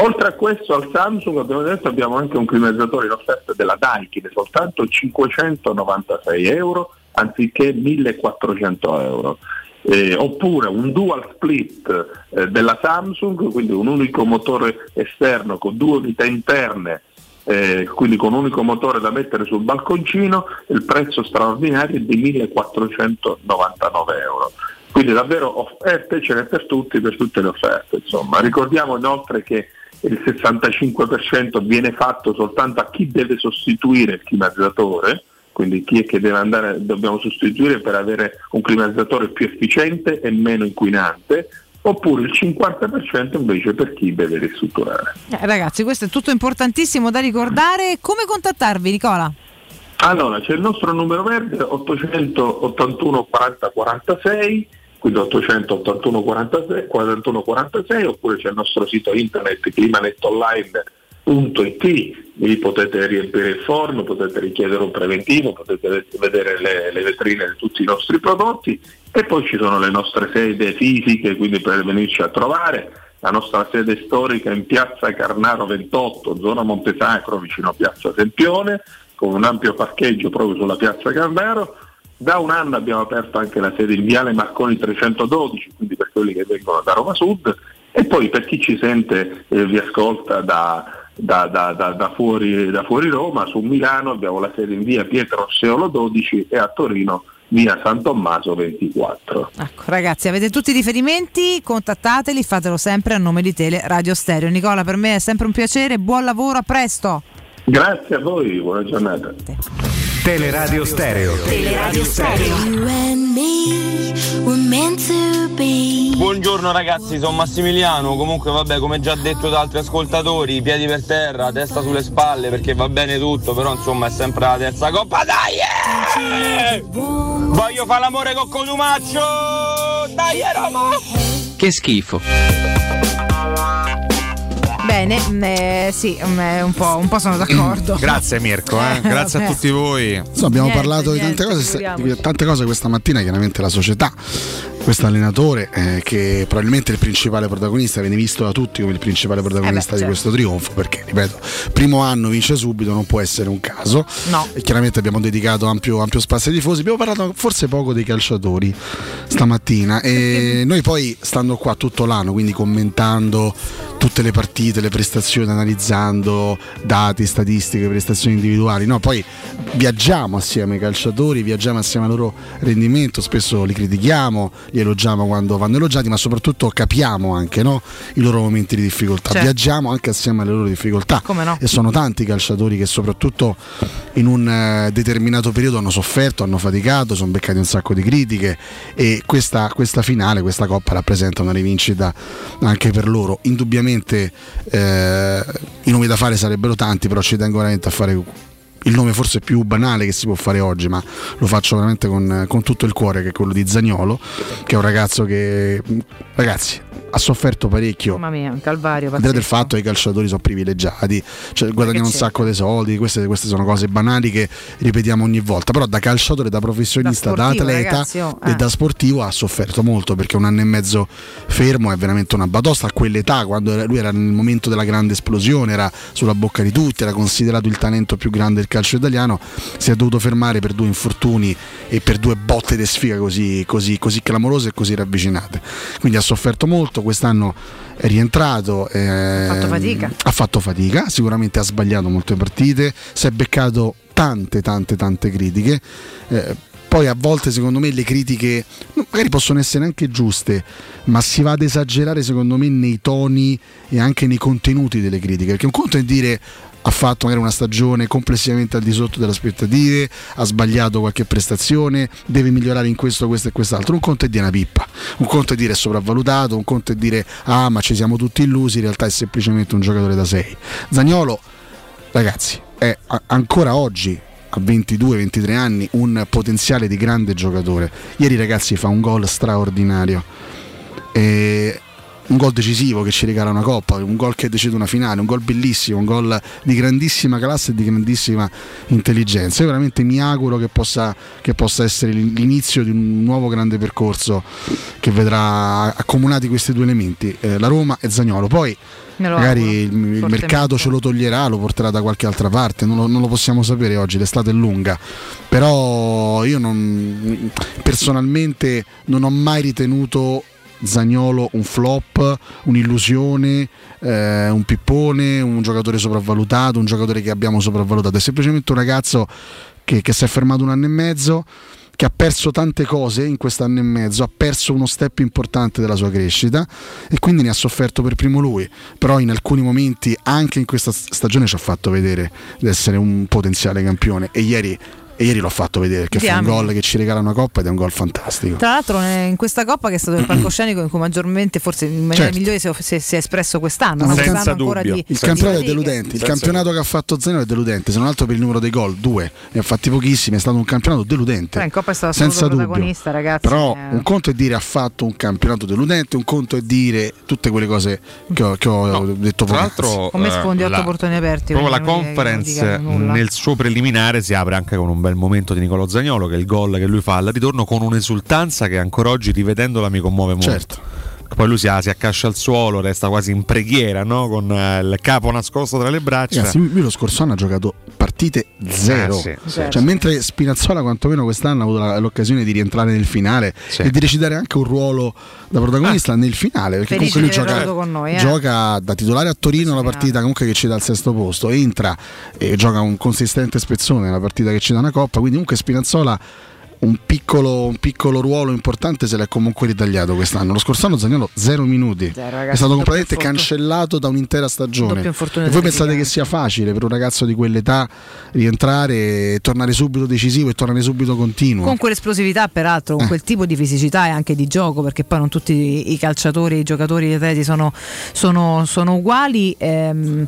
[0.00, 4.30] Oltre a questo al Samsung abbiamo detto abbiamo anche un climatizzatore in offerta della Daikin,
[4.32, 9.38] soltanto 596 euro anziché 1400 euro.
[9.82, 15.98] Eh, oppure un dual split eh, della Samsung, quindi un unico motore esterno con due
[15.98, 17.02] unità interne,
[17.44, 22.16] eh, quindi con un unico motore da mettere sul balconcino, il prezzo straordinario è di
[22.16, 24.52] 1499 euro.
[24.92, 27.96] Quindi davvero offerte ce n'è per tutti, per tutte le offerte.
[27.96, 28.40] Insomma.
[28.40, 29.70] Ricordiamo inoltre che
[30.00, 36.20] il 65% viene fatto soltanto a chi deve sostituire il climatizzatore, quindi chi è che
[36.20, 41.48] deve andare, dobbiamo sostituire per avere un climatizzatore più efficiente e meno inquinante,
[41.80, 45.14] oppure il 50% invece per chi deve ristrutturare.
[45.30, 47.98] Eh, ragazzi, questo è tutto importantissimo da ricordare.
[48.00, 49.32] Come contattarvi, Nicola?
[50.00, 54.68] Allora, c'è il nostro numero verde 881 40 46,
[54.98, 63.50] quindi 881 46, 41 46, oppure c'è il nostro sito internet climanetonline.it, lì potete riempire
[63.50, 68.18] il forno, potete richiedere un preventivo, potete vedere le, le vetrine di tutti i nostri
[68.18, 68.80] prodotti
[69.12, 73.06] e poi ci sono le nostre sede fisiche, quindi per venirci a trovare.
[73.20, 78.80] La nostra sede storica in piazza Carnaro 28, zona Montesacro, vicino a piazza Sempione,
[79.16, 81.76] con un ampio parcheggio proprio sulla piazza Carnaro.
[82.20, 86.32] Da un anno abbiamo aperto anche la sede in Viale Marconi 312, quindi per quelli
[86.32, 87.56] che vengono da Roma Sud,
[87.92, 92.72] e poi per chi ci sente e eh, vi ascolta da, da, da, da, fuori,
[92.72, 96.66] da fuori Roma, su Milano abbiamo la sede in via Pietro Seolo 12 e a
[96.66, 99.52] Torino via San Tommaso 24.
[99.56, 104.48] Ecco, ragazzi, avete tutti i riferimenti, contattateli, fatelo sempre a nome di Tele Radio Stereo.
[104.48, 107.22] Nicola, per me è sempre un piacere, buon lavoro, a presto.
[107.62, 109.97] Grazie a voi, buona giornata.
[110.28, 111.42] Teleradio Stereo.
[111.42, 112.56] Teleradio Stereo.
[116.16, 118.14] Buongiorno ragazzi, sono Massimiliano.
[118.14, 122.74] Comunque, vabbè, come già detto da altri ascoltatori, piedi per terra, testa sulle spalle perché
[122.74, 125.24] va bene tutto, però insomma è sempre la terza coppa.
[125.24, 125.56] Dai!
[126.74, 126.84] eh!
[126.84, 130.12] Voglio fare l'amore con Codumaccio!
[130.14, 130.90] Dai, Roma!
[131.56, 132.20] Che schifo.
[134.88, 137.98] Bene, eh, sì, mm, un po', un po' sono d'accordo.
[138.00, 139.00] Grazie Mirko, eh.
[139.04, 140.14] grazie a tutti voi.
[140.14, 143.68] Insomma, abbiamo Niente, parlato di niente, tante cose, di tante cose questa mattina, chiaramente la
[143.68, 144.10] società,
[144.82, 148.98] questo allenatore eh, che probabilmente è il principale protagonista, viene visto da tutti come il
[148.98, 150.30] principale protagonista Eh beh, di certo.
[150.30, 151.38] questo trionfo, perché ripeto,
[151.74, 154.06] primo anno vince subito, non può essere un caso.
[154.30, 154.46] No.
[154.54, 158.74] E chiaramente abbiamo dedicato ampio, ampio spazio ai tifosi, abbiamo parlato forse poco dei calciatori
[159.26, 163.54] stamattina e noi poi stando qua tutto l'anno, quindi commentando
[163.98, 169.24] tutte le partite, le prestazioni, analizzando dati, statistiche, prestazioni individuali, no, poi
[169.74, 175.56] viaggiamo assieme ai calciatori, viaggiamo assieme al loro rendimento, spesso li critichiamo, li elogiamo quando
[175.58, 177.82] vanno elogiati, ma soprattutto capiamo anche no,
[178.14, 179.44] i loro momenti di difficoltà, Certo.
[179.44, 181.58] viaggiamo anche assieme alle loro difficoltà Come no?
[181.60, 183.56] e sono tanti i calciatori che soprattutto
[184.14, 188.56] in un eh, determinato periodo hanno sofferto, hanno faticato, sono beccati un sacco di critiche
[188.94, 192.12] e questa, questa finale, questa coppa rappresenta una rivincita
[192.60, 193.38] anche per loro.
[193.42, 194.32] Indubbiamente
[194.70, 195.44] eh,
[195.84, 198.20] i nomi da fare sarebbero tanti, però ci tengo veramente a fare
[198.82, 201.02] il nome forse più banale che si può fare oggi, ma
[201.38, 204.18] lo faccio veramente con, con tutto il cuore, che è quello di Zagnolo,
[204.64, 205.82] che è un ragazzo che,
[206.34, 206.80] ragazzi,
[207.10, 209.10] ha sofferto parecchio Mamma mia, un calvario.
[209.10, 209.46] là del pazzesco.
[209.46, 211.22] fatto che i calciatori sono privilegiati,
[211.52, 215.72] cioè guadagnano un sacco di soldi, queste, queste sono cose banali che ripetiamo ogni volta,
[215.72, 218.54] però da calciatore, da professionista, da, Da sportivo, atleta ragazzi, oh, e eh.
[218.54, 221.06] da sportivo ha sofferto molto perché un anno e mezzo
[221.46, 225.72] fermo è veramente una batosta a quell'età, quando lui era nel momento della grande esplosione,
[225.72, 229.38] era sulla bocca di tutti, era considerato il talento più grande del calcio italiano,
[229.76, 231.54] si è dovuto fermare per due infortuni
[231.88, 235.60] e per due botte di sfiga così, così, così clamorose e così ravvicinate.
[236.00, 237.54] Quindi ha sofferto molto, quest'anno
[237.96, 238.88] è rientrato.
[238.88, 240.12] eh, Ha fatto fatica.
[240.22, 245.80] ha fatto fatica, sicuramente ha sbagliato molte partite, si è beccato tante, tante, tante critiche.
[246.28, 246.56] eh,
[246.88, 248.64] poi a volte secondo me le critiche
[249.10, 250.64] magari possono essere anche giuste,
[251.04, 253.60] ma si va ad esagerare secondo me nei toni
[253.90, 255.50] e anche nei contenuti delle critiche.
[255.50, 256.40] Perché un conto è dire
[256.88, 262.08] ha fatto magari una stagione complessivamente al di sotto delle aspettative, ha sbagliato qualche prestazione,
[262.24, 263.92] deve migliorare in questo, questo e quest'altro.
[263.92, 264.86] Un conto è dire una pippa,
[265.18, 268.42] un conto è dire è sopravvalutato, un conto è dire ah ma ci siamo tutti
[268.42, 270.56] illusi, in realtà è semplicemente un giocatore da 6.
[270.88, 271.38] Zagnolo,
[272.12, 274.18] ragazzi, è a- ancora oggi
[274.48, 277.92] a 22-23 anni un potenziale di grande giocatore.
[278.16, 280.24] Ieri ragazzi fa un gol straordinario.
[281.12, 281.80] E
[282.28, 285.26] un gol decisivo che ci regala una coppa, un gol che decide una finale, un
[285.26, 288.48] gol bellissimo, un gol di grandissima classe e di grandissima
[288.88, 289.62] intelligenza.
[289.62, 294.42] Io veramente mi auguro che possa, che possa essere l'inizio di un nuovo grande percorso
[295.00, 298.46] che vedrà accomunati questi due elementi, eh, la Roma e Zagnolo.
[298.46, 298.76] Poi
[299.16, 302.96] magari auguro, il, il mercato ce lo toglierà, lo porterà da qualche altra parte, non
[302.96, 304.98] lo, non lo possiamo sapere oggi, l'estate è lunga,
[305.48, 307.50] però io non,
[307.82, 310.44] personalmente non ho mai ritenuto
[310.82, 313.68] Zagnolo un flop, un'illusione,
[314.00, 319.26] eh, un pippone, un giocatore sopravvalutato, un giocatore che abbiamo sopravvalutato, è semplicemente un ragazzo
[319.84, 321.44] che, che si è fermato un anno e mezzo,
[321.98, 325.96] che ha perso tante cose in quest'anno e mezzo, ha perso uno step importante della
[325.96, 326.64] sua crescita
[327.10, 330.92] e quindi ne ha sofferto per primo lui, però in alcuni momenti anche in questa
[330.92, 334.28] stagione ci ha fatto vedere di essere un potenziale campione.
[334.30, 334.78] E ieri,
[335.20, 337.66] e ieri l'ho fatto vedere perché fa un gol che ci regala una coppa ed
[337.66, 338.56] è un gol fantastico.
[338.56, 341.86] Tra l'altro eh, in questa coppa che è stato il palcoscenico in cui maggiormente forse
[341.86, 342.38] in maniera Certo.
[342.38, 344.14] migliore si, è espresso quest'anno, no?
[344.14, 347.46] Senza quest'anno ancora di, Il campionato è deludente, il campionato che ha fatto Zagnolo è
[347.46, 350.40] deludente, se non altro per il numero dei gol, due, ne ha fatti pochissimi, è
[350.40, 351.48] stato un campionato deludente.
[351.50, 352.66] Però in coppa è stato senza dubbio.
[352.66, 353.48] protagonista, ragazzi.
[353.48, 353.94] Però eh.
[353.94, 357.66] un conto è dire ha fatto un campionato deludente, un conto è dire tutte quelle
[357.66, 358.00] cose
[358.32, 361.52] che ho, che ho detto Tra l'altro, Come sfondi eh, otto la- portoni aperti.
[361.52, 365.60] Proprio la che conference nel suo preliminare si apre anche con un bel momento di
[365.60, 369.10] Nicolo Zagnolo che è il gol che lui fa al ritorno con un'esultanza che ancora
[369.10, 370.50] oggi rivedendola mi commuove molto.
[370.50, 370.80] Certo.
[371.34, 374.28] Poi lui si, si accascia al suolo, resta quasi in preghiera, no?
[374.28, 376.38] con eh, il capo nascosto tra le braccia.
[376.38, 377.74] Ragazzi, lui lo scorso anno ha giocato
[378.18, 379.16] partite zero.
[379.16, 379.78] Eh, sì, sì, cioè, sì.
[379.78, 384.34] mentre Spinazzola, quantomeno quest'anno, ha avuto la- l'occasione di rientrare nel finale e di recitare
[384.34, 385.14] anche un ruolo
[385.48, 386.78] da protagonista nel finale.
[386.78, 388.18] Perché Felice comunque lui gioca, noi, eh.
[388.18, 391.96] gioca da titolare a Torino la partita comunque che ci dà il sesto posto, entra
[392.36, 395.20] e gioca un consistente spezzone nella partita che ci dà una coppa.
[395.20, 396.18] Quindi, comunque, Spinazzola.
[396.80, 400.52] Un piccolo, un piccolo ruolo importante se l'è comunque ritagliato quest'anno.
[400.52, 402.12] Lo scorso anno Zagnolo zero minuti.
[402.14, 405.02] Zero, è ragazzi, stato doppio completamente cancellato da un'intera stagione.
[405.02, 407.88] E voi pensate che sia facile per un ragazzo di quell'età
[408.32, 411.64] rientrare e tornare subito decisivo e tornare subito continuo?
[411.64, 413.08] Con quell'esplosività, peraltro, con Eh.
[413.08, 416.58] quel tipo di fisicità e anche di gioco, perché poi non tutti i- i calciatori,
[416.58, 417.72] i giocatori, gli atleti sono,
[418.12, 419.54] sono- sono uguali.
[419.58, 420.26] ehm,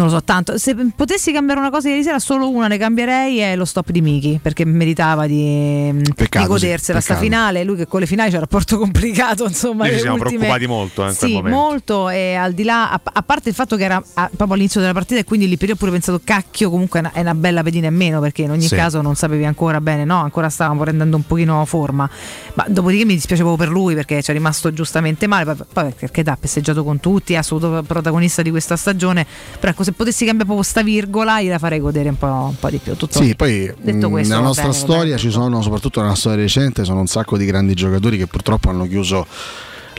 [0.00, 0.56] non lo so tanto.
[0.58, 4.00] Se potessi cambiare una cosa ieri sera, solo una ne cambierei è lo stop di
[4.00, 7.62] Miki, perché meritava di, di Peccato, godersela sì, sta finale.
[7.64, 9.84] Lui che con le finali c'è un rapporto complicato, insomma.
[9.84, 12.08] Noi ci siamo ultime- preoccupati molto, eh, Sì, molto.
[12.08, 14.92] E al di là, a, a parte il fatto che era ah, proprio all'inizio della
[14.92, 17.62] partita, e quindi lì per ho pure pensato, cacchio, comunque è una, è una bella
[17.62, 18.74] pedina in meno, perché in ogni Sì.
[18.74, 20.20] caso non sapevi ancora bene, no?
[20.20, 22.08] Ancora stavamo prendendo un pochino forma.
[22.54, 25.44] Ma dopodiché mi dispiace proprio per lui perché ci è rimasto giustamente male.
[25.44, 29.26] Poi, poi perché ha festeggiato con tutti, è assoluto protagonista di questa stagione.
[29.58, 32.70] Però ecco, se potessi cambiare proprio sta virgola, gliela farei godere un po', un po'
[32.70, 32.96] di più.
[32.96, 36.84] Tutto Sì, poi mh, questo, nella nostra bene, storia ci sono, soprattutto nella storia recente,
[36.84, 39.26] sono un sacco di grandi giocatori che purtroppo hanno chiuso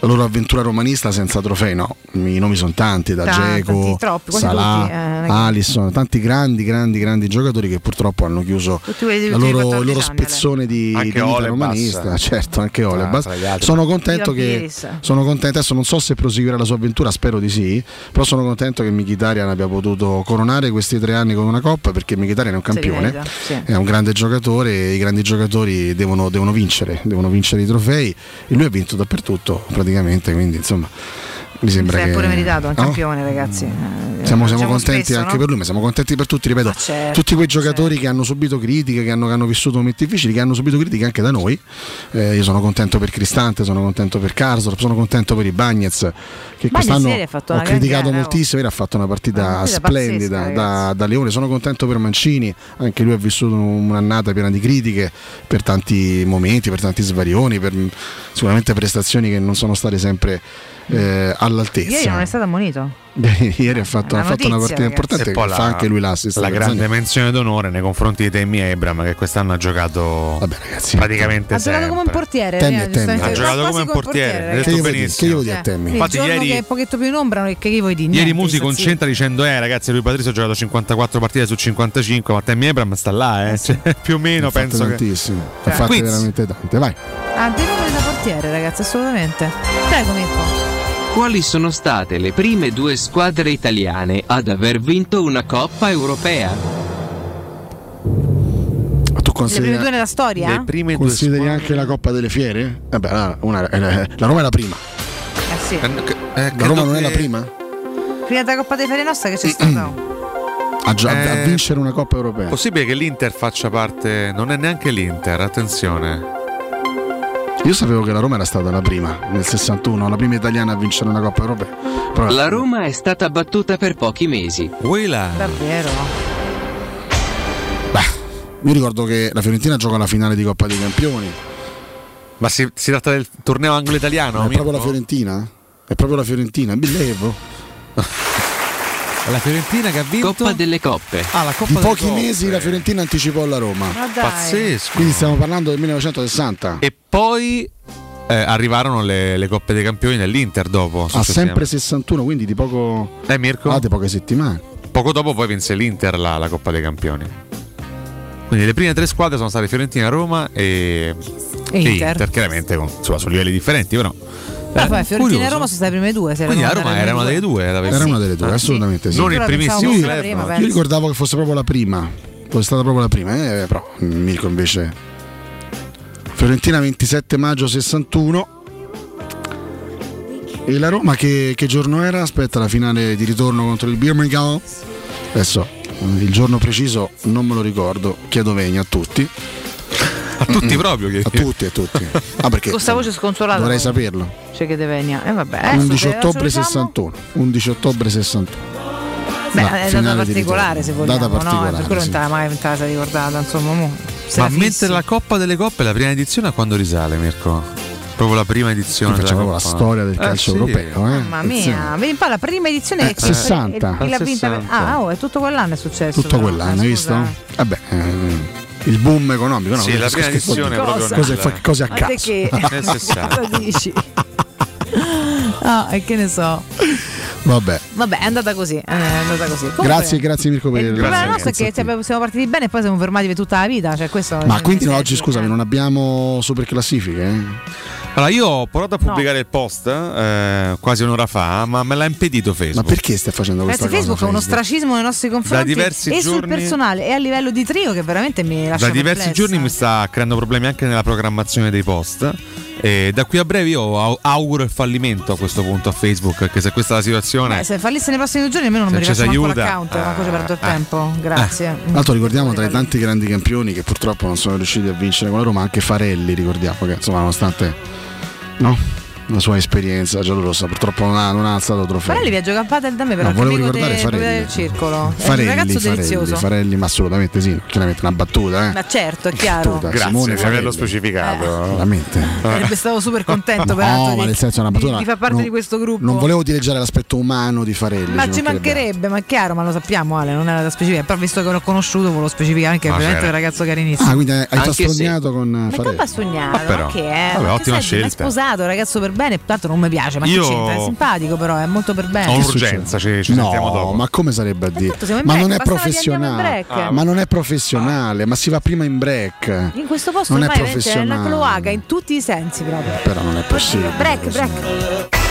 [0.02, 1.76] la loro avventura romanista senza trofei.
[1.76, 3.98] No, i nomi sono tanti, da Geco,
[4.28, 9.30] Salah, eh, Alisson, tanti grandi, grandi, grandi giocatori che purtroppo hanno chiuso Tutti quelli di
[9.30, 12.18] la ultimi loro, 14 il loro anni, spezzone di, Anche di vita romanista.
[12.32, 13.66] Certo, anche gli altri.
[13.66, 17.50] Sono contento che sono contento, adesso non so se proseguirà la sua avventura, spero di
[17.50, 21.92] sì, però sono contento che Mkhitaryan abbia potuto coronare questi tre anni con una coppa
[21.92, 23.54] perché Mkhitaryan è un campione, sì.
[23.64, 28.16] è un grande giocatore e i grandi giocatori devono, devono vincere, devono vincere i trofei
[28.48, 29.91] e lui ha vinto dappertutto praticamente,
[30.34, 30.88] quindi insomma
[31.62, 32.12] mi sembra è che...
[32.12, 32.84] pure meritato, è un no?
[32.84, 33.66] campione, ragazzi.
[33.66, 35.40] Eh, Siamo, siamo contenti spesso, anche no?
[35.40, 38.60] per lui, ma siamo contenti per tutti, ripeto, certo, tutti quei giocatori che hanno subito
[38.60, 41.60] critiche, che hanno, che hanno vissuto momenti difficili, che hanno subito critiche anche da noi.
[42.12, 46.12] Eh, io sono contento per Cristante, sono contento per Karsdorp, sono contento per i Bagnets,
[46.58, 48.12] che quest'anno ho criticato gara, oh.
[48.12, 51.98] moltissimo, ha fatto una partita, Una partita splendida pazzesca, da, da Leone, sono contento per
[51.98, 55.12] Mancini, anche lui ha vissuto un'annata piena di critiche
[55.48, 57.74] per tanti momenti, per tanti svarioni, per
[58.34, 60.42] sicuramente prestazioni che non sono state sempre
[60.98, 61.90] eh, all'altezza.
[61.90, 63.00] Ieri non è stato ammonito.
[63.58, 64.84] Ieri ha fatto, Una ha fatto una partita ragazzi.
[64.84, 66.38] importante E che poi fa anche lui l'assist.
[66.38, 70.40] la grande menzione d'onore nei confronti di Temi Abram che quest'anno ha giocato
[70.96, 72.14] praticamente Ha giocato come un sempre.
[72.14, 72.58] portiere.
[72.58, 74.72] Temmi eh, giustamente, Ha giocato come un portiere, hai Che detto.
[74.72, 75.88] Che vuoi dire a Temmi?
[75.90, 78.14] Sì, Infatti ieri- che è un pochetto più in ombra, che gli vuoi dire?
[78.14, 82.42] Ieri Musi concentra dicendo eh ragazzi lui Patrizio ha giocato 54 partite su 55 ma
[82.42, 83.58] Temi Abram sta là eh.
[83.58, 85.42] Cioè, più o meno Ha fatto penso che tantissimo.
[85.42, 86.02] Ha Cioè, fatte quiz.
[86.02, 86.78] veramente tante.
[86.78, 86.90] Vai.
[86.96, 87.40] zitto.
[87.40, 89.50] Ha dei numeri da portiere, ragazzi, assolutamente.
[89.90, 90.81] Prego, Mirko.
[91.14, 96.50] Quali sono state le prime due squadre italiane ad aver vinto una Coppa Europea?
[98.04, 100.64] Ma tu Le consideri, prime due nella storia?
[100.98, 102.82] consideri anche la Coppa delle Fiere?
[102.90, 104.76] Vabbè, la, una- eh, la Roma è la prima.
[105.36, 105.78] Eh sì.
[105.82, 107.40] la Roma non è la prima?
[108.26, 110.10] Prima della Coppa dei Ferie Nostra che c'è stato.
[110.86, 112.48] A, gio- a- a Eh, vincere una Coppa Europea.
[112.48, 116.40] Possibile che l'Inter faccia parte non è neanche l'Inter attenzione
[117.64, 120.76] Io sapevo che la Roma era stata la prima, nel 61, la prima italiana a
[120.76, 121.78] vincere una Coppa Europea.
[122.14, 124.70] Però- La Roma è stata battuta per pochi mesi.
[125.38, 125.90] Davvero?
[128.64, 131.32] Io ricordo che la Fiorentina gioca la finale di Coppa dei Campioni.
[132.38, 134.80] ma si, si tratta del torneo anglo-italiano è proprio la?
[134.80, 135.48] Fiorentina?
[135.88, 137.34] È proprio la Fiorentina, Billevo.
[139.30, 141.24] la Fiorentina che ha vinto Coppa delle Coppe.
[141.32, 142.22] ah, la Coppa In pochi Coppe.
[142.22, 143.88] mesi la Fiorentina anticipò la Roma.
[143.94, 144.24] Ma dai.
[144.24, 146.78] pazzesco Quindi stiamo parlando del 1960.
[146.80, 147.70] e poi
[148.28, 151.34] eh, arrivarono le, le Coppe dei Campioni dell'Inter dopo Ha successivamente.
[151.34, 153.20] sempre 61, quindi di poco.
[153.28, 153.70] eh Mirko?
[153.70, 154.60] Ah, di poche settimane.
[154.92, 157.26] poco dopo poi vinse l'Inter la, la Coppa dei Campioni
[158.48, 161.16] quindi le prime tre squadre sono state Fiorentina, Roma e,
[161.72, 162.30] E e Inter.
[162.30, 164.14] chiaramente con, insomma, su livelli differenti però
[164.74, 166.36] Eh, poi Fiorentina e Roma sono state le prime due.
[166.36, 169.12] se Quindi la Roma era una delle due era, Era una delle due, Ah, assolutamente
[169.12, 169.18] sì.
[169.18, 170.66] non il primissimo prima, Io penso.
[170.66, 172.10] ricordavo che fosse proprio la prima.
[172.50, 174.92] Fosse stata proprio la prima, eh, però Mirko invece.
[176.34, 178.48] Fiorentina 27 maggio 61.
[180.66, 182.22] E la Roma che, che giorno era?
[182.22, 184.60] Aspetta, la finale di ritorno contro il Birmingham.
[185.34, 185.68] Adesso
[186.18, 189.28] il giorno preciso non me lo ricordo, chiedo vegna a tutti.
[190.52, 192.06] Tutti proprio A tutti, a tutti.
[192.42, 193.60] Ah, perché questa voce sconsolata.
[193.60, 194.30] dovrei saperlo.
[194.54, 195.24] C'è che Devenia.
[195.26, 195.58] E vabbè.
[195.58, 197.12] adesso 11 se- adesso ottobre diciamo- 61.
[197.34, 198.70] 11 ottobre 61.
[199.54, 201.38] Beh, No, è data particolare se vogliamo, Data no?
[201.40, 202.10] particolare, Per quello sì.
[202.10, 203.74] non te mai te la ricordata, insomma.
[203.74, 203.92] Mo,
[204.28, 207.62] se ma mentre la Coppa delle Coppe la prima edizione a quando risale Mirko?
[208.16, 210.58] proprio la prima edizione Qui facciamo la storia del Eh, calcio sì.
[210.58, 211.08] europeo.
[211.08, 211.22] Eh?
[211.22, 213.98] Mamma mia, vedi un po' la prima edizione Eh, che 60.
[214.00, 214.70] chi l'ha Al vinta 60.
[214.70, 216.22] Ah, oh, è tutto quell'anno è successo.
[216.22, 216.48] Tutto però.
[216.48, 217.16] quell'anno, Eh, hai visto?
[217.56, 219.82] Vabbè, eh, il boom economico, no?
[219.82, 222.14] Sì, la prima Cosa- edizione cosa- proprio cose, nel- fa- cose a caso.
[222.18, 222.50] che?
[222.72, 223.28] Nel 60.
[223.42, 223.94] Cosa dici?
[225.64, 226.64] Ah, e che ne so.
[227.44, 227.80] Vabbè.
[227.94, 228.76] Vabbè, è andata così.
[228.76, 229.60] È andata così.
[229.62, 232.66] Comunque, Grazie, grazie Mirko per Il il problema nostro è che cioè, siamo partiti bene
[232.66, 233.96] e poi siamo fermati per tutta la vita.
[233.96, 235.50] Cioè, questo Ma eh, quindi eh, oggi, scusami, eh.
[235.50, 237.22] non abbiamo super classifiche?
[237.24, 237.40] eh?
[238.14, 242.06] Allora, io ho provato a pubblicare il post eh, quasi un'ora fa, ma me l'ha
[242.06, 242.84] impedito Facebook.
[242.86, 244.16] Ma perché stai facendo questa Ragazzi, cosa?
[244.16, 247.52] Facebook è uno stracismo nei nostri confronti diversi e sul giorni- personale e a livello
[247.52, 249.32] di trio che veramente mi lascia Da diversi perplessa.
[249.32, 252.30] giorni mi sta creando problemi anche nella programmazione dei post.
[252.84, 256.38] E da qui a breve io au- auguro il fallimento a questo punto a Facebook,
[256.38, 257.58] perché se questa è la situazione.
[257.58, 260.30] Beh, se fallisse nei prossimi due giorni almeno non mi manco aiuta, l'account, manco ci
[260.30, 261.14] perdo il eh, tempo.
[261.22, 261.78] Grazie.
[261.86, 265.30] Tra l'altro ricordiamo tra i tanti grandi campioni che purtroppo non sono riusciti a vincere
[265.30, 268.00] con la Roma, anche Farelli ricordiamo che insomma nonostante
[268.62, 268.78] no,
[269.34, 272.14] la sua esperienza giallorossa purtroppo non ha, non ha alzato trofei.
[272.16, 274.24] Farelli viaggia campata da me però No, è volevo ricordare del Farelli.
[274.24, 275.14] del circolo.
[275.16, 276.36] è Farelli, un ragazzo Farelli, delizioso.
[276.36, 278.74] Farelli, ma assolutamente sì, chiaramente una battuta, eh.
[278.74, 279.70] Ma certo, è chiaro.
[279.72, 281.46] Battuta, Grazie Simone di averlo specificato.
[281.72, 282.28] Veramente.
[282.42, 284.98] Sarebbe stato super contento No, peraltro ma nel senso è una battuta.
[284.98, 286.06] di far parte non- di questo gruppo.
[286.06, 288.14] Non volevo dileggiare l'aspetto umano di Farelli.
[288.14, 291.18] ma ci mancherebbe, ma è chiaro, ma lo sappiamo Ale, non era da specificare, però
[291.20, 294.10] visto che l'ho conosciuto volevo specificare anche Ma veramente un ragazzo carinissimo.
[294.10, 294.86] Ah, quindi hai Anche
[295.32, 295.98] con Ma Farelli.
[295.98, 297.34] che sognato, Ah, ma che è?
[297.40, 298.10] Ma ottima ma è scelta.
[298.10, 300.74] sposato, ragazzo per bene, tanto non mi piace, ma Io- che c'entra?
[300.74, 302.32] È simpatico però, è molto per bene.
[302.32, 303.94] Ho un'urgenza, ci, ci no, sentiamo dopo.
[303.94, 304.96] ma come sarebbe a dire?
[305.02, 306.66] siamo in Ma break, non è professionale.
[306.68, 306.92] Ah.
[306.92, 309.72] Ma non è professionale, ma si va prima in break.
[309.76, 311.30] In questo posto Non è ormai veramente è una professionale.
[311.30, 312.92] cloaca in tutti i sensi proprio.
[313.04, 313.90] Però non è possibile.
[313.98, 315.31] Break, break.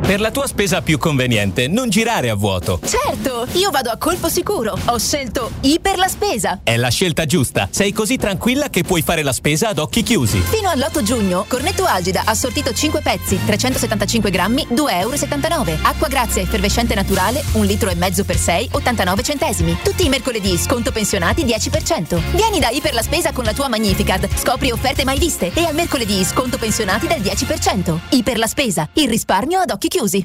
[0.00, 2.80] Per la tua spesa più conveniente, non girare a vuoto.
[2.82, 4.78] Certo, io vado a colpo sicuro.
[4.86, 6.60] Ho scelto I per la spesa.
[6.62, 7.68] È la scelta giusta.
[7.70, 10.38] Sei così tranquilla che puoi fare la spesa ad occhi chiusi.
[10.40, 15.78] Fino all'8 giugno, cornetto agida assortito 5 pezzi, 375 grammi, 2,79 euro.
[15.82, 19.76] Acqua grazia effervescente naturale, 1 litro e mezzo per 6, 89 centesimi.
[19.82, 22.18] Tutti i mercoledì sconto pensionati 10%.
[22.34, 24.26] Vieni da I per la spesa con la tua Magnificard.
[24.38, 27.98] Scopri offerte mai viste e al mercoledì sconto pensionati del 10%.
[28.10, 30.24] I per la spesa, il risparmio ad occhi chiusi.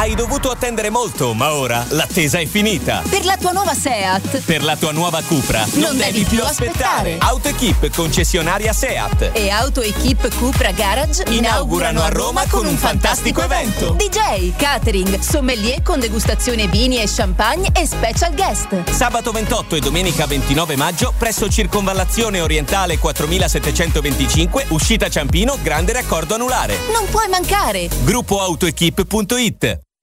[0.00, 3.02] Hai dovuto attendere molto, ma ora l'attesa è finita.
[3.10, 4.42] Per la tua nuova SEAT.
[4.44, 7.16] Per la tua nuova Cupra Non devi più aspettare.
[7.18, 9.32] AutoEquip, concessionaria SEAT.
[9.32, 13.96] E Auto Equip Cupra Garage Inaugurano a Roma con un fantastico evento.
[13.98, 18.88] DJ, catering, sommelier con degustazione vini e champagne e special guest.
[18.90, 26.76] Sabato 28 e domenica 29 maggio presso Circonvallazione Orientale 4725, uscita Ciampino, grande raccordo anulare.
[26.92, 27.88] Non puoi mancare.
[28.04, 29.86] Gruppoautoequip.it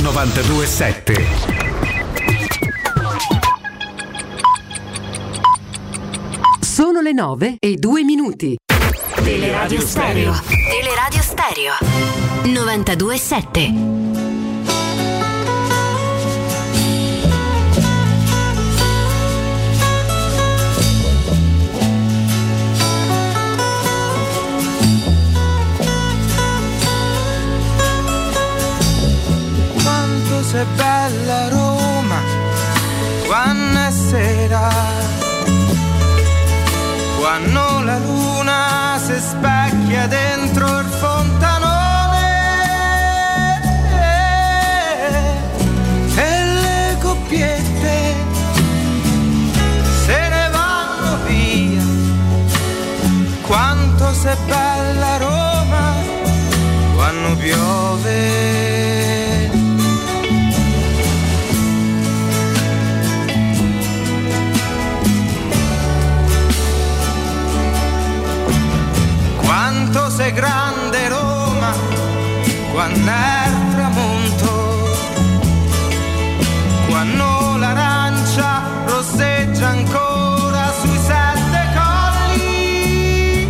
[0.00, 1.14] 927.
[6.60, 8.56] Sono le 9 e 2 minuti.
[9.22, 10.34] Teleradio Stereo.
[10.70, 11.72] Teleradio Stereo
[12.44, 14.03] 927.
[30.54, 32.20] Sei bella Roma,
[33.26, 34.68] quando è sera,
[37.18, 41.72] quando la luna si specchia dentro il fontanone
[46.14, 48.14] e le coppiette
[50.04, 51.82] se ne vanno via.
[53.42, 55.94] Quanto sei bella Roma
[56.94, 59.23] quando piove.
[70.16, 71.72] Sei grande Roma
[72.70, 74.96] quando è il tramonto,
[76.88, 83.48] quando l'arancia rosseggia ancora sui sette colli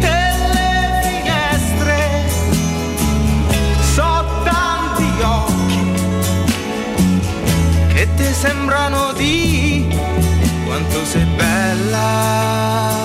[0.00, 2.30] e le finestre
[3.92, 5.92] so tanti occhi
[7.92, 9.94] che ti sembrano di
[10.64, 13.01] quanto sei bella.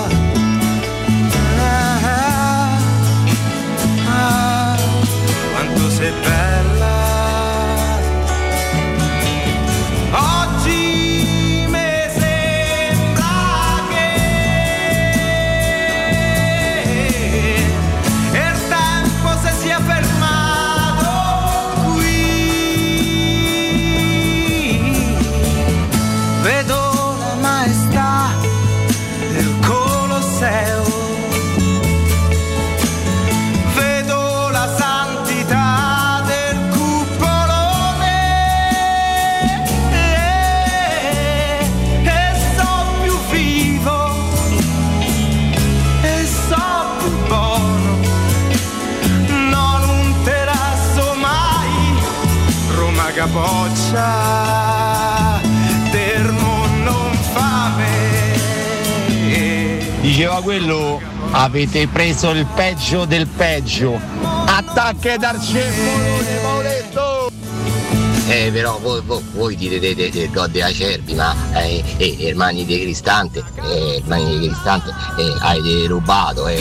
[53.38, 54.10] Capoccia,
[55.92, 58.34] termo non fame.
[60.02, 61.00] Diceva quello,
[61.30, 64.02] avete preso il peggio del peggio.
[64.24, 67.30] Attacche dal cepolone, Mauretto!
[68.28, 72.82] Eh, però voi, voi, voi direte del gol della Cervi, ma eh, eh, Ermani di
[72.82, 76.60] Cristante, eh, Ermani di Cristante, eh, avete rubato, eh.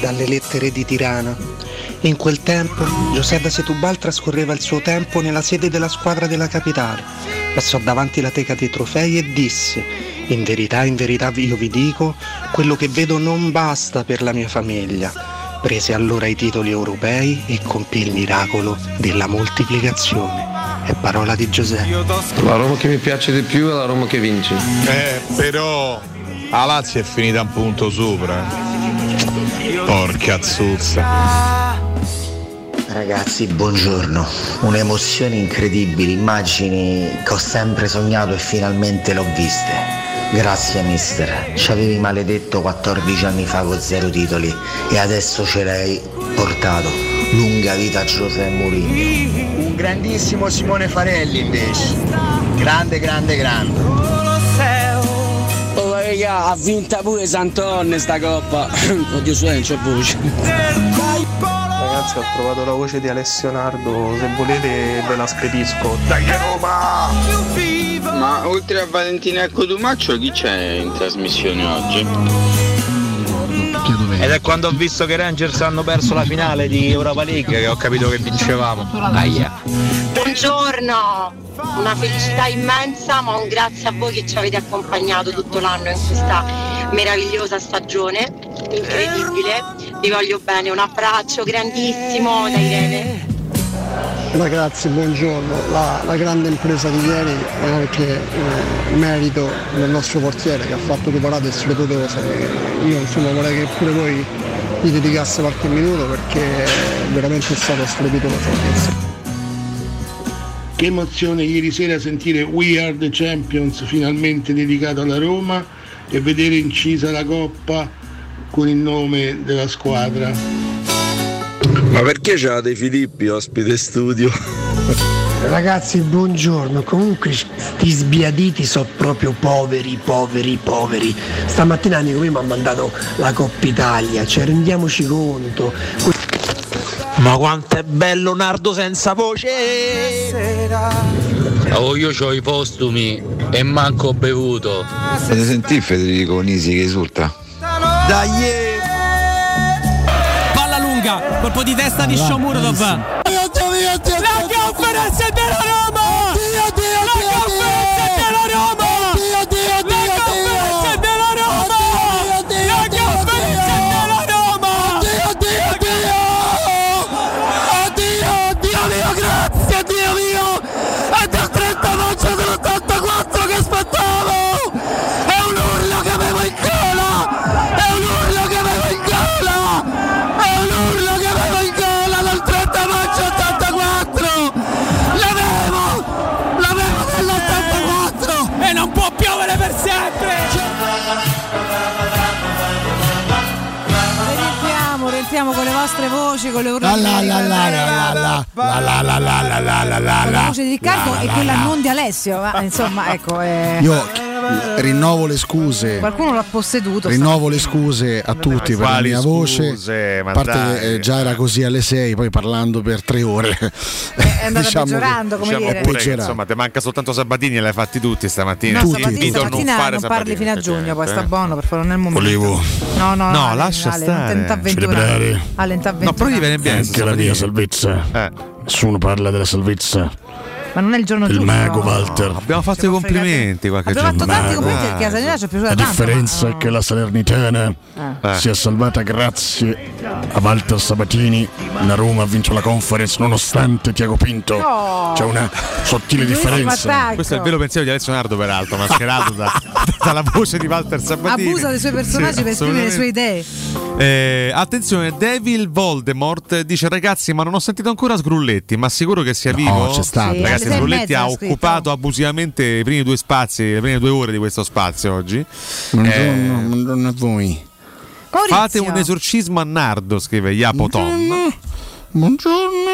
[0.00, 1.70] Dalle lettere di Tirana.
[2.04, 7.00] In quel tempo Giuseppe Setubal trascorreva il suo tempo nella sede della squadra della capitale.
[7.54, 9.84] Passò davanti la teca dei trofei e disse:
[10.26, 12.16] In verità, in verità io vi dico,
[12.52, 15.12] quello che vedo non basta per la mia famiglia.
[15.62, 20.50] Prese allora i titoli europei e compì il miracolo della moltiplicazione.
[20.84, 22.04] È parola di Giuseppe.
[22.42, 24.56] La Roma che mi piace di più è la Roma che vince.
[24.56, 26.02] Eh, però
[26.50, 28.44] la Lazio è finita un punto sopra.
[29.86, 31.51] Porca zuzza.
[32.92, 34.26] Ragazzi, buongiorno.
[34.60, 39.72] Un'emozione incredibile, immagini che ho sempre sognato e finalmente l'ho viste.
[40.30, 44.54] Grazie mister, ci avevi maledetto 14 anni fa con zero titoli
[44.90, 46.02] e adesso ce l'hai
[46.34, 46.90] portato.
[47.32, 49.68] Lunga vita a Giuseppe Mourinho.
[49.68, 51.94] Un grandissimo Simone Farelli invece.
[52.56, 53.80] Grande, grande, grande.
[55.76, 58.68] Oh raga, ha vinta pure Santonne sta coppa.
[59.16, 61.51] Oddio su, non c'è voce.
[62.02, 65.96] Ragazzi ho trovato la voce di Alessio Nardo, se volete ve la spedisco.
[66.08, 67.12] Dai Roma!
[68.18, 72.06] Ma oltre a Valentina e Cotumaccio chi c'è in trasmissione oggi?
[74.20, 77.60] Ed è quando ho visto che i Rangers hanno perso la finale di Europa League
[77.60, 78.84] che ho capito che vincevamo.
[79.12, 79.60] Aia.
[80.12, 81.32] Buongiorno,
[81.78, 86.00] una felicità immensa, ma un grazie a voi che ci avete accompagnato tutto l'anno in
[86.04, 86.44] questa
[86.90, 88.32] meravigliosa stagione,
[88.70, 90.00] incredibile.
[90.00, 93.30] Vi voglio bene, un abbraccio grandissimo da Irene.
[94.32, 95.70] Ragazzi, buongiorno.
[95.70, 97.34] La, la grande impresa di ieri
[97.64, 102.20] è anche eh, merito del nostro portiere che ha fatto due parate strepitose.
[102.86, 104.24] Io insomma vorrei che pure voi
[104.82, 106.40] gli dedicasse qualche minuto perché
[107.12, 108.90] veramente è stato strepitoso.
[110.74, 115.64] Che emozione ieri sera sentire We Are the Champions finalmente dedicato alla Roma
[116.08, 117.88] e vedere incisa la coppa
[118.52, 120.30] con il nome della squadra.
[121.90, 124.30] Ma perché c'ha dei Filippi ospite studio?
[125.48, 126.82] Ragazzi, buongiorno.
[126.82, 131.16] Comunque sti sbiaditi sono proprio poveri, poveri, poveri.
[131.46, 135.72] Stamattina amico mio mi ha mandato la Coppa Italia, cioè rendiamoci conto.
[137.16, 139.48] Ma quanto è bello Nardo senza voce!
[141.72, 144.84] Oh, io ho i postumi e manco ho bevuto.
[145.20, 147.34] Potete sentire Federico Nisi che esulta?
[148.06, 148.80] Dai!
[150.52, 152.80] Palla lunga, colpo di testa di Shomurov.
[152.80, 153.48] La
[154.48, 155.91] conferenza della Roma!
[196.42, 196.78] Voci, con le.
[196.80, 200.68] La la la la la la la la la la la la la voce e
[203.12, 203.40] ecco.
[203.40, 203.80] eh,
[204.76, 205.98] rinnovo le scuse.
[205.98, 207.08] Qualcuno l'ha posseduto.
[207.08, 209.70] Rinnovo le scuse a tutti per la mia scuse?
[209.70, 210.18] voce.
[210.24, 213.56] A parte eh, già era così alle 6, poi parlando per tre ore.
[214.14, 215.80] È andata Diciamo che- peggiorando, come Diciamo dire.
[215.80, 216.22] pure che, Peggiorando.
[216.22, 218.80] insomma, ti manca soltanto Sabatini e l'hai fatti tutti stamattina.
[218.80, 219.00] No, Tutti.
[219.02, 221.08] stamattina, non stamattina fare non parli Sabatini, fino a cioè, giugno, poi eh.
[221.08, 222.20] sta buono, per favore, non è il momento.
[222.38, 222.60] Volevo
[222.96, 224.18] No, no, No, lascia Ale, stare.
[224.18, 224.86] Non tenta avventura.
[224.92, 226.78] Celebrare Ale, non No, però gli viene bene.
[226.78, 228.04] anche la mia salvezza.
[228.12, 228.30] Eh.
[228.64, 230.10] Nessuno parla della salvezza.
[230.74, 231.44] Ma non è il giorno Il giusto.
[231.44, 232.32] mago Walter.
[232.34, 234.54] Abbiamo fatto i complimenti qualche Abbiamo fatto giorno tanti fa.
[234.54, 235.90] complimenti perché la Salernitana ci è piaciuta La tanto.
[235.90, 237.74] differenza ma- è che la Salernitana
[238.22, 238.34] Eh.
[238.38, 239.92] si è salvata grazie
[240.32, 241.48] a Walter Sabatini.
[241.86, 244.56] La Roma ha vinto la conference nonostante Tiago Pinto.
[244.58, 245.12] No.
[245.14, 245.50] C'è una
[245.82, 247.12] sottile differenza.
[247.14, 249.52] Questo è il vero pensiero di Alessio Nardo, peraltro, mascherato da-
[250.02, 251.48] dalla voce di Walter Sabatini.
[251.50, 253.44] Abusa dei suoi personaggi Sì, per esprimere le sue idee.
[253.98, 259.34] Eh, attenzione, Devil Voldemort dice ragazzi ma non ho sentito ancora Sgrulletti ma sicuro che
[259.34, 260.34] sia No, vivo c'è stato.
[260.34, 264.32] Sì, ragazzi Sgrulletti mezza ha occupato abusivamente i primi due spazi le prime due ore
[264.32, 265.44] di questo spazio oggi
[265.90, 267.70] Buongiorno, Eh, buongiorno a voi.
[268.30, 268.56] Maurizio.
[268.56, 271.54] fate un esorcismo a Nardo scrive Iapo Tom Buongiorno.
[272.10, 272.90] Buongiorno.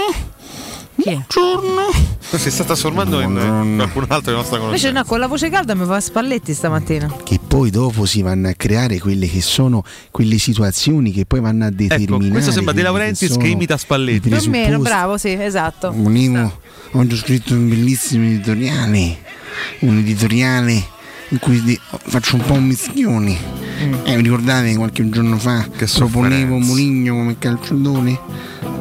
[1.01, 1.13] Chi è?
[1.33, 1.93] Buongiorno.
[2.21, 5.77] si sta trasformando in qualcun altro di nostra Invece conoscenza no, con la voce calda
[5.77, 7.15] mi fa Spalletti stamattina.
[7.23, 11.67] Che poi dopo si vanno a creare quelle che sono quelle situazioni che poi vanno
[11.67, 12.25] a determinare.
[12.25, 15.93] ecco questo sembra De Laurentiis sono che imita Spalletti Più o meno, bravo, sì, esatto.
[15.95, 16.61] Univo,
[16.93, 19.19] oggi ho scritto un bellissimo editoriale,
[19.81, 20.97] un editoriale
[21.29, 23.39] in cui faccio un po' un mischione.
[24.05, 26.59] Eh, vi ricordate che qualche giorno fa Che proponevo.
[26.59, 28.21] Mourinho come calciatore?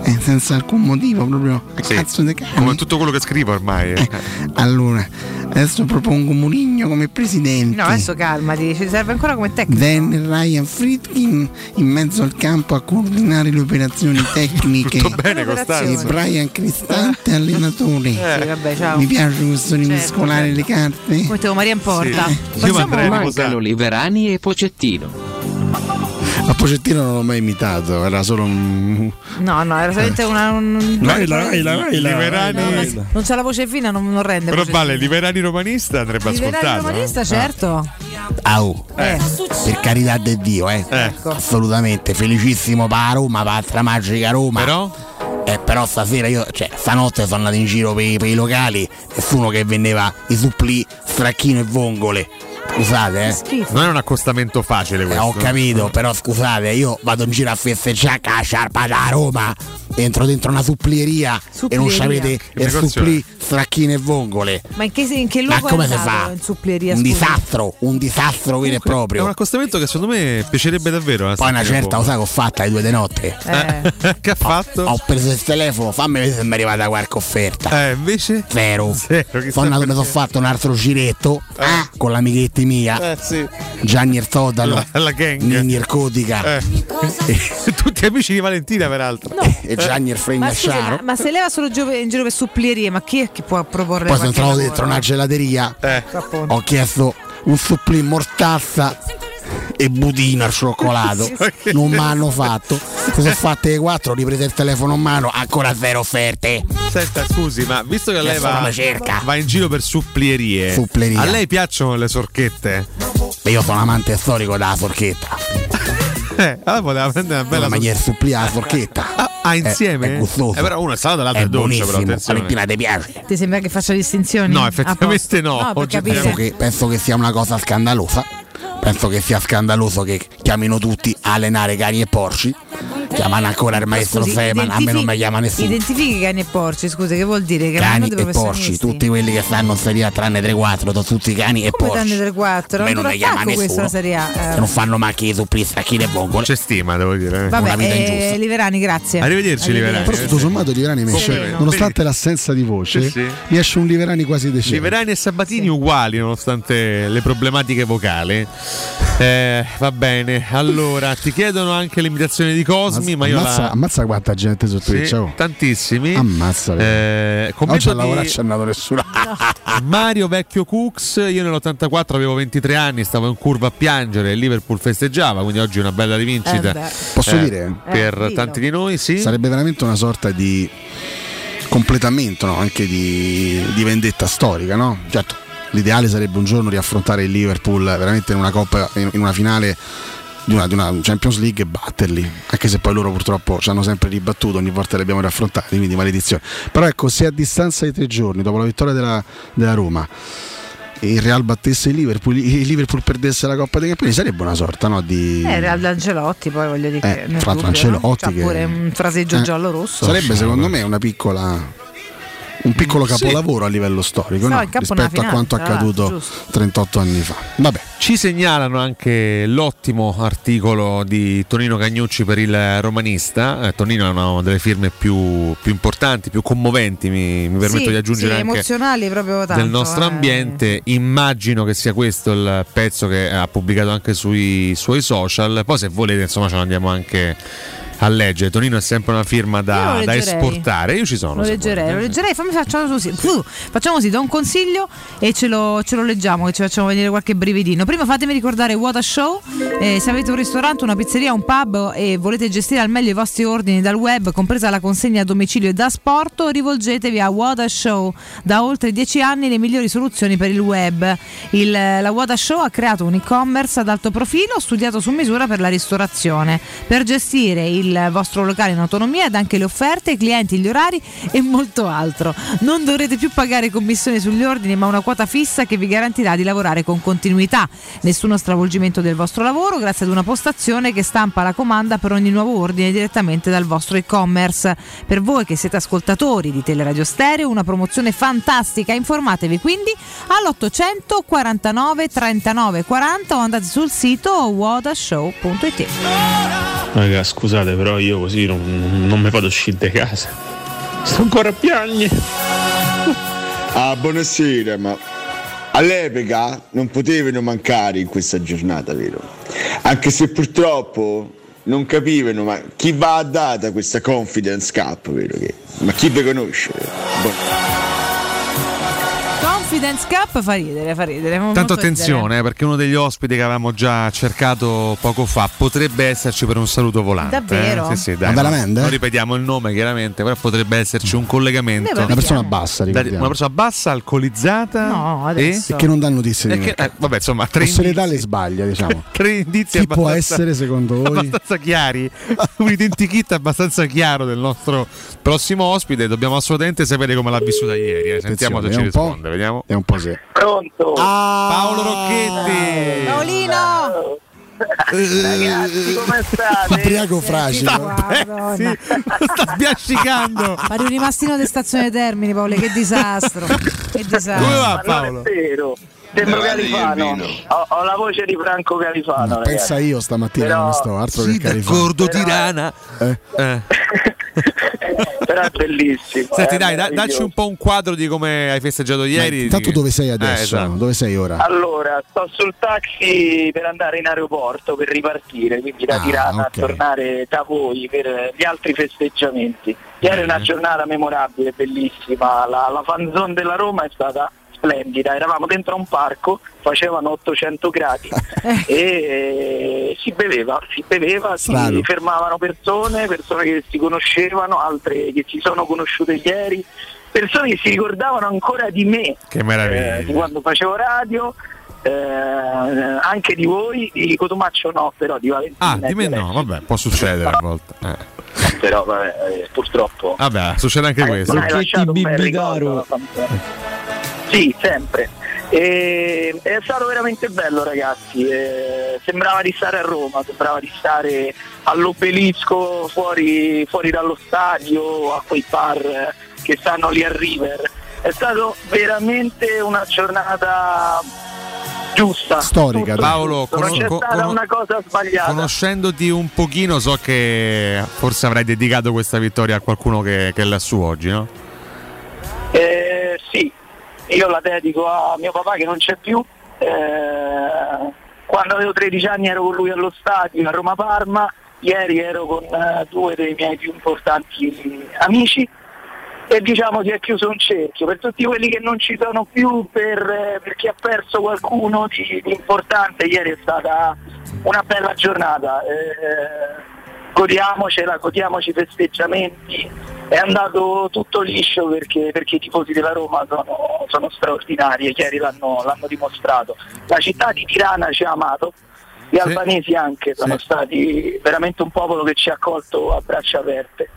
[0.07, 2.53] Eh, senza alcun motivo, proprio a Sì, cazzo di cane.
[2.55, 4.09] come tutto quello che scrivo ormai eh.
[4.53, 5.05] Allora,
[5.49, 7.75] adesso propongo Mourinho come presidente.
[7.75, 9.81] No, adesso calmati, ci serve ancora come tecnico.
[9.81, 14.99] Dan Ryan Friedkin in mezzo al campo a coordinare le operazioni tecniche.
[14.99, 18.11] tutto bene e Costanzo Brian Cristante allenatore.
[18.11, 18.97] Sì, vabbè, ciao.
[18.99, 21.27] Mi piace questo rimescolare Certo, le carte.
[21.29, 22.27] Mettevo Maria in porta.
[22.27, 22.37] Sì.
[22.59, 23.09] Facciamo- Io riposare.
[23.09, 25.35] Mancano Liverani e Pocettino.
[26.49, 29.11] A Pocettino non l'ho mai imitato, era solo un.
[29.39, 30.51] No, no, era solamente una.
[30.51, 30.99] Un...
[31.01, 32.09] Laila, Laila, Laila.
[32.09, 34.51] Liberani No, non c'ha la voce fina, non, non rende.
[34.51, 37.25] però vale Liberani romanista andrebbe Liberale ascoltato romanista, eh.
[37.25, 37.89] certo.
[38.43, 39.17] Au, Eh.
[39.65, 40.85] per carità di Dio, eh.
[40.89, 41.03] Eh.
[41.05, 41.31] Ecco.
[41.31, 44.59] Assolutamente, felicissimo per la Roma, patra magica Roma.
[44.61, 44.95] però
[45.45, 48.87] Eh, però stasera io, cioè, stanotte sono andato in giro per, i- per i locali,
[49.15, 52.27] nessuno che vendeva i supplì, stracchino e vongole.
[52.77, 53.65] Scusate, eh.
[53.71, 55.23] Non è un accostamento facile Eh, questo.
[55.23, 59.53] ho capito, però scusate, io vado in giro a festeggiare la sciarpa da Roma,
[59.95, 64.61] entro dentro una supplieria, e non sapete il supplì, stracchino e vongole.
[64.75, 66.31] Ma in che, in che Ma luogo come si andato fa?
[66.31, 66.95] in supplieria?
[66.95, 69.27] Un disastro, un disastro vero e Comunque, È un proprio.
[69.27, 71.31] accostamento che secondo me piacerebbe davvero.
[71.31, 73.37] eh, Poi una certa, sai che ho fatto alle due di notte?
[73.45, 74.15] Eh.
[74.21, 74.83] che ha fatto?
[74.83, 77.87] Ho preso il telefono, fammi vedere se mi è arrivata qualche offerta.
[77.89, 78.43] Eh, invece?
[78.49, 78.93] Zero.
[78.93, 79.25] Zero,
[79.61, 83.45] andato, mi sono fatto un altro giretto ah, con l'amichetti mia, Eh sì.
[83.81, 85.41] Gianni Ertodalo, La, la gang.
[85.41, 86.61] Nini Ercotica Eh.
[87.75, 89.35] Tutti amici di Valentina, peraltro.
[89.61, 90.99] e Gianni Ma, Erfregna scusi, ma, Sciaro.
[91.03, 94.05] ma se leva solo gio- in giro per supplierie, ma chi è che può proporre
[94.07, 96.03] Poi sono entrato dentro una gelateria, Eh.
[96.47, 98.97] Ho chiesto un supplì mortazza
[99.77, 101.29] e budino al cioccolato.
[101.71, 102.79] Non mi hanno fatto.
[103.13, 106.63] Sono fatte le quattro, ho ripreso il telefono in mano, ancora zero offerte.
[106.91, 108.69] Senta, scusi, ma visto che lei va,
[109.23, 111.21] va in giro per supplierie, Suppleria.
[111.21, 112.87] a lei piacciono le sorchette?
[113.43, 116.05] E io sono amante storico della forchetta.
[116.47, 119.15] Eh, allora poteva prendere una bella La maniera supplì alla forchetta.
[119.15, 120.07] Ah, ah, insieme?
[120.07, 120.59] È, è gustoso.
[120.59, 121.85] Eh, però uno è salato e l'altro è è dolce, buonissimo.
[121.87, 122.39] però attenzione.
[122.39, 123.23] Valentina ti piace?
[123.25, 124.53] Ti sembra che faccia distinzioni?
[124.53, 125.41] No, effettivamente posto.
[125.41, 125.89] no, oggettivamente.
[125.89, 126.21] capire.
[126.21, 128.23] Penso che, penso che sia una cosa scandalosa.
[128.79, 132.53] Penso che sia scandaloso che chiamino tutti a allenare cani e porci
[133.17, 135.65] Chiamano ancora il maestro Scusi, Feman, a me non mi chiama nessuno.
[135.65, 137.71] Identifichi cani e porci, scusa, che vuol dire?
[137.71, 141.33] Che Cani e porci, tutti quelli che stanno in Serie A tranne 3-4, sono tutti
[141.33, 142.07] cani e Come porci.
[142.09, 143.87] danno 3 4 A me Non ne chiama nessuno.
[143.87, 144.53] Serie A.
[144.53, 144.57] eh.
[144.59, 146.45] Non fanno macchie su pista, chi ne vongole.
[146.45, 147.49] C'è stima, devo dire.
[147.49, 148.35] Vabbè, una vita eh, ingiusta.
[148.37, 149.19] Liverani, grazie.
[149.19, 150.05] Arrivederci, Liverani.
[150.05, 153.25] Però tutto sommato Liverani mi esce, nonostante l'assenza di voce, Sì, sì.
[153.47, 154.75] mi esce un Liverani quasi decente.
[154.75, 158.45] Liverani e Sabatini uguali nonostante le problematiche vocali.
[159.17, 162.63] Eh, va bene, allora ti chiedono anche l'imitazione di
[163.07, 163.69] Cosmi, ma io ammazza, la...
[163.71, 165.07] ammazza quanta gente su Twitch.
[165.07, 165.33] Sì, oh.
[165.35, 166.13] tantissimi.
[166.13, 166.75] Ammazza.
[166.75, 169.03] Eh, Oggi a lavorare di ci è andato nessuno.
[169.83, 174.79] Mario Vecchio Cooks, io nell'84 avevo 23 anni, stavo in curva a piangere, il Liverpool
[174.79, 176.87] festeggiava, quindi oggi è una bella rivincita.
[176.87, 176.91] Eh.
[177.13, 177.75] Posso Eh, dire?
[177.89, 179.19] Per Eh, tanti di noi, sì.
[179.19, 180.69] Sarebbe veramente una sorta di
[181.69, 182.57] completamento no?
[182.57, 184.99] anche di, di vendetta storica, no?
[185.09, 185.35] Certo,
[185.71, 189.77] l'ideale sarebbe un giorno riaffrontare il Liverpool veramente in una coppa, in, in una finale
[190.47, 193.83] di una, di una Champions League e batterli, anche se poi loro purtroppo ci hanno
[193.83, 196.41] sempre ribattuto, ogni volta li abbiamo raffrontati, quindi maledizione.
[196.71, 199.21] Però ecco, se a distanza di tre giorni, dopo la vittoria della,
[199.53, 200.07] della Roma,
[201.01, 204.87] il Real battesse il Liverpool, il Liverpool perdesse la Coppa dei Campioni, sarebbe una sorta
[204.87, 205.43] no, di...
[205.43, 208.15] Eh, Real Ancelotti, poi voglio dire Eh, l'altro dubbio, no?
[208.15, 210.05] Che- pure un fraseggio Eh, giallo-rosso.
[210.05, 211.85] Sarebbe secondo me una piccola
[212.63, 213.11] un piccolo Sì.
[213.13, 214.59] capolavoro a livello storico no?
[214.59, 216.51] rispetto a quanto accaduto giusto.
[216.51, 217.35] 38 anni fa.
[217.57, 223.67] Vabbè, Ci segnalano anche l'ottimo articolo di Tonino Cagnucci per il romanista.
[223.67, 227.89] Eh, Tonino è una delle firme più, più importanti, più commoventi, mi, mi permetto Sì,
[227.89, 229.61] di aggiungere sì, anche emozionali proprio tanto.
[229.61, 230.07] del nostro eh.
[230.07, 230.81] ambiente.
[230.85, 235.63] Immagino che sia questo il pezzo che ha pubblicato anche sui suoi social.
[235.65, 237.35] Poi, se volete, insomma, ce lo andiamo anche
[237.99, 238.49] a leggere.
[238.49, 240.95] Tonino è sempre una firma da, da esportare.
[240.95, 241.35] Io ci sono.
[241.35, 243.11] Lo leggerei, lo leggerei, fammi facciamo così.
[243.11, 244.87] Facciamo così, do un consiglio
[245.19, 247.85] e ce lo, ce lo leggiamo, che ci facciamo venire qualche brividino.
[247.85, 249.41] Prima fatemi ricordare What a Show.
[249.79, 253.13] Eh, se avete un ristorante, una pizzeria, un pub e volete gestire al meglio i
[253.13, 257.59] vostri ordini dal web, compresa la consegna a domicilio e da sporto, rivolgetevi a What
[257.59, 258.13] a Show.
[258.43, 261.15] Da oltre dieci anni le migliori soluzioni per il web.
[261.51, 265.47] Il- la What a Show ha creato un e-commerce ad alto profilo studiato su misura
[265.47, 266.59] per la ristorazione.
[266.87, 271.01] Per gestire il vostro locale in autonomia ed anche le offerte, i clienti, gli orari
[271.31, 272.33] e molto altro.
[272.59, 276.43] Non dovrete più pagare commissioni sugli ordini, ma una quota fissa che vi garantirà di
[276.43, 277.67] lavorare con continuità.
[278.01, 282.29] Nessuno stravolgimento del vostro lavoro grazie ad una postazione che stampa la comanda per ogni
[282.29, 284.75] nuovo ordine direttamente dal vostro e-commerce.
[285.05, 288.93] Per voi che siete ascoltatori di Teleradio Stereo, una promozione fantastica.
[288.93, 289.93] Informatevi quindi
[290.27, 295.85] all'800 49 39 40 o andate sul sito wodashow.it.
[296.93, 300.29] Raga, scusate, però io così non, non mi vado uscire di casa.
[301.03, 302.15] Sto ancora a piangere.
[303.73, 304.97] Ah, buonasera, ma
[305.71, 309.21] all'epoca non potevano mancare in questa giornata, vero?
[309.83, 311.31] Anche se purtroppo
[311.63, 315.37] non capivano, ma chi va a data questa Confidence Cup, vero?
[315.37, 315.53] Che?
[315.79, 316.71] Ma chi vi conosce?
[317.21, 317.96] Buon-
[319.69, 321.35] Confidence Cup fa ridere, fa ridere.
[321.37, 321.73] Tanto ridere.
[321.73, 326.55] attenzione, eh, perché uno degli ospiti che avevamo già cercato poco fa potrebbe esserci per
[326.55, 327.31] un saluto volante.
[327.41, 327.89] Davvero?
[327.89, 327.95] eh.
[327.97, 328.79] Sì, sì, dai, Ma veramente?
[328.79, 331.91] non ripetiamo il nome chiaramente, però potrebbe esserci un collegamento.
[332.01, 333.17] Una persona bassa, ricordiamo.
[333.17, 335.73] una persona bassa, alcolizzata No, e, adesso.
[335.73, 338.03] E che non dà notizie di che- eh, vabbè, insomma, tre O se le dà
[338.03, 339.03] indizi- le sbaglia, diciamo.
[339.11, 341.07] tre indizi Chi può essere secondo voi?
[341.17, 342.09] abbastanza chiari,
[342.59, 344.87] un identikit abbastanza chiaro del nostro
[345.21, 346.07] prossimo ospite.
[346.07, 348.11] Dobbiamo assolutamente sapere come l'ha vissuta ieri.
[348.11, 348.21] eh.
[348.21, 349.29] Sentiamo se ci risponde.
[349.29, 349.56] Vediamo.
[349.65, 350.19] È un po' se.
[350.33, 350.93] Pronto?
[350.93, 353.05] Paolo Rocchetti.
[353.05, 354.17] Paolino!
[354.89, 356.73] Ragazzi, come state?
[356.73, 357.71] Ubriaco fragido.
[357.71, 358.55] Madonna.
[358.55, 360.57] sta sbiascicando.
[360.67, 363.45] Pare un rimastino di stazione Termini, Paolo, che disastro.
[363.91, 364.45] Che disastro.
[364.45, 365.23] Come va Paolo?
[365.57, 365.73] non.
[366.13, 367.05] Sembro Califano.
[367.47, 369.35] Ho, ho la voce di Franco Califano.
[369.35, 371.75] Ma pensa io stamattina Però- come sto, altro Sì, che Califano.
[371.77, 372.73] d'accordo, Però- Tirana.
[372.99, 373.19] Eh?
[373.37, 373.61] Eh.
[375.25, 376.27] Però è bellissimo.
[376.31, 379.43] Senti, è dai, da- dacci un po' un quadro di come hai festeggiato ieri.
[379.43, 380.55] Intanto di- dove sei Eh, adesso?
[380.55, 380.71] esatto.
[380.75, 381.37] Dove sei ora?
[381.43, 386.45] Allora, sto sul taxi per andare in aeroporto per ripartire, quindi da Ah, Tirana ok.
[386.45, 389.75] a tornare da voi per gli altri festeggiamenti.
[389.99, 394.31] Ieri è una giornata memorabile, bellissima, la, la fan zone della Roma è stata
[394.67, 398.09] splendida, eravamo dentro a un parco, facevano 800 gradi
[398.67, 401.77] e eh, si beveva, si beveva, Strano.
[401.77, 406.63] si fermavano persone, persone che si conoscevano, altre che si sono conosciute ieri,
[407.11, 410.13] persone che si ricordavano ancora di me Che eh, di meraviglia.
[410.13, 411.33] quando facevo radio,
[411.83, 415.71] eh, anche di voi, di Cotumaccio no, però di Valentina.
[415.71, 417.73] Ah, di me no, vabbè, può succedere a volte.
[417.83, 418.15] Eh.
[418.59, 420.15] Però vabbè, eh, purtroppo.
[420.17, 421.37] Vabbè, succede anche Eh, questo.
[421.37, 422.85] hai lasciato un bel ricordo.
[424.29, 425.09] Sì, sempre.
[425.49, 431.33] E, è stato veramente bello ragazzi, eh, sembrava di stare a Roma, sembrava di stare
[431.63, 437.71] all'obelisco fuori, fuori dallo stadio, a quei bar che stanno lì a River.
[438.01, 441.01] È stata veramente una giornata
[441.95, 442.41] giusta.
[442.41, 443.01] Storica, Tutto.
[443.01, 445.31] Paolo, giusto, non c'è conosco- stata cono- una cosa sbagliata.
[445.31, 450.45] Conoscendoti un pochino, so che forse avrai dedicato questa vittoria a qualcuno che, che è
[450.45, 451.27] lassù oggi, no?
[452.51, 453.51] Eh, sì,
[454.07, 456.23] io la dedico a mio papà che non c'è più.
[456.57, 457.91] Eh,
[458.25, 462.43] quando avevo 13 anni ero con lui allo stadio a Roma Parma, ieri ero con
[462.43, 465.47] eh, due dei miei più importanti amici
[466.29, 467.85] e diciamo si è chiuso un cerchio.
[467.85, 471.87] Per tutti quelli che non ci sono più, per, eh, per chi ha perso qualcuno
[471.87, 473.95] di, di importante, ieri è stata
[474.43, 475.61] una bella giornata.
[475.61, 476.75] Eh,
[477.13, 479.71] godiamocela, godiamoci i festeggiamenti.
[480.09, 485.17] È andato tutto liscio perché, perché i tifosi della Roma sono, sono straordinari e ieri
[485.17, 486.55] l'hanno, l'hanno dimostrato.
[486.87, 488.53] La città di Tirana ci ha amato,
[489.09, 493.89] gli albanesi anche sono stati veramente un popolo che ci ha accolto a braccia aperte.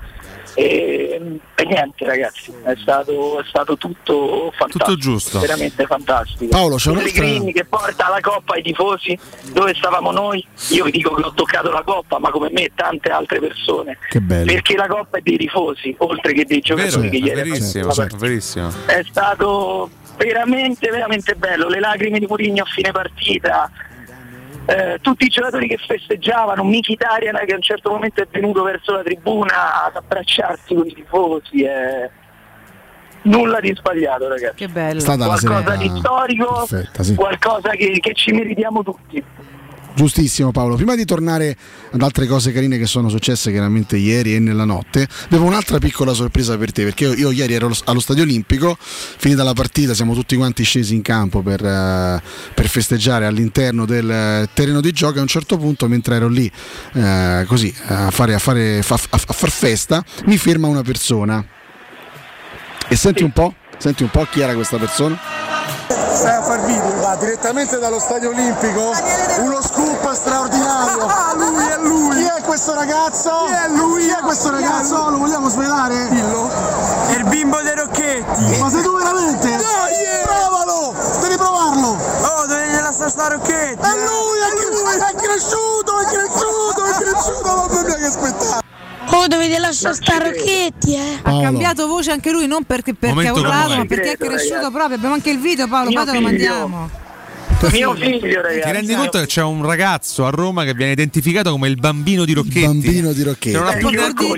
[0.55, 5.39] E, e niente ragazzi, è stato, è stato tutto fantastico, Tutto giusto.
[5.39, 6.51] veramente fantastico.
[6.51, 9.19] Paolo, c'è un'altra- Pellegrini che porta la coppa ai tifosi,
[9.53, 10.45] dove stavamo noi?
[10.71, 13.99] Io vi dico che ho toccato la coppa, ma come me e tante altre persone.
[14.09, 14.53] Che bello.
[14.53, 18.17] Perché la coppa è dei tifosi, oltre che dei giocatori Vero, che ieri verissimo, partita.
[18.19, 18.73] verissimo.
[18.87, 21.69] È stato veramente, veramente bello.
[21.69, 23.71] Le lacrime di Mourinho a fine partita,
[24.71, 28.93] eh, tutti i giocatori che festeggiavano, Mkhitaryan che a un certo momento è venuto verso
[28.93, 31.63] la tribuna ad abbracciarsi con i tifosi.
[31.63, 32.11] eh.
[33.23, 34.57] Nulla di sbagliato ragazzi.
[34.57, 35.03] Che bello.
[35.03, 37.15] Qualcosa serata di storico, perfetta, sì.
[37.15, 39.23] qualcosa che, che ci meritiamo tutti.
[39.93, 41.55] Giustissimo Paolo, prima di tornare
[41.91, 46.13] ad altre cose carine che sono successe chiaramente ieri e nella notte, avevo un'altra piccola
[46.15, 50.15] sorpresa per te, perché io, io ieri ero allo- Stadio Olimpico, finita la partita siamo
[50.15, 52.23] tutti quanti scesi in campo per, eh,
[52.55, 56.29] per festeggiare all'interno del eh, terreno di gioco e a un certo punto mentre ero
[56.29, 56.51] lì
[56.95, 61.45] eh, così a, fare, a, fare, fa- a- a far festa, mi ferma una persona.
[62.89, 65.19] E senti un po', senti un po' chi era questa persona?
[66.13, 68.93] Stai a far video, direttamente dallo stadio olimpico.
[69.39, 71.09] Uno scoop straordinario.
[71.21, 72.17] Ah, lui è lui.
[72.17, 73.31] Chi è questo ragazzo?
[73.47, 74.03] Chi è lui?
[74.03, 75.11] Chi è questo ragazzo?
[75.11, 76.09] Lo vogliamo svelare?
[76.09, 76.49] Dillo.
[77.09, 78.59] È il bimbo dei Rocchetti.
[78.59, 79.49] Ma sei tu veramente?
[79.49, 79.95] Dai!
[80.25, 80.95] Provalo!
[81.21, 81.97] Devi provarlo!
[82.23, 83.81] Oh, devi lasciare sta Rocchetti!
[83.81, 84.99] È lui, è, lui!
[84.99, 87.55] È cresciuto, è cresciuto, è cresciuto!
[87.57, 88.70] Mamma mia che spettacolo!
[89.13, 91.19] Oh, dovete lasciare sta Rocchetti, eh.
[91.23, 94.97] Ha cambiato voce anche lui, non perché, perché ha urlato, ma perché è cresciuto proprio.
[94.97, 96.29] Abbiamo anche il video, Paolo, poi te lo figlio.
[96.29, 96.91] mandiamo.
[97.73, 98.61] Mio figlio ragazzi.
[98.63, 102.25] Ti rendi conto che c'è un ragazzo a Roma che viene identificato come il bambino
[102.25, 102.65] di Rocchetti?
[102.65, 103.51] Bambino di Rocchetti.
[103.51, 104.31] Che non ha più,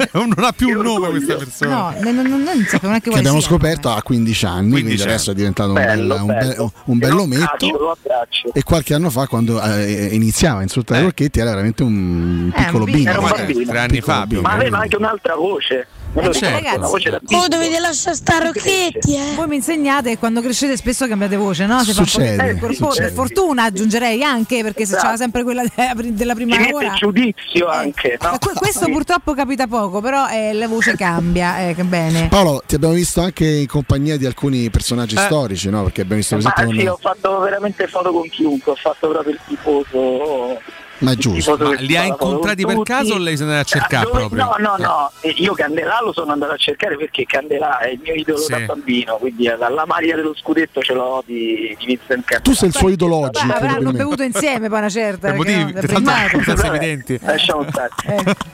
[0.00, 1.70] Eh, non ha più un nome questa persona.
[1.70, 5.30] No, non, non, non sapevo neanche che abbiamo scoperto a 15 anni, 15 quindi adesso
[5.30, 6.72] è diventato un, Bello, bel, un, be- bello.
[6.84, 7.42] un bel Lo ometto.
[7.44, 8.54] abbraccio, lo abbraccio.
[8.54, 11.04] E qualche anno fa, quando eh, iniziava a insultare Eh.
[11.04, 13.10] Rocchetti, era veramente un Eh, piccolo un bimbo.
[13.10, 13.64] Era un bambino.
[13.70, 14.42] tre anni fa, bimbo.
[14.42, 15.86] Ma aveva anche un'altra voce.
[16.14, 17.36] Eh, certo.
[17.36, 19.34] Oh, dovete lasciare sta Rocchetti, eh.
[19.36, 21.78] Voi mi insegnate che quando crescete spesso cambiate voce, no?
[21.78, 23.04] Fa po' Succede, di- per, succede.
[23.06, 25.04] per fortuna aggiungerei anche perché se Esatto.
[25.04, 26.92] c'era sempre quella della, pri- della prima Ci ora.
[26.94, 28.18] giudizio anche.
[28.20, 28.34] no?
[28.34, 28.90] Eh, que- questo Sì.
[28.90, 32.28] purtroppo capita poco, però eh, la voce cambia, eh, bene.
[32.28, 35.20] Paolo, ti abbiamo visto anche in compagnia di alcuni personaggi Eh.
[35.20, 35.84] storici, no?
[35.84, 38.76] Perché abbiamo visto per Ma esempio sì, con- ho fatto veramente foto con chiunque, ho
[38.76, 40.60] fatto proprio il tifoso.
[40.98, 41.56] Ma è giusto.
[41.56, 42.92] Ma li ha incontrati con per tutti.
[42.92, 44.44] caso o lei se ne è a cercare Ah, dove- proprio?
[44.44, 48.00] No, no, no, Eh, io Candelà lo sono andato a cercare perché Candelà è il
[48.02, 48.50] mio idolo Sì.
[48.50, 52.40] da bambino, quindi eh, la maglia dello scudetto ce l'ho di, di Vincent Candelà.
[52.40, 53.44] Tu sei il suo idolo oggi.
[53.46, 55.30] Beh, avranno bevuto insieme poi una certa.
[55.32, 55.72] Per perché motivi
[56.04, 57.18] no, abbastanza evidenti.
[57.22, 57.90] Lasciamo stare.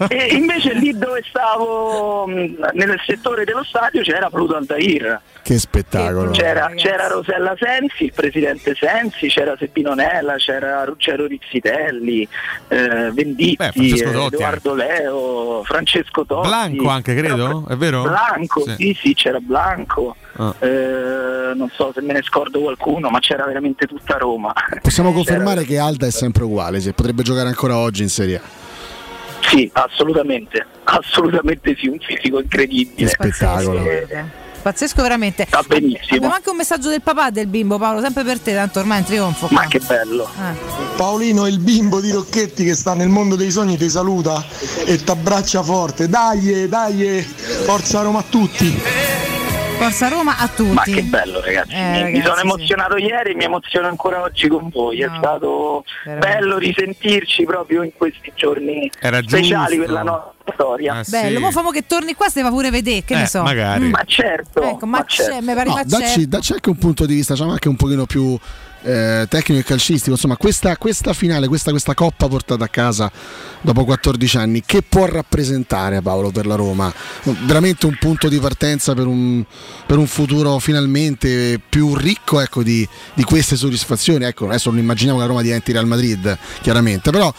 [0.09, 5.21] E invece lì dove stavo, mh, nel settore dello stadio, c'era Pluto Altair.
[5.43, 6.31] Che spettacolo.
[6.31, 12.27] C'era, c'era Rosella Sensi, il presidente Sensi, c'era Seppino Nella, c'era Ruggero Rizzitelli,
[12.69, 16.49] eh, Venditti, Beh, Francesco eh, Totti Edoardo Leo, Francesco Totti.
[16.49, 18.03] Blanco anche, credo, è vero?
[18.03, 18.75] Blanco, Sì.
[18.79, 20.17] sì, sì, c'era Blanco.
[20.37, 20.55] Ah.
[20.59, 24.53] Eh, non so se me ne scordo qualcuno, ma c'era veramente tutta Roma.
[24.83, 28.37] Possiamo C'era- confermare che Alda è sempre uguale, sì, potrebbe giocare ancora oggi in Serie
[28.37, 28.41] A.
[29.49, 32.95] Sì, assolutamente, assolutamente sì, un fisico incredibile.
[32.97, 33.81] Che spettacolo.
[33.83, 34.43] guarda.
[34.65, 35.45] Pazzesco veramente.
[35.47, 36.17] Sta benissimo.
[36.17, 39.01] Abbiamo anche un messaggio del papà del bimbo, Paolo, sempre per te, tanto ormai è
[39.01, 39.49] in trionfo.
[39.51, 40.27] Ma che bello.
[40.27, 40.97] Eh.
[40.97, 44.43] Paolino, il bimbo di Rocchetti che sta nel mondo dei sogni, ti saluta
[44.87, 46.09] e ti abbraccia forte.
[46.09, 47.21] Dai, dai,
[47.65, 49.34] forza Roma a tutti.
[49.77, 50.73] Forza Roma a tutti.
[50.73, 52.41] Ma che bello ragazzi, Eh, mi, mi ragazzi, sono sì.
[52.43, 58.33] emozionato ieri, mi emoziono ancora oggi con voi, è stato bello risentirci proprio in questi
[58.35, 59.93] giorni Era speciali giusto.
[59.93, 61.03] per la nostra storia.
[61.07, 63.43] Bello, mo famo che torni qua, se va pure a vedere, che Eh, ne so.
[63.43, 63.89] magari.
[63.89, 67.15] Ma certo, Ecco, ma, c'è, mi pare No, ma dacci, dacci anche un punto di
[67.15, 68.39] vista, diciamo anche un pochino più
[68.85, 70.13] eh, tecnico e calcistico.
[70.13, 73.11] Insomma, questa, questa finale, questa, questa coppa portata a casa
[73.61, 76.93] dopo 14 anni, che può rappresentare Paolo per la Roma?
[77.47, 79.43] Veramente un punto di partenza per un,
[79.87, 84.25] per un futuro finalmente più ricco ecco, di, di queste soddisfazioni.
[84.25, 87.33] Ecco, adesso non immaginiamo che la Roma diventi Real Madrid, chiaramente, però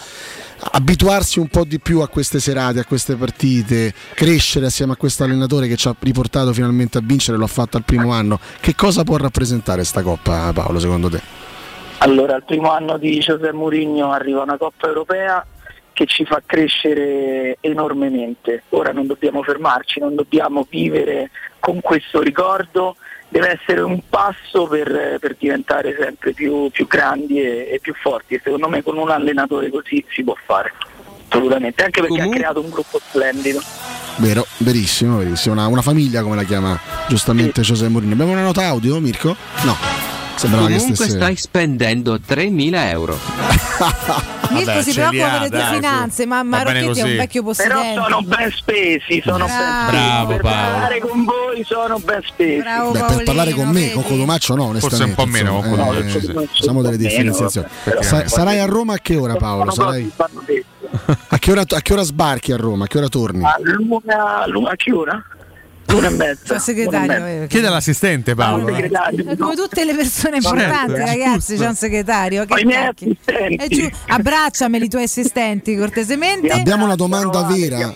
[0.71, 5.23] abituarsi un po' di più a queste serate, a queste partite, crescere assieme a questo
[5.23, 8.39] allenatore che ci ha riportato finalmente a vincere, lo ha fatto al primo anno.
[8.59, 11.21] Che cosa può rappresentare sta coppa, Paolo, secondo te?
[11.99, 15.45] Allora, al primo anno di José Mourinho arriva una Coppa Europea
[15.93, 18.63] che ci fa crescere enormemente.
[18.69, 22.97] Ora non dobbiamo fermarci, non dobbiamo vivere con questo ricordo,
[23.35, 28.35] deve essere un passo per, per diventare sempre più, più grandi e, e più forti.
[28.35, 30.71] E secondo me con un allenatore così si può fare.
[31.27, 33.59] Assolutamente, anche perché ha creato un gruppo splendido.
[34.17, 35.55] Vero, verissimo, verissimo.
[35.55, 38.13] Una, una famiglia come la chiama giustamente José Mourinho.
[38.13, 39.35] Abbiamo una nota audio, Mirko?
[39.63, 40.14] No.
[40.35, 41.17] Sembrava che Comunque stesse.
[41.17, 43.17] stai spendendo 3.000 euro.
[44.51, 48.01] Mirko Vabbè, si preoccupa delle tue finanze, ma Marocchetti è un vecchio Però possedente.
[48.01, 49.91] sono ben spesi, sono ben spesi.
[49.91, 50.71] Bravo, per Paolo.
[50.71, 52.61] parlare con voi sono ben spesi.
[52.61, 55.21] Beh, per parlare con me, con Codomaccio no, Forse onestamente.
[55.21, 56.31] un po' meno con eh, sì.
[56.31, 57.67] Facciamo delle differenziazioni.
[58.01, 59.71] Sa- sarai a Roma a che ora Paolo?
[59.71, 60.11] Sarai-.
[61.27, 62.85] A che, ora, a che ora sbarchi a Roma?
[62.85, 63.43] A che ora torni?
[63.43, 65.21] A l'una, l'una- a che ora?
[65.87, 66.59] L'una e mezza.
[66.59, 68.65] Segretario, e eh, Chiede all'assistente Paolo.
[68.67, 69.35] Segretario.
[69.37, 71.63] Come tutte le persone Certo, importanti, è ragazzi, giusto.
[71.63, 72.45] c'è un segretario.
[72.45, 73.11] Che Ho i miei cacchio.
[73.11, 73.55] assistenti.
[73.55, 76.47] È giù- abbracciameli i tuoi assistenti cortesemente.
[76.49, 77.93] Abbiamo una domanda vera.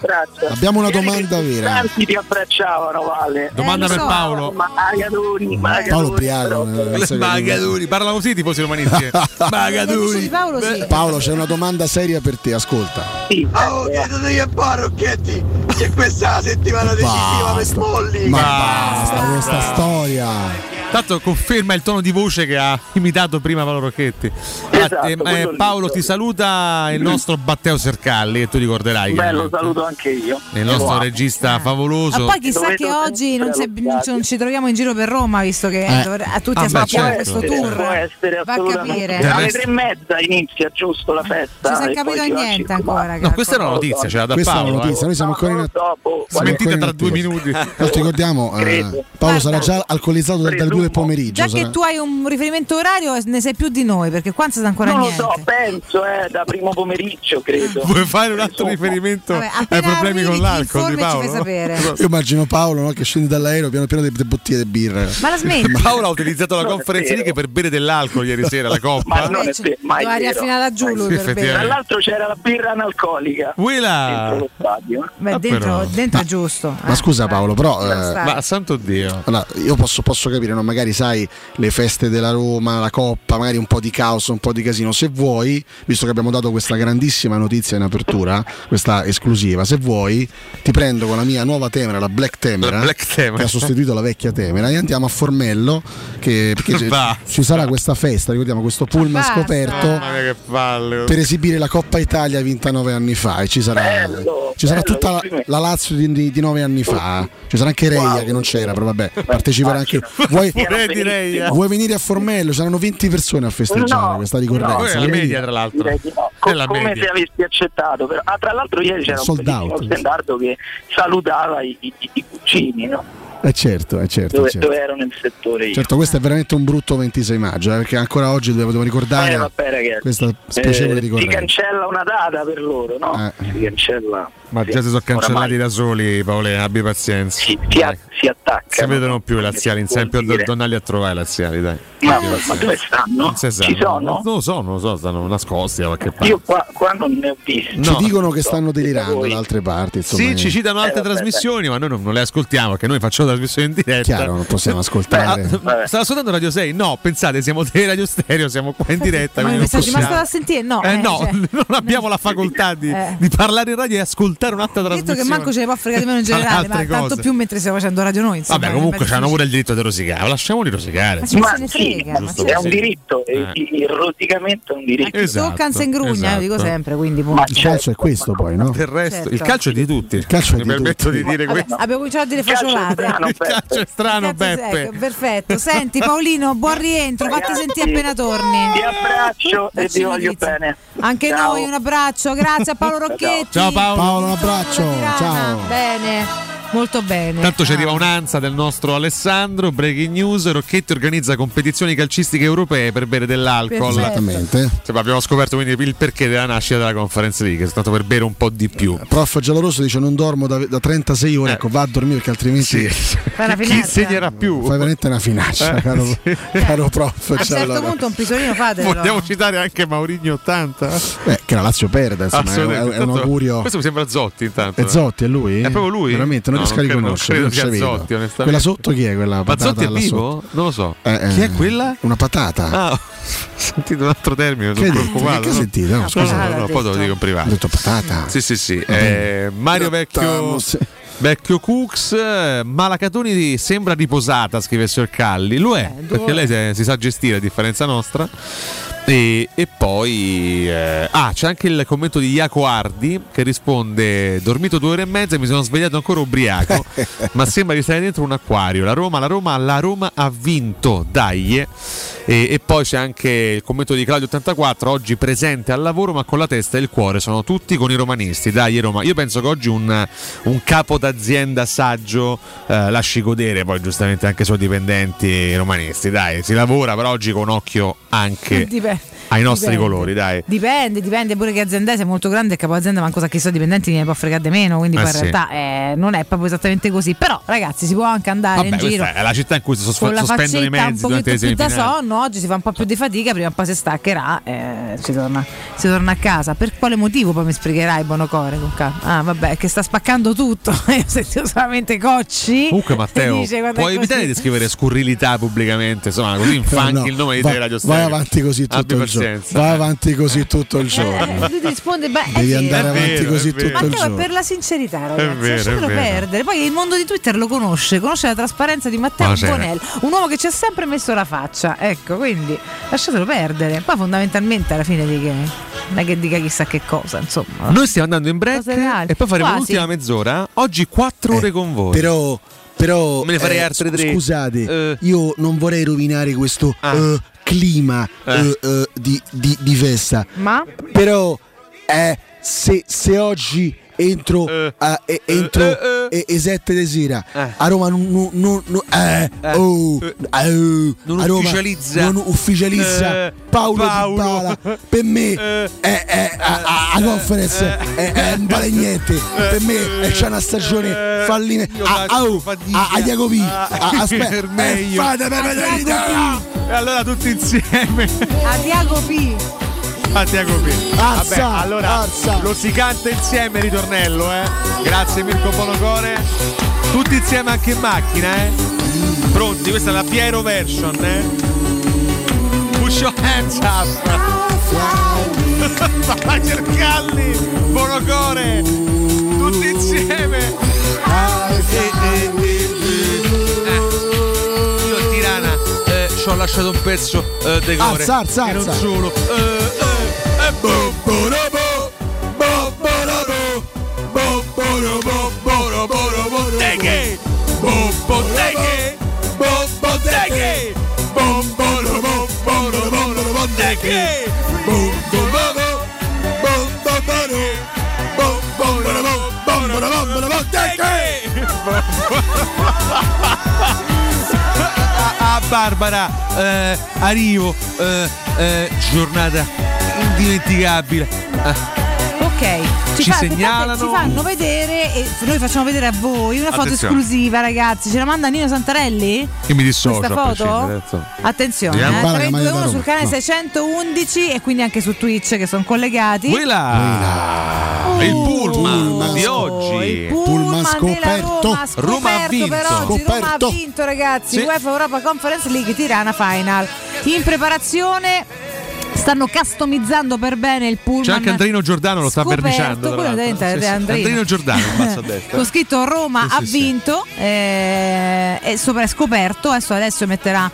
[0.49, 1.67] Abbiamo una domanda vera.
[1.73, 3.51] Tanti ti abbracciavano, Vale.
[3.53, 4.05] Domanda Eh, per so.
[4.05, 4.51] Paolo.
[4.51, 5.89] Magadoni, Magadoni.
[5.89, 6.67] Paolo Briago.
[6.93, 9.09] eh, Magaduri, parla così tifosi romanisti.
[9.49, 10.27] Magaduri.
[10.29, 10.85] Paolo sì.
[10.87, 13.03] Paolo, c'è una domanda seria per te, ascolta.
[13.53, 15.43] Oh, chiedetegli a Barocchetti
[15.77, 18.29] che questa è la settimana decisiva per Smolli.
[18.29, 20.67] Ma basta questa storia.
[20.91, 24.31] Tanto conferma il tono di voce che ha imitato prima Paolo Rocchetti.
[24.71, 25.55] Esatto, Ah, eh, lì.
[25.55, 29.13] Paolo ti saluta il nostro Matteo Sercalli, e tu ricorderai.
[29.13, 29.57] Bello, chiaramente.
[29.57, 30.39] saluto anche io.
[30.53, 30.99] Il nostro Wow.
[31.01, 32.21] regista favoloso.
[32.25, 35.69] Ma poi chissà che oggi non, sempre non ci troviamo in giro per Roma, visto
[35.69, 36.01] che Eh.
[36.03, 37.31] dovre- a tutti Ah, beh, aspettiamo certo.
[37.33, 37.81] questo Può tour.
[37.91, 39.17] essere Va a capire.
[39.31, 41.69] Alle tre e mezza inizia giusto la festa.
[41.71, 43.15] Non si è capito niente ancora.
[43.17, 44.69] No, questa è una notizia, ce l'ha da Questa è Paolo.
[44.73, 45.05] una notizia, eh.
[45.05, 47.27] noi siamo ancora in siamo Smentita tra due attesa.
[47.27, 47.51] minuti.
[47.77, 49.03] L'altro ricordiamo, eh.
[49.17, 51.33] Paolo sarà già alcolizzato dal- dalle due del pomeriggio.
[51.33, 54.45] Già che sarà- tu hai un riferimento orario, ne sai più di noi, perché qua
[54.45, 55.21] non si sa ancora Non lo niente.
[55.23, 57.81] so, penso, eh, da primo pomeriggio, credo.
[57.85, 61.47] Vuoi fare un altro riferimento Vabbè, ai problemi con l'alcol di Paolo?
[61.49, 65.05] Io immagino Paolo no, che scende dall'aereo piano piano delle bottiglie di birra.
[65.21, 65.71] Ma la smetti?
[65.81, 68.75] Paolo ha utilizzato la Non è conferenza lì che per bere dell'alcol ieri sera la
[68.75, 69.27] Ma coppa.
[69.27, 70.73] non è Eh, vero, mai doveva vero.
[70.73, 71.41] giù lui Sì, per effettivamente.
[71.49, 71.67] Tra bere.
[71.67, 74.33] l'altro c'era la birra analcolica dentro Willa!
[74.35, 75.03] lo stadio.
[75.03, 75.09] eh.
[75.17, 76.75] Beh, Ah, dentro, dentro è giusto.
[76.81, 77.27] Ma Eh, scusa eh.
[77.27, 78.13] Paolo, però eh.
[78.23, 79.21] Ma santo Dio.
[79.25, 80.63] allora, io posso, posso capire, no?
[80.63, 84.53] magari sai le feste della Roma, la Coppa, magari un po' di caos, un po'
[84.53, 84.93] di casino.
[84.93, 90.27] Se vuoi, visto che abbiamo dato questa grandissima notizia in apertura, questa esclusiva, se vuoi
[90.63, 93.35] ti prendo con la mia nuova Temera, la Black Temera, La Black Temera.
[93.37, 95.81] che ha sostituito la vecchia Temera, e andiamo a Formello,
[96.19, 96.77] che, perché
[97.25, 99.33] ci- sarà questa festa, ricordiamo questo pullman Basta.
[99.33, 99.99] scoperto
[100.45, 101.03] palle.
[101.03, 104.81] per esibire la Coppa Italia vinta nove anni fa e ci sarà, Bello, ci sarà
[104.81, 108.01] bello, tutta la, la Lazio di, di- di nove anni fa ci sarà anche Reia
[108.13, 108.23] Wow.
[108.25, 111.47] che non c'era però vabbè parteciperà anche vuoi, eh.
[111.49, 112.53] vuoi venire a Formello?
[112.53, 115.83] saranno 20 persone a festeggiare No, questa ricorrenza è la media, tra l'altro.
[115.83, 115.89] No.
[115.89, 115.99] È
[116.39, 117.03] Co- la come media.
[117.03, 118.07] se avessi accettato.
[118.07, 118.21] Però.
[118.23, 119.83] Ah, tra l'altro ieri c'era un Sold out.
[119.83, 120.57] stendardo che
[120.95, 123.03] salutava i, i, i cugini, no?
[123.41, 124.67] eh certo, eh certo, dove, certo.
[124.67, 125.73] dove ero nel settore io.
[125.73, 129.37] Certo, questo è veramente un brutto 26 maggio, eh, perché ancora oggi devo ricordare Eh,
[129.37, 130.01] vabbè, ragazzi.
[130.01, 131.37] questa spiacevole Eh, si ricorrenza.
[131.37, 133.27] cancella una data per loro, no?
[133.27, 133.43] Eh.
[133.53, 134.29] Si cancella.
[134.49, 137.39] Ma sì, già si sono cancellati oramai da soli, Paolo, abbi pazienza.
[137.39, 138.83] Si, si, a- si attacca.
[138.83, 140.43] Si vedono più i laziali, in sempre dire.
[140.43, 141.77] Donnelli a trovare i laziali, dai.
[142.01, 143.23] Ma, ma dove stanno?
[143.23, 143.99] Non si Ci no, sono?
[143.99, 146.27] Non lo so, non lo so, stanno nascosti da qualche parte.
[146.27, 147.81] Io qua, qua non ne ho visti.
[147.83, 147.97] Ci No.
[147.99, 149.97] dicono che stanno delirando da altre parti.
[149.97, 152.69] Insomma, Sì, eh, ci citano altre Eh, vabbè, trasmissioni, ma noi non, non le ascoltiamo,
[152.71, 154.01] perché noi facciamo la trasmissione in diretta.
[154.03, 155.43] chiaro, non possiamo Ah, ascoltare.
[155.61, 155.87] Vabbè.
[155.87, 156.73] stava ascoltando Radio 6?
[156.73, 159.41] No, pensate, siamo dei Radio Stereo, siamo qua in diretta.
[159.41, 160.15] Ma quindi mi non sta rimasto possiamo.
[160.15, 160.61] da sentire?
[160.61, 163.15] No, Eh, eh, no, cioè, non abbiamo la facoltà di, Eh.
[163.19, 163.99] di parlare in radio e
[164.39, 165.21] montare un'altra Detto trasmissione.
[165.21, 167.21] che manco ce ne può fregare di meno in generale, ma altre tanto cose.
[167.21, 168.37] più mentre stiamo facendo radio noi.
[168.39, 171.19] Insomma, Vabbè, comunque hanno pure il diritto di rosicare, lasciamoli rosicare.
[171.19, 172.11] Ma se ne frega?
[172.13, 172.51] Ma Giusto sì.
[172.51, 173.51] È un diritto, Eh.
[173.53, 175.17] il rosicamento è un diritto.
[175.17, 176.69] Esatto, Toccan se ingrugna, io dico esatto.
[176.69, 178.69] sempre, quindi Ma Il calcio è questo poi, no?
[178.69, 179.33] Del resto, Certo.
[179.33, 180.15] il calcio è di tutti.
[180.15, 181.17] Il calcio è Mi di permetto tutti.
[181.17, 181.75] di dire Vabbè, questo.
[181.75, 183.03] abbiamo cominciato a dire facciolate.
[183.27, 184.91] Il calcio è strano, Beppe.
[184.97, 185.57] perfetto.
[185.57, 188.71] Senti Paolino, buon rientro, fatti sentire appena torni.
[188.73, 190.75] Vi abbraccio e vi voglio bene.
[191.01, 193.47] Anche noi un abbraccio, grazie a Paolo Rocchetti.
[193.51, 194.28] Ciao Paolo.
[194.29, 194.85] Un abbraccio.
[195.17, 195.57] Ciao.
[195.67, 196.23] Bene,
[196.71, 197.41] molto bene.
[197.41, 197.75] Tanto ci Ah.
[197.75, 199.71] arriva un'ansa del nostro Alessandro.
[199.71, 203.89] Breaking news: Rocchetti organizza competizioni calcistiche europee per bere dell'alcol.
[203.89, 204.69] Esattamente.
[204.85, 207.65] Cioè, abbiamo scoperto quindi il perché della nascita della Conference League.
[207.65, 208.97] È stato per bere un po' di più.
[209.07, 212.85] Prof Giallorosso dice non dormo da, da 36 ore, ecco va a dormire perché altrimenti
[212.85, 212.89] Eh.
[212.89, 213.17] Sì.
[213.61, 214.59] Chi insegnerà più?
[214.61, 216.37] fai veramente una finaccia, Eh, caro, sì.
[216.51, 217.29] caro prof.
[217.31, 218.93] A un certo punto un pisolino fatelo.
[218.93, 220.91] Vogliamo citare anche Maurigno 80?
[221.25, 223.59] Eh, che la Lazio perde, insomma, è, è un augurio.
[223.61, 224.81] Questo mi sembra Zotti intanto.
[224.81, 225.59] È Zotti, è lui?
[225.61, 226.11] È proprio lui?
[226.11, 227.85] Veramente, non No, riesco a non credo- non credo non ci sia vedo.
[227.85, 228.43] Zotti, onestamente.
[228.43, 229.15] Quella sotto chi è?
[229.15, 230.17] Quella Ma patata Zotti è vivo?
[230.41, 230.43] sotto?
[230.51, 230.95] Non lo so.
[231.01, 231.95] Eh, eh, Chi è quella?
[232.01, 232.69] Una patata.
[232.71, 232.99] Ah, ho
[233.55, 235.41] sentito un altro termine, sono Che preoccupato.
[235.41, 235.95] Che hai sentito?
[235.95, 236.35] No, scusa.
[236.47, 237.49] no, no, no, poi te lo dico in Ho privato.
[237.49, 238.27] detto patata.
[238.27, 238.77] Sì, sì, sì.
[238.79, 240.57] Eh, Mario Vecchio.
[241.21, 242.15] Vecchio Cooks,
[242.63, 245.57] Malacatoni sembra riposata, scrive il Calli.
[245.57, 248.27] Lo è, Eh, perché lei si, si sa gestire a differenza nostra.
[249.09, 254.77] E, e poi eh, ah, c'è anche il commento di Iaco Ardi che risponde: Dormito
[254.77, 256.85] due ore e mezza e mi sono svegliato ancora ubriaco.
[257.33, 258.85] ma sembra di stare dentro un acquario.
[258.85, 261.57] La Roma, la Roma, la Roma ha vinto, dai.
[261.57, 261.67] eh.
[262.29, 266.37] E, e poi c'è anche il commento di Claudio84, oggi presente al lavoro ma con
[266.37, 268.51] la testa e il cuore, sono tutti con i romanisti.
[268.51, 270.07] Dai Roma, io penso che oggi un,
[270.43, 276.11] un capo d'azienda saggio eh, lasci godere poi giustamente anche i suoi dipendenti romanisti.
[276.11, 278.98] Dai, si lavora però oggi con occhio anche Dipende.
[279.29, 279.91] Ai nostri Dipende.
[279.91, 280.43] colori, dai.
[280.45, 283.51] Dipende, dipende pure che azienda è molto grande, il capo azienda manco sa chi sono
[283.55, 285.17] i dipendenti, ne può fregare di meno, quindi Eh poi sì.
[285.17, 287.13] in realtà eh, non è proprio esattamente così.
[287.15, 289.83] Però ragazzi si può anche andare Vabbè, in giro è la città in cui si
[289.83, 290.25] sosp- sospendono
[290.65, 291.93] i faccetta un mezzi durante le più da semifinali.
[292.07, 294.97] sonno, oggi si fa un po' più di fatica, prima o poi si staccherà e
[295.01, 296.53] si torna, si torna a casa.
[296.55, 298.97] Per quale motivo poi mi spiegherai Bonocore con calma?
[299.03, 302.67] Ah vabbè, che sta spaccando tutto, io sento solamente Cocci.
[302.69, 304.33] Comunque e Matteo, dice, "Guarda, puoi evitare così".
[304.33, 307.97] di scrivere scurrilità pubblicamente, insomma, così infanchi No, il nome di va- te Radio Vai
[307.97, 308.05] Stereo.
[308.07, 309.18] avanti così tutto Abbi il giorno.
[309.19, 309.59] Pazienza.
[309.59, 311.47] Vai avanti così tutto il Eh, giorno.
[311.47, 314.15] lui ti risponde, beh, Devi andare avanti vero, così tutto il Matteo giorno.
[314.15, 315.37] per la sincerità, ragazzi.
[315.39, 316.43] vero, lasciatelo perdere.
[316.43, 319.49] Poi il mondo di Twitter lo conosce, conosce la trasparenza di Matteo Ma c'è.
[319.49, 321.77] Bonello, un uomo che ci ha sempre messo la faccia.
[321.79, 322.57] Ecco, quindi
[322.89, 323.81] lasciatelo perdere.
[323.81, 327.69] Poi fondamentalmente alla fine di che non è che dica chissà che cosa, insomma.
[327.69, 328.67] Noi stiamo andando in break
[329.07, 329.57] e poi faremo Quasi.
[329.73, 330.47] l'ultima mezz'ora.
[330.55, 331.89] Oggi 4 ore con voi.
[331.89, 332.39] Eh, Però,
[332.75, 334.11] però Me ne farei eh, altre tre.
[334.11, 334.97] Scusate, Eh.
[335.01, 336.95] io non vorrei rovinare questo Ah.
[336.95, 338.31] eh, clima Eh.
[338.49, 340.25] eh, eh, di, di- di festa.
[340.35, 341.37] Ma Però
[341.85, 344.73] eh, se, se oggi entro Eh.
[344.77, 347.47] a, e- entro Eh, eh, e, sette di sera Eh.
[347.57, 349.53] a Roma non, non- non- non- eh, Eh.
[349.55, 350.15] oh, Eh.
[350.31, 352.01] eh, Non Roma ufficializza.
[352.09, 354.09] non ufficializza Eh, Paolo, Paolo.
[354.13, 354.57] Di Bala
[354.89, 355.69] per me Eh.
[355.81, 360.27] è, è- a, a- a conference è, è- non vale niente per me è c'è
[360.27, 363.67] una stagione fallimento Io a, a, oh, a, Jacopi Ah,
[364.01, 365.01] aspetta per eh, meglio.
[365.01, 368.07] fate per vedere l'idea E allora tutti insieme.
[368.45, 369.35] a Diago P.
[370.13, 370.71] A Tiago P.
[370.97, 372.39] Arsa, Vabbè, allora arsa.
[372.41, 374.43] lo si canta insieme ritornello, eh.
[374.83, 376.17] Grazie Mirko Bonocore.
[376.91, 378.51] Tutti insieme anche in macchina, eh.
[379.31, 379.69] Pronti?
[379.69, 381.23] Questa è la Piero version, eh.
[382.79, 383.87] Push your hands up.
[386.25, 387.37] Vai cercalli,
[387.71, 388.61] Bonocore.
[388.63, 390.37] Tutti insieme.
[390.37, 391.57] Eh.
[394.87, 395.53] Io a Tirana
[395.85, 398.01] eh, ci ho lasciato un pezzo eh, di core.
[398.03, 399.13] Alza, alza, E non solo.
[399.13, 399.98] Eh, eh,
[421.61, 421.75] Ha
[422.09, 422.21] ha
[423.21, 423.98] ha ha!
[425.47, 429.45] Barbara eh, arrivo eh, eh, giornata
[430.01, 431.07] indimenticabile.
[431.45, 431.88] Eh,
[432.41, 433.77] Ok, Ci fa- segnalano.
[433.77, 436.97] Ci fanno vedere e noi facciamo vedere a voi una foto Attenzione.
[436.99, 437.89] esclusiva, ragazzi.
[437.91, 439.27] Ce la manda Nino Santarelli?
[439.47, 440.81] io mi dissocio Questa foto?
[441.21, 443.09] Attenzione, eh, Guarda che maglia da 321 sul canale No.
[443.09, 446.29] 611 e quindi anche su Twitch che sono collegati.
[446.29, 449.13] Quella il pullman Pullman.
[449.13, 451.41] di Oh, oggi il Pullman pullman della scoperto.
[451.41, 452.47] Roma, Roma ha scoperto vinto.
[452.47, 452.69] per oggi.
[452.69, 453.49] Roma ha Scoperto.
[453.49, 454.43] vinto ragazzi Sì.
[454.45, 456.67] UEFA Europa Conference League Tirana Final
[457.03, 458.25] in preparazione
[458.93, 461.03] stanno customizzando per bene il pullman.
[461.03, 462.99] C'è anche Andrino Giordano, lo sta verniciando.
[463.15, 463.65] Sì, sì.
[463.65, 463.93] Andrino.
[463.93, 465.35] Andrino Giordano, basso a destra.
[465.37, 469.49] Con scritto Roma Sì, ha vinto eh, e sopra è scoperto.
[469.49, 470.51] Adesso, adesso metterà.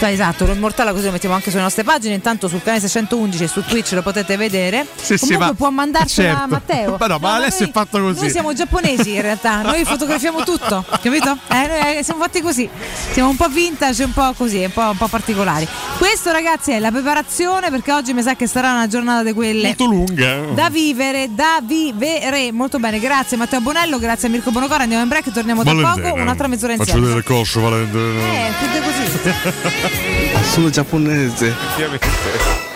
[0.00, 2.14] Esatto, lo immortala così lo mettiamo anche sulle nostre pagine.
[2.14, 4.86] Intanto sul canale 611 e su Twitch lo potete vedere.
[4.96, 6.48] Sì, sì, Comunque ma- può mandarsela certo.
[6.48, 6.96] Matteo.
[7.00, 8.20] Ma no, ma adesso è fatto così.
[8.20, 11.36] Noi siamo giapponesi in realtà, noi fotografiamo tutto, capito?
[11.48, 12.68] Eh, noi, eh, siamo fatti così.
[13.12, 15.66] Siamo un po' vintage, un po' così, un po', un po' particolari.
[15.98, 19.68] Questo, ragazzi, è la preparazione perché oggi mi sa che sarà una giornata di quelle.
[19.68, 20.38] Molto lunga.
[20.54, 22.52] Da vivere, da vivere.
[22.52, 24.82] Molto bene, grazie Matteo Bonello, grazie a Mirko Bonocora.
[24.82, 26.14] Andiamo in break, torniamo tra poco.
[26.14, 27.00] Un'altra mezz'ora Faccio insieme.
[27.00, 28.20] vedere il coscio, Valentino.
[28.20, 29.74] Eh, chiude così.
[30.54, 31.48] そのジャポネーゼ。
[31.80, 32.75] やめて。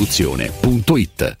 [0.05, 1.40] zampettidistribuzione.it.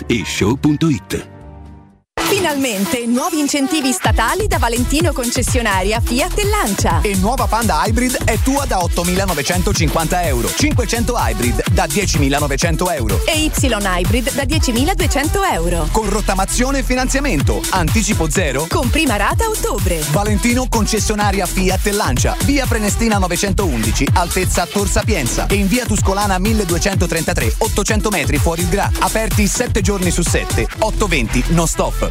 [0.07, 1.30] whatishow.it.
[2.29, 7.01] Finalmente nuovi incentivi statali da Valentino concessionaria Fiat e Lancia.
[7.01, 10.49] E nuova Panda Hybrid è tua da 8.950 euro.
[10.53, 13.21] 500 Hybrid da 10.900 euro.
[13.25, 15.87] E Y Hybrid da 10.200 euro.
[15.91, 17.61] Con rottamazione e finanziamento.
[17.71, 18.65] Anticipo zero.
[18.69, 20.01] Con prima rata a ottobre.
[20.11, 22.35] Valentino concessionaria Fiat e Lancia.
[22.45, 25.47] Via Prenestina 911, altezza Tor Sapienza.
[25.47, 28.89] E in via Tuscolana 1233, 800 metri fuori il Gra.
[28.99, 30.67] Aperti 7 giorni su 7.
[30.79, 32.10] 820 non stop.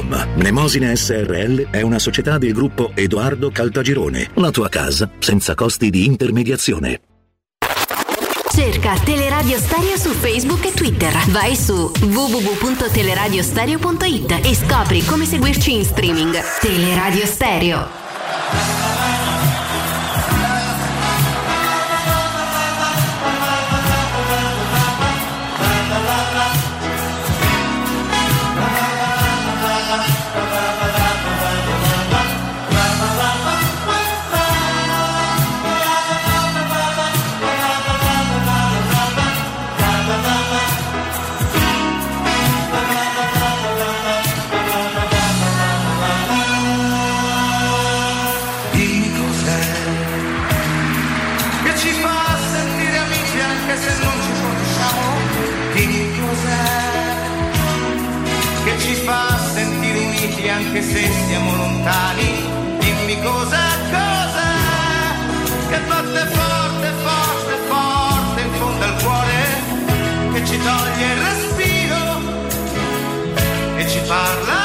[0.00, 0.28] www.keicalt.com.
[0.36, 4.30] Mnemosine SRL è una società del gruppo Edoardo Caltagirone.
[4.34, 7.00] La tua casa senza costi di intermediazione.
[8.52, 11.12] Cerca Teleradio Stereo su Facebook e Twitter.
[11.28, 16.36] Vai su www.teleradiostereo.it e scopri come seguirci in streaming.
[16.60, 18.89] Teleradio Stereo.
[61.80, 62.78] Lontani.
[62.78, 64.58] Dimmi cos'è, cos'è
[65.68, 69.42] che batte forte, forte, forte in fondo al cuore,
[70.32, 72.18] che ci toglie il respiro
[73.76, 74.59] e ci parla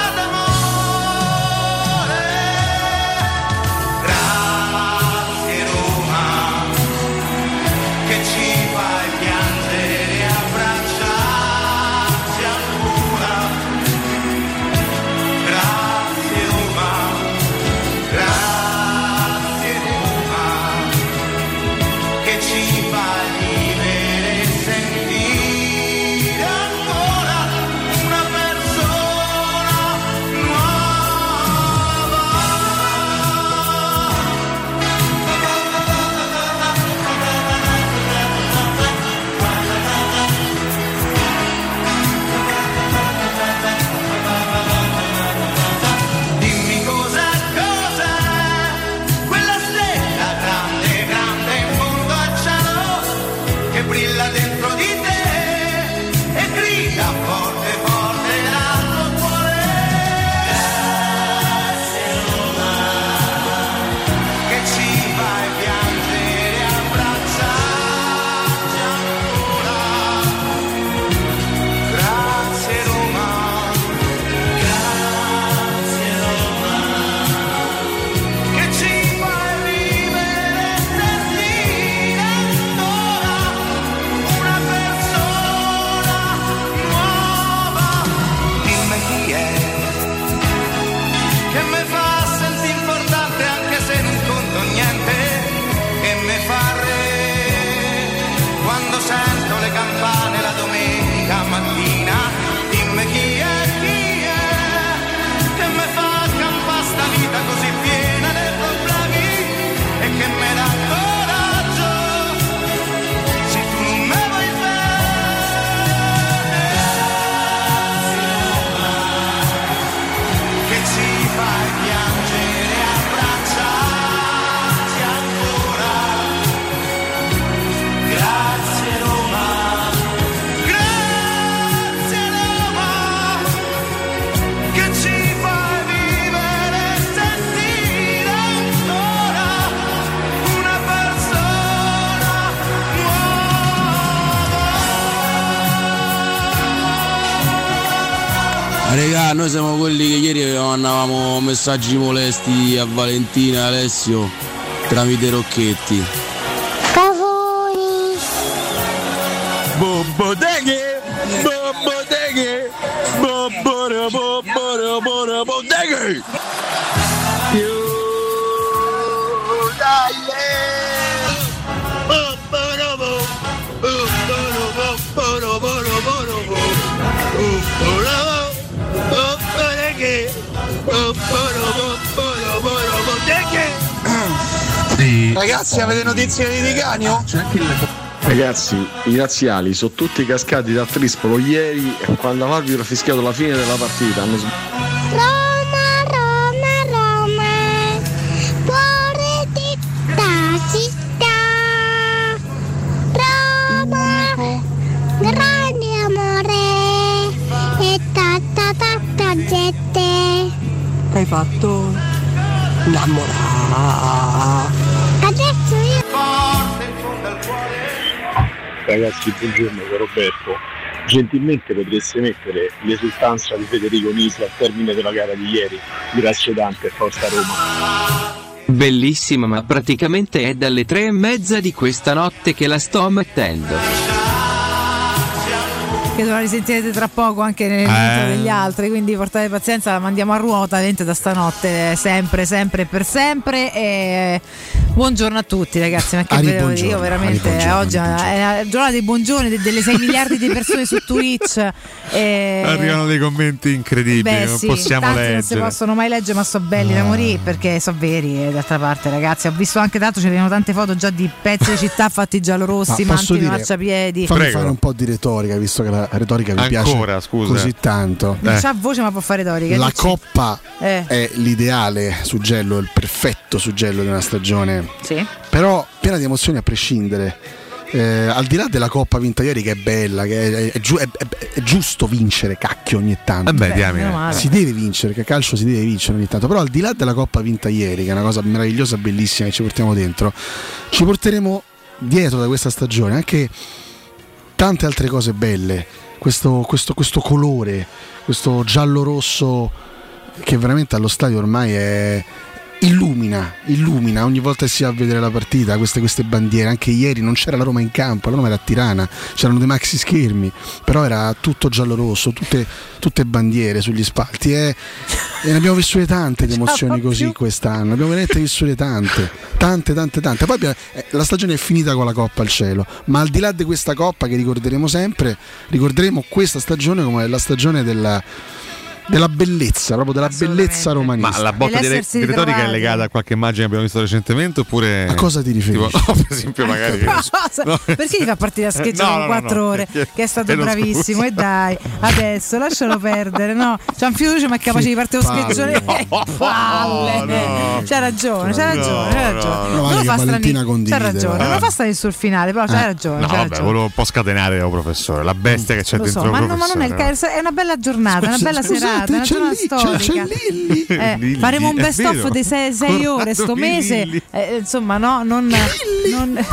[151.55, 154.29] messaggi molesti a Valentina e Alessio
[154.89, 156.03] tramite Rocchetti.
[159.77, 161.01] Bombodeghe
[161.85, 162.54] Botteghe!
[185.35, 187.21] Ragazzi, avete notizie di Canio?
[188.21, 193.53] Ragazzi, i razziali sono tutti cascati da Trispolo ieri quando Fabio ha fischiato la fine
[193.53, 194.21] della partita.
[194.21, 194.84] Hanno sb-
[219.05, 220.57] Ragazzi, buongiorno da Roberto.
[221.05, 225.79] Gentilmente potreste mettere l'esultanza di Federico Nisa al termine della gara di ieri.
[226.15, 228.33] Grazie tante, forza Roma.
[228.65, 234.14] Bellissima ma praticamente è dalle tre e mezza di questa notte che la sto mettendo.
[236.15, 238.35] Che la risentirete tra poco anche nel Eh.
[238.37, 242.83] degli altri, quindi portate pazienza, la mandiamo a ruota ovviamente da stanotte, eh, sempre, sempre
[242.83, 243.73] e per sempre.
[243.73, 244.39] E
[244.93, 248.91] buongiorno a tutti ragazzi, ma che Ari, io veramente Ari, buongiorno, oggi è la giornata
[248.91, 251.57] dei buongiorni de- delle 6 miliardi di persone su Twitch.
[252.11, 255.59] e- Arrivano dei commenti incredibili, Beh, non sì, possiamo tanti non si leggere.
[255.59, 258.41] possono mai leggere, ma so belli da morire perché so veri.
[258.47, 261.71] E d'altra parte, ragazzi, ho visto anche tanto ci vengono tante foto già di pezzi
[261.71, 264.27] di città fatti giallorossi, Ma manti, dire- marciapiedi.
[264.27, 267.53] Fammi fare un po' di retorica, visto che la retorica vi piace Ancora, scusa.
[267.53, 268.37] così tanto.
[268.41, 269.77] Non c'ha voce, ma può fare retorica.
[269.77, 269.97] La dici?
[270.01, 271.05] coppa Eh.
[271.05, 274.87] è l'ideale suggello, il perfetto suggello di una stagione.
[275.01, 275.25] Sì.
[275.49, 277.37] Però piena di emozioni a prescindere.
[277.91, 280.99] Eh, al di là della coppa vinta ieri, che è bella, che è, è giu-
[280.99, 283.51] è- è- è giusto vincere, cacchio, ogni tanto.
[283.51, 286.47] Eh beh, Beh, si deve vincere, che calcio si deve vincere ogni tanto.
[286.47, 289.53] Però al di là della coppa vinta ieri, che è una cosa meravigliosa, bellissima che
[289.53, 290.33] ci portiamo dentro,
[290.89, 291.63] ci porteremo
[291.99, 293.47] dietro da questa stagione anche
[294.55, 295.85] tante altre cose belle.
[296.17, 297.85] Questo, questo- questo colore,
[298.23, 299.71] questo giallo-rosso
[300.43, 302.25] che veramente allo stadio ormai è.
[302.85, 306.69] Illumina, illumina ogni volta che si va a vedere la partita, queste, queste bandiere.
[306.69, 309.67] Anche ieri non c'era la Roma in campo, la Roma era a Tirana, c'erano dei
[309.67, 310.51] maxi schermi,
[310.83, 312.63] però era tutto giallo-rosso, tutte,
[312.99, 314.53] tutte bandiere sugli spalti.
[314.53, 314.75] E,
[315.43, 320.21] e ne abbiamo vissute tante di emozioni così quest'anno, abbiamo veramente vissute tante, tante, tante,
[320.21, 320.45] tante.
[320.45, 323.39] Poi abbiamo- eh, la stagione è finita con la Coppa al cielo, ma al di
[323.39, 325.35] là di questa Coppa che ricorderemo sempre,
[325.69, 328.21] ricorderemo questa stagione come la stagione della,
[329.07, 331.29] della bellezza, proprio della bellezza romanista.
[331.29, 333.99] Ma la botta di, re- di retorica è legata a qualche immagine che abbiamo visto
[333.99, 335.07] recentemente oppure...
[335.07, 335.87] A cosa ti riferisci?
[335.87, 337.03] Tipo, no, per esempio magari...
[337.03, 337.79] Cosa?
[337.85, 339.87] Perché ti fa partire a scheggiare No, no, no, quattro no, ore?
[339.91, 341.21] che è stato bravissimo.
[341.21, 341.25] scusa.
[341.27, 343.53] E dai, adesso lascialo perdere.
[343.53, 345.81] No, c'ha un fiducia, ma è capace di partire lo scheggione.
[346.37, 347.25] Palle.
[347.25, 347.83] no.
[347.85, 349.69] C'ha ragione, c'ha ragione, c'ha ragione.
[349.69, 351.93] No, Non vale lo che fa Valentina strani- C'ha condivide, ragione, non lo fa stare
[351.93, 353.19] sul finale, però c'ha ragione.
[353.21, 356.81] No, vabbè, volevo un po' scatenare professore, la bestia che c'è dentro ma, no- non
[356.81, 359.57] è il caso, è una bella giornata, una bella scusate, serata, una c'è giornata lì,
[359.67, 360.25] c'è- storica.
[360.25, 360.85] c'è Lilli.
[360.87, 362.29] Eh, Lilli, faremo un best of vero.
[362.29, 364.21] dei 6 ore Corrado sto mese.
[364.31, 365.47] Eh, insomma, no, non,
[366.11, 366.45] non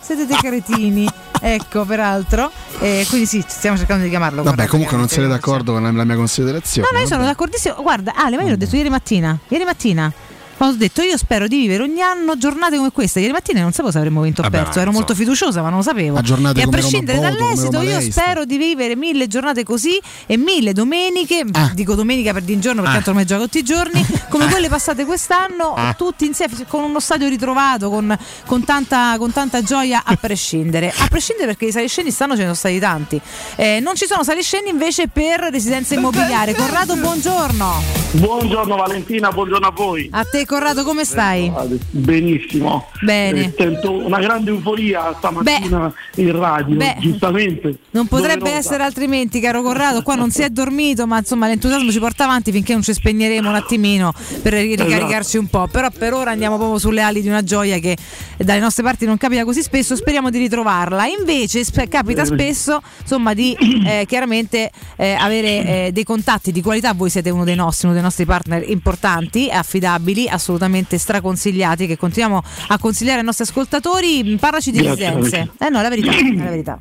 [0.00, 1.08] siete dei cretini.
[1.40, 2.50] Ecco, peraltro.
[2.80, 4.36] Eh, quindi sì, stiamo cercando di chiamarlo.
[4.42, 6.88] Vabbè, guardate, comunque non siete chiamate- d'accordo con la, la mia considerazione.
[6.90, 7.76] No, no, io sono d'accordissimo.
[7.82, 9.38] Guarda, Ale, ma io l'ho detto ieri mattina.
[9.48, 10.10] Ieri mattina.
[10.56, 13.20] Quando ho detto io spero di vivere ogni anno giornate come queste.
[13.20, 14.78] Ieri mattina non sapevo se avremmo vinto o perso.
[14.80, 16.16] Ero molto fiduciosa, ma non lo sapevo.
[16.18, 20.00] A giornate e a prescindere come dall'esito, Roma io spero di vivere mille giornate così
[20.26, 21.44] e mille domeniche.
[21.74, 23.02] Dico domenica per di un giorno, perché Ah.
[23.08, 24.04] ormai gioco tutti i giorni.
[24.30, 25.92] Come quelle passate quest'anno, Ah.
[25.94, 28.16] tutti insieme, con uno stadio ritrovato, con,
[28.46, 30.92] con tanta, con tanta gioia, a prescindere.
[30.96, 33.20] A prescindere perché i saliscendi stanno ce ne sono stati tanti.
[33.56, 36.54] Eh, non ci sono saliscendi invece per residenza immobiliare.
[36.54, 37.82] Corrado, buongiorno.
[38.12, 40.08] Buongiorno Valentina, buongiorno a voi.
[40.12, 41.52] A te Corrado come stai?
[41.90, 42.88] Benissimo.
[43.00, 43.46] Bene.
[43.46, 46.96] Eh, sento una grande euforia stamattina in radio, Beh.
[47.00, 47.78] giustamente.
[47.90, 48.58] Non potrebbe doverosa.
[48.58, 50.02] essere altrimenti, caro Corrado.
[50.02, 53.48] Qua non si è dormito, ma insomma l'entusiasmo ci porta avanti finché non ci spegneremo
[53.48, 55.66] un attimino per ri- ricaricarci un po'.
[55.66, 57.96] Però per ora andiamo proprio sulle ali di una gioia che
[58.38, 59.96] dalle nostre parti non capita così spesso.
[59.96, 61.06] Speriamo di ritrovarla.
[61.06, 63.56] Invece sp- capita spesso insomma di
[63.86, 66.92] eh, chiaramente eh, avere eh, dei contatti di qualità.
[66.94, 72.42] Voi siete uno dei nostri, uno dei nostri partner importanti, affidabili, assolutamente straconsigliati che continuiamo
[72.68, 74.36] a consigliare ai nostri ascoltatori.
[74.38, 75.50] Parlaci di Grazie, residenze.
[75.58, 76.78] Eh no, la verità, la verità.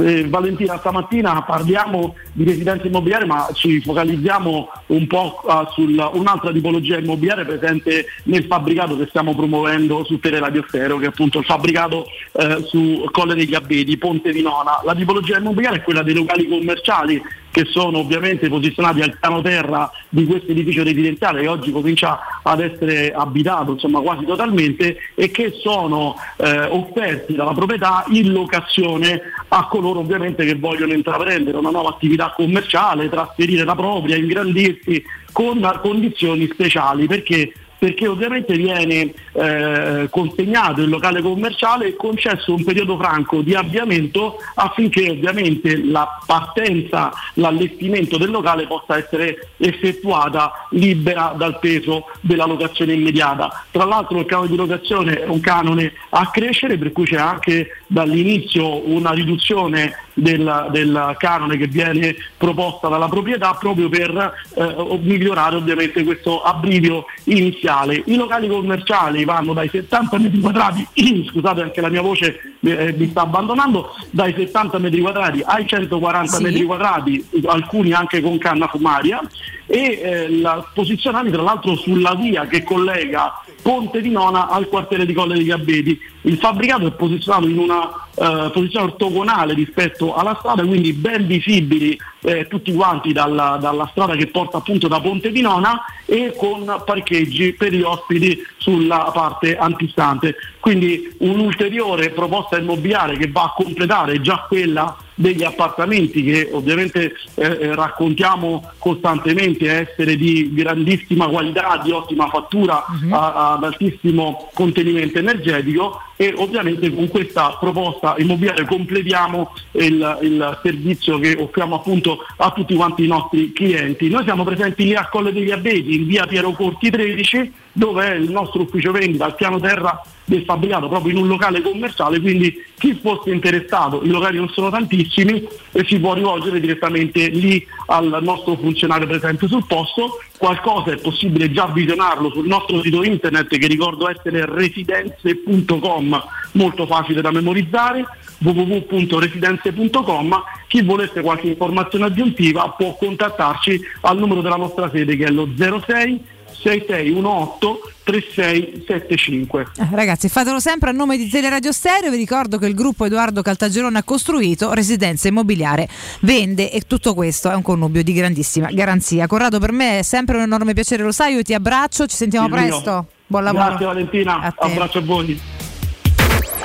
[0.00, 6.52] Eh, Valentina, stamattina parliamo di residenza immobiliare ma ci focalizziamo un po' ah, su un'altra
[6.52, 11.40] tipologia immobiliare presente nel fabbricato che stiamo promuovendo su Tele Radio Stereo, che è appunto
[11.40, 14.80] il fabbricato eh, su Colle degli Abbedi, Ponte di Nona.
[14.84, 17.22] La tipologia immobiliare è quella dei locali commerciali
[17.58, 22.60] che sono ovviamente posizionati al piano terra di questo edificio residenziale che oggi comincia ad
[22.60, 29.66] essere abitato insomma, quasi totalmente e che sono eh, offerti dalla proprietà in locazione a
[29.66, 36.48] coloro ovviamente che vogliono intraprendere una nuova attività commerciale, trasferire la propria, ingrandirsi con condizioni
[36.52, 43.40] speciali perché perché ovviamente viene eh, consegnato il locale commerciale e concesso un periodo franco
[43.40, 52.06] di avviamento affinché ovviamente la partenza, l'allestimento del locale possa essere effettuata libera dal peso
[52.20, 53.64] della locazione immediata.
[53.70, 57.68] Tra l'altro il canone di locazione è un canone a crescere per cui c'è anche
[57.86, 65.56] dall'inizio una riduzione del, del canone che viene proposta dalla proprietà proprio per eh, migliorare
[65.56, 67.67] ovviamente questo abbrivio iniziale.
[67.68, 70.86] I locali commerciali vanno dai 70 metri quadrati,
[71.30, 76.36] scusate anche la mia voce eh, mi sta abbandonando, dai 70 metri quadrati ai 140
[76.36, 76.42] Sì.
[76.42, 79.20] metri quadrati, alcuni anche con canna fumaria
[79.66, 85.04] e eh, la- posizionati tra l'altro sulla via che collega Ponte di Nona al quartiere
[85.04, 86.00] di Colle degli Abbeti.
[86.22, 91.98] Il fabbricato è posizionato in una eh, posizione ortogonale rispetto alla strada, quindi ben visibili
[92.22, 96.82] eh, tutti quanti dalla, dalla strada che porta appunto da Ponte di Nona e con
[96.84, 100.36] parcheggi per gli ospiti sulla parte antistante.
[100.60, 107.44] Quindi un'ulteriore proposta immobiliare che va a completare già quella degli appartamenti che ovviamente eh,
[107.44, 116.00] eh, raccontiamo costantemente essere di grandissima qualità, di ottima fattura, a- ad altissimo contenimento energetico
[116.20, 122.74] e ovviamente con questa proposta immobiliare completiamo il, il servizio che offriamo appunto a tutti
[122.74, 124.08] quanti i nostri clienti.
[124.08, 128.14] Noi siamo presenti lì a Colle degli Abbeti in via Piero Corti 13 dove è
[128.16, 132.62] il nostro ufficio vendita al piano terra del fabbricato proprio in un locale commerciale, quindi
[132.78, 138.18] chi fosse interessato, i locali non sono tantissimi e si può rivolgere direttamente lì al
[138.20, 140.18] nostro funzionario presente sul posto.
[140.36, 147.22] Qualcosa è possibile già visionarlo sul nostro sito internet che ricordo essere residenze.com, molto facile
[147.22, 148.04] da memorizzare,
[148.38, 150.42] www.residenze.com.
[150.68, 155.48] Chi volesse qualche informazione aggiuntiva può contattarci al numero della nostra sede che è lo
[155.56, 159.66] 06 6618 3675.
[159.76, 162.10] Eh, Ragazzi, fatelo sempre a nome di Teleradio Stereo.
[162.10, 165.88] Vi ricordo che il gruppo Edoardo Caltagirone ha costruito residenza immobiliare,
[166.20, 169.26] vende e tutto questo è un connubio di grandissima garanzia.
[169.26, 171.34] Corrado, per me è sempre un enorme piacere, lo sai.
[171.34, 172.62] Io ti abbraccio, ci sentiamo Il mio.
[172.62, 173.06] presto.
[173.26, 173.64] Buon lavoro.
[173.66, 174.66] Grazie Valentina, A te.
[174.66, 175.40] abbraccio a voi.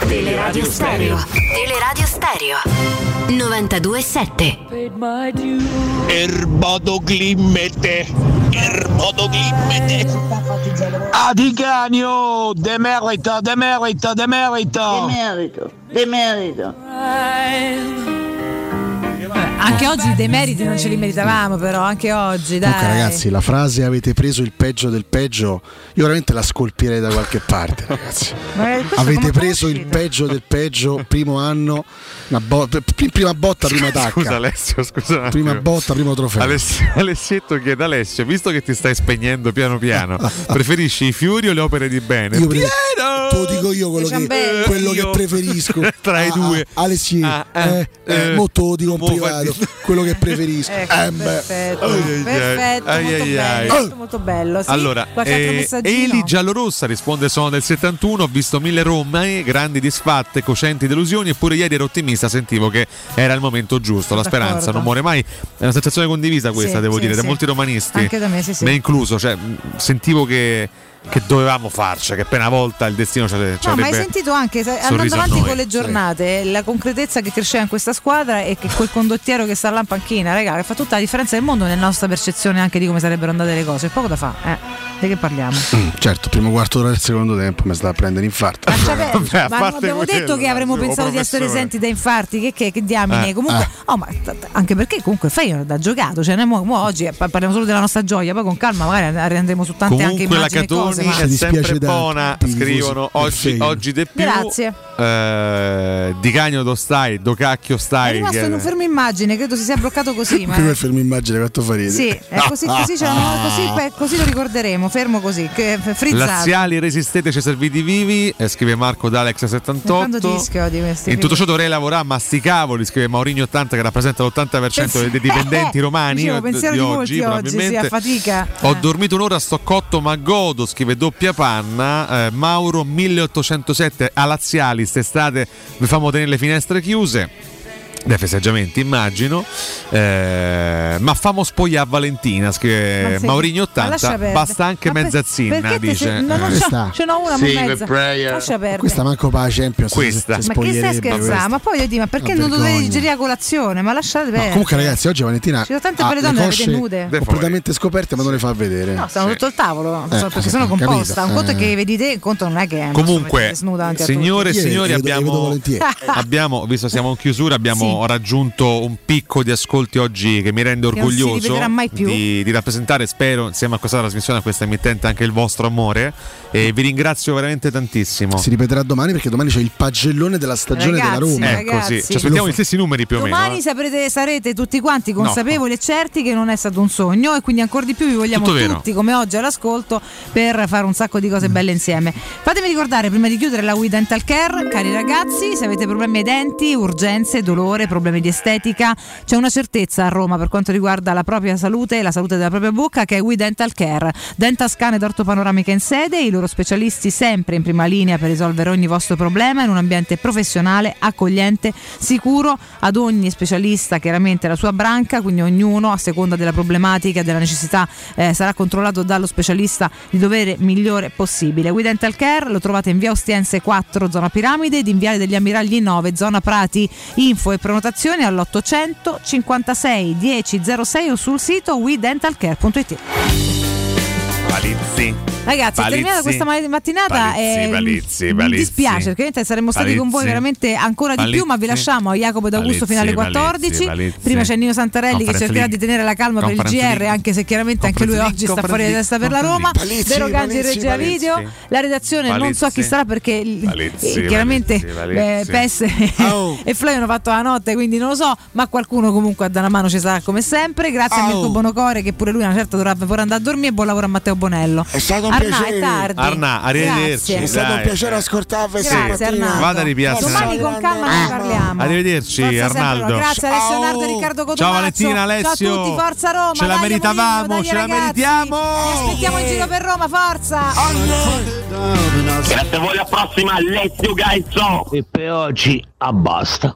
[0.08, 1.18] Teleradio Stereo.
[1.54, 3.03] Teleradio Stereo.
[3.28, 4.58] 92.7.
[6.10, 8.08] Erbodo Glimmete.
[8.52, 10.06] Erbodo Glimmete.
[11.12, 12.54] Adicanio.
[12.54, 15.08] Demerita, demerita, demerita.
[15.08, 16.74] Demerito, demerito.
[19.56, 22.72] Anche oggi i demeriti non ce li meritavamo, però, anche oggi, dai.
[22.74, 25.62] Comunque, ragazzi, la frase avete preso il peggio del peggio,
[25.94, 28.34] io veramente la scolpirei da qualche parte, ragazzi.
[28.96, 31.86] Avete preso il peggio del peggio, primo anno,
[32.28, 34.12] una bo- pr- prima botta, prima tacca.
[34.12, 35.30] Scusa Alessio, scusa.
[35.30, 36.42] Prima botta, primo trofeo.
[36.42, 40.18] Aless- Alessietto chiede Alessio, visto che ti stai spegnendo piano piano,
[40.48, 42.38] preferisci i fiori o le opere di bene?
[42.38, 44.64] Io pre- te lo dico io quello, che, ciambelle.
[44.66, 45.10] quello che Io.
[45.10, 46.66] preferisco Tra i Ah, due.
[46.74, 50.16] ah, Alessi, Ah, eh, eh, eh, eh, mo te lo dico in privato quello che
[50.16, 52.24] preferisco Ecco, Eh, perfetto, ai.
[52.24, 53.94] perfetto, Ai, molto, ai, bello, ai.
[53.96, 54.64] molto, bello.
[54.64, 54.70] Sì?
[54.70, 55.68] Allora, eh?
[55.84, 61.30] Eli Giallorossa risponde: Sono del 71, ho visto mille Rome, grandi disfatte, cocenti delusioni.
[61.30, 64.16] Eppure ieri ero ottimista, sentivo che era il momento giusto.
[64.16, 64.72] La speranza D'accordo.
[64.74, 65.20] non muore mai.
[65.22, 67.98] È una sensazione condivisa questa, Sì, devo sì, dire, da molti romanisti.
[68.00, 68.64] Anche da me, sì, sì.
[68.64, 69.18] Me incluso.
[69.20, 69.36] Cioè,
[69.78, 70.70] sentivo che,
[71.10, 74.32] che dovevamo farci, che appena volta il destino ci ci No, ma hai avrebbe sentito
[74.32, 75.48] anche andando avanti noi.
[75.48, 79.54] con le giornate la concretezza che cresceva in questa squadra e che quel condottiero che
[79.56, 82.60] sta là in panchina, raga, che fa tutta la differenza del mondo nella nostra percezione
[82.62, 83.90] anche di come sarebbero andate le cose.
[83.90, 84.58] Poco da fa, eh.
[85.00, 85.58] Di che parliamo?
[85.76, 88.72] Mm, certo, primo quarto d'ora del secondo tempo mi sta a prendere infarto.
[88.72, 91.46] Cioè, beh, Vabbè, ma abbiamo quello, detto che avremmo pensato di essere professore.
[91.68, 93.30] esenti da infarti, che, che, che diamine.
[93.30, 93.68] Eh, comunque, eh.
[93.86, 94.08] oh, ma
[94.54, 97.80] anche perché comunque Feyenoord ha giocato, cioè noi mo, mo oggi pa- parliamo solo della
[97.82, 100.93] nostra gioia, poi con calma magari andremo su tante anche Comunque la immagini e cose.
[100.96, 101.18] Catoni Ma...
[101.24, 104.24] è sempre buona, scrivono oggi, oggi di più.
[104.24, 104.74] Grazie.
[104.98, 108.14] eh, Di Cagno do stai, do cacchio È stai.
[108.14, 110.46] rimasto che- in un fermo immagine, credo si sia bloccato così.
[110.48, 111.92] Ma Prima il fermo immagine quanto fa ridere.
[111.94, 116.26] Sì, è così, così, così, così lo ricorderemo, fermo così, che- frizzato.
[116.26, 120.34] Laziali resistete, ci serviti vivi, eh, scrive Marco Quanto D'Alex78.
[120.36, 124.24] dischio di questi In tutto ciò dovrei lavorare a masticavoli, scrive Maurigno 80 che rappresenta
[124.24, 127.78] l'80% dei, dei dipendenti romani Dicevo, eh, pensiero di di oggi molti oggi, sì, probabilmente.
[127.86, 128.48] a fatica.
[128.62, 128.78] Ho Eh.
[128.80, 132.28] dormito un'ora, sto cotto ma godo, scrive doppia panna.
[132.28, 135.48] Eh, Mauro 1807 a Laziali, st'estate
[135.78, 137.53] vi famo tenere le finestre chiuse.
[138.06, 139.46] Dai festeggiamenti immagino
[139.90, 144.32] Eh, ma famo spoglia a Valentina scrive Ma sì, Maurigno ma lascia 80 perdere.
[144.34, 146.58] basta anche Ma per- perché te dice sei- no, non Eh.
[146.60, 147.86] c'ho- ce n'ho una a mezza.
[148.32, 148.78] Lascia perdere.
[148.78, 149.94] Questa manco per la Champions.
[149.94, 150.36] Questa.
[150.36, 151.48] si- si Ma che stai scherzando?
[151.50, 153.82] Ma poi io dico, ma perché non dovete digerire a colazione?
[153.82, 154.50] Ma lasciate No, perdere.
[154.52, 157.08] comunque ragazzi oggi Valentina Ci sono tante belle le donne, avete nude.
[157.10, 158.94] completamente scoperte ma non le fa vedere.
[158.96, 160.88] No, stanno tutto il tavolo, so- Eh, perché sì, sono ho capito.
[160.88, 161.24] composta.
[161.24, 161.58] Un conto è Eh.
[161.58, 164.94] che vedi te, un conto non è che Comunque, snuda davanti a signore e signori,
[164.94, 170.88] abbiamo, visto siamo in chiusura, abbiamo raggiunto un picco di ascolti oggi che mi rende
[170.88, 172.06] orgoglioso ripeterà mai più.
[172.06, 176.14] di, di rappresentare, spero, insieme a questa trasmissione, a questa emittente, anche il vostro amore.
[176.52, 178.38] E vi ringrazio veramente tantissimo.
[178.38, 181.60] Si ripeterà domani perché domani c'è il pagellone della stagione Ragazzi, della Roma.
[181.60, 183.36] Ecco, sì, ci aspettiamo gli stessi numeri più o meno.
[183.36, 183.62] Domani eh.
[183.62, 187.62] saprete- sarete tutti quanti consapevoli e certi che non è stato un sogno e quindi
[187.62, 188.74] ancora di più vi vogliamo Tutto vero.
[188.76, 192.14] tutti come oggi all'ascolto per fare un sacco di cose belle insieme.
[192.14, 196.24] Fatemi ricordare prima di chiudere la We Dental Care, cari ragazzi, se avete problemi ai
[196.24, 198.96] denti, urgenze, dolore, problemi di estetica,
[199.26, 202.50] c'è una certezza a Roma per quanto riguarda la propria salute e la salute della
[202.50, 204.12] propria bocca che è We Dental Care.
[204.36, 208.70] Dental scan ed ortopanoramica in sede, i loro specialisti sempre in prima linea per risolvere
[208.70, 214.74] ogni vostro problema in un ambiente professionale, accogliente, sicuro, ad ogni specialista chiaramente la sua
[214.74, 219.90] branca, quindi ognuno a seconda della problematica e della necessità eh, sarà controllato dallo specialista
[220.10, 221.70] di dovere migliore possibile.
[221.70, 225.36] We Dental Care lo trovate in via Ostiense 4, zona Piramide, ed in viale degli
[225.36, 226.90] Ammiragli 9, zona Prati.
[227.16, 233.93] Info e prenotazioni all'800 56 1006 o sul sito wedentalcare.it.
[234.54, 235.16] Palizzi.
[235.46, 237.14] Ragazzi, è terminata questa ma- mattinata.
[237.34, 238.60] Palizzi, eh, palizzi, mi palizzi.
[238.60, 240.28] dispiace perché saremmo stati con voi Palizzi.
[240.28, 241.86] veramente ancora di più, ma vi Palizzi.
[241.86, 243.86] lasciamo a Jacopo ed Augusto fino alle Palizzi, 14.
[243.86, 247.34] palizzi, Prima c'è Nino Santarelli che cercherà di tenere la calma per il GR, anche
[247.34, 249.72] se chiaramente anche lui oggi sta fuori di testa per la Roma.
[249.74, 251.10] Palizzi, Vero Gangi palizzi, regia palizzi.
[251.10, 251.52] video.
[251.70, 252.84] La redazione non so chi Palizzi.
[252.84, 255.82] sarà perché Palizzi, eh, chiaramente palizzi, eh, PES
[256.64, 259.66] e Flavio hanno fatto la notte, quindi non lo so, ma qualcuno comunque a dare
[259.66, 260.90] una mano ci sarà come sempre.
[260.92, 263.88] Grazie a Mirko Bonocore che pure lui una certa dovrebbe pure andare a dormire buon
[263.88, 264.86] lavoro a Matteo Bonello.
[264.90, 265.78] È stato un Arnà, piacere.
[265.78, 266.20] è tardi.
[266.20, 267.08] Arnà, arrivederci.
[267.10, 267.42] Grazie.
[267.42, 267.84] È stato un dai.
[267.86, 269.26] piacere ascoltarvi Grazie.
[269.26, 269.60] Arnaldo.
[269.60, 270.32] Vada a ripiazzare.
[270.34, 271.82] Domani con calma ne parliamo.
[271.82, 273.08] Arrivederci, Forza sempre Arnaldo.
[273.08, 273.20] Roma.
[273.20, 273.80] Grazie Alessio Ciao.
[273.80, 274.64] Leonardo, Riccardo Cotumaccio.
[274.64, 275.68] Ciao Valentina, Alessio.
[275.74, 276.54] Ciao a tutti, forza Roma.
[276.54, 278.58] Ce la meritavamo, ce la meritiamo.
[278.58, 280.62] Vi aspettiamo in giro per Roma, forza.
[282.48, 284.92] Grazie a voi, alla prossima, let's you guys so.
[284.92, 286.76] E per oggi abbasta.